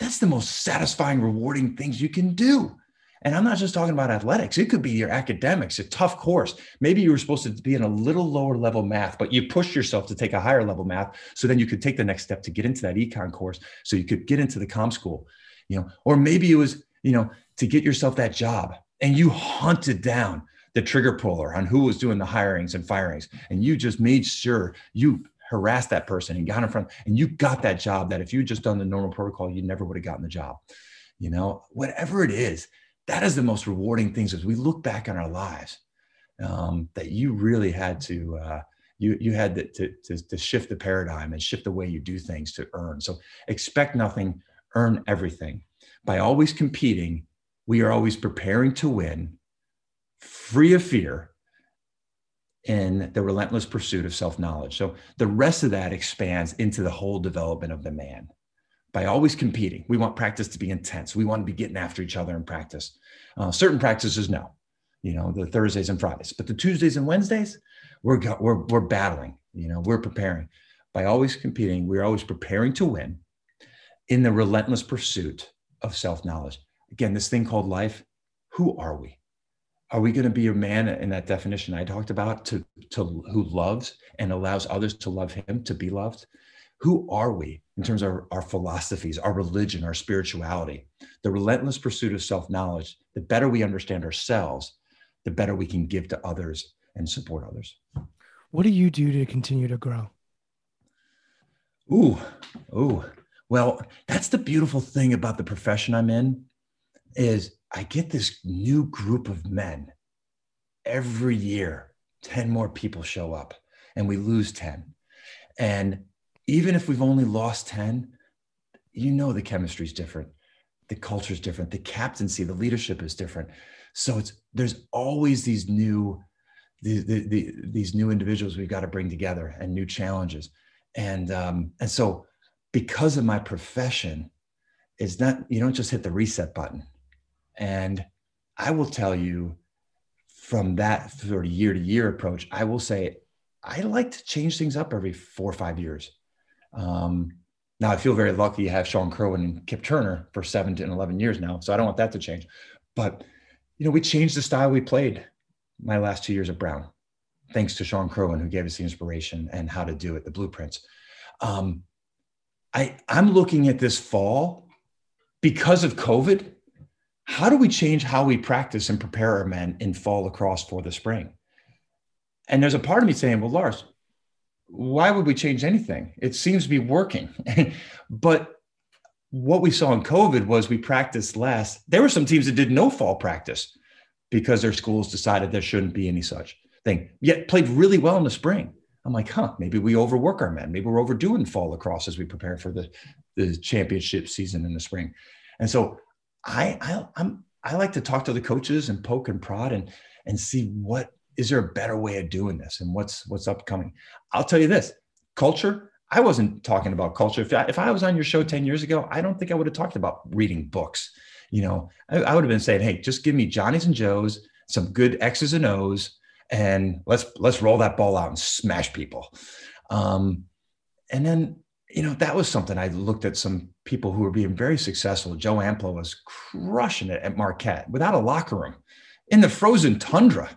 that's 0.00 0.18
the 0.18 0.26
most 0.26 0.62
satisfying, 0.62 1.22
rewarding 1.22 1.76
things 1.76 2.02
you 2.02 2.08
can 2.08 2.34
do. 2.34 2.74
And 3.22 3.36
I'm 3.36 3.44
not 3.44 3.58
just 3.58 3.72
talking 3.72 3.94
about 3.94 4.10
athletics. 4.10 4.58
It 4.58 4.68
could 4.68 4.82
be 4.82 4.90
your 4.90 5.10
academics, 5.10 5.78
a 5.78 5.84
tough 5.84 6.16
course. 6.16 6.56
Maybe 6.80 7.00
you 7.00 7.12
were 7.12 7.18
supposed 7.18 7.44
to 7.44 7.50
be 7.50 7.76
in 7.76 7.84
a 7.84 7.88
little 7.88 8.28
lower 8.28 8.56
level 8.58 8.82
math, 8.82 9.16
but 9.16 9.32
you 9.32 9.46
pushed 9.46 9.76
yourself 9.76 10.08
to 10.08 10.16
take 10.16 10.32
a 10.32 10.40
higher 10.40 10.64
level 10.64 10.84
math. 10.84 11.16
So 11.36 11.46
then 11.46 11.60
you 11.60 11.66
could 11.66 11.80
take 11.80 11.96
the 11.96 12.02
next 12.02 12.24
step 12.24 12.42
to 12.42 12.50
get 12.50 12.64
into 12.64 12.82
that 12.82 12.96
econ 12.96 13.30
course. 13.30 13.60
So 13.84 13.94
you 13.94 14.02
could 14.02 14.26
get 14.26 14.40
into 14.40 14.58
the 14.58 14.66
com 14.66 14.90
school, 14.90 15.28
you 15.68 15.78
know, 15.78 15.88
or 16.04 16.16
maybe 16.16 16.50
it 16.50 16.56
was, 16.56 16.82
you 17.02 17.12
know, 17.12 17.30
to 17.56 17.66
get 17.66 17.84
yourself 17.84 18.16
that 18.16 18.32
job 18.32 18.74
and 19.00 19.16
you 19.16 19.30
hunted 19.30 20.02
down 20.02 20.42
the 20.74 20.82
trigger 20.82 21.14
puller 21.14 21.54
on 21.54 21.66
who 21.66 21.80
was 21.80 21.98
doing 21.98 22.18
the 22.18 22.24
hirings 22.24 22.74
and 22.74 22.86
firings. 22.86 23.28
And 23.50 23.62
you 23.64 23.76
just 23.76 24.00
made 24.00 24.24
sure 24.24 24.74
you 24.92 25.24
harassed 25.50 25.90
that 25.90 26.06
person 26.06 26.36
and 26.36 26.46
got 26.46 26.62
in 26.62 26.68
front 26.68 26.88
and 27.06 27.18
you 27.18 27.28
got 27.28 27.62
that 27.62 27.80
job 27.80 28.10
that 28.10 28.20
if 28.20 28.32
you 28.32 28.42
just 28.42 28.62
done 28.62 28.78
the 28.78 28.84
normal 28.84 29.10
protocol, 29.10 29.50
you 29.50 29.62
never 29.62 29.84
would 29.84 29.96
have 29.96 30.04
gotten 30.04 30.22
the 30.22 30.28
job. 30.28 30.56
You 31.18 31.30
know, 31.30 31.64
whatever 31.70 32.22
it 32.22 32.30
is, 32.30 32.68
that 33.06 33.22
is 33.22 33.34
the 33.34 33.42
most 33.42 33.66
rewarding 33.66 34.12
things 34.12 34.34
as 34.34 34.44
we 34.44 34.54
look 34.54 34.82
back 34.82 35.08
on 35.08 35.16
our 35.16 35.28
lives 35.28 35.78
um, 36.42 36.88
that 36.94 37.10
you 37.10 37.32
really 37.32 37.72
had 37.72 38.00
to 38.02 38.38
uh, 38.38 38.62
you 38.98 39.16
you 39.20 39.32
had 39.32 39.54
to, 39.54 39.92
to, 40.04 40.16
to 40.28 40.36
shift 40.36 40.68
the 40.68 40.76
paradigm 40.76 41.32
and 41.32 41.42
shift 41.42 41.64
the 41.64 41.70
way 41.70 41.86
you 41.86 42.00
do 42.00 42.18
things 42.18 42.52
to 42.52 42.68
earn 42.74 43.00
so 43.00 43.16
expect 43.48 43.94
nothing 43.94 44.40
earn 44.74 45.02
everything 45.06 45.62
by 46.08 46.18
always 46.18 46.52
competing 46.52 47.24
we 47.66 47.82
are 47.82 47.92
always 47.92 48.16
preparing 48.16 48.72
to 48.72 48.88
win 48.88 49.34
free 50.20 50.72
of 50.72 50.82
fear 50.82 51.30
in 52.64 53.10
the 53.12 53.22
relentless 53.22 53.66
pursuit 53.66 54.06
of 54.06 54.14
self-knowledge 54.14 54.76
so 54.76 54.94
the 55.18 55.26
rest 55.26 55.62
of 55.62 55.70
that 55.70 55.92
expands 55.92 56.54
into 56.54 56.82
the 56.82 56.90
whole 56.90 57.18
development 57.20 57.72
of 57.72 57.82
the 57.82 57.92
man 57.92 58.26
by 58.92 59.04
always 59.04 59.34
competing. 59.34 59.84
We 59.88 59.98
want 59.98 60.16
practice 60.16 60.48
to 60.48 60.58
be 60.58 60.70
intense. 60.70 61.14
We 61.14 61.24
want 61.24 61.42
to 61.42 61.44
be 61.44 61.52
getting 61.52 61.76
after 61.76 62.02
each 62.02 62.16
other 62.16 62.34
in 62.34 62.42
practice. 62.42 62.98
Uh, 63.36 63.52
certain 63.52 63.78
practices, 63.78 64.30
no, 64.30 64.52
you 65.02 65.14
know, 65.14 65.30
the 65.30 65.46
Thursdays 65.46 65.90
and 65.90 66.00
Fridays, 66.00 66.32
but 66.32 66.46
the 66.46 66.54
Tuesdays 66.54 66.96
and 66.96 67.06
Wednesdays, 67.06 67.58
we're, 68.02 68.18
we're, 68.40 68.64
we're 68.66 68.80
battling, 68.80 69.36
you 69.52 69.68
know, 69.68 69.80
we're 69.80 70.00
preparing. 70.00 70.48
By 70.94 71.04
always 71.04 71.36
competing, 71.36 71.86
we're 71.86 72.02
always 72.02 72.24
preparing 72.24 72.72
to 72.74 72.86
win 72.86 73.18
in 74.08 74.22
the 74.22 74.32
relentless 74.32 74.82
pursuit 74.82 75.52
of 75.82 75.96
self 75.96 76.24
knowledge. 76.24 76.58
Again, 76.92 77.14
this 77.14 77.28
thing 77.28 77.44
called 77.44 77.68
life, 77.68 78.04
who 78.50 78.76
are 78.76 78.96
we? 78.96 79.18
Are 79.90 80.00
we 80.00 80.12
going 80.12 80.24
to 80.24 80.30
be 80.30 80.48
a 80.48 80.54
man 80.54 80.88
in 80.88 81.08
that 81.10 81.26
definition 81.26 81.74
I 81.74 81.84
talked 81.84 82.10
about 82.10 82.44
to, 82.46 82.64
to 82.90 83.24
who 83.32 83.44
loves 83.44 83.94
and 84.18 84.32
allows 84.32 84.66
others 84.68 84.94
to 84.98 85.10
love 85.10 85.32
him, 85.32 85.64
to 85.64 85.74
be 85.74 85.90
loved? 85.90 86.26
who 86.80 87.08
are 87.10 87.32
we 87.32 87.60
in 87.76 87.82
terms 87.82 88.02
of 88.02 88.08
our, 88.08 88.26
our 88.30 88.42
philosophies, 88.42 89.18
our 89.18 89.32
religion, 89.32 89.84
our 89.84 89.94
spirituality? 89.94 90.86
The 91.22 91.30
relentless 91.30 91.78
pursuit 91.78 92.12
of 92.12 92.22
self 92.22 92.48
knowledge, 92.48 92.98
the 93.14 93.20
better 93.20 93.48
we 93.48 93.62
understand 93.62 94.04
ourselves, 94.04 94.74
the 95.24 95.30
better 95.30 95.54
we 95.54 95.66
can 95.66 95.86
give 95.86 96.08
to 96.08 96.26
others 96.26 96.74
and 96.94 97.08
support 97.08 97.44
others. 97.44 97.76
What 98.50 98.62
do 98.62 98.70
you 98.70 98.90
do 98.90 99.12
to 99.12 99.26
continue 99.26 99.68
to 99.68 99.76
grow? 99.76 100.10
Ooh, 101.92 102.18
ooh. 102.74 103.04
Well, 103.48 103.80
that's 104.06 104.28
the 104.28 104.38
beautiful 104.38 104.80
thing 104.80 105.14
about 105.14 105.38
the 105.38 105.44
profession 105.44 105.94
I'm 105.94 106.10
in 106.10 106.44
is 107.14 107.56
I 107.72 107.82
get 107.84 108.10
this 108.10 108.38
new 108.44 108.86
group 108.86 109.28
of 109.28 109.50
men 109.50 109.92
every 110.84 111.36
year. 111.36 111.92
10 112.22 112.50
more 112.50 112.68
people 112.68 113.02
show 113.02 113.32
up 113.32 113.54
and 113.96 114.08
we 114.08 114.16
lose 114.16 114.52
10. 114.52 114.94
And 115.58 116.04
even 116.46 116.74
if 116.74 116.88
we've 116.88 117.02
only 117.02 117.24
lost 117.24 117.68
10, 117.68 118.12
you 118.92 119.12
know 119.12 119.32
the 119.32 119.42
chemistry 119.42 119.86
is 119.86 119.92
different. 119.92 120.28
The 120.88 120.96
culture 120.96 121.32
is 121.32 121.40
different. 121.40 121.70
The 121.70 121.78
captaincy, 121.78 122.44
the 122.44 122.54
leadership 122.54 123.02
is 123.02 123.14
different. 123.14 123.50
So 123.94 124.18
it's 124.18 124.32
there's 124.54 124.86
always 124.92 125.44
these 125.44 125.68
new 125.68 126.20
the, 126.82 127.02
the, 127.02 127.28
the, 127.28 127.54
these 127.64 127.94
new 127.94 128.10
individuals 128.10 128.56
we've 128.56 128.68
got 128.68 128.80
to 128.80 128.86
bring 128.86 129.10
together 129.10 129.56
and 129.58 129.74
new 129.74 129.84
challenges. 129.84 130.50
And 130.94 131.30
um, 131.30 131.72
and 131.80 131.90
so 131.90 132.26
because 132.72 133.16
of 133.16 133.24
my 133.24 133.38
profession, 133.38 134.30
it's 134.98 135.20
not 135.20 135.44
you 135.48 135.60
don't 135.60 135.74
just 135.74 135.90
hit 135.90 136.02
the 136.02 136.10
reset 136.10 136.54
button. 136.54 136.84
And 137.56 138.04
I 138.56 138.70
will 138.72 138.86
tell 138.86 139.14
you 139.14 139.56
from 140.26 140.76
that 140.76 141.12
sort 141.12 141.46
of 141.46 141.52
year 141.52 141.72
to 141.72 141.80
year 141.80 142.08
approach, 142.08 142.48
I 142.50 142.64
will 142.64 142.78
say 142.78 143.18
I 143.62 143.80
like 143.82 144.12
to 144.12 144.24
change 144.24 144.58
things 144.58 144.76
up 144.76 144.94
every 144.94 145.12
four 145.12 145.50
or 145.50 145.54
five 145.54 145.78
years. 145.78 146.10
Um, 146.72 147.32
now 147.80 147.90
I 147.90 147.96
feel 147.96 148.14
very 148.14 148.32
lucky 148.32 148.64
to 148.64 148.70
have 148.70 148.86
Sean 148.86 149.10
Kirwan 149.10 149.44
and 149.44 149.66
Kip 149.66 149.82
Turner 149.82 150.28
for 150.32 150.42
seven 150.42 150.74
to 150.76 150.84
11 150.84 151.20
years 151.20 151.40
now. 151.40 151.60
So 151.60 151.72
I 151.72 151.76
don't 151.76 151.86
want 151.86 151.98
that 151.98 152.12
to 152.12 152.18
change. 152.18 152.46
But, 152.96 153.24
you 153.76 153.84
know, 153.84 153.90
we 153.90 154.00
changed 154.00 154.36
the 154.36 154.42
style 154.42 154.70
we 154.70 154.80
played 154.80 155.24
my 155.80 155.98
last 155.98 156.24
two 156.24 156.32
years 156.32 156.50
at 156.50 156.58
Brown, 156.58 156.88
thanks 157.52 157.76
to 157.76 157.84
Sean 157.84 158.08
Kirwan, 158.08 158.40
who 158.40 158.48
gave 158.48 158.66
us 158.66 158.76
the 158.76 158.82
inspiration 158.82 159.48
and 159.52 159.70
how 159.70 159.84
to 159.84 159.94
do 159.94 160.16
it, 160.16 160.24
the 160.24 160.30
blueprints. 160.30 160.80
Um, 161.40 161.84
I, 162.74 162.96
I'm 163.08 163.32
looking 163.32 163.68
at 163.68 163.78
this 163.78 163.98
fall 163.98 164.68
because 165.40 165.84
of 165.84 165.96
COVID. 165.96 166.52
How 167.24 167.50
do 167.50 167.56
we 167.56 167.68
change 167.68 168.04
how 168.04 168.24
we 168.24 168.36
practice 168.36 168.88
and 168.88 169.00
prepare 169.00 169.36
our 169.36 169.44
men 169.44 169.76
in 169.80 169.94
fall 169.94 170.24
lacrosse 170.24 170.64
for 170.64 170.82
the 170.82 170.92
spring? 170.92 171.32
And 172.48 172.62
there's 172.62 172.74
a 172.74 172.78
part 172.78 173.02
of 173.02 173.06
me 173.06 173.12
saying, 173.12 173.40
well, 173.40 173.50
Lars, 173.50 173.84
why 174.66 175.10
would 175.10 175.26
we 175.26 175.34
change 175.34 175.64
anything? 175.64 176.14
It 176.18 176.34
seems 176.34 176.64
to 176.64 176.68
be 176.68 176.78
working. 176.78 177.28
but 178.10 178.54
what 179.30 179.60
we 179.60 179.70
saw 179.70 179.92
in 179.92 180.02
COVID 180.02 180.46
was 180.46 180.68
we 180.68 180.78
practiced 180.78 181.36
less. 181.36 181.82
There 181.88 182.02
were 182.02 182.08
some 182.08 182.24
teams 182.24 182.46
that 182.46 182.54
did 182.54 182.70
no 182.70 182.88
fall 182.90 183.16
practice 183.16 183.76
because 184.30 184.62
their 184.62 184.72
schools 184.72 185.10
decided 185.10 185.52
there 185.52 185.62
shouldn't 185.62 185.94
be 185.94 186.08
any 186.08 186.22
such 186.22 186.56
thing, 186.84 187.10
yet 187.20 187.48
played 187.48 187.68
really 187.68 187.98
well 187.98 188.16
in 188.16 188.24
the 188.24 188.30
spring. 188.30 188.72
I'm 189.08 189.14
like, 189.14 189.30
huh, 189.30 189.54
maybe 189.58 189.78
we 189.78 189.96
overwork 189.96 190.42
our 190.42 190.50
men. 190.50 190.70
Maybe 190.70 190.84
we're 190.84 191.00
overdoing 191.00 191.46
fall 191.46 191.70
lacrosse 191.70 192.08
as 192.08 192.18
we 192.18 192.26
prepare 192.26 192.58
for 192.58 192.70
the, 192.70 192.90
the 193.36 193.56
championship 193.56 194.28
season 194.28 194.66
in 194.66 194.74
the 194.74 194.80
spring. 194.80 195.14
And 195.58 195.70
so 195.70 195.98
I, 196.44 196.76
I 196.82 197.06
I'm 197.16 197.44
I 197.64 197.76
like 197.76 197.92
to 197.92 198.02
talk 198.02 198.26
to 198.26 198.34
the 198.34 198.40
coaches 198.42 198.90
and 198.90 199.02
poke 199.02 199.28
and 199.28 199.40
prod 199.40 199.72
and 199.72 199.90
and 200.26 200.38
see 200.38 200.66
what 200.74 201.12
is 201.36 201.48
there 201.48 201.58
a 201.58 201.72
better 201.72 201.96
way 201.96 202.18
of 202.18 202.28
doing 202.28 202.58
this 202.58 202.80
and 202.80 202.94
what's 202.94 203.26
what's 203.28 203.48
upcoming 203.48 203.92
i'll 204.32 204.44
tell 204.44 204.58
you 204.58 204.68
this 204.68 204.92
culture 205.36 205.90
i 206.10 206.20
wasn't 206.20 206.62
talking 206.64 206.92
about 206.92 207.14
culture 207.14 207.42
if 207.42 207.52
I, 207.52 207.62
if 207.62 207.78
I 207.78 207.90
was 207.90 208.02
on 208.02 208.14
your 208.14 208.24
show 208.24 208.42
10 208.42 208.64
years 208.64 208.82
ago 208.82 209.08
i 209.10 209.20
don't 209.20 209.38
think 209.38 209.50
i 209.50 209.54
would 209.54 209.66
have 209.66 209.74
talked 209.74 209.96
about 209.96 210.20
reading 210.34 210.66
books 210.66 211.12
you 211.50 211.62
know 211.62 211.90
I, 212.10 212.18
I 212.22 212.34
would 212.34 212.44
have 212.44 212.50
been 212.50 212.60
saying 212.60 212.82
hey 212.82 212.98
just 212.98 213.24
give 213.24 213.34
me 213.34 213.46
johnny's 213.46 213.86
and 213.86 213.94
joe's 213.94 214.46
some 214.68 214.92
good 214.92 215.16
x's 215.20 215.54
and 215.54 215.64
o's 215.64 216.17
and 216.50 217.00
let's 217.06 217.26
let's 217.36 217.62
roll 217.62 217.78
that 217.78 217.96
ball 217.96 218.16
out 218.16 218.28
and 218.28 218.38
smash 218.38 218.92
people 218.92 219.32
um, 219.90 220.44
and 221.10 221.24
then 221.24 221.56
you 221.90 222.02
know 222.02 222.14
that 222.14 222.34
was 222.34 222.48
something 222.48 222.78
i 222.78 222.88
looked 222.88 223.24
at 223.24 223.36
some 223.36 223.68
people 223.84 224.12
who 224.12 224.22
were 224.22 224.30
being 224.30 224.54
very 224.54 224.78
successful 224.78 225.34
joe 225.34 225.56
amplo 225.56 225.94
was 225.94 226.20
crushing 226.26 227.08
it 227.08 227.22
at 227.22 227.36
marquette 227.36 227.88
without 227.90 228.14
a 228.14 228.18
locker 228.18 228.56
room 228.56 228.74
in 229.28 229.40
the 229.40 229.48
frozen 229.48 229.98
tundra 229.98 230.50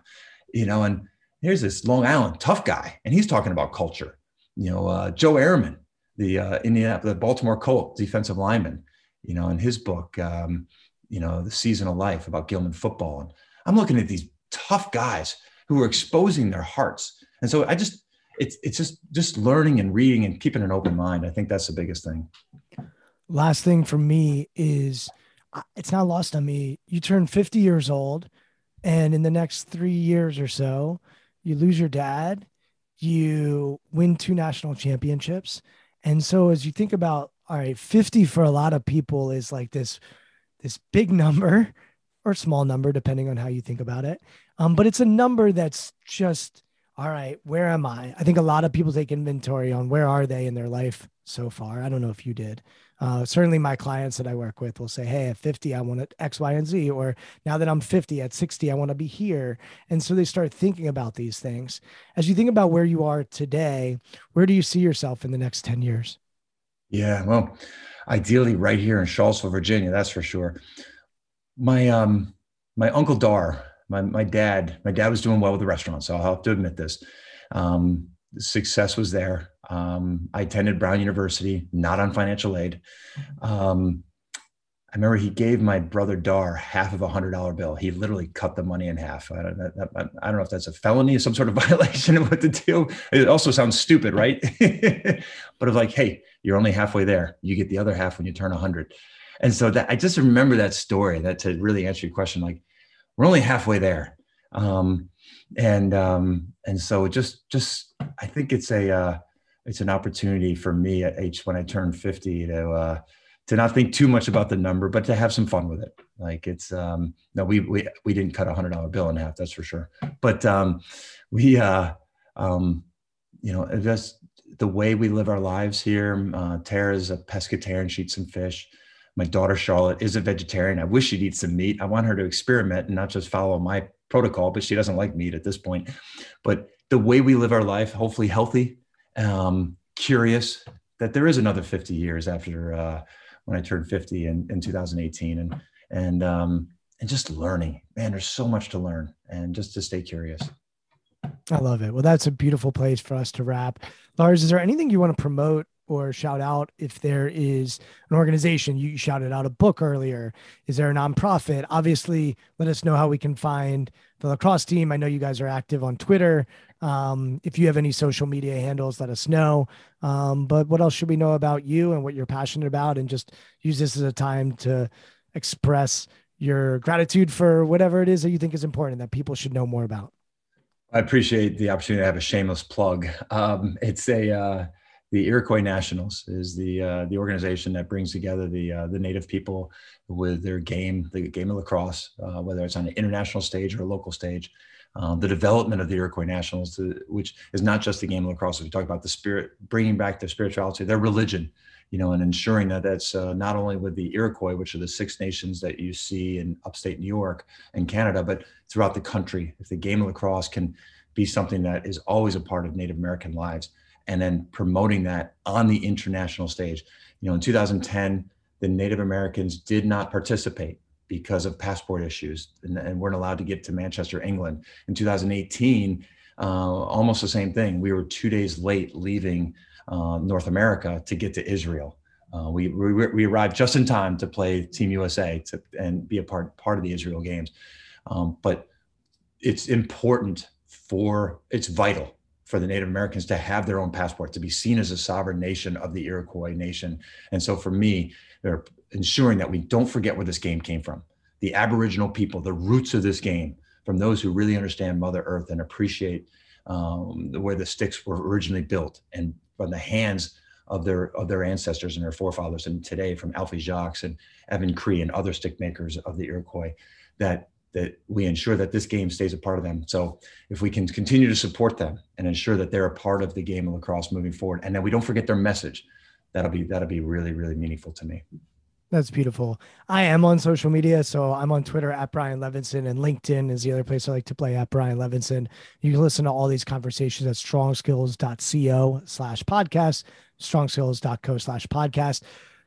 you 0.52 0.66
know, 0.66 0.84
and 0.84 1.08
here's 1.40 1.60
this 1.60 1.84
Long 1.84 2.06
Island 2.06 2.38
tough 2.38 2.64
guy, 2.64 2.98
and 3.04 3.12
he's 3.12 3.26
talking 3.26 3.52
about 3.52 3.72
culture. 3.72 4.18
You 4.54 4.70
know, 4.70 4.86
uh, 4.86 5.10
Joe 5.10 5.34
Ehrmann, 5.34 5.78
the 6.16 6.38
uh, 6.38 6.58
Indiana, 6.62 7.00
the 7.02 7.14
Baltimore 7.14 7.56
Colt 7.56 7.96
defensive 7.96 8.36
lineman, 8.36 8.84
you 9.22 9.34
know, 9.34 9.48
in 9.48 9.58
his 9.58 9.78
book, 9.78 10.18
um, 10.18 10.66
you 11.08 11.20
know, 11.20 11.42
the 11.42 11.50
season 11.50 11.88
of 11.88 11.96
life 11.96 12.28
about 12.28 12.48
Gilman 12.48 12.72
football. 12.72 13.20
And 13.22 13.32
I'm 13.66 13.76
looking 13.76 13.98
at 13.98 14.08
these 14.08 14.28
tough 14.50 14.92
guys 14.92 15.36
who 15.72 15.82
are 15.82 15.86
exposing 15.86 16.50
their 16.50 16.62
hearts. 16.62 17.24
And 17.40 17.50
so 17.50 17.64
I 17.66 17.74
just, 17.74 18.04
it's, 18.38 18.56
it's 18.62 18.76
just, 18.76 18.98
just 19.12 19.36
learning 19.36 19.80
and 19.80 19.94
reading 19.94 20.24
and 20.24 20.40
keeping 20.40 20.62
an 20.62 20.72
open 20.72 20.96
mind. 20.96 21.26
I 21.26 21.30
think 21.30 21.48
that's 21.48 21.66
the 21.66 21.72
biggest 21.72 22.04
thing. 22.04 22.28
Last 23.28 23.64
thing 23.64 23.84
for 23.84 23.98
me 23.98 24.48
is 24.54 25.08
it's 25.76 25.92
not 25.92 26.06
lost 26.06 26.36
on 26.36 26.44
me. 26.44 26.78
You 26.86 27.00
turn 27.00 27.26
50 27.26 27.58
years 27.58 27.90
old 27.90 28.28
and 28.84 29.14
in 29.14 29.22
the 29.22 29.30
next 29.30 29.64
three 29.64 29.92
years 29.92 30.38
or 30.38 30.48
so, 30.48 31.00
you 31.42 31.54
lose 31.54 31.78
your 31.78 31.88
dad, 31.88 32.46
you 32.98 33.80
win 33.92 34.16
two 34.16 34.34
national 34.34 34.74
championships. 34.74 35.62
And 36.04 36.22
so 36.22 36.50
as 36.50 36.66
you 36.66 36.72
think 36.72 36.92
about, 36.92 37.30
all 37.48 37.58
right, 37.58 37.78
50 37.78 38.24
for 38.24 38.42
a 38.44 38.50
lot 38.50 38.72
of 38.72 38.84
people 38.84 39.30
is 39.30 39.52
like 39.52 39.70
this, 39.70 40.00
this 40.60 40.78
big 40.92 41.10
number 41.12 41.72
or 42.24 42.34
small 42.34 42.64
number, 42.64 42.92
depending 42.92 43.28
on 43.28 43.36
how 43.36 43.48
you 43.48 43.60
think 43.60 43.80
about 43.80 44.04
it. 44.04 44.20
Um, 44.58 44.74
but 44.74 44.86
it's 44.86 45.00
a 45.00 45.04
number 45.04 45.52
that's 45.52 45.92
just, 46.04 46.62
all 46.96 47.08
right, 47.08 47.38
where 47.44 47.68
am 47.68 47.86
I? 47.86 48.14
I 48.18 48.24
think 48.24 48.38
a 48.38 48.42
lot 48.42 48.64
of 48.64 48.72
people 48.72 48.92
take 48.92 49.12
inventory 49.12 49.72
on 49.72 49.88
where 49.88 50.08
are 50.08 50.26
they 50.26 50.46
in 50.46 50.54
their 50.54 50.68
life 50.68 51.08
so 51.24 51.50
far. 51.50 51.82
I 51.82 51.88
don't 51.88 52.00
know 52.00 52.10
if 52.10 52.26
you 52.26 52.34
did. 52.34 52.62
Uh, 53.00 53.24
certainly, 53.24 53.58
my 53.58 53.74
clients 53.74 54.16
that 54.16 54.28
I 54.28 54.34
work 54.36 54.60
with 54.60 54.78
will 54.78 54.88
say, 54.88 55.04
Hey, 55.04 55.28
at 55.28 55.36
50, 55.36 55.74
I 55.74 55.80
want 55.80 56.08
to 56.08 56.22
X, 56.22 56.38
Y, 56.38 56.52
and 56.52 56.66
Z. 56.66 56.88
Or 56.90 57.16
now 57.44 57.58
that 57.58 57.68
I'm 57.68 57.80
50, 57.80 58.20
at 58.20 58.32
60, 58.32 58.70
I 58.70 58.74
want 58.74 58.90
to 58.90 58.94
be 58.94 59.08
here. 59.08 59.58
And 59.90 60.00
so 60.00 60.14
they 60.14 60.24
start 60.24 60.54
thinking 60.54 60.86
about 60.86 61.14
these 61.14 61.40
things. 61.40 61.80
As 62.16 62.28
you 62.28 62.34
think 62.36 62.48
about 62.48 62.70
where 62.70 62.84
you 62.84 63.02
are 63.02 63.24
today, 63.24 63.98
where 64.34 64.46
do 64.46 64.52
you 64.52 64.62
see 64.62 64.78
yourself 64.78 65.24
in 65.24 65.32
the 65.32 65.38
next 65.38 65.64
10 65.64 65.82
years? 65.82 66.18
Yeah, 66.90 67.24
well, 67.24 67.56
ideally 68.06 68.54
right 68.54 68.78
here 68.78 69.00
in 69.00 69.06
Charlottesville, 69.06 69.50
Virginia, 69.50 69.90
that's 69.90 70.10
for 70.10 70.22
sure. 70.22 70.60
My 71.56 71.88
um 71.88 72.34
my 72.76 72.90
uncle 72.90 73.16
Dar, 73.16 73.64
my 73.92 74.00
my 74.00 74.24
dad, 74.24 74.78
my 74.84 74.90
dad 74.90 75.08
was 75.08 75.20
doing 75.20 75.38
well 75.38 75.52
with 75.52 75.60
the 75.60 75.66
restaurant, 75.66 76.02
so 76.02 76.16
I'll 76.16 76.34
have 76.34 76.42
to 76.42 76.50
admit 76.50 76.76
this. 76.76 77.04
Um, 77.52 78.08
success 78.38 78.96
was 78.96 79.12
there. 79.12 79.50
Um, 79.68 80.30
I 80.32 80.42
attended 80.42 80.78
Brown 80.78 80.98
University, 80.98 81.68
not 81.72 82.00
on 82.00 82.14
financial 82.14 82.56
aid. 82.56 82.80
Um, 83.42 84.02
I 84.90 84.96
remember 84.96 85.16
he 85.16 85.30
gave 85.30 85.60
my 85.60 85.78
brother 85.78 86.16
Dar 86.16 86.54
half 86.54 86.92
of 86.92 87.02
a 87.02 87.08
hundred 87.08 87.32
dollar 87.32 87.52
bill. 87.52 87.74
He 87.74 87.90
literally 87.90 88.28
cut 88.28 88.56
the 88.56 88.62
money 88.62 88.88
in 88.88 88.96
half. 88.96 89.30
I 89.30 89.42
don't, 89.42 89.60
I 90.22 90.26
don't 90.26 90.36
know 90.36 90.42
if 90.42 90.50
that's 90.50 90.66
a 90.66 90.72
felony, 90.72 91.18
some 91.18 91.34
sort 91.34 91.48
of 91.48 91.54
violation 91.66 92.16
of 92.16 92.30
what 92.30 92.40
to 92.40 92.48
do. 92.48 92.88
It 93.12 93.28
also 93.28 93.50
sounds 93.50 93.78
stupid, 93.78 94.14
right? 94.14 94.40
but 95.58 95.68
of 95.68 95.74
like, 95.74 95.92
hey, 95.92 96.22
you're 96.42 96.56
only 96.56 96.72
halfway 96.72 97.04
there. 97.04 97.36
You 97.42 97.56
get 97.56 97.68
the 97.68 97.78
other 97.78 97.94
half 97.94 98.18
when 98.18 98.26
you 98.26 98.32
turn 98.32 98.52
a 98.52 98.56
hundred. 98.56 98.92
And 99.40 99.52
so 99.52 99.70
that 99.70 99.90
I 99.90 99.96
just 99.96 100.16
remember 100.16 100.56
that 100.56 100.74
story. 100.74 101.18
That 101.20 101.38
to 101.40 101.58
really 101.58 101.86
answer 101.86 102.06
your 102.06 102.14
question, 102.14 102.42
like 102.42 102.62
we're 103.16 103.26
only 103.26 103.40
halfway 103.40 103.78
there. 103.78 104.16
Um, 104.52 105.08
and 105.56 105.94
um, 105.94 106.48
and 106.66 106.80
so 106.80 107.08
just 107.08 107.48
just 107.50 107.94
I 108.18 108.26
think 108.26 108.52
it's 108.52 108.70
a 108.70 108.90
uh, 108.90 109.18
it's 109.66 109.80
an 109.80 109.90
opportunity 109.90 110.54
for 110.54 110.72
me 110.72 111.04
at 111.04 111.18
age 111.18 111.44
when 111.44 111.56
I 111.56 111.62
turn 111.62 111.92
50 111.92 112.46
to 112.46 112.70
uh, 112.70 113.00
to 113.48 113.56
not 113.56 113.74
think 113.74 113.92
too 113.92 114.08
much 114.08 114.28
about 114.28 114.48
the 114.48 114.56
number, 114.56 114.88
but 114.88 115.04
to 115.04 115.14
have 115.14 115.32
some 115.32 115.46
fun 115.46 115.68
with 115.68 115.82
it. 115.82 115.92
Like 116.18 116.46
it's 116.46 116.72
um 116.72 117.14
no, 117.34 117.44
we 117.44 117.60
we 117.60 117.86
we 118.04 118.14
didn't 118.14 118.34
cut 118.34 118.48
a 118.48 118.54
hundred 118.54 118.72
dollar 118.72 118.88
bill 118.88 119.08
in 119.10 119.16
half, 119.16 119.36
that's 119.36 119.52
for 119.52 119.62
sure. 119.62 119.90
But 120.20 120.44
um 120.44 120.80
we 121.30 121.58
uh 121.58 121.94
um 122.36 122.84
you 123.40 123.52
know 123.52 123.66
just 123.80 124.18
the 124.58 124.68
way 124.68 124.94
we 124.94 125.08
live 125.08 125.28
our 125.28 125.40
lives 125.40 125.80
here. 125.80 126.30
Uh 126.32 126.58
Tara's 126.58 127.10
a 127.10 127.16
pescatarian, 127.16 127.90
she 127.90 128.02
eats 128.02 128.14
some 128.14 128.26
fish. 128.26 128.68
My 129.16 129.24
daughter 129.24 129.56
Charlotte 129.56 130.00
is 130.00 130.16
a 130.16 130.20
vegetarian. 130.20 130.78
I 130.78 130.84
wish 130.84 131.06
she'd 131.06 131.22
eat 131.22 131.36
some 131.36 131.54
meat. 131.54 131.80
I 131.80 131.84
want 131.84 132.06
her 132.06 132.16
to 132.16 132.24
experiment 132.24 132.86
and 132.86 132.96
not 132.96 133.10
just 133.10 133.28
follow 133.28 133.58
my 133.58 133.88
protocol, 134.08 134.50
but 134.50 134.62
she 134.62 134.74
doesn't 134.74 134.96
like 134.96 135.14
meat 135.14 135.34
at 135.34 135.44
this 135.44 135.58
point. 135.58 135.90
But 136.42 136.68
the 136.88 136.98
way 136.98 137.20
we 137.20 137.34
live 137.34 137.52
our 137.52 137.62
life, 137.62 137.92
hopefully 137.92 138.28
healthy, 138.28 138.78
um, 139.16 139.76
curious, 139.96 140.64
that 140.98 141.12
there 141.12 141.26
is 141.26 141.38
another 141.38 141.62
50 141.62 141.94
years 141.94 142.28
after 142.28 142.72
uh, 142.72 143.02
when 143.44 143.58
I 143.58 143.60
turned 143.60 143.88
50 143.88 144.26
in, 144.26 144.46
in 144.50 144.60
2018 144.60 145.38
and, 145.38 145.60
and, 145.90 146.22
um, 146.22 146.68
and 147.00 147.08
just 147.08 147.30
learning, 147.30 147.82
man, 147.96 148.12
there's 148.12 148.26
so 148.26 148.46
much 148.46 148.70
to 148.70 148.78
learn 148.78 149.12
and 149.28 149.54
just 149.54 149.74
to 149.74 149.82
stay 149.82 150.00
curious. 150.00 150.40
I 151.50 151.58
love 151.58 151.82
it. 151.82 151.92
Well, 151.92 152.02
that's 152.02 152.26
a 152.26 152.30
beautiful 152.30 152.72
place 152.72 153.00
for 153.00 153.14
us 153.14 153.32
to 153.32 153.44
wrap. 153.44 153.80
Lars, 154.16 154.42
is 154.42 154.50
there 154.50 154.60
anything 154.60 154.90
you 154.90 155.00
want 155.00 155.16
to 155.16 155.20
promote 155.20 155.66
or 155.86 156.12
shout 156.12 156.40
out 156.40 156.70
if 156.78 157.00
there 157.00 157.28
is 157.28 157.78
an 158.10 158.16
organization. 158.16 158.76
You 158.76 158.96
shouted 158.96 159.32
out 159.32 159.46
a 159.46 159.50
book 159.50 159.82
earlier. 159.82 160.32
Is 160.66 160.76
there 160.76 160.90
a 160.90 160.94
nonprofit? 160.94 161.64
Obviously 161.70 162.36
let 162.58 162.68
us 162.68 162.84
know 162.84 162.96
how 162.96 163.08
we 163.08 163.18
can 163.18 163.34
find 163.34 163.90
the 164.20 164.28
lacrosse 164.28 164.64
team. 164.64 164.92
I 164.92 164.96
know 164.96 165.06
you 165.06 165.18
guys 165.18 165.40
are 165.40 165.48
active 165.48 165.82
on 165.82 165.96
twitter. 165.96 166.46
Um, 166.80 167.40
if 167.44 167.58
you 167.58 167.66
have 167.66 167.76
any 167.76 167.92
social 167.92 168.26
media 168.26 168.54
handles 168.60 169.00
let 169.00 169.10
us 169.10 169.28
know. 169.28 169.68
Um, 170.02 170.46
but 170.46 170.68
what 170.68 170.80
else 170.80 170.94
should 170.94 171.08
we 171.08 171.16
know 171.16 171.32
about 171.32 171.64
you 171.64 171.92
and 171.92 172.02
what 172.02 172.14
you're 172.14 172.26
passionate 172.26 172.66
about? 172.66 172.98
And 172.98 173.08
just 173.08 173.32
use 173.60 173.78
this 173.78 173.96
as 173.96 174.02
a 174.02 174.12
time 174.12 174.52
to 174.58 174.88
express 175.34 176.06
your 176.38 176.80
gratitude 176.80 177.32
for 177.32 177.64
whatever 177.64 178.02
it 178.02 178.08
is 178.08 178.22
that 178.22 178.30
you 178.30 178.38
think 178.38 178.52
is 178.52 178.64
important 178.64 178.98
that 178.98 179.10
people 179.10 179.34
should 179.34 179.54
know 179.54 179.66
more 179.66 179.84
about. 179.84 180.12
I 180.92 180.98
appreciate 180.98 181.56
the 181.56 181.70
opportunity 181.70 182.02
to 182.02 182.06
have 182.06 182.16
a 182.16 182.20
shameless 182.20 182.62
plug. 182.62 183.06
Um, 183.30 183.78
it's 183.80 184.08
a 184.08 184.30
uh, 184.30 184.66
the 185.12 185.26
Iroquois 185.26 185.60
Nationals 185.60 186.24
is 186.26 186.56
the 186.56 186.82
uh, 186.82 187.04
the 187.04 187.18
organization 187.18 187.74
that 187.74 187.88
brings 187.88 188.12
together 188.12 188.48
the 188.48 188.72
uh, 188.72 188.86
the 188.86 188.98
native 188.98 189.28
people 189.28 189.70
with 190.08 190.42
their 190.42 190.58
game, 190.58 191.08
the 191.12 191.28
game 191.28 191.50
of 191.50 191.56
lacrosse, 191.58 192.10
uh, 192.22 192.40
whether 192.40 192.64
it's 192.64 192.76
on 192.76 192.88
an 192.88 192.94
international 192.96 193.42
stage 193.42 193.76
or 193.76 193.82
a 193.82 193.86
local 193.86 194.10
stage. 194.10 194.50
Um, 194.96 195.20
the 195.20 195.28
development 195.28 195.80
of 195.80 195.88
the 195.88 195.96
Iroquois 195.96 196.24
Nationals, 196.24 196.76
to, 196.76 197.00
which 197.08 197.34
is 197.52 197.62
not 197.62 197.80
just 197.80 198.00
the 198.00 198.06
game 198.06 198.24
of 198.24 198.30
lacrosse. 198.30 198.60
We 198.60 198.68
talk 198.68 198.84
about 198.84 199.02
the 199.02 199.08
spirit, 199.08 199.52
bringing 199.68 199.96
back 199.96 200.18
their 200.18 200.28
spirituality, 200.28 200.84
their 200.84 200.98
religion, 200.98 201.50
you 201.90 201.98
know, 201.98 202.12
and 202.12 202.22
ensuring 202.22 202.68
that 202.68 202.82
that's 202.82 203.14
uh, 203.14 203.32
not 203.32 203.56
only 203.56 203.76
with 203.76 203.94
the 203.96 204.14
Iroquois, 204.14 204.54
which 204.54 204.74
are 204.74 204.78
the 204.78 204.88
six 204.88 205.20
nations 205.20 205.60
that 205.60 205.78
you 205.78 205.94
see 205.94 206.38
in 206.38 206.56
upstate 206.66 207.00
New 207.00 207.06
York 207.06 207.46
and 207.74 207.88
Canada, 207.88 208.22
but 208.22 208.44
throughout 208.70 208.94
the 208.94 209.00
country. 209.00 209.54
If 209.60 209.68
the 209.68 209.76
game 209.76 210.00
of 210.00 210.08
lacrosse 210.08 210.48
can 210.48 210.74
be 211.14 211.26
something 211.26 211.62
that 211.62 211.86
is 211.86 211.98
always 211.98 212.34
a 212.34 212.40
part 212.40 212.66
of 212.66 212.76
Native 212.76 212.96
American 212.96 213.32
lives, 213.32 213.70
and 214.06 214.20
then 214.20 214.46
promoting 214.52 215.02
that 215.04 215.34
on 215.46 215.66
the 215.66 215.84
international 215.84 216.48
stage. 216.48 216.84
You 217.20 217.28
know, 217.28 217.34
in 217.34 217.40
2010, 217.40 218.30
the 218.60 218.68
Native 218.68 219.00
Americans 219.00 219.58
did 219.58 219.84
not 219.84 220.10
participate 220.10 220.78
because 221.08 221.44
of 221.44 221.58
passport 221.58 222.02
issues 222.02 222.48
and, 222.62 222.78
and 222.78 222.98
weren't 222.98 223.14
allowed 223.14 223.38
to 223.38 223.44
get 223.44 223.62
to 223.64 223.72
Manchester, 223.72 224.22
England. 224.22 224.64
In 224.88 224.94
2018, 224.94 226.06
uh, 226.38 226.44
almost 226.44 227.20
the 227.20 227.28
same 227.28 227.52
thing. 227.52 227.80
We 227.80 227.92
were 227.92 228.04
two 228.04 228.30
days 228.30 228.58
late 228.58 228.94
leaving 228.94 229.54
uh, 229.88 230.18
North 230.18 230.46
America 230.46 231.02
to 231.04 231.14
get 231.14 231.34
to 231.34 231.50
Israel. 231.50 231.98
Uh, 232.32 232.50
we, 232.50 232.68
we, 232.68 232.92
we 233.08 233.26
arrived 233.26 233.54
just 233.54 233.76
in 233.76 233.84
time 233.84 234.16
to 234.16 234.26
play 234.26 234.62
Team 234.62 234.90
USA 234.90 235.38
to, 235.46 235.62
and 235.78 236.08
be 236.08 236.18
a 236.18 236.22
part 236.22 236.56
part 236.56 236.78
of 236.78 236.84
the 236.84 236.92
Israel 236.92 237.20
games. 237.20 237.50
Um, 238.06 238.38
but 238.42 238.68
it's 239.40 239.68
important 239.68 240.48
for 240.66 241.40
it's 241.50 241.66
vital 241.66 242.16
for 242.52 242.60
the 242.60 242.66
Native 242.66 242.88
Americans 242.90 243.24
to 243.24 243.34
have 243.38 243.64
their 243.64 243.80
own 243.80 243.90
passport, 243.90 244.30
to 244.34 244.38
be 244.38 244.50
seen 244.50 244.78
as 244.78 244.90
a 244.90 244.96
sovereign 244.98 245.40
nation 245.40 245.74
of 245.78 245.94
the 245.94 246.04
Iroquois 246.04 246.52
nation. 246.52 247.00
And 247.30 247.42
so 247.42 247.56
for 247.56 247.70
me, 247.70 248.12
they're 248.42 248.62
ensuring 248.90 249.38
that 249.38 249.50
we 249.50 249.56
don't 249.56 249.86
forget 249.86 250.14
where 250.14 250.26
this 250.26 250.36
game 250.36 250.60
came 250.60 250.82
from. 250.82 251.02
The 251.40 251.54
Aboriginal 251.54 252.10
people, 252.10 252.42
the 252.42 252.52
roots 252.52 252.92
of 252.92 253.02
this 253.02 253.20
game, 253.20 253.56
from 253.86 253.96
those 253.96 254.20
who 254.20 254.32
really 254.32 254.54
understand 254.54 255.00
Mother 255.00 255.22
Earth 255.24 255.48
and 255.48 255.62
appreciate 255.62 256.28
um, 256.66 257.32
where 257.32 257.54
the 257.54 257.64
sticks 257.64 258.04
were 258.04 258.20
originally 258.20 258.60
built 258.60 259.00
and 259.14 259.32
from 259.56 259.70
the 259.70 259.78
hands 259.78 260.38
of 260.68 260.84
their 260.84 261.04
of 261.16 261.28
their 261.28 261.44
ancestors 261.44 261.96
and 261.96 262.04
their 262.04 262.12
forefathers, 262.12 262.66
and 262.66 262.84
today 262.84 263.14
from 263.14 263.32
Alfie 263.34 263.60
Jacques 263.60 264.02
and 264.02 264.18
Evan 264.50 264.74
Cree 264.74 265.00
and 265.00 265.10
other 265.12 265.32
stick 265.32 265.58
makers 265.58 265.96
of 265.96 266.18
the 266.18 266.26
Iroquois, 266.26 266.74
that 267.16 267.48
that 267.72 267.98
we 268.08 268.26
ensure 268.26 268.56
that 268.56 268.72
this 268.72 268.86
game 268.86 269.08
stays 269.10 269.32
a 269.32 269.38
part 269.38 269.58
of 269.58 269.64
them. 269.64 269.84
So 269.86 270.20
if 270.50 270.60
we 270.60 270.70
can 270.70 270.86
continue 270.86 271.28
to 271.28 271.36
support 271.36 271.76
them 271.78 271.98
and 272.18 272.26
ensure 272.26 272.56
that 272.56 272.70
they're 272.70 272.86
a 272.86 272.94
part 272.94 273.22
of 273.22 273.34
the 273.34 273.42
game 273.42 273.68
of 273.68 273.74
lacrosse 273.74 274.12
moving 274.12 274.32
forward, 274.32 274.60
and 274.62 274.74
that 274.74 274.82
we 274.82 274.90
don't 274.90 275.00
forget 275.00 275.26
their 275.26 275.36
message, 275.36 275.86
that'll 276.32 276.50
be 276.50 276.64
that'll 276.64 276.88
be 276.88 277.00
really 277.00 277.32
really 277.32 277.54
meaningful 277.54 277.92
to 277.92 278.04
me. 278.04 278.24
That's 278.90 279.10
beautiful. 279.10 279.58
I 279.88 280.02
am 280.02 280.22
on 280.22 280.38
social 280.38 280.68
media, 280.68 281.02
so 281.02 281.32
I'm 281.32 281.50
on 281.50 281.64
Twitter 281.64 281.90
at 281.90 282.12
Brian 282.12 282.40
Levinson, 282.40 282.86
and 282.86 282.98
LinkedIn 282.98 283.50
is 283.50 283.62
the 283.62 283.72
other 283.72 283.84
place 283.84 284.06
I 284.06 284.12
like 284.12 284.26
to 284.26 284.34
play 284.34 284.54
at 284.54 284.68
Brian 284.68 284.98
Levinson. 284.98 285.46
You 285.80 285.92
can 285.92 286.02
listen 286.02 286.26
to 286.26 286.30
all 286.30 286.46
these 286.46 286.62
conversations 286.62 287.26
at 287.26 287.36
strongskills.co 287.36 289.02
slash 289.06 289.42
podcast, 289.44 290.04
strongskills.co 290.38 291.38
slash 291.38 291.66
podcast. 291.68 292.22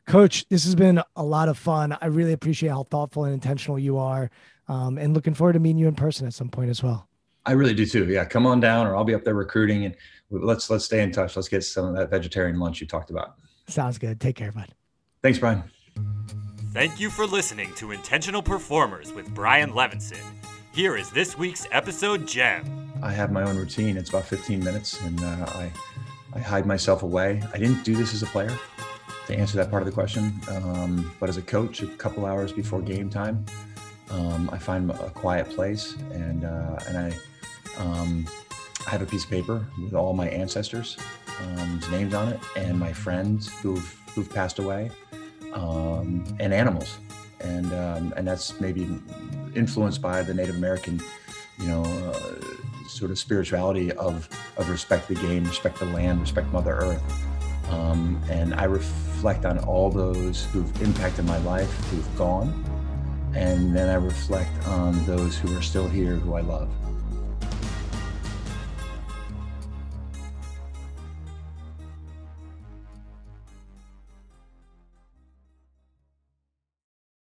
Coach, 0.08 0.48
this 0.50 0.66
has 0.66 0.74
been 0.74 1.00
a 1.16 1.24
lot 1.24 1.48
of 1.48 1.60
fun. 1.60 1.96
I 2.02 2.08
really 2.08 2.34
appreciate 2.34 2.70
how 2.70 2.84
thoughtful 2.84 3.26
and 3.26 3.34
intentional 3.34 3.78
you 3.78 4.00
are 4.00 4.32
um, 4.68 4.98
and 4.98 5.14
looking 5.14 5.34
forward 5.34 5.54
to 5.54 5.60
meeting 5.60 5.78
you 5.78 5.88
in 5.88 5.96
person 5.96 6.26
at 6.28 6.34
some 6.34 6.50
point 6.50 6.70
as 6.70 6.82
well. 6.82 7.08
I 7.46 7.52
really 7.52 7.74
do 7.74 7.86
too. 7.86 8.06
Yeah, 8.08 8.26
come 8.26 8.46
on 8.46 8.60
down, 8.60 8.88
or 8.88 8.96
I'll 8.96 9.04
be 9.04 9.14
up 9.14 9.24
there 9.24 9.36
recruiting, 9.36 9.86
and 9.86 9.96
let's 10.32 10.70
let's 10.70 10.86
stay 10.86 11.02
in 11.02 11.12
touch. 11.12 11.36
Let's 11.36 11.48
get 11.48 11.64
some 11.64 11.86
of 11.86 11.96
that 11.96 12.10
vegetarian 12.10 12.60
lunch 12.60 12.82
you 12.82 12.88
talked 12.88 13.12
about. 13.12 13.36
Sounds 13.68 13.98
good. 13.98 14.20
Take 14.20 14.36
care, 14.36 14.52
bud. 14.52 14.70
Thanks, 15.22 15.38
Brian. 15.40 15.64
Thank 16.74 17.00
you 17.00 17.10
for 17.10 17.26
listening 17.26 17.74
to 17.76 17.92
Intentional 17.92 18.42
Performers 18.42 19.14
with 19.14 19.34
Brian 19.34 19.72
Levinson. 19.72 20.22
Here 20.74 20.98
is 20.98 21.10
this 21.12 21.38
week's 21.38 21.68
episode 21.72 22.28
gem. 22.28 22.92
I 23.02 23.12
have 23.12 23.32
my 23.32 23.44
own 23.44 23.56
routine. 23.56 23.96
It's 23.96 24.10
about 24.10 24.26
15 24.26 24.64
minutes, 24.64 25.00
and 25.02 25.20
uh, 25.22 25.46
I 25.50 25.72
I 26.34 26.40
hide 26.40 26.66
myself 26.66 27.04
away. 27.04 27.42
I 27.54 27.58
didn't 27.58 27.84
do 27.84 27.96
this 27.96 28.14
as 28.14 28.24
a 28.24 28.26
player 28.26 28.52
to 29.28 29.36
answer 29.36 29.56
that 29.58 29.72
part 29.72 29.82
of 29.82 29.86
the 29.86 29.92
question, 29.92 30.34
um, 30.50 31.12
but 31.20 31.30
as 31.30 31.38
a 31.38 31.42
coach, 31.42 31.82
a 31.82 31.88
couple 31.88 32.26
hours 32.26 32.52
before 32.52 32.82
game 32.82 33.10
time. 33.10 33.46
Um, 34.10 34.50
I 34.54 34.58
find 34.58 34.90
a 34.92 35.10
quiet 35.10 35.50
place 35.50 35.96
and 36.12 36.46
uh, 36.46 36.78
and 36.88 36.98
I 36.98 37.18
um, 37.78 38.28
I 38.88 38.92
have 38.92 39.02
a 39.02 39.06
piece 39.06 39.24
of 39.24 39.30
paper 39.30 39.66
with 39.82 39.94
all 39.94 40.14
my 40.14 40.30
ancestors' 40.30 40.98
um, 41.42 41.80
names 41.92 42.14
on 42.14 42.30
it 42.30 42.40
and 42.56 42.80
my 42.80 42.94
friends 42.94 43.52
who've 43.62 44.02
who've 44.14 44.30
passed 44.30 44.60
away 44.60 44.92
um, 45.54 46.24
and 46.40 46.54
animals 46.54 47.00
and 47.42 47.74
um, 47.74 48.14
and 48.16 48.28
that's 48.28 48.60
maybe 48.62 48.88
influenced 49.56 50.02
by 50.02 50.22
the 50.22 50.34
Native 50.34 50.56
American 50.56 51.02
you 51.60 51.68
know 51.68 51.84
uh, 51.84 52.40
sort 52.88 53.12
of 53.12 53.18
spirituality 53.18 53.92
of 53.94 54.30
of 54.58 54.70
respect 54.70 55.08
the 55.08 55.16
game, 55.16 55.44
respect 55.46 55.80
the 55.80 55.86
land, 55.86 56.22
respect 56.22 56.48
Mother 56.52 56.76
Earth. 56.76 57.04
Um, 57.70 58.22
and 58.30 58.54
I 58.54 58.66
reflect 58.66 59.44
on 59.44 59.58
all 59.60 59.90
those 59.90 60.46
who've 60.46 60.82
impacted 60.84 61.26
my 61.26 61.38
life, 61.40 61.72
who've 61.90 62.18
gone, 62.18 62.64
and 63.36 63.76
then 63.76 63.90
I 63.90 63.96
reflect 63.96 64.68
on 64.68 65.06
those 65.06 65.38
who 65.38 65.56
are 65.58 65.62
still 65.62 65.88
here 65.88 66.16
who 66.16 66.36
I 66.36 66.42
love. 66.42 66.70